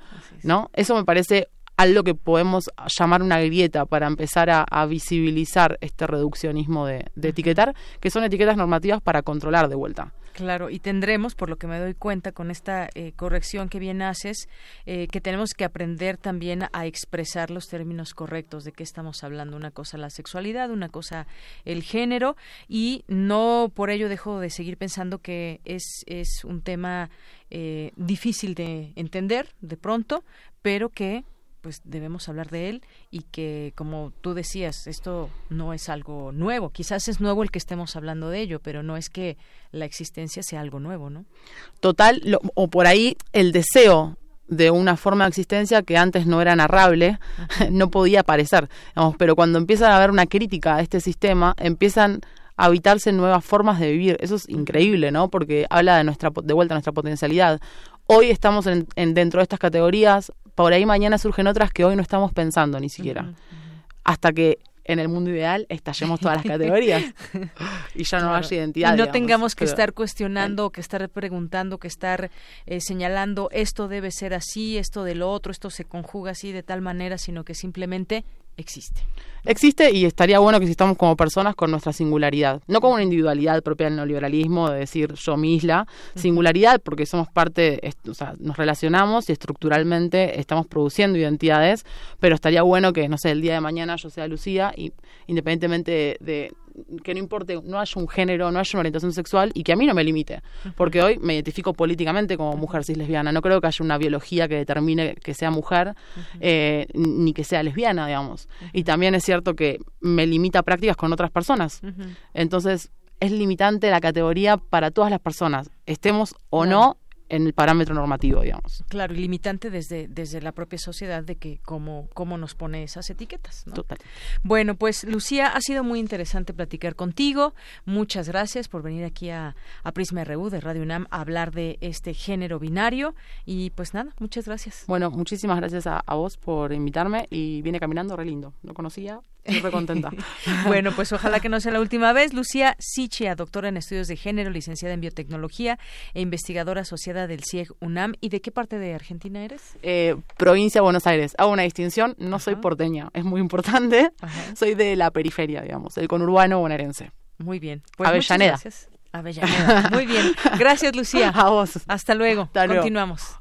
¿no? 0.41 0.69
Eso 0.71 0.95
me 0.95 1.03
parece 1.03 1.49
algo 1.77 2.03
que 2.03 2.15
podemos 2.15 2.69
llamar 2.97 3.23
una 3.23 3.39
grieta 3.39 3.85
para 3.85 4.07
empezar 4.07 4.49
a, 4.49 4.85
visibilizar 4.85 5.77
este 5.81 6.07
reduccionismo 6.07 6.85
de, 6.85 7.05
etiquetar, 7.21 7.75
que 7.99 8.09
son 8.09 8.23
etiquetas 8.23 8.57
normativas 8.57 9.01
para 9.01 9.21
controlar 9.21 9.69
de 9.69 9.75
vuelta. 9.75 10.13
Claro, 10.33 10.69
y 10.69 10.79
tendremos, 10.79 11.35
por 11.35 11.49
lo 11.49 11.57
que 11.57 11.67
me 11.67 11.77
doy 11.77 11.93
cuenta 11.93 12.31
con 12.31 12.51
esta 12.51 12.89
eh, 12.95 13.11
corrección 13.15 13.67
que 13.67 13.79
bien 13.79 14.01
haces, 14.01 14.47
eh, 14.85 15.07
que 15.07 15.19
tenemos 15.19 15.49
que 15.53 15.65
aprender 15.65 16.17
también 16.17 16.63
a 16.71 16.85
expresar 16.85 17.51
los 17.51 17.67
términos 17.67 18.13
correctos 18.13 18.63
de 18.63 18.71
qué 18.71 18.83
estamos 18.83 19.23
hablando. 19.23 19.57
Una 19.57 19.71
cosa 19.71 19.97
la 19.97 20.09
sexualidad, 20.09 20.71
una 20.71 20.87
cosa 20.87 21.27
el 21.65 21.83
género, 21.83 22.37
y 22.69 23.03
no 23.07 23.71
por 23.73 23.89
ello 23.89 24.07
dejo 24.07 24.39
de 24.39 24.49
seguir 24.49 24.77
pensando 24.77 25.19
que 25.19 25.59
es, 25.65 26.03
es 26.05 26.45
un 26.45 26.61
tema 26.61 27.09
eh, 27.49 27.91
difícil 27.97 28.55
de 28.55 28.93
entender 28.95 29.49
de 29.59 29.75
pronto, 29.75 30.23
pero 30.61 30.89
que 30.89 31.25
pues 31.61 31.81
debemos 31.83 32.27
hablar 32.27 32.49
de 32.49 32.69
él 32.69 32.83
y 33.09 33.21
que 33.21 33.73
como 33.75 34.11
tú 34.21 34.33
decías 34.33 34.87
esto 34.87 35.29
no 35.49 35.73
es 35.73 35.89
algo 35.89 36.31
nuevo 36.31 36.69
quizás 36.69 37.07
es 37.07 37.21
nuevo 37.21 37.43
el 37.43 37.51
que 37.51 37.59
estemos 37.59 37.95
hablando 37.95 38.29
de 38.29 38.41
ello 38.41 38.59
pero 38.59 38.83
no 38.83 38.97
es 38.97 39.09
que 39.09 39.37
la 39.71 39.85
existencia 39.85 40.43
sea 40.43 40.61
algo 40.61 40.79
nuevo 40.79 41.09
no 41.09 41.25
total 41.79 42.39
o 42.55 42.67
por 42.67 42.87
ahí 42.87 43.15
el 43.31 43.51
deseo 43.51 44.17
de 44.51 44.69
una 44.69 44.97
forma 44.97 45.23
de 45.23 45.29
existencia 45.29 45.81
que 45.81 45.97
antes 45.97 46.27
no 46.27 46.41
era 46.41 46.55
narrable, 46.55 47.17
no 47.71 47.89
podía 47.89 48.19
aparecer. 48.19 48.69
pero 49.17 49.35
cuando 49.35 49.57
empieza 49.57 49.89
a 49.89 49.97
haber 49.97 50.11
una 50.11 50.27
crítica 50.27 50.75
a 50.75 50.81
este 50.81 50.99
sistema, 50.99 51.55
empiezan 51.57 52.19
a 52.57 52.65
habitarse 52.65 53.13
nuevas 53.13 53.43
formas 53.43 53.79
de 53.79 53.91
vivir. 53.91 54.17
Eso 54.19 54.35
es 54.35 54.47
increíble, 54.49 55.09
¿no? 55.11 55.29
Porque 55.29 55.65
habla 55.69 55.97
de 55.97 56.03
nuestra 56.03 56.31
de 56.43 56.53
vuelta 56.53 56.73
a 56.73 56.77
nuestra 56.77 56.91
potencialidad. 56.91 57.61
Hoy 58.07 58.29
estamos 58.29 58.67
en, 58.67 58.85
dentro 59.13 59.39
de 59.39 59.43
estas 59.43 59.57
categorías, 59.59 60.33
por 60.61 60.73
ahí 60.73 60.85
mañana 60.85 61.17
surgen 61.17 61.47
otras 61.47 61.71
que 61.71 61.85
hoy 61.85 61.95
no 61.95 62.01
estamos 62.01 62.33
pensando 62.33 62.79
ni 62.79 62.89
siquiera. 62.89 63.33
Hasta 64.03 64.31
que 64.31 64.59
en 64.83 64.99
el 64.99 65.07
mundo 65.07 65.29
ideal 65.29 65.65
estallemos 65.69 66.19
todas 66.19 66.37
las 66.37 66.45
categorías 66.53 67.03
y 67.95 68.03
ya 68.03 68.19
no 68.19 68.33
haya 68.33 68.57
identidad. 68.57 68.93
Y 68.93 68.97
no 68.97 69.09
tengamos 69.09 69.55
que 69.55 69.65
estar 69.65 69.93
cuestionando, 69.93 70.71
que 70.71 70.81
estar 70.81 71.07
preguntando, 71.09 71.77
que 71.77 71.87
estar 71.87 72.31
eh, 72.65 72.81
señalando 72.81 73.49
esto 73.51 73.87
debe 73.87 74.11
ser 74.11 74.33
así, 74.33 74.77
esto 74.77 75.03
de 75.03 75.15
lo 75.15 75.29
otro, 75.29 75.51
esto 75.51 75.69
se 75.69 75.85
conjuga 75.85 76.31
así 76.31 76.51
de 76.51 76.63
tal 76.63 76.81
manera, 76.81 77.17
sino 77.17 77.43
que 77.43 77.53
simplemente 77.53 78.25
existe. 78.57 79.01
Existe 79.43 79.91
y 79.91 80.05
estaría 80.05 80.37
bueno 80.37 80.59
que 80.59 80.65
existamos 80.65 80.97
como 80.97 81.17
personas 81.17 81.55
con 81.55 81.71
nuestra 81.71 81.93
singularidad, 81.93 82.61
no 82.67 82.79
como 82.79 82.93
una 82.93 83.03
individualidad 83.03 83.63
propia 83.63 83.87
del 83.87 83.95
neoliberalismo, 83.95 84.69
de 84.69 84.79
decir 84.79 85.13
yo 85.15 85.35
mi 85.35 85.55
isla, 85.55 85.87
singularidad 86.13 86.79
porque 86.79 87.07
somos 87.07 87.27
parte, 87.27 87.81
o 88.07 88.13
sea, 88.13 88.35
nos 88.39 88.57
relacionamos 88.57 89.29
y 89.29 89.31
estructuralmente 89.31 90.39
estamos 90.39 90.67
produciendo 90.67 91.17
identidades, 91.17 91.85
pero 92.19 92.35
estaría 92.35 92.61
bueno 92.61 92.93
que, 92.93 93.09
no 93.09 93.17
sé, 93.17 93.31
el 93.31 93.41
día 93.41 93.55
de 93.55 93.61
mañana 93.61 93.95
yo 93.95 94.11
sea 94.11 94.27
Lucía 94.27 94.73
y 94.77 94.93
independientemente 95.25 96.17
de 96.19 96.53
que 97.03 97.13
no 97.13 97.19
importe, 97.19 97.59
no 97.63 97.79
haya 97.79 98.01
un 98.01 98.07
género, 98.07 98.51
no 98.51 98.59
haya 98.59 98.69
una 98.73 98.79
orientación 98.81 99.13
sexual 99.13 99.51
y 99.53 99.63
que 99.63 99.73
a 99.73 99.75
mí 99.75 99.85
no 99.85 99.93
me 99.93 100.03
limite. 100.03 100.41
Porque 100.75 101.01
hoy 101.01 101.17
me 101.17 101.35
identifico 101.35 101.73
políticamente 101.73 102.37
como 102.37 102.55
mujer 102.57 102.83
cis 102.83 102.97
lesbiana. 102.97 103.31
No 103.31 103.41
creo 103.41 103.61
que 103.61 103.67
haya 103.67 103.83
una 103.83 103.97
biología 103.97 104.47
que 104.47 104.55
determine 104.55 105.15
que 105.15 105.33
sea 105.33 105.51
mujer 105.51 105.95
eh, 106.39 106.87
ni 106.93 107.33
que 107.33 107.43
sea 107.43 107.63
lesbiana, 107.63 108.07
digamos. 108.07 108.47
Y 108.73 108.83
también 108.83 109.15
es 109.15 109.23
cierto 109.23 109.55
que 109.55 109.79
me 109.99 110.25
limita 110.27 110.63
prácticas 110.63 110.97
con 110.97 111.11
otras 111.13 111.31
personas. 111.31 111.81
Entonces, 112.33 112.91
es 113.19 113.31
limitante 113.31 113.89
la 113.89 114.01
categoría 114.01 114.57
para 114.57 114.91
todas 114.91 115.11
las 115.11 115.19
personas, 115.19 115.69
estemos 115.85 116.35
o 116.49 116.65
no 116.65 116.97
en 117.31 117.47
el 117.47 117.53
parámetro 117.53 117.95
normativo, 117.95 118.41
digamos. 118.41 118.83
Claro, 118.89 119.13
y 119.13 119.17
limitante 119.17 119.69
desde, 119.69 120.09
desde 120.09 120.41
la 120.41 120.51
propia 120.51 120.77
sociedad 120.77 121.23
de 121.23 121.37
que 121.37 121.59
cómo, 121.63 122.09
cómo 122.13 122.37
nos 122.37 122.55
pone 122.55 122.83
esas 122.83 123.09
etiquetas. 123.09 123.63
Total. 123.73 123.97
Bueno, 124.43 124.75
pues 124.75 125.05
Lucía, 125.05 125.47
ha 125.47 125.61
sido 125.61 125.85
muy 125.85 125.99
interesante 125.99 126.53
platicar 126.53 126.95
contigo. 126.95 127.53
Muchas 127.85 128.27
gracias 128.27 128.67
por 128.67 128.83
venir 128.83 129.05
aquí 129.05 129.29
a, 129.29 129.55
a 129.83 129.91
Prisma 129.93 130.25
RU 130.25 130.49
de 130.49 130.59
Radio 130.59 130.81
UNAM 130.81 131.07
a 131.09 131.21
hablar 131.21 131.51
de 131.51 131.77
este 131.79 132.13
género 132.13 132.59
binario. 132.59 133.15
Y 133.45 133.69
pues 133.71 133.93
nada, 133.93 134.13
muchas 134.19 134.45
gracias. 134.45 134.83
Bueno, 134.87 135.09
muchísimas 135.09 135.57
gracias 135.57 135.87
a, 135.87 136.01
a 136.05 136.15
vos 136.15 136.35
por 136.37 136.73
invitarme 136.73 137.27
y 137.29 137.61
viene 137.61 137.79
caminando 137.79 138.17
re 138.17 138.25
lindo. 138.25 138.53
Lo 138.61 138.73
conocía 138.73 139.21
Estoy 139.43 139.71
contenta. 139.71 140.11
bueno, 140.67 140.91
pues 140.95 141.11
ojalá 141.13 141.39
que 141.39 141.49
no 141.49 141.59
sea 141.59 141.71
la 141.71 141.79
última 141.79 142.13
vez. 142.13 142.33
Lucía 142.33 142.75
Sichia, 142.79 143.35
doctora 143.35 143.69
en 143.69 143.77
estudios 143.77 144.07
de 144.07 144.15
género, 144.15 144.49
licenciada 144.49 144.93
en 144.93 145.01
biotecnología 145.01 145.79
e 146.13 146.21
investigadora 146.21 146.81
asociada 146.81 147.27
del 147.27 147.43
CIEG 147.43 147.69
UNAM. 147.79 148.13
¿Y 148.21 148.29
de 148.29 148.41
qué 148.41 148.51
parte 148.51 148.77
de 148.77 148.93
Argentina 148.93 149.43
eres? 149.43 149.75
Eh, 149.81 150.15
provincia 150.37 150.79
de 150.79 150.83
Buenos 150.83 151.07
Aires. 151.07 151.33
Hago 151.37 151.51
una 151.51 151.63
distinción, 151.63 152.15
no 152.17 152.39
soy 152.39 152.55
porteña, 152.55 153.09
es 153.13 153.23
muy 153.23 153.41
importante. 153.41 154.11
Soy 154.55 154.75
de 154.75 154.95
la 154.95 155.11
periferia, 155.11 155.61
digamos, 155.61 155.95
del 155.95 156.07
conurbano 156.07 156.59
bonaerense. 156.59 157.11
Muy 157.37 157.59
bien. 157.59 157.81
Pues 157.97 158.09
Avellaneda. 158.09 158.59
Avellaneda. 159.11 159.89
Muy 159.91 160.05
bien. 160.05 160.33
Gracias, 160.59 160.95
Lucía. 160.95 161.29
A 161.29 161.49
vos. 161.49 161.79
Hasta 161.87 162.15
luego. 162.15 162.43
Hasta 162.43 162.65
luego. 162.65 162.81
Continuamos. 162.81 163.40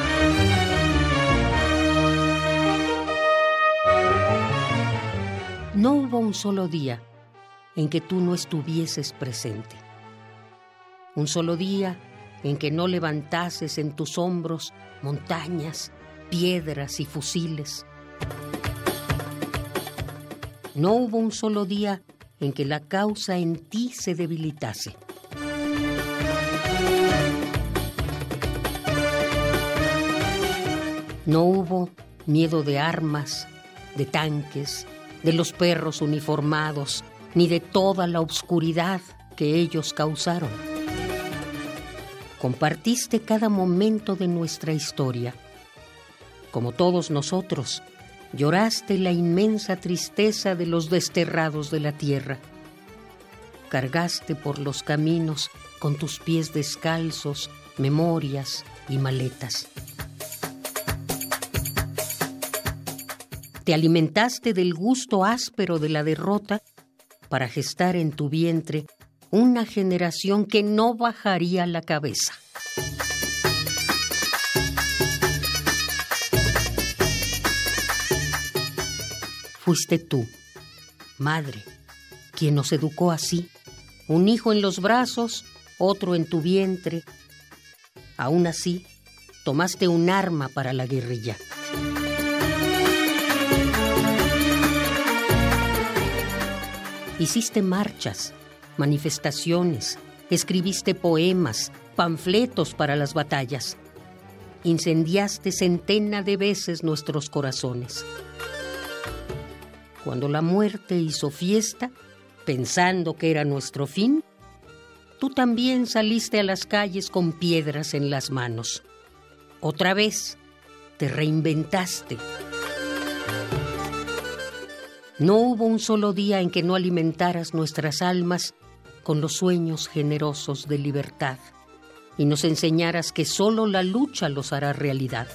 No 5.81 5.93
hubo 5.93 6.19
un 6.19 6.35
solo 6.35 6.67
día 6.67 7.01
en 7.75 7.89
que 7.89 8.01
tú 8.01 8.21
no 8.21 8.35
estuvieses 8.35 9.13
presente. 9.13 9.75
Un 11.15 11.25
solo 11.25 11.57
día 11.57 11.97
en 12.43 12.57
que 12.57 12.69
no 12.69 12.87
levantases 12.87 13.79
en 13.79 13.95
tus 13.95 14.19
hombros 14.19 14.75
montañas, 15.01 15.91
piedras 16.29 16.99
y 16.99 17.05
fusiles. 17.05 17.87
No 20.75 20.93
hubo 20.93 21.17
un 21.17 21.31
solo 21.31 21.65
día 21.65 22.03
en 22.39 22.53
que 22.53 22.63
la 22.63 22.81
causa 22.81 23.37
en 23.37 23.55
ti 23.55 23.91
se 23.91 24.13
debilitase. 24.13 24.95
No 31.25 31.45
hubo 31.45 31.89
miedo 32.27 32.61
de 32.61 32.77
armas, 32.77 33.47
de 33.95 34.05
tanques, 34.05 34.85
de 35.23 35.33
los 35.33 35.53
perros 35.53 36.01
uniformados, 36.01 37.03
ni 37.35 37.47
de 37.47 37.59
toda 37.59 38.07
la 38.07 38.21
oscuridad 38.21 39.01
que 39.35 39.55
ellos 39.55 39.93
causaron. 39.93 40.49
Compartiste 42.39 43.21
cada 43.21 43.49
momento 43.49 44.15
de 44.15 44.27
nuestra 44.27 44.73
historia. 44.73 45.35
Como 46.49 46.71
todos 46.71 47.11
nosotros, 47.11 47.83
lloraste 48.33 48.97
la 48.97 49.11
inmensa 49.11 49.75
tristeza 49.75 50.55
de 50.55 50.65
los 50.65 50.89
desterrados 50.89 51.69
de 51.71 51.79
la 51.79 51.91
tierra. 51.91 52.39
Cargaste 53.69 54.35
por 54.35 54.59
los 54.59 54.83
caminos 54.83 55.49
con 55.79 55.95
tus 55.95 56.19
pies 56.19 56.53
descalzos 56.53 57.49
memorias 57.77 58.63
y 58.89 58.97
maletas. 58.97 59.67
Te 63.71 63.75
alimentaste 63.75 64.53
del 64.53 64.73
gusto 64.73 65.23
áspero 65.23 65.79
de 65.79 65.87
la 65.87 66.03
derrota 66.03 66.61
para 67.29 67.47
gestar 67.47 67.95
en 67.95 68.11
tu 68.11 68.27
vientre 68.27 68.85
una 69.29 69.65
generación 69.65 70.45
que 70.45 70.61
no 70.61 70.93
bajaría 70.93 71.65
la 71.65 71.81
cabeza. 71.81 72.33
Fuiste 79.61 79.99
tú, 79.99 80.27
madre, 81.17 81.63
quien 82.33 82.55
nos 82.55 82.73
educó 82.73 83.09
así, 83.11 83.47
un 84.09 84.27
hijo 84.27 84.51
en 84.51 84.61
los 84.61 84.81
brazos, 84.81 85.45
otro 85.77 86.15
en 86.15 86.25
tu 86.25 86.41
vientre. 86.41 87.03
Aún 88.17 88.47
así, 88.47 88.85
tomaste 89.45 89.87
un 89.87 90.09
arma 90.09 90.49
para 90.49 90.73
la 90.73 90.85
guerrilla. 90.87 91.37
Hiciste 97.21 97.61
marchas, 97.61 98.33
manifestaciones, 98.77 99.99
escribiste 100.31 100.95
poemas, 100.95 101.71
panfletos 101.95 102.73
para 102.73 102.95
las 102.95 103.13
batallas. 103.13 103.77
Incendiaste 104.63 105.51
centena 105.51 106.23
de 106.23 106.35
veces 106.37 106.83
nuestros 106.83 107.29
corazones. 107.29 108.03
Cuando 110.03 110.29
la 110.29 110.41
muerte 110.41 110.97
hizo 110.97 111.29
fiesta, 111.29 111.91
pensando 112.43 113.13
que 113.13 113.29
era 113.29 113.45
nuestro 113.45 113.85
fin, 113.85 114.23
tú 115.19 115.29
también 115.29 115.85
saliste 115.85 116.39
a 116.39 116.43
las 116.43 116.65
calles 116.65 117.11
con 117.11 117.33
piedras 117.33 117.93
en 117.93 118.09
las 118.09 118.31
manos. 118.31 118.81
Otra 119.59 119.93
vez, 119.93 120.39
te 120.97 121.07
reinventaste. 121.07 122.17
No 125.21 125.35
hubo 125.35 125.65
un 125.65 125.77
solo 125.77 126.13
día 126.13 126.41
en 126.41 126.49
que 126.49 126.63
no 126.63 126.73
alimentaras 126.73 127.53
nuestras 127.53 128.01
almas 128.01 128.55
con 129.03 129.21
los 129.21 129.33
sueños 129.33 129.87
generosos 129.87 130.67
de 130.67 130.79
libertad 130.79 131.37
y 132.17 132.25
nos 132.25 132.43
enseñaras 132.43 133.11
que 133.11 133.25
solo 133.25 133.67
la 133.67 133.83
lucha 133.83 134.29
los 134.29 134.51
hará 134.51 134.73
realidad. 134.73 135.27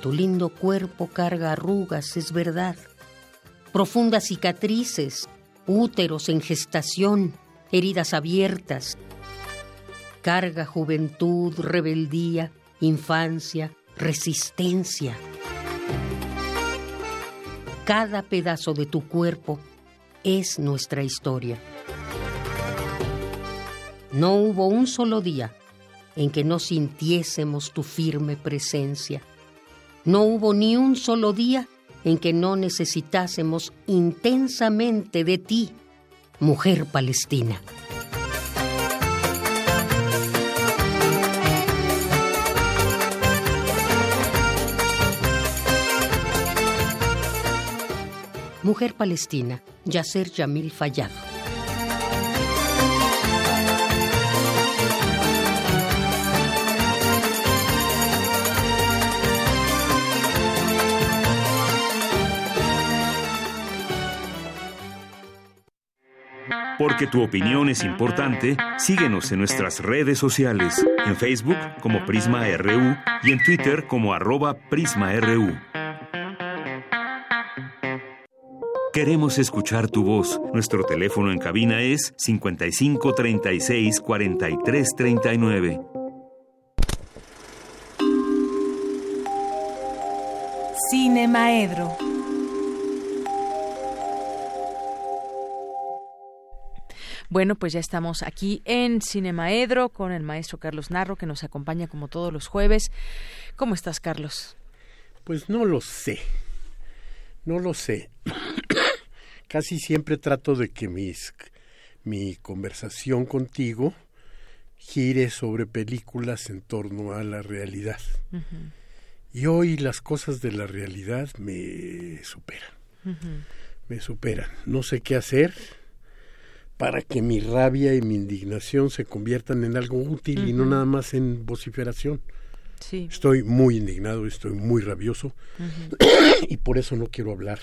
Tu 0.00 0.12
lindo 0.12 0.48
cuerpo 0.50 1.08
carga 1.08 1.50
arrugas, 1.50 2.16
es 2.16 2.30
verdad, 2.30 2.76
profundas 3.72 4.26
cicatrices, 4.28 5.28
úteros 5.66 6.28
en 6.28 6.40
gestación, 6.40 7.34
heridas 7.72 8.14
abiertas. 8.14 8.96
Carga 10.22 10.66
juventud, 10.66 11.52
rebeldía, 11.58 12.52
infancia, 12.80 13.72
resistencia. 13.96 15.16
Cada 17.88 18.20
pedazo 18.20 18.74
de 18.74 18.84
tu 18.84 19.08
cuerpo 19.08 19.58
es 20.22 20.58
nuestra 20.58 21.02
historia. 21.02 21.58
No 24.12 24.34
hubo 24.34 24.66
un 24.66 24.86
solo 24.86 25.22
día 25.22 25.54
en 26.14 26.28
que 26.28 26.44
no 26.44 26.58
sintiésemos 26.58 27.72
tu 27.72 27.82
firme 27.82 28.36
presencia. 28.36 29.22
No 30.04 30.24
hubo 30.24 30.52
ni 30.52 30.76
un 30.76 30.96
solo 30.96 31.32
día 31.32 31.66
en 32.04 32.18
que 32.18 32.34
no 32.34 32.56
necesitásemos 32.56 33.72
intensamente 33.86 35.24
de 35.24 35.38
ti, 35.38 35.70
mujer 36.40 36.84
palestina. 36.84 37.58
Mujer 48.68 48.92
palestina, 48.92 49.62
Yasser 49.86 50.30
Yamil 50.30 50.70
Fayad. 50.70 51.08
Porque 66.78 67.06
tu 67.06 67.22
opinión 67.22 67.70
es 67.70 67.82
importante, 67.84 68.58
síguenos 68.76 69.32
en 69.32 69.38
nuestras 69.38 69.80
redes 69.80 70.18
sociales, 70.18 70.86
en 71.06 71.16
Facebook 71.16 71.56
como 71.80 72.04
Prisma 72.04 72.44
RU 72.58 72.98
y 73.22 73.32
en 73.32 73.42
Twitter 73.42 73.86
como 73.86 74.12
arroba 74.12 74.58
PrismaRU. 74.68 75.56
Queremos 78.92 79.38
escuchar 79.38 79.90
tu 79.90 80.02
voz. 80.02 80.40
Nuestro 80.54 80.84
teléfono 80.84 81.30
en 81.30 81.38
cabina 81.38 81.82
es 81.82 82.14
55 82.16 83.14
36 83.14 84.00
43 84.00 84.88
39. 84.96 85.80
Cine 90.90 91.28
Maedro. 91.28 91.96
Bueno, 97.30 97.56
pues 97.56 97.74
ya 97.74 97.80
estamos 97.80 98.22
aquí 98.22 98.62
en 98.64 99.02
Cinemaedro 99.02 99.90
con 99.90 100.12
el 100.12 100.22
maestro 100.22 100.56
Carlos 100.56 100.90
Narro 100.90 101.16
que 101.16 101.26
nos 101.26 101.44
acompaña 101.44 101.86
como 101.86 102.08
todos 102.08 102.32
los 102.32 102.46
jueves. 102.46 102.90
¿Cómo 103.54 103.74
estás, 103.74 104.00
Carlos? 104.00 104.56
Pues 105.24 105.50
no 105.50 105.66
lo 105.66 105.82
sé. 105.82 106.20
No 107.48 107.58
lo 107.58 107.72
sé. 107.72 108.10
Casi 109.48 109.78
siempre 109.78 110.18
trato 110.18 110.54
de 110.54 110.68
que 110.68 110.86
mis 110.86 111.32
mi 112.04 112.36
conversación 112.36 113.24
contigo 113.24 113.94
gire 114.76 115.30
sobre 115.30 115.64
películas 115.64 116.50
en 116.50 116.60
torno 116.60 117.14
a 117.14 117.24
la 117.24 117.40
realidad. 117.40 118.00
Y 119.32 119.46
hoy 119.46 119.78
las 119.78 120.02
cosas 120.02 120.42
de 120.42 120.52
la 120.52 120.66
realidad 120.66 121.30
me 121.38 122.22
superan. 122.22 122.70
Me 123.88 124.00
superan. 124.00 124.50
No 124.66 124.82
sé 124.82 125.00
qué 125.00 125.16
hacer 125.16 125.54
para 126.76 127.00
que 127.00 127.22
mi 127.22 127.40
rabia 127.40 127.94
y 127.94 128.02
mi 128.02 128.16
indignación 128.16 128.90
se 128.90 129.06
conviertan 129.06 129.64
en 129.64 129.78
algo 129.78 129.96
útil 129.96 130.46
y 130.46 130.52
no 130.52 130.66
nada 130.66 130.84
más 130.84 131.14
en 131.14 131.46
vociferación. 131.46 132.20
Sí. 132.80 133.08
Estoy 133.10 133.42
muy 133.42 133.76
indignado, 133.76 134.26
estoy 134.26 134.52
muy 134.52 134.82
rabioso 134.82 135.34
y 136.48 136.56
por 136.58 136.78
eso 136.78 136.96
no 136.96 137.06
quiero 137.06 137.32
hablar 137.32 137.60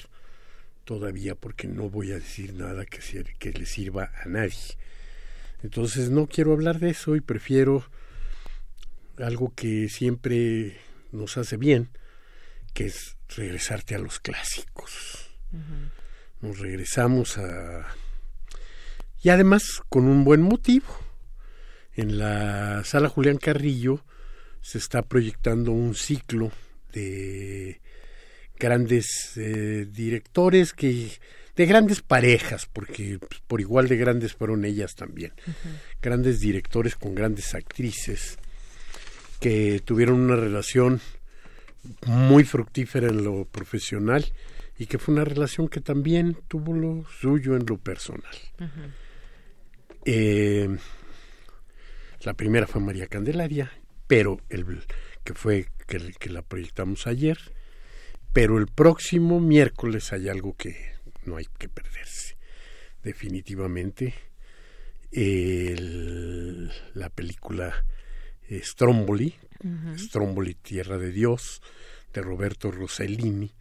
todavía 0.83 1.35
porque 1.35 1.67
no 1.67 1.89
voy 1.89 2.11
a 2.11 2.15
decir 2.15 2.53
nada 2.53 2.85
que, 2.85 2.99
que 3.39 3.51
le 3.51 3.65
sirva 3.65 4.11
a 4.23 4.27
nadie. 4.27 4.77
Entonces 5.63 6.09
no 6.09 6.27
quiero 6.27 6.53
hablar 6.53 6.79
de 6.79 6.91
eso 6.91 7.15
y 7.15 7.21
prefiero 7.21 7.83
algo 9.17 9.53
que 9.55 9.89
siempre 9.89 10.77
nos 11.11 11.37
hace 11.37 11.57
bien, 11.57 11.89
que 12.73 12.85
es 12.85 13.17
regresarte 13.35 13.95
a 13.95 13.99
los 13.99 14.19
clásicos. 14.19 15.31
Nos 16.41 16.59
regresamos 16.59 17.37
a... 17.37 17.87
Y 19.23 19.29
además 19.29 19.81
con 19.89 20.05
un 20.05 20.23
buen 20.23 20.41
motivo. 20.41 20.85
En 21.93 22.17
la 22.17 22.83
sala 22.83 23.07
Julián 23.07 23.37
Carrillo 23.37 24.03
se 24.65 24.79
está 24.79 25.03
proyectando 25.03 25.71
un 25.71 25.93
ciclo 25.93 26.51
de 26.91 27.79
grandes 28.57 29.37
eh, 29.37 29.85
directores 29.87 30.73
que 30.73 31.11
de 31.55 31.65
grandes 31.67 32.01
parejas 32.01 32.65
porque 32.73 33.19
pues, 33.19 33.41
por 33.45 33.61
igual 33.61 33.87
de 33.87 33.95
grandes 33.97 34.33
fueron 34.33 34.65
ellas 34.65 34.95
también. 34.95 35.33
Grandes 36.01 36.39
directores 36.39 36.95
con 36.95 37.13
grandes 37.13 37.53
actrices 37.53 38.39
que 39.39 39.83
tuvieron 39.85 40.19
una 40.19 40.35
relación 40.35 40.99
muy 42.07 42.43
fructífera 42.43 43.09
en 43.09 43.23
lo 43.23 43.45
profesional 43.45 44.33
y 44.79 44.87
que 44.87 44.97
fue 44.97 45.13
una 45.13 45.25
relación 45.25 45.67
que 45.67 45.79
también 45.79 46.39
tuvo 46.47 46.73
lo 46.73 47.05
suyo 47.21 47.55
en 47.55 47.67
lo 47.67 47.77
personal. 47.77 48.35
Eh, 50.05 50.75
la 52.21 52.33
primera 52.33 52.65
fue 52.65 52.81
María 52.81 53.05
Candelaria 53.05 53.71
pero 54.07 54.39
el 54.49 54.83
que 55.23 55.33
fue 55.33 55.67
que, 55.87 56.13
que 56.19 56.29
la 56.29 56.41
proyectamos 56.41 57.07
ayer 57.07 57.37
pero 58.35 58.57
el 58.57 58.67
próximo 58.67 59.39
miércoles 59.39 60.11
hay 60.11 60.27
algo 60.27 60.57
que 60.57 60.75
no 61.23 61.37
hay 61.37 61.45
que 61.57 61.69
perderse. 61.69 62.35
Definitivamente, 63.01 64.13
la 66.93 67.09
película 67.11 67.85
Stromboli, 68.51 69.35
Stromboli, 69.97 70.55
Tierra 70.55 70.97
de 70.97 71.13
Dios, 71.13 71.61
de 72.13 72.21
Roberto 72.23 72.71
Rossellini, 72.71 73.53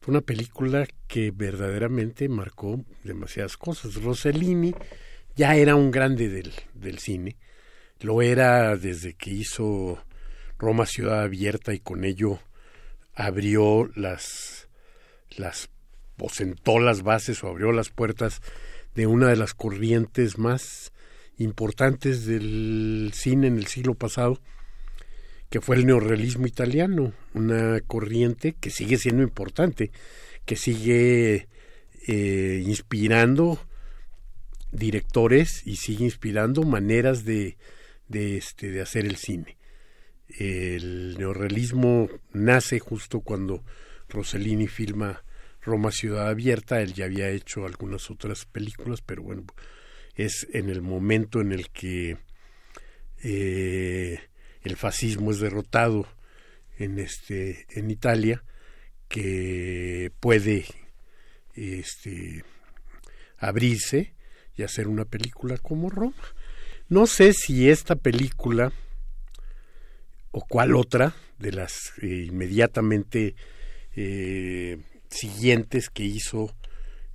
fue 0.00 0.12
una 0.12 0.20
película 0.20 0.86
que 1.08 1.32
verdaderamente 1.32 2.28
marcó 2.28 2.84
demasiadas 3.02 3.56
cosas. 3.56 3.96
Rossellini 3.96 4.76
ya 5.34 5.56
era 5.56 5.74
un 5.74 5.90
grande 5.90 6.28
del, 6.28 6.52
del 6.72 7.00
cine, 7.00 7.36
lo 8.00 8.22
era 8.22 8.76
desde 8.76 9.14
que 9.14 9.30
hizo 9.30 10.02
Roma 10.58 10.86
Ciudad 10.86 11.22
Abierta 11.22 11.74
y 11.74 11.80
con 11.80 12.04
ello 12.04 12.38
abrió 13.14 13.90
las, 13.94 14.68
las, 15.36 15.70
o 16.18 16.28
sentó 16.28 16.78
las 16.78 17.02
bases 17.02 17.42
o 17.44 17.48
abrió 17.48 17.72
las 17.72 17.90
puertas 17.90 18.40
de 18.94 19.06
una 19.06 19.28
de 19.28 19.36
las 19.36 19.54
corrientes 19.54 20.38
más 20.38 20.92
importantes 21.38 22.26
del 22.26 23.10
cine 23.14 23.48
en 23.48 23.58
el 23.58 23.66
siglo 23.66 23.94
pasado, 23.94 24.40
que 25.50 25.60
fue 25.60 25.76
el 25.76 25.86
neorrealismo 25.86 26.46
italiano, 26.46 27.12
una 27.32 27.80
corriente 27.80 28.54
que 28.60 28.70
sigue 28.70 28.98
siendo 28.98 29.22
importante, 29.22 29.90
que 30.44 30.56
sigue 30.56 31.48
eh, 32.06 32.62
inspirando 32.64 33.58
directores 34.72 35.66
y 35.66 35.76
sigue 35.76 36.04
inspirando 36.04 36.62
maneras 36.62 37.24
de, 37.24 37.56
de, 38.08 38.36
este, 38.36 38.70
de 38.70 38.80
hacer 38.80 39.04
el 39.06 39.16
cine 39.16 39.56
el 40.28 41.16
neorrealismo 41.18 42.08
nace 42.32 42.78
justo 42.78 43.20
cuando 43.20 43.64
Rossellini 44.08 44.66
filma 44.66 45.22
Roma 45.60 45.90
Ciudad 45.90 46.28
Abierta, 46.28 46.80
él 46.80 46.92
ya 46.92 47.06
había 47.06 47.30
hecho 47.30 47.64
algunas 47.64 48.10
otras 48.10 48.44
películas, 48.44 49.00
pero 49.00 49.22
bueno, 49.22 49.44
es 50.14 50.46
en 50.52 50.68
el 50.68 50.82
momento 50.82 51.40
en 51.40 51.52
el 51.52 51.70
que 51.70 52.18
eh, 53.22 54.20
el 54.62 54.76
fascismo 54.76 55.30
es 55.30 55.40
derrotado 55.40 56.06
en 56.76 56.98
este 56.98 57.66
en 57.70 57.90
Italia 57.90 58.44
que 59.08 60.12
puede 60.20 60.66
este 61.54 62.44
abrirse 63.38 64.14
y 64.56 64.62
hacer 64.62 64.88
una 64.88 65.04
película 65.04 65.56
como 65.58 65.88
Roma. 65.90 66.14
No 66.94 67.08
sé 67.08 67.32
si 67.32 67.68
esta 67.70 67.96
película 67.96 68.72
o 70.30 70.44
cuál 70.46 70.76
otra 70.76 71.12
de 71.40 71.50
las 71.50 71.92
eh, 72.00 72.26
inmediatamente 72.28 73.34
eh, 73.96 74.78
siguientes 75.10 75.90
que 75.90 76.04
hizo 76.04 76.54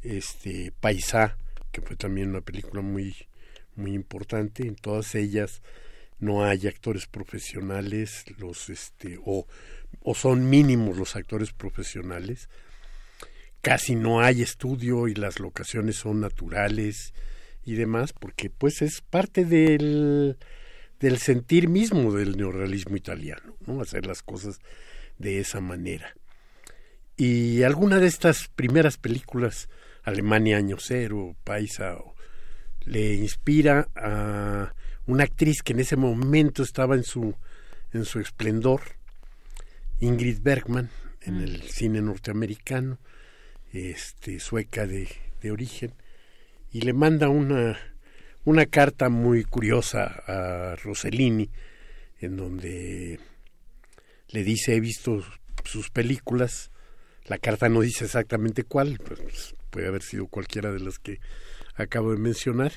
este 0.02 0.74
Paisá, 0.82 1.38
que 1.72 1.80
fue 1.82 1.96
también 1.96 2.32
una 2.32 2.42
película 2.42 2.82
muy 2.82 3.16
muy 3.78 3.94
importante. 3.94 4.68
En 4.68 4.76
todas 4.76 5.16
ellas 5.16 5.62
no 6.20 6.44
hay 6.44 6.68
actores 6.68 7.08
profesionales, 7.08 8.26
los 8.38 8.68
este 8.68 9.18
o, 9.24 9.48
o 10.02 10.14
son 10.14 10.50
mínimos 10.50 10.98
los 10.98 11.16
actores 11.16 11.54
profesionales. 11.54 12.50
Casi 13.62 13.96
no 13.96 14.20
hay 14.20 14.42
estudio 14.42 15.08
y 15.08 15.16
las 15.16 15.40
locaciones 15.40 15.96
son 15.96 16.20
naturales 16.20 17.14
y 17.70 17.76
demás, 17.76 18.14
porque 18.14 18.50
pues 18.50 18.82
es 18.82 19.02
parte 19.02 19.46
del 19.46 20.38
del 21.00 21.18
sentir 21.18 21.70
mismo 21.70 22.12
del 22.14 22.38
neorrealismo 22.38 22.98
italiano, 22.98 23.56
¿no? 23.66 23.82
hacer 23.82 24.06
las 24.06 24.22
cosas 24.22 24.60
de 25.18 25.40
esa 25.40 25.62
manera. 25.62 26.14
Y 27.16 27.64
alguna 27.64 28.00
de 28.00 28.08
estas 28.08 28.50
primeras 28.50 28.98
películas, 28.98 29.70
Alemania 30.04 30.58
Año 30.58 30.78
Cero, 30.80 31.36
Paisa, 31.44 31.98
le 32.82 33.16
inspira 33.16 33.90
a 33.96 34.74
una 35.06 35.24
actriz 35.24 35.62
que 35.64 35.74
en 35.74 35.80
ese 35.80 35.96
momento 35.96 36.64
estaba 36.64 36.96
en 36.96 37.04
su, 37.04 37.36
en 37.94 38.06
su 38.06 38.20
esplendor, 38.20 38.82
Ingrid 40.00 40.40
Bergman, 40.42 40.90
en 41.22 41.40
mm. 41.40 41.44
el 41.44 41.62
cine 41.64 42.02
norteamericano, 42.02 43.00
este, 43.74 44.40
sueca 44.40 44.88
de, 44.88 45.10
de 45.42 45.52
origen, 45.52 45.94
y 46.72 46.82
le 46.82 46.94
manda 46.94 47.30
una 47.30 47.78
una 48.46 48.66
carta 48.66 49.10
muy 49.10 49.44
curiosa 49.44 50.24
a 50.26 50.76
Rossellini, 50.76 51.50
en 52.20 52.38
donde 52.38 53.20
le 54.30 54.44
dice, 54.44 54.76
he 54.76 54.80
visto 54.80 55.24
sus 55.64 55.90
películas, 55.90 56.72
la 57.26 57.38
carta 57.38 57.70
no 57.70 57.82
dice 57.82 58.06
exactamente 58.06 58.64
cuál, 58.64 58.98
pues 58.98 59.56
puede 59.70 59.88
haber 59.88 60.02
sido 60.02 60.28
cualquiera 60.28 60.72
de 60.72 60.80
las 60.80 61.00
que 61.00 61.20
acabo 61.76 62.12
de 62.12 62.18
mencionar, 62.18 62.72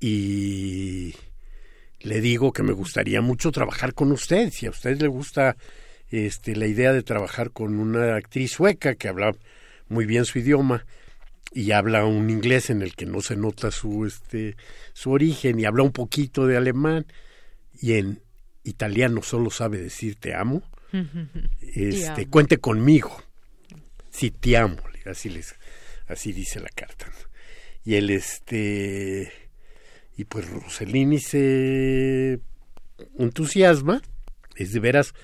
y 0.00 1.14
le 2.00 2.20
digo 2.20 2.52
que 2.52 2.62
me 2.62 2.72
gustaría 2.72 3.20
mucho 3.20 3.52
trabajar 3.52 3.94
con 3.94 4.12
usted, 4.12 4.50
si 4.50 4.66
a 4.66 4.70
usted 4.70 5.00
le 5.00 5.08
gusta 5.08 5.56
este, 6.10 6.56
la 6.56 6.66
idea 6.66 6.92
de 6.92 7.02
trabajar 7.02 7.50
con 7.50 7.78
una 7.78 8.16
actriz 8.16 8.52
sueca 8.52 8.94
que 8.94 9.08
habla 9.08 9.34
muy 9.88 10.06
bien 10.06 10.24
su 10.24 10.38
idioma, 10.38 10.86
y 11.54 11.70
habla 11.70 12.04
un 12.04 12.28
inglés 12.30 12.68
en 12.68 12.82
el 12.82 12.96
que 12.96 13.06
no 13.06 13.20
se 13.20 13.36
nota 13.36 13.70
su 13.70 14.04
este 14.04 14.56
su 14.92 15.12
origen 15.12 15.60
y 15.60 15.64
habla 15.64 15.84
un 15.84 15.92
poquito 15.92 16.46
de 16.46 16.56
alemán 16.56 17.06
y 17.80 17.94
en 17.94 18.20
italiano 18.64 19.22
solo 19.22 19.50
sabe 19.50 19.78
decir 19.78 20.16
te 20.16 20.34
amo. 20.34 20.62
Este, 21.60 22.26
cuente 22.26 22.58
conmigo. 22.58 23.20
Sí, 24.10 24.30
te 24.30 24.56
amo, 24.56 24.76
así 25.06 25.28
les 25.28 25.56
así 26.06 26.32
dice 26.32 26.60
la 26.60 26.68
carta. 26.68 27.10
Y 27.84 27.94
él 27.94 28.10
este 28.10 29.32
y 30.16 30.24
pues 30.24 30.48
Rossellini 30.48 31.18
se 31.18 32.40
entusiasma, 33.18 34.02
es 34.56 34.72
de 34.72 34.80
veras 34.80 35.14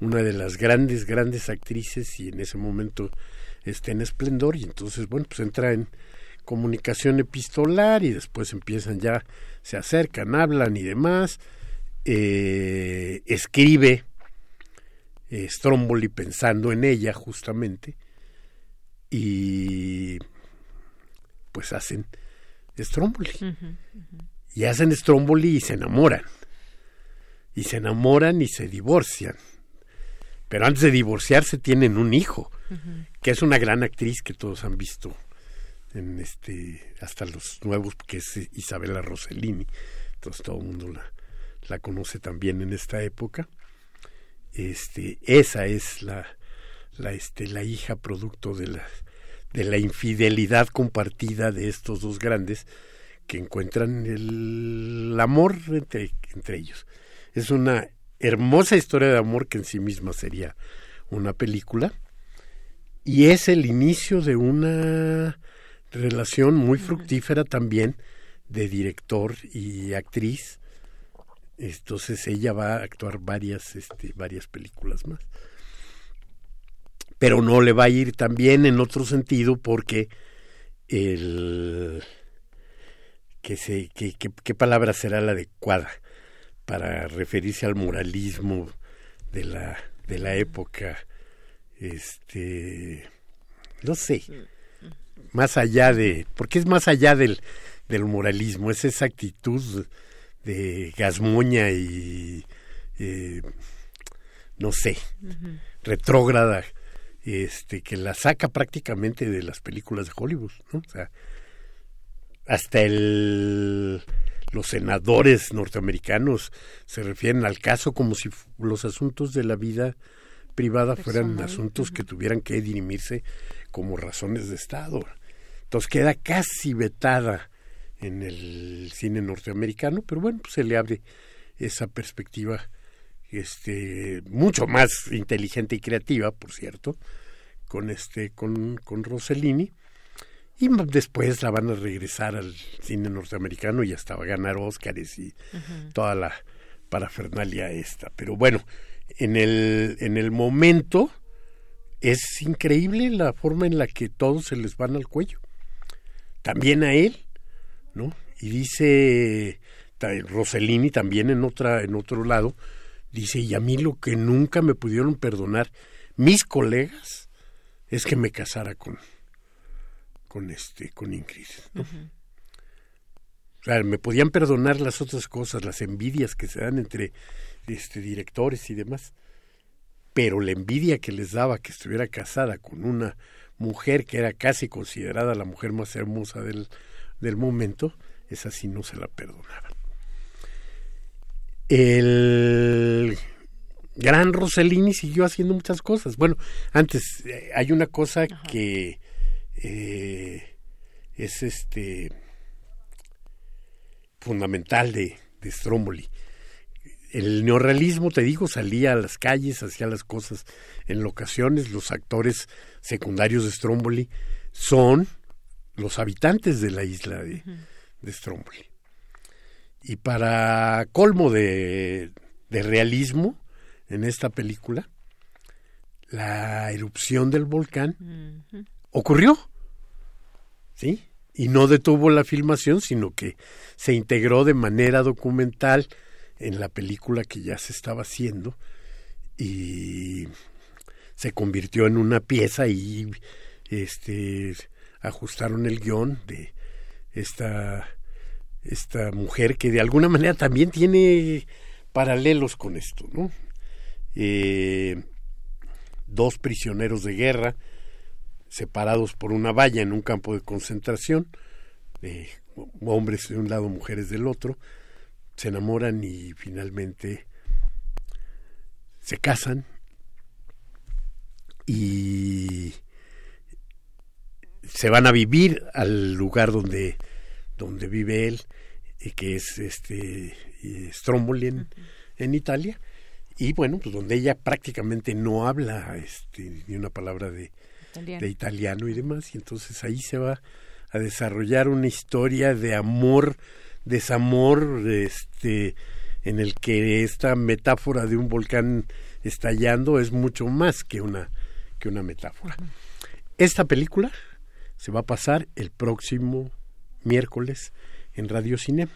una 0.00 0.22
de 0.22 0.32
las 0.32 0.56
grandes 0.56 1.04
grandes 1.04 1.48
actrices 1.48 2.18
y 2.20 2.28
en 2.28 2.40
ese 2.40 2.56
momento 2.56 3.10
esté 3.70 3.92
en 3.92 4.00
esplendor 4.00 4.56
y 4.56 4.64
entonces, 4.64 5.08
bueno, 5.08 5.26
pues 5.28 5.40
entra 5.40 5.72
en 5.72 5.88
comunicación 6.44 7.20
epistolar 7.20 8.02
y 8.02 8.10
después 8.10 8.52
empiezan 8.52 9.00
ya, 9.00 9.24
se 9.62 9.76
acercan, 9.76 10.34
hablan 10.34 10.76
y 10.76 10.82
demás, 10.82 11.40
eh, 12.04 13.22
escribe 13.26 14.04
eh, 15.28 15.48
Stromboli 15.50 16.08
pensando 16.08 16.72
en 16.72 16.84
ella 16.84 17.12
justamente 17.12 17.96
y 19.10 20.18
pues 21.52 21.72
hacen 21.72 22.06
Stromboli. 22.78 23.30
Y 24.54 24.64
hacen 24.64 24.94
Stromboli 24.94 25.56
y 25.56 25.60
se 25.60 25.74
enamoran. 25.74 26.22
Y 27.54 27.64
se 27.64 27.78
enamoran 27.78 28.40
y 28.40 28.48
se 28.48 28.68
divorcian. 28.68 29.36
Pero 30.48 30.66
antes 30.66 30.82
de 30.82 30.90
divorciarse 30.90 31.58
tienen 31.58 31.96
un 31.96 32.14
hijo, 32.14 32.50
que 33.22 33.30
es 33.30 33.42
una 33.42 33.58
gran 33.58 33.82
actriz 33.82 34.22
que 34.22 34.34
todos 34.34 34.64
han 34.64 34.76
visto 34.76 35.16
en 35.94 36.20
este 36.20 36.94
hasta 37.00 37.24
los 37.26 37.60
nuevos, 37.64 37.94
que 38.06 38.18
es 38.18 38.36
Isabela 38.52 39.02
Rossellini. 39.02 39.66
Entonces 40.14 40.42
todo 40.42 40.58
el 40.58 40.64
mundo 40.64 40.88
la, 40.88 41.12
la 41.68 41.78
conoce 41.78 42.18
también 42.18 42.62
en 42.62 42.72
esta 42.72 43.02
época. 43.02 43.48
Este, 44.52 45.18
esa 45.22 45.66
es 45.66 46.02
la, 46.02 46.26
la, 46.96 47.12
este, 47.12 47.46
la 47.46 47.62
hija 47.62 47.96
producto 47.96 48.54
de 48.54 48.68
la, 48.68 48.86
de 49.52 49.64
la 49.64 49.76
infidelidad 49.76 50.68
compartida 50.68 51.52
de 51.52 51.68
estos 51.68 52.00
dos 52.00 52.18
grandes 52.18 52.66
que 53.26 53.38
encuentran 53.38 54.06
el 54.06 55.16
amor 55.20 55.56
entre, 55.68 56.12
entre 56.34 56.56
ellos. 56.56 56.86
Es 57.34 57.50
una 57.50 57.88
hermosa 58.20 58.76
historia 58.76 59.08
de 59.08 59.18
amor 59.18 59.48
que 59.48 59.58
en 59.58 59.64
sí 59.64 59.80
misma 59.80 60.12
sería 60.12 60.56
una 61.10 61.32
película 61.32 61.92
y 63.04 63.26
es 63.26 63.48
el 63.48 63.64
inicio 63.66 64.20
de 64.20 64.36
una 64.36 65.38
relación 65.90 66.54
muy 66.54 66.78
fructífera 66.78 67.44
también 67.44 67.96
de 68.48 68.68
director 68.68 69.34
y 69.52 69.94
actriz. 69.94 70.58
Entonces 71.56 72.26
ella 72.26 72.52
va 72.52 72.74
a 72.74 72.82
actuar 72.82 73.18
varias, 73.18 73.76
este, 73.76 74.12
varias 74.14 74.46
películas 74.46 75.06
más. 75.06 75.20
Pero 77.18 77.42
no 77.42 77.60
le 77.60 77.72
va 77.72 77.84
a 77.84 77.88
ir 77.88 78.12
también 78.12 78.66
en 78.66 78.78
otro 78.78 79.04
sentido 79.04 79.56
porque 79.56 80.08
el 80.88 82.04
que 83.42 83.56
se, 83.56 83.88
que, 83.88 84.12
qué 84.12 84.54
palabra 84.54 84.92
será 84.92 85.20
la 85.20 85.32
adecuada 85.32 85.88
para 86.68 87.08
referirse 87.08 87.64
al 87.64 87.74
moralismo 87.74 88.70
de 89.32 89.44
la, 89.44 89.78
de 90.06 90.18
la 90.18 90.34
época. 90.34 90.98
Este 91.80 93.08
no 93.82 93.94
sé 93.94 94.22
más 95.32 95.56
allá 95.56 95.92
de, 95.92 96.26
porque 96.34 96.58
es 96.58 96.66
más 96.66 96.88
allá 96.88 97.14
del, 97.14 97.40
del 97.88 98.04
moralismo, 98.04 98.70
es 98.70 98.84
esa 98.84 99.06
actitud 99.06 99.86
de 100.44 100.92
gasmoña 100.96 101.70
y, 101.70 102.44
eh, 102.98 103.42
no 104.58 104.72
sé, 104.72 104.96
retrógrada, 105.82 106.64
este, 107.24 107.82
que 107.82 107.96
la 107.96 108.14
saca 108.14 108.48
prácticamente 108.48 109.28
de 109.28 109.42
las 109.42 109.60
películas 109.60 110.06
de 110.06 110.12
Hollywood, 110.16 110.52
¿no? 110.72 110.82
O 110.86 110.90
sea, 110.90 111.10
hasta 112.46 112.80
el, 112.80 114.02
los 114.52 114.68
senadores 114.68 115.52
norteamericanos 115.52 116.52
se 116.86 117.02
refieren 117.02 117.44
al 117.44 117.58
caso 117.58 117.92
como 117.92 118.14
si 118.14 118.30
los 118.58 118.84
asuntos 118.84 119.32
de 119.32 119.44
la 119.44 119.56
vida 119.56 119.96
privada 120.54 120.96
fueran 120.96 121.40
asuntos 121.40 121.90
que 121.90 122.04
tuvieran 122.04 122.40
que 122.40 122.60
dirimirse 122.60 123.22
como 123.70 123.96
razones 123.96 124.48
de 124.48 124.56
Estado. 124.56 125.04
Entonces 125.62 125.88
queda 125.88 126.14
casi 126.14 126.74
vetada 126.74 127.50
en 128.00 128.22
el 128.22 128.90
cine 128.94 129.20
norteamericano, 129.20 130.02
pero 130.02 130.20
bueno, 130.20 130.40
pues 130.42 130.54
se 130.54 130.64
le 130.64 130.76
abre 130.76 131.02
esa 131.58 131.86
perspectiva 131.86 132.70
este 133.30 134.22
mucho 134.26 134.66
más 134.66 135.12
inteligente 135.12 135.76
y 135.76 135.80
creativa, 135.80 136.30
por 136.30 136.52
cierto, 136.52 136.96
con 137.66 137.90
este 137.90 138.30
con, 138.30 138.78
con 138.78 139.04
Rossellini 139.04 139.72
y 140.58 140.68
después 140.86 141.42
la 141.42 141.50
van 141.50 141.70
a 141.70 141.74
regresar 141.74 142.34
al 142.34 142.54
cine 142.80 143.08
norteamericano 143.08 143.84
y 143.84 143.92
hasta 143.92 144.16
va 144.16 144.24
a 144.24 144.28
ganar 144.28 144.56
Óscares 144.56 145.18
y 145.18 145.32
toda 145.92 146.14
la 146.14 146.32
parafernalia 146.88 147.70
esta. 147.70 148.10
Pero 148.16 148.36
bueno, 148.36 148.64
en 149.18 149.36
el 149.36 149.96
en 150.00 150.16
el 150.16 150.30
momento 150.30 151.10
es 152.00 152.42
increíble 152.42 153.10
la 153.10 153.32
forma 153.32 153.66
en 153.66 153.78
la 153.78 153.86
que 153.86 154.08
todos 154.08 154.46
se 154.46 154.56
les 154.56 154.76
van 154.76 154.96
al 154.96 155.06
cuello 155.06 155.40
también 156.42 156.82
a 156.82 156.94
él, 156.94 157.26
¿no? 157.94 158.14
Y 158.40 158.50
dice 158.50 159.60
Rossellini 160.00 160.90
también 160.90 161.30
en 161.30 161.44
otra 161.44 161.82
en 161.82 161.94
otro 161.94 162.24
lado 162.24 162.56
dice 163.12 163.40
y 163.40 163.54
a 163.54 163.60
mí 163.60 163.76
lo 163.76 163.98
que 163.98 164.16
nunca 164.16 164.62
me 164.62 164.74
pudieron 164.74 165.14
perdonar 165.14 165.70
mis 166.16 166.44
colegas 166.44 167.28
es 167.88 168.04
que 168.04 168.16
me 168.16 168.30
casara 168.30 168.74
con 168.74 168.98
con 170.28 170.50
este 170.50 170.90
con 170.90 171.12
Ingrid 171.12 171.46
¿no? 171.74 171.82
o 171.82 173.64
sea, 173.64 173.82
me 173.82 173.98
podían 173.98 174.30
perdonar 174.30 174.80
las 174.80 175.00
otras 175.00 175.26
cosas 175.26 175.64
las 175.64 175.82
envidias 175.82 176.34
que 176.34 176.46
se 176.46 176.60
dan 176.60 176.78
entre 176.78 177.12
este 177.66 178.00
directores 178.00 178.70
y 178.70 178.74
demás 178.74 179.14
pero 180.18 180.40
la 180.40 180.52
envidia 180.52 180.98
que 180.98 181.12
les 181.12 181.32
daba 181.32 181.58
que 181.58 181.72
estuviera 181.72 182.06
casada 182.08 182.58
con 182.58 182.84
una 182.84 183.16
mujer 183.58 184.04
que 184.04 184.18
era 184.18 184.32
casi 184.32 184.68
considerada 184.68 185.34
la 185.34 185.44
mujer 185.44 185.72
más 185.72 185.94
hermosa 185.96 186.40
del, 186.40 186.68
del 187.20 187.36
momento, 187.36 187.94
esa 188.28 188.50
sí 188.50 188.68
no 188.68 188.82
se 188.82 188.96
la 188.96 189.08
perdonaban. 189.08 189.72
El 191.68 193.18
gran 193.94 194.32
Rossellini 194.32 194.94
siguió 194.94 195.24
haciendo 195.24 195.54
muchas 195.54 195.82
cosas. 195.82 196.16
Bueno, 196.16 196.36
antes 196.72 197.24
eh, 197.26 197.50
hay 197.54 197.72
una 197.72 197.86
cosa 197.86 198.26
que 198.26 198.98
eh, 199.62 200.56
es 201.14 201.42
este 201.42 202.10
fundamental 204.20 204.92
de, 204.92 205.16
de 205.40 205.50
Stromboli. 205.50 206.08
El 207.10 207.44
neorrealismo, 207.44 208.10
te 208.10 208.22
digo, 208.22 208.48
salía 208.48 208.92
a 208.92 208.96
las 208.96 209.16
calles, 209.16 209.62
hacía 209.62 209.86
las 209.86 210.04
cosas 210.04 210.44
en 210.86 211.02
locaciones, 211.02 211.70
los 211.70 211.90
actores 211.90 212.48
secundarios 212.80 213.44
de 213.44 213.52
Stromboli 213.52 214.10
son 214.52 215.08
los 215.78 215.98
habitantes 215.98 216.60
de 216.60 216.70
la 216.70 216.84
isla 216.84 217.22
de, 217.22 217.42
Stromboli. 218.12 218.66
Y 219.82 219.96
para 219.96 220.86
colmo 220.92 221.30
de, 221.30 222.12
realismo 222.50 223.40
en 223.88 224.04
esta 224.04 224.28
película, 224.28 224.88
la 226.10 226.70
erupción 226.72 227.30
del 227.30 227.44
volcán 227.44 228.44
ocurrió, 228.98 229.38
¿sí? 230.74 231.04
Y 231.34 231.48
no 231.48 231.68
detuvo 231.68 232.10
la 232.10 232.24
filmación, 232.24 232.80
sino 232.80 233.12
que 233.12 233.36
se 233.76 233.92
integró 233.92 234.44
de 234.44 234.54
manera 234.54 235.02
documental 235.02 235.88
en 236.38 236.58
la 236.60 236.68
película 236.68 237.24
que 237.24 237.42
ya 237.42 237.58
se 237.58 237.72
estaba 237.72 238.02
haciendo 238.02 238.56
y 239.36 240.28
se 241.14 241.32
convirtió 241.32 241.86
en 241.86 241.96
una 241.96 242.20
pieza 242.20 242.66
y 242.66 243.10
este 243.68 244.54
ajustaron 245.00 245.66
el 245.66 245.78
guion 245.80 246.20
de 246.26 246.52
esta 247.12 247.88
esta 248.62 249.12
mujer 249.12 249.56
que 249.56 249.70
de 249.70 249.80
alguna 249.80 250.08
manera 250.08 250.34
también 250.34 250.70
tiene 250.70 251.46
paralelos 251.92 252.56
con 252.56 252.76
esto, 252.76 253.08
¿no? 253.12 253.30
Eh, 254.14 255.04
dos 256.06 256.38
prisioneros 256.38 257.04
de 257.04 257.14
guerra 257.14 257.56
separados 258.48 259.14
por 259.14 259.32
una 259.32 259.52
valla 259.52 259.82
en 259.82 259.92
un 259.92 260.02
campo 260.02 260.34
de 260.34 260.40
concentración, 260.40 261.28
eh, 262.02 262.28
hombres 262.80 263.28
de 263.28 263.38
un 263.38 263.48
lado, 263.48 263.68
mujeres 263.68 264.08
del 264.10 264.26
otro, 264.26 264.58
se 265.36 265.48
enamoran 265.48 266.02
y 266.02 266.32
finalmente 266.32 267.26
se 269.00 269.18
casan. 269.18 269.64
Y 271.66 272.74
se 274.64 274.90
van 274.90 275.06
a 275.06 275.12
vivir 275.12 275.62
al 275.74 276.14
lugar 276.14 276.50
donde, 276.52 276.96
donde 277.56 277.88
vive 277.88 278.26
él, 278.26 278.40
y 279.00 279.12
que 279.12 279.36
es 279.36 279.58
este 279.58 280.34
Stromboli 280.92 281.66
en, 282.16 282.34
Italia, 282.34 282.80
y 283.36 283.52
bueno, 283.52 283.78
pues 283.78 283.94
donde 283.94 284.16
ella 284.16 284.34
prácticamente 284.34 285.14
no 285.14 285.46
habla 285.46 285.96
este, 285.96 286.64
ni 286.66 286.76
una 286.76 286.90
palabra 286.90 287.30
de 287.30 287.52
de 288.02 288.28
italiano 288.28 288.88
y 288.88 288.94
demás, 288.94 289.34
y 289.34 289.38
entonces 289.38 289.84
ahí 289.84 289.98
se 289.98 290.18
va 290.18 290.40
a 290.90 290.98
desarrollar 290.98 291.68
una 291.68 291.86
historia 291.86 292.54
de 292.54 292.74
amor 292.74 293.36
desamor 293.84 294.82
este 294.86 295.74
en 296.22 296.38
el 296.40 296.54
que 296.54 297.02
esta 297.04 297.34
metáfora 297.36 298.06
de 298.06 298.16
un 298.16 298.28
volcán 298.28 298.86
estallando 299.22 299.98
es 299.98 300.12
mucho 300.12 300.46
más 300.46 300.84
que 300.84 301.00
una 301.00 301.30
que 301.78 301.88
una 301.88 302.02
metáfora. 302.02 302.56
Esta 303.38 303.64
película 303.64 304.10
se 304.76 304.90
va 304.90 305.00
a 305.00 305.06
pasar 305.06 305.48
el 305.54 305.70
próximo 305.70 306.50
miércoles 307.02 307.72
en 308.14 308.28
Radio 308.28 308.58
Cinema. 308.58 308.92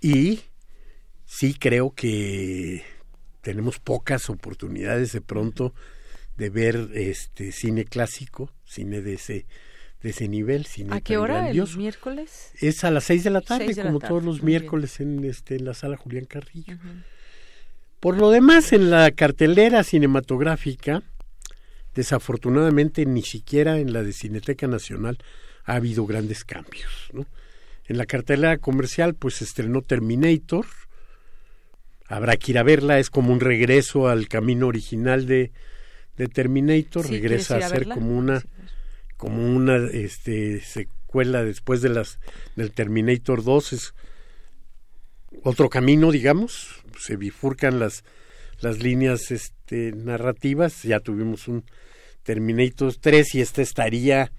Y 0.00 0.40
sí 1.24 1.54
creo 1.54 1.94
que 1.94 2.84
tenemos 3.40 3.78
pocas 3.78 4.28
oportunidades 4.28 5.12
de 5.12 5.20
pronto 5.20 5.74
de 6.40 6.48
ver 6.48 6.88
este 6.94 7.52
cine 7.52 7.84
clásico, 7.84 8.50
cine 8.64 9.02
de 9.02 9.14
ese 9.14 9.46
de 10.02 10.08
ese 10.08 10.26
nivel. 10.26 10.64
Cine 10.64 10.96
¿A 10.96 11.02
qué 11.02 11.18
hora? 11.18 11.42
grandioso. 11.42 11.74
¿El 11.74 11.80
miércoles? 11.80 12.52
Es 12.58 12.82
a 12.84 12.90
las 12.90 13.04
seis 13.04 13.22
de 13.24 13.28
la 13.28 13.42
tarde, 13.42 13.74
la 13.74 13.82
como 13.82 13.98
tarde, 13.98 14.08
todos 14.08 14.24
los 14.24 14.36
bien. 14.36 14.46
miércoles 14.46 15.00
en, 15.00 15.22
este, 15.24 15.56
en 15.56 15.66
la 15.66 15.74
sala 15.74 15.98
Julián 15.98 16.24
Carrillo. 16.24 16.78
Por 18.00 18.16
lo 18.16 18.30
demás, 18.30 18.72
en 18.72 18.90
la 18.90 19.10
cartelera 19.10 19.84
cinematográfica, 19.84 21.02
desafortunadamente 21.94 23.04
ni 23.04 23.20
siquiera 23.20 23.78
en 23.78 23.92
la 23.92 24.02
de 24.02 24.14
Cineteca 24.14 24.66
Nacional 24.66 25.18
ha 25.66 25.74
habido 25.74 26.06
grandes 26.06 26.46
cambios. 26.46 27.10
¿no? 27.12 27.26
En 27.84 27.98
la 27.98 28.06
cartelera 28.06 28.56
comercial, 28.56 29.14
pues 29.14 29.34
se 29.34 29.44
estrenó 29.44 29.82
Terminator. 29.82 30.64
Habrá 32.06 32.38
que 32.38 32.52
ir 32.52 32.58
a 32.58 32.62
verla, 32.62 32.98
es 32.98 33.10
como 33.10 33.30
un 33.34 33.40
regreso 33.40 34.08
al 34.08 34.28
camino 34.28 34.68
original 34.68 35.26
de, 35.26 35.52
de 36.20 36.28
Terminator, 36.28 37.06
Sí, 37.06 37.12
regresa 37.12 37.54
¿quieres 37.56 37.72
ir 37.72 37.78
a 37.78 37.78
ser 37.78 37.88
como 37.88 38.18
una 38.18 38.42
como 39.16 39.42
una 39.42 39.76
este 39.90 40.60
secuela 40.60 41.42
después 41.42 41.80
de 41.80 41.88
las 41.88 42.18
del 42.56 42.72
Terminator 42.72 43.42
2 43.42 43.72
es 43.72 43.94
otro 45.42 45.70
camino, 45.70 46.12
digamos, 46.12 46.82
se 46.98 47.16
bifurcan 47.16 47.78
las 47.78 48.04
las 48.60 48.82
líneas 48.82 49.30
este 49.30 49.92
narrativas, 49.92 50.82
ya 50.82 51.00
tuvimos 51.00 51.48
un 51.48 51.64
Terminator 52.22 52.94
3 52.94 53.34
y 53.36 53.40
esta 53.40 53.62
estaría 53.62 54.30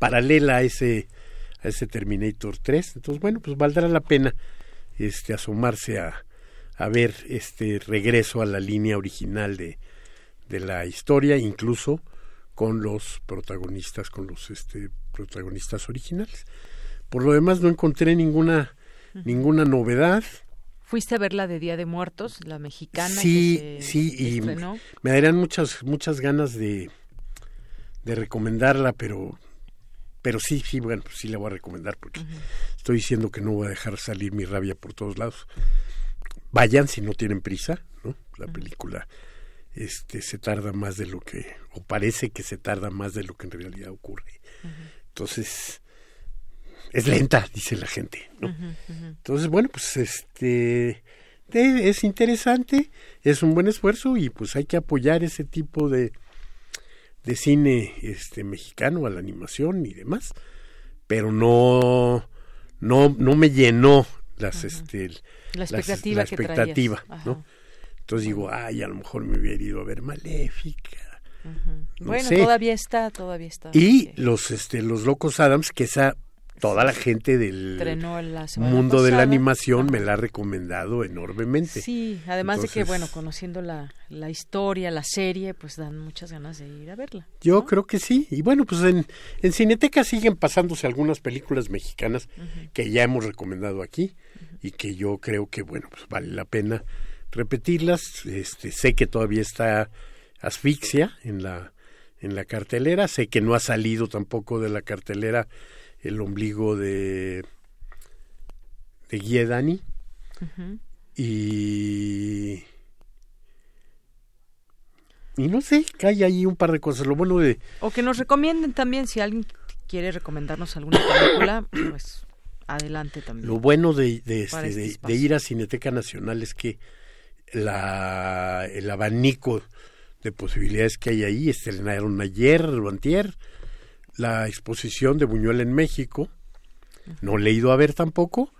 paralela 0.00 0.56
a 0.56 0.62
ese 0.62 1.06
a 1.62 1.68
ese 1.68 1.86
Terminator 1.86 2.58
3, 2.58 2.96
entonces 2.96 3.20
bueno, 3.20 3.38
pues 3.38 3.56
valdrá 3.56 3.86
la 3.86 4.00
pena 4.00 4.34
este 4.98 5.34
asomarse 5.34 6.00
a 6.00 6.24
a 6.74 6.88
ver 6.88 7.14
este 7.28 7.78
regreso 7.78 8.42
a 8.42 8.46
la 8.46 8.58
línea 8.58 8.98
original 8.98 9.56
de 9.56 9.78
de 10.52 10.60
la 10.60 10.84
historia, 10.84 11.38
incluso 11.38 12.02
con 12.54 12.82
los 12.82 13.22
protagonistas, 13.24 14.10
con 14.10 14.26
los 14.26 14.50
este, 14.50 14.90
protagonistas 15.10 15.88
originales. 15.88 16.44
Por 17.08 17.24
lo 17.24 17.32
demás 17.32 17.60
no 17.60 17.70
encontré 17.70 18.14
ninguna 18.14 18.76
ninguna 19.24 19.64
novedad. 19.64 20.22
¿Fuiste 20.82 21.14
a 21.14 21.18
ver 21.18 21.32
la 21.32 21.46
de 21.46 21.58
Día 21.58 21.78
de 21.78 21.86
Muertos, 21.86 22.44
la 22.44 22.58
mexicana? 22.58 23.08
Sí, 23.08 23.58
que 23.58 23.78
se 23.80 23.88
sí, 23.88 24.14
y 24.18 24.38
estrenó? 24.38 24.78
me 25.00 25.12
darían 25.12 25.36
muchas 25.36 25.82
muchas 25.84 26.20
ganas 26.20 26.54
de 26.54 26.90
de 28.04 28.14
recomendarla, 28.14 28.92
pero 28.92 29.38
pero 30.20 30.38
sí, 30.38 30.60
sí, 30.60 30.80
bueno, 30.80 31.02
pues 31.02 31.16
sí 31.16 31.28
la 31.28 31.38
voy 31.38 31.46
a 31.46 31.54
recomendar 31.54 31.96
porque 31.98 32.20
estoy 32.76 32.96
diciendo 32.96 33.30
que 33.30 33.40
no 33.40 33.52
voy 33.52 33.68
a 33.68 33.70
dejar 33.70 33.96
salir 33.96 34.32
mi 34.32 34.44
rabia 34.44 34.74
por 34.74 34.92
todos 34.92 35.16
lados. 35.16 35.46
Vayan 36.50 36.88
si 36.88 37.00
no 37.00 37.14
tienen 37.14 37.40
prisa, 37.40 37.82
¿no? 38.04 38.14
La 38.36 38.46
película 38.46 39.08
este 39.74 40.20
se 40.22 40.38
tarda 40.38 40.72
más 40.72 40.96
de 40.96 41.06
lo 41.06 41.20
que 41.20 41.46
o 41.72 41.82
parece 41.82 42.30
que 42.30 42.42
se 42.42 42.56
tarda 42.58 42.90
más 42.90 43.14
de 43.14 43.24
lo 43.24 43.34
que 43.36 43.46
en 43.46 43.52
realidad 43.52 43.90
ocurre. 43.90 44.40
Entonces 45.08 45.80
es 46.92 47.06
lenta, 47.06 47.48
dice 47.54 47.76
la 47.76 47.86
gente, 47.86 48.30
¿no? 48.40 48.54
Entonces, 48.88 49.48
bueno, 49.48 49.68
pues 49.70 49.96
este 49.96 51.02
es 51.52 52.04
interesante, 52.04 52.90
es 53.22 53.42
un 53.42 53.54
buen 53.54 53.66
esfuerzo 53.68 54.16
y 54.16 54.30
pues 54.30 54.56
hay 54.56 54.64
que 54.64 54.76
apoyar 54.76 55.22
ese 55.24 55.44
tipo 55.44 55.88
de 55.88 56.12
de 57.24 57.36
cine 57.36 57.94
este 58.02 58.42
mexicano 58.42 59.06
a 59.06 59.10
la 59.10 59.20
animación 59.20 59.86
y 59.86 59.94
demás, 59.94 60.32
pero 61.06 61.30
no 61.32 62.28
no 62.80 63.14
no 63.18 63.36
me 63.36 63.50
llenó 63.50 64.06
las 64.38 64.64
este 64.64 65.08
La 65.54 65.66
las- 65.70 65.72
expectativa. 66.22 67.04
Entonces 68.02 68.26
digo, 68.26 68.50
ay, 68.52 68.82
a 68.82 68.88
lo 68.88 68.96
mejor 68.96 69.24
me 69.24 69.38
hubiera 69.38 69.62
ido 69.62 69.80
a 69.80 69.84
ver 69.84 70.02
Maléfica. 70.02 71.20
no 71.44 72.06
bueno, 72.06 72.28
sé. 72.28 72.36
todavía 72.36 72.74
está, 72.74 73.10
todavía 73.10 73.48
está. 73.48 73.70
Y 73.72 74.12
los 74.16 74.50
este 74.50 74.82
los 74.82 75.04
locos 75.04 75.40
Adams 75.40 75.70
que 75.70 75.84
esa 75.84 76.16
toda 76.62 76.84
la 76.84 76.92
gente 76.92 77.38
del 77.38 77.76
la 77.76 78.46
mundo 78.58 79.02
de 79.02 79.10
la 79.10 79.22
animación 79.22 79.86
me 79.90 79.98
la 79.98 80.12
ha 80.12 80.16
recomendado 80.16 81.02
enormemente. 81.02 81.80
Sí, 81.80 82.20
además 82.28 82.62
de 82.62 82.68
que, 82.68 82.84
bueno, 82.84 83.08
conociendo 83.12 83.60
la, 83.62 83.92
la 84.08 84.30
historia, 84.30 84.92
la 84.92 85.02
serie, 85.02 85.54
pues 85.54 85.74
dan 85.76 85.98
muchas 85.98 86.30
ganas 86.30 86.58
de 86.58 86.68
ir 86.68 86.88
a 86.92 86.94
verla. 86.94 87.26
Yo 87.40 87.64
creo 87.64 87.84
que 87.84 87.98
sí. 87.98 88.28
Y 88.30 88.42
bueno, 88.42 88.64
pues 88.64 88.80
en, 88.82 89.04
en 89.40 89.52
Cineteca 89.52 90.04
siguen 90.04 90.36
pasándose 90.36 90.86
algunas 90.86 91.18
películas 91.18 91.68
mexicanas 91.68 92.28
que 92.72 92.90
ya 92.92 93.02
hemos 93.02 93.24
recomendado 93.24 93.82
aquí 93.82 94.14
y 94.62 94.70
que 94.70 94.94
yo 94.94 95.18
creo 95.18 95.48
que, 95.48 95.62
bueno, 95.62 95.88
pues 95.90 96.06
vale 96.08 96.28
la 96.28 96.44
pena 96.44 96.84
repetirlas. 97.32 98.24
Este, 98.26 98.70
sé 98.70 98.94
que 98.94 99.06
todavía 99.06 99.42
está 99.42 99.90
Asfixia 100.40 101.18
en 101.24 101.42
la, 101.42 101.72
en 102.20 102.34
la 102.34 102.44
cartelera. 102.44 103.08
Sé 103.08 103.26
que 103.26 103.40
no 103.40 103.54
ha 103.54 103.60
salido 103.60 104.06
tampoco 104.08 104.60
de 104.60 104.68
la 104.68 104.82
cartelera 104.82 105.48
el 106.00 106.20
ombligo 106.20 106.76
de, 106.76 107.44
de 109.10 109.18
Guiedani. 109.18 109.82
Y... 111.16 112.64
Y 115.38 115.48
no 115.48 115.62
sé, 115.62 115.86
que 115.98 116.06
hay 116.08 116.24
ahí 116.24 116.44
un 116.44 116.56
par 116.56 116.72
de 116.72 116.80
cosas. 116.80 117.06
Lo 117.06 117.16
bueno 117.16 117.38
de... 117.38 117.58
O 117.80 117.90
que 117.90 118.02
nos 118.02 118.18
recomienden 118.18 118.74
también, 118.74 119.06
si 119.06 119.20
alguien 119.20 119.46
quiere 119.88 120.12
recomendarnos 120.12 120.76
alguna 120.76 121.00
película, 121.00 121.64
pues 121.90 122.26
adelante 122.66 123.22
también. 123.22 123.48
Lo 123.48 123.58
bueno 123.58 123.94
de, 123.94 124.20
de, 124.26 124.42
este, 124.44 124.68
este 124.68 124.80
de- 124.80 124.98
de 125.02 125.14
ir 125.14 125.32
a 125.34 125.38
Cineteca 125.38 125.90
Nacional 125.90 126.42
es 126.42 126.52
que 126.54 126.78
la, 127.52 128.66
el 128.72 128.90
abanico 128.90 129.62
de 130.22 130.32
posibilidades 130.32 130.98
que 130.98 131.10
hay 131.10 131.24
ahí 131.24 131.50
estrenaron 131.50 132.20
ayer 132.20 132.64
o 132.64 132.88
antier 132.88 133.34
la 134.16 134.46
exposición 134.48 135.18
de 135.18 135.24
Buñuel 135.24 135.60
en 135.60 135.72
México. 135.72 136.28
No 137.20 137.36
le 137.36 137.50
he 137.50 137.54
ido 137.54 137.72
a 137.72 137.76
ver 137.76 137.94
tampoco, 137.94 138.52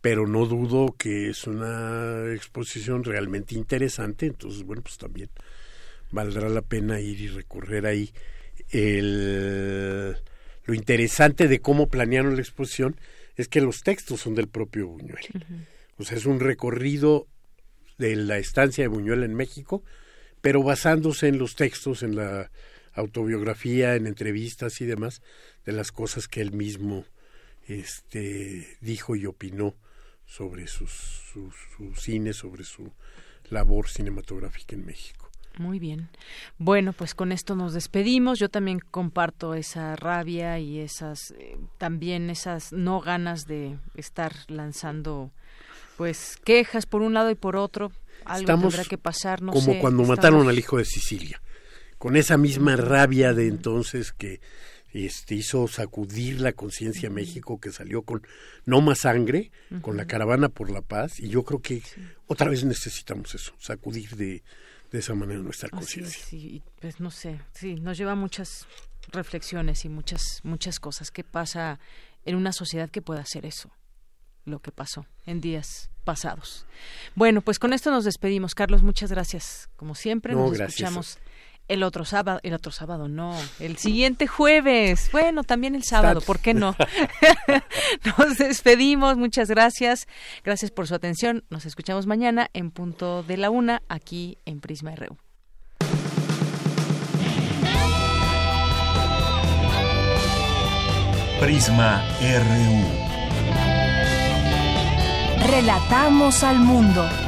pero 0.00 0.26
no 0.26 0.46
dudo 0.46 0.94
que 0.98 1.30
es 1.30 1.46
una 1.46 2.32
exposición 2.34 3.04
realmente 3.04 3.54
interesante. 3.54 4.26
Entonces, 4.26 4.62
bueno, 4.64 4.82
pues 4.82 4.98
también 4.98 5.30
valdrá 6.10 6.48
la 6.48 6.62
pena 6.62 7.00
ir 7.00 7.20
y 7.20 7.28
recorrer 7.28 7.86
ahí. 7.86 8.12
El, 8.70 10.16
lo 10.64 10.74
interesante 10.74 11.48
de 11.48 11.60
cómo 11.60 11.88
planearon 11.88 12.34
la 12.34 12.42
exposición 12.42 12.96
es 13.36 13.48
que 13.48 13.60
los 13.60 13.82
textos 13.82 14.20
son 14.20 14.34
del 14.34 14.48
propio 14.48 14.88
Buñuel. 14.88 15.26
O 15.98 16.04
sea, 16.04 16.16
es 16.16 16.26
un 16.26 16.40
recorrido 16.40 17.28
de 17.98 18.16
la 18.16 18.38
estancia 18.38 18.84
de 18.84 18.88
Buñuel 18.88 19.24
en 19.24 19.34
México, 19.34 19.82
pero 20.40 20.62
basándose 20.62 21.28
en 21.28 21.38
los 21.38 21.56
textos, 21.56 22.02
en 22.02 22.16
la 22.16 22.50
autobiografía, 22.94 23.94
en 23.96 24.06
entrevistas 24.06 24.80
y 24.80 24.86
demás, 24.86 25.22
de 25.64 25.72
las 25.72 25.92
cosas 25.92 26.28
que 26.28 26.40
él 26.40 26.52
mismo 26.52 27.04
este, 27.66 28.76
dijo 28.80 29.16
y 29.16 29.26
opinó 29.26 29.74
sobre 30.26 30.66
sus, 30.66 30.90
su, 30.90 31.52
su 31.76 31.94
cine, 31.94 32.32
sobre 32.32 32.64
su 32.64 32.92
labor 33.50 33.88
cinematográfica 33.88 34.74
en 34.74 34.84
México. 34.84 35.28
Muy 35.58 35.80
bien. 35.80 36.08
Bueno, 36.58 36.92
pues 36.92 37.14
con 37.14 37.32
esto 37.32 37.56
nos 37.56 37.74
despedimos. 37.74 38.38
Yo 38.38 38.48
también 38.48 38.78
comparto 38.78 39.54
esa 39.54 39.96
rabia 39.96 40.58
y 40.60 40.78
esas 40.78 41.32
eh, 41.32 41.58
también 41.78 42.30
esas 42.30 42.72
no 42.72 43.00
ganas 43.00 43.46
de 43.46 43.76
estar 43.94 44.32
lanzando 44.46 45.32
pues 45.98 46.36
quejas 46.44 46.86
por 46.86 47.02
un 47.02 47.12
lado 47.12 47.30
y 47.30 47.34
por 47.34 47.56
otro. 47.56 47.92
Algo 48.24 48.40
Estamos 48.40 48.72
tendrá 48.74 48.88
que 48.88 48.96
pasar, 48.98 49.42
no 49.42 49.52
como 49.52 49.72
sé, 49.74 49.78
cuando 49.80 50.02
estamos- 50.04 50.16
mataron 50.18 50.48
al 50.48 50.58
hijo 50.58 50.78
de 50.78 50.84
Sicilia, 50.86 51.42
con 51.98 52.16
esa 52.16 52.38
misma 52.38 52.76
rabia 52.76 53.34
de 53.34 53.48
entonces 53.48 54.12
que 54.12 54.40
este, 54.92 55.34
hizo 55.34 55.68
sacudir 55.68 56.40
la 56.40 56.52
conciencia 56.54 57.10
México, 57.10 57.60
que 57.60 57.70
salió 57.72 58.02
con 58.02 58.26
no 58.64 58.80
más 58.80 59.00
sangre, 59.00 59.50
con 59.82 59.96
la 59.98 60.06
caravana 60.06 60.48
por 60.48 60.70
la 60.70 60.80
paz, 60.80 61.20
y 61.20 61.28
yo 61.28 61.42
creo 61.44 61.60
que 61.60 61.82
otra 62.26 62.48
vez 62.48 62.64
necesitamos 62.64 63.34
eso, 63.34 63.52
sacudir 63.58 64.16
de, 64.16 64.42
de 64.90 64.98
esa 64.98 65.14
manera 65.14 65.40
nuestra 65.40 65.68
conciencia. 65.68 66.24
y, 66.36 66.62
pues 66.80 67.00
no 67.00 67.10
sé, 67.10 67.40
sí, 67.52 67.74
nos 67.74 67.98
lleva 67.98 68.14
muchas 68.14 68.66
reflexiones 69.12 69.84
y 69.84 69.88
muchas 69.88 70.40
muchas 70.42 70.80
cosas. 70.80 71.10
¿Qué 71.10 71.24
pasa 71.24 71.78
en 72.24 72.34
una 72.36 72.52
sociedad 72.52 72.90
que 72.90 73.02
pueda 73.02 73.20
hacer 73.20 73.44
eso? 73.46 73.70
Lo 74.48 74.60
que 74.60 74.72
pasó 74.72 75.06
en 75.26 75.40
días 75.40 75.90
pasados. 76.04 76.66
Bueno, 77.14 77.42
pues 77.42 77.58
con 77.58 77.72
esto 77.72 77.90
nos 77.90 78.04
despedimos. 78.04 78.54
Carlos, 78.54 78.82
muchas 78.82 79.12
gracias. 79.12 79.68
Como 79.76 79.94
siempre, 79.94 80.32
No, 80.34 80.40
nos 80.40 80.52
gracias. 80.52 80.80
escuchamos 80.80 81.18
el 81.68 81.82
otro 81.82 82.06
sábado, 82.06 82.40
el 82.42 82.54
otro 82.54 82.72
sábado 82.72 83.08
no, 83.08 83.36
el 83.60 83.76
siguiente 83.76 84.26
jueves. 84.26 85.10
Bueno, 85.12 85.44
también 85.44 85.74
el 85.74 85.84
sábado, 85.84 86.22
¿por 86.22 86.38
qué 86.38 86.54
no? 86.54 86.74
Nos 88.18 88.38
despedimos, 88.38 89.18
muchas 89.18 89.48
gracias. 89.50 90.08
Gracias 90.44 90.70
por 90.70 90.86
su 90.86 90.94
atención. 90.94 91.44
Nos 91.50 91.66
escuchamos 91.66 92.06
mañana 92.06 92.48
en 92.54 92.70
punto 92.70 93.22
de 93.22 93.36
la 93.36 93.50
una 93.50 93.82
aquí 93.88 94.38
en 94.46 94.60
Prisma 94.60 94.94
RU. 94.94 95.18
Prisma 101.40 102.02
RU. 102.20 103.07
Relatamos 105.40 106.42
al 106.42 106.58
mundo. 106.58 107.27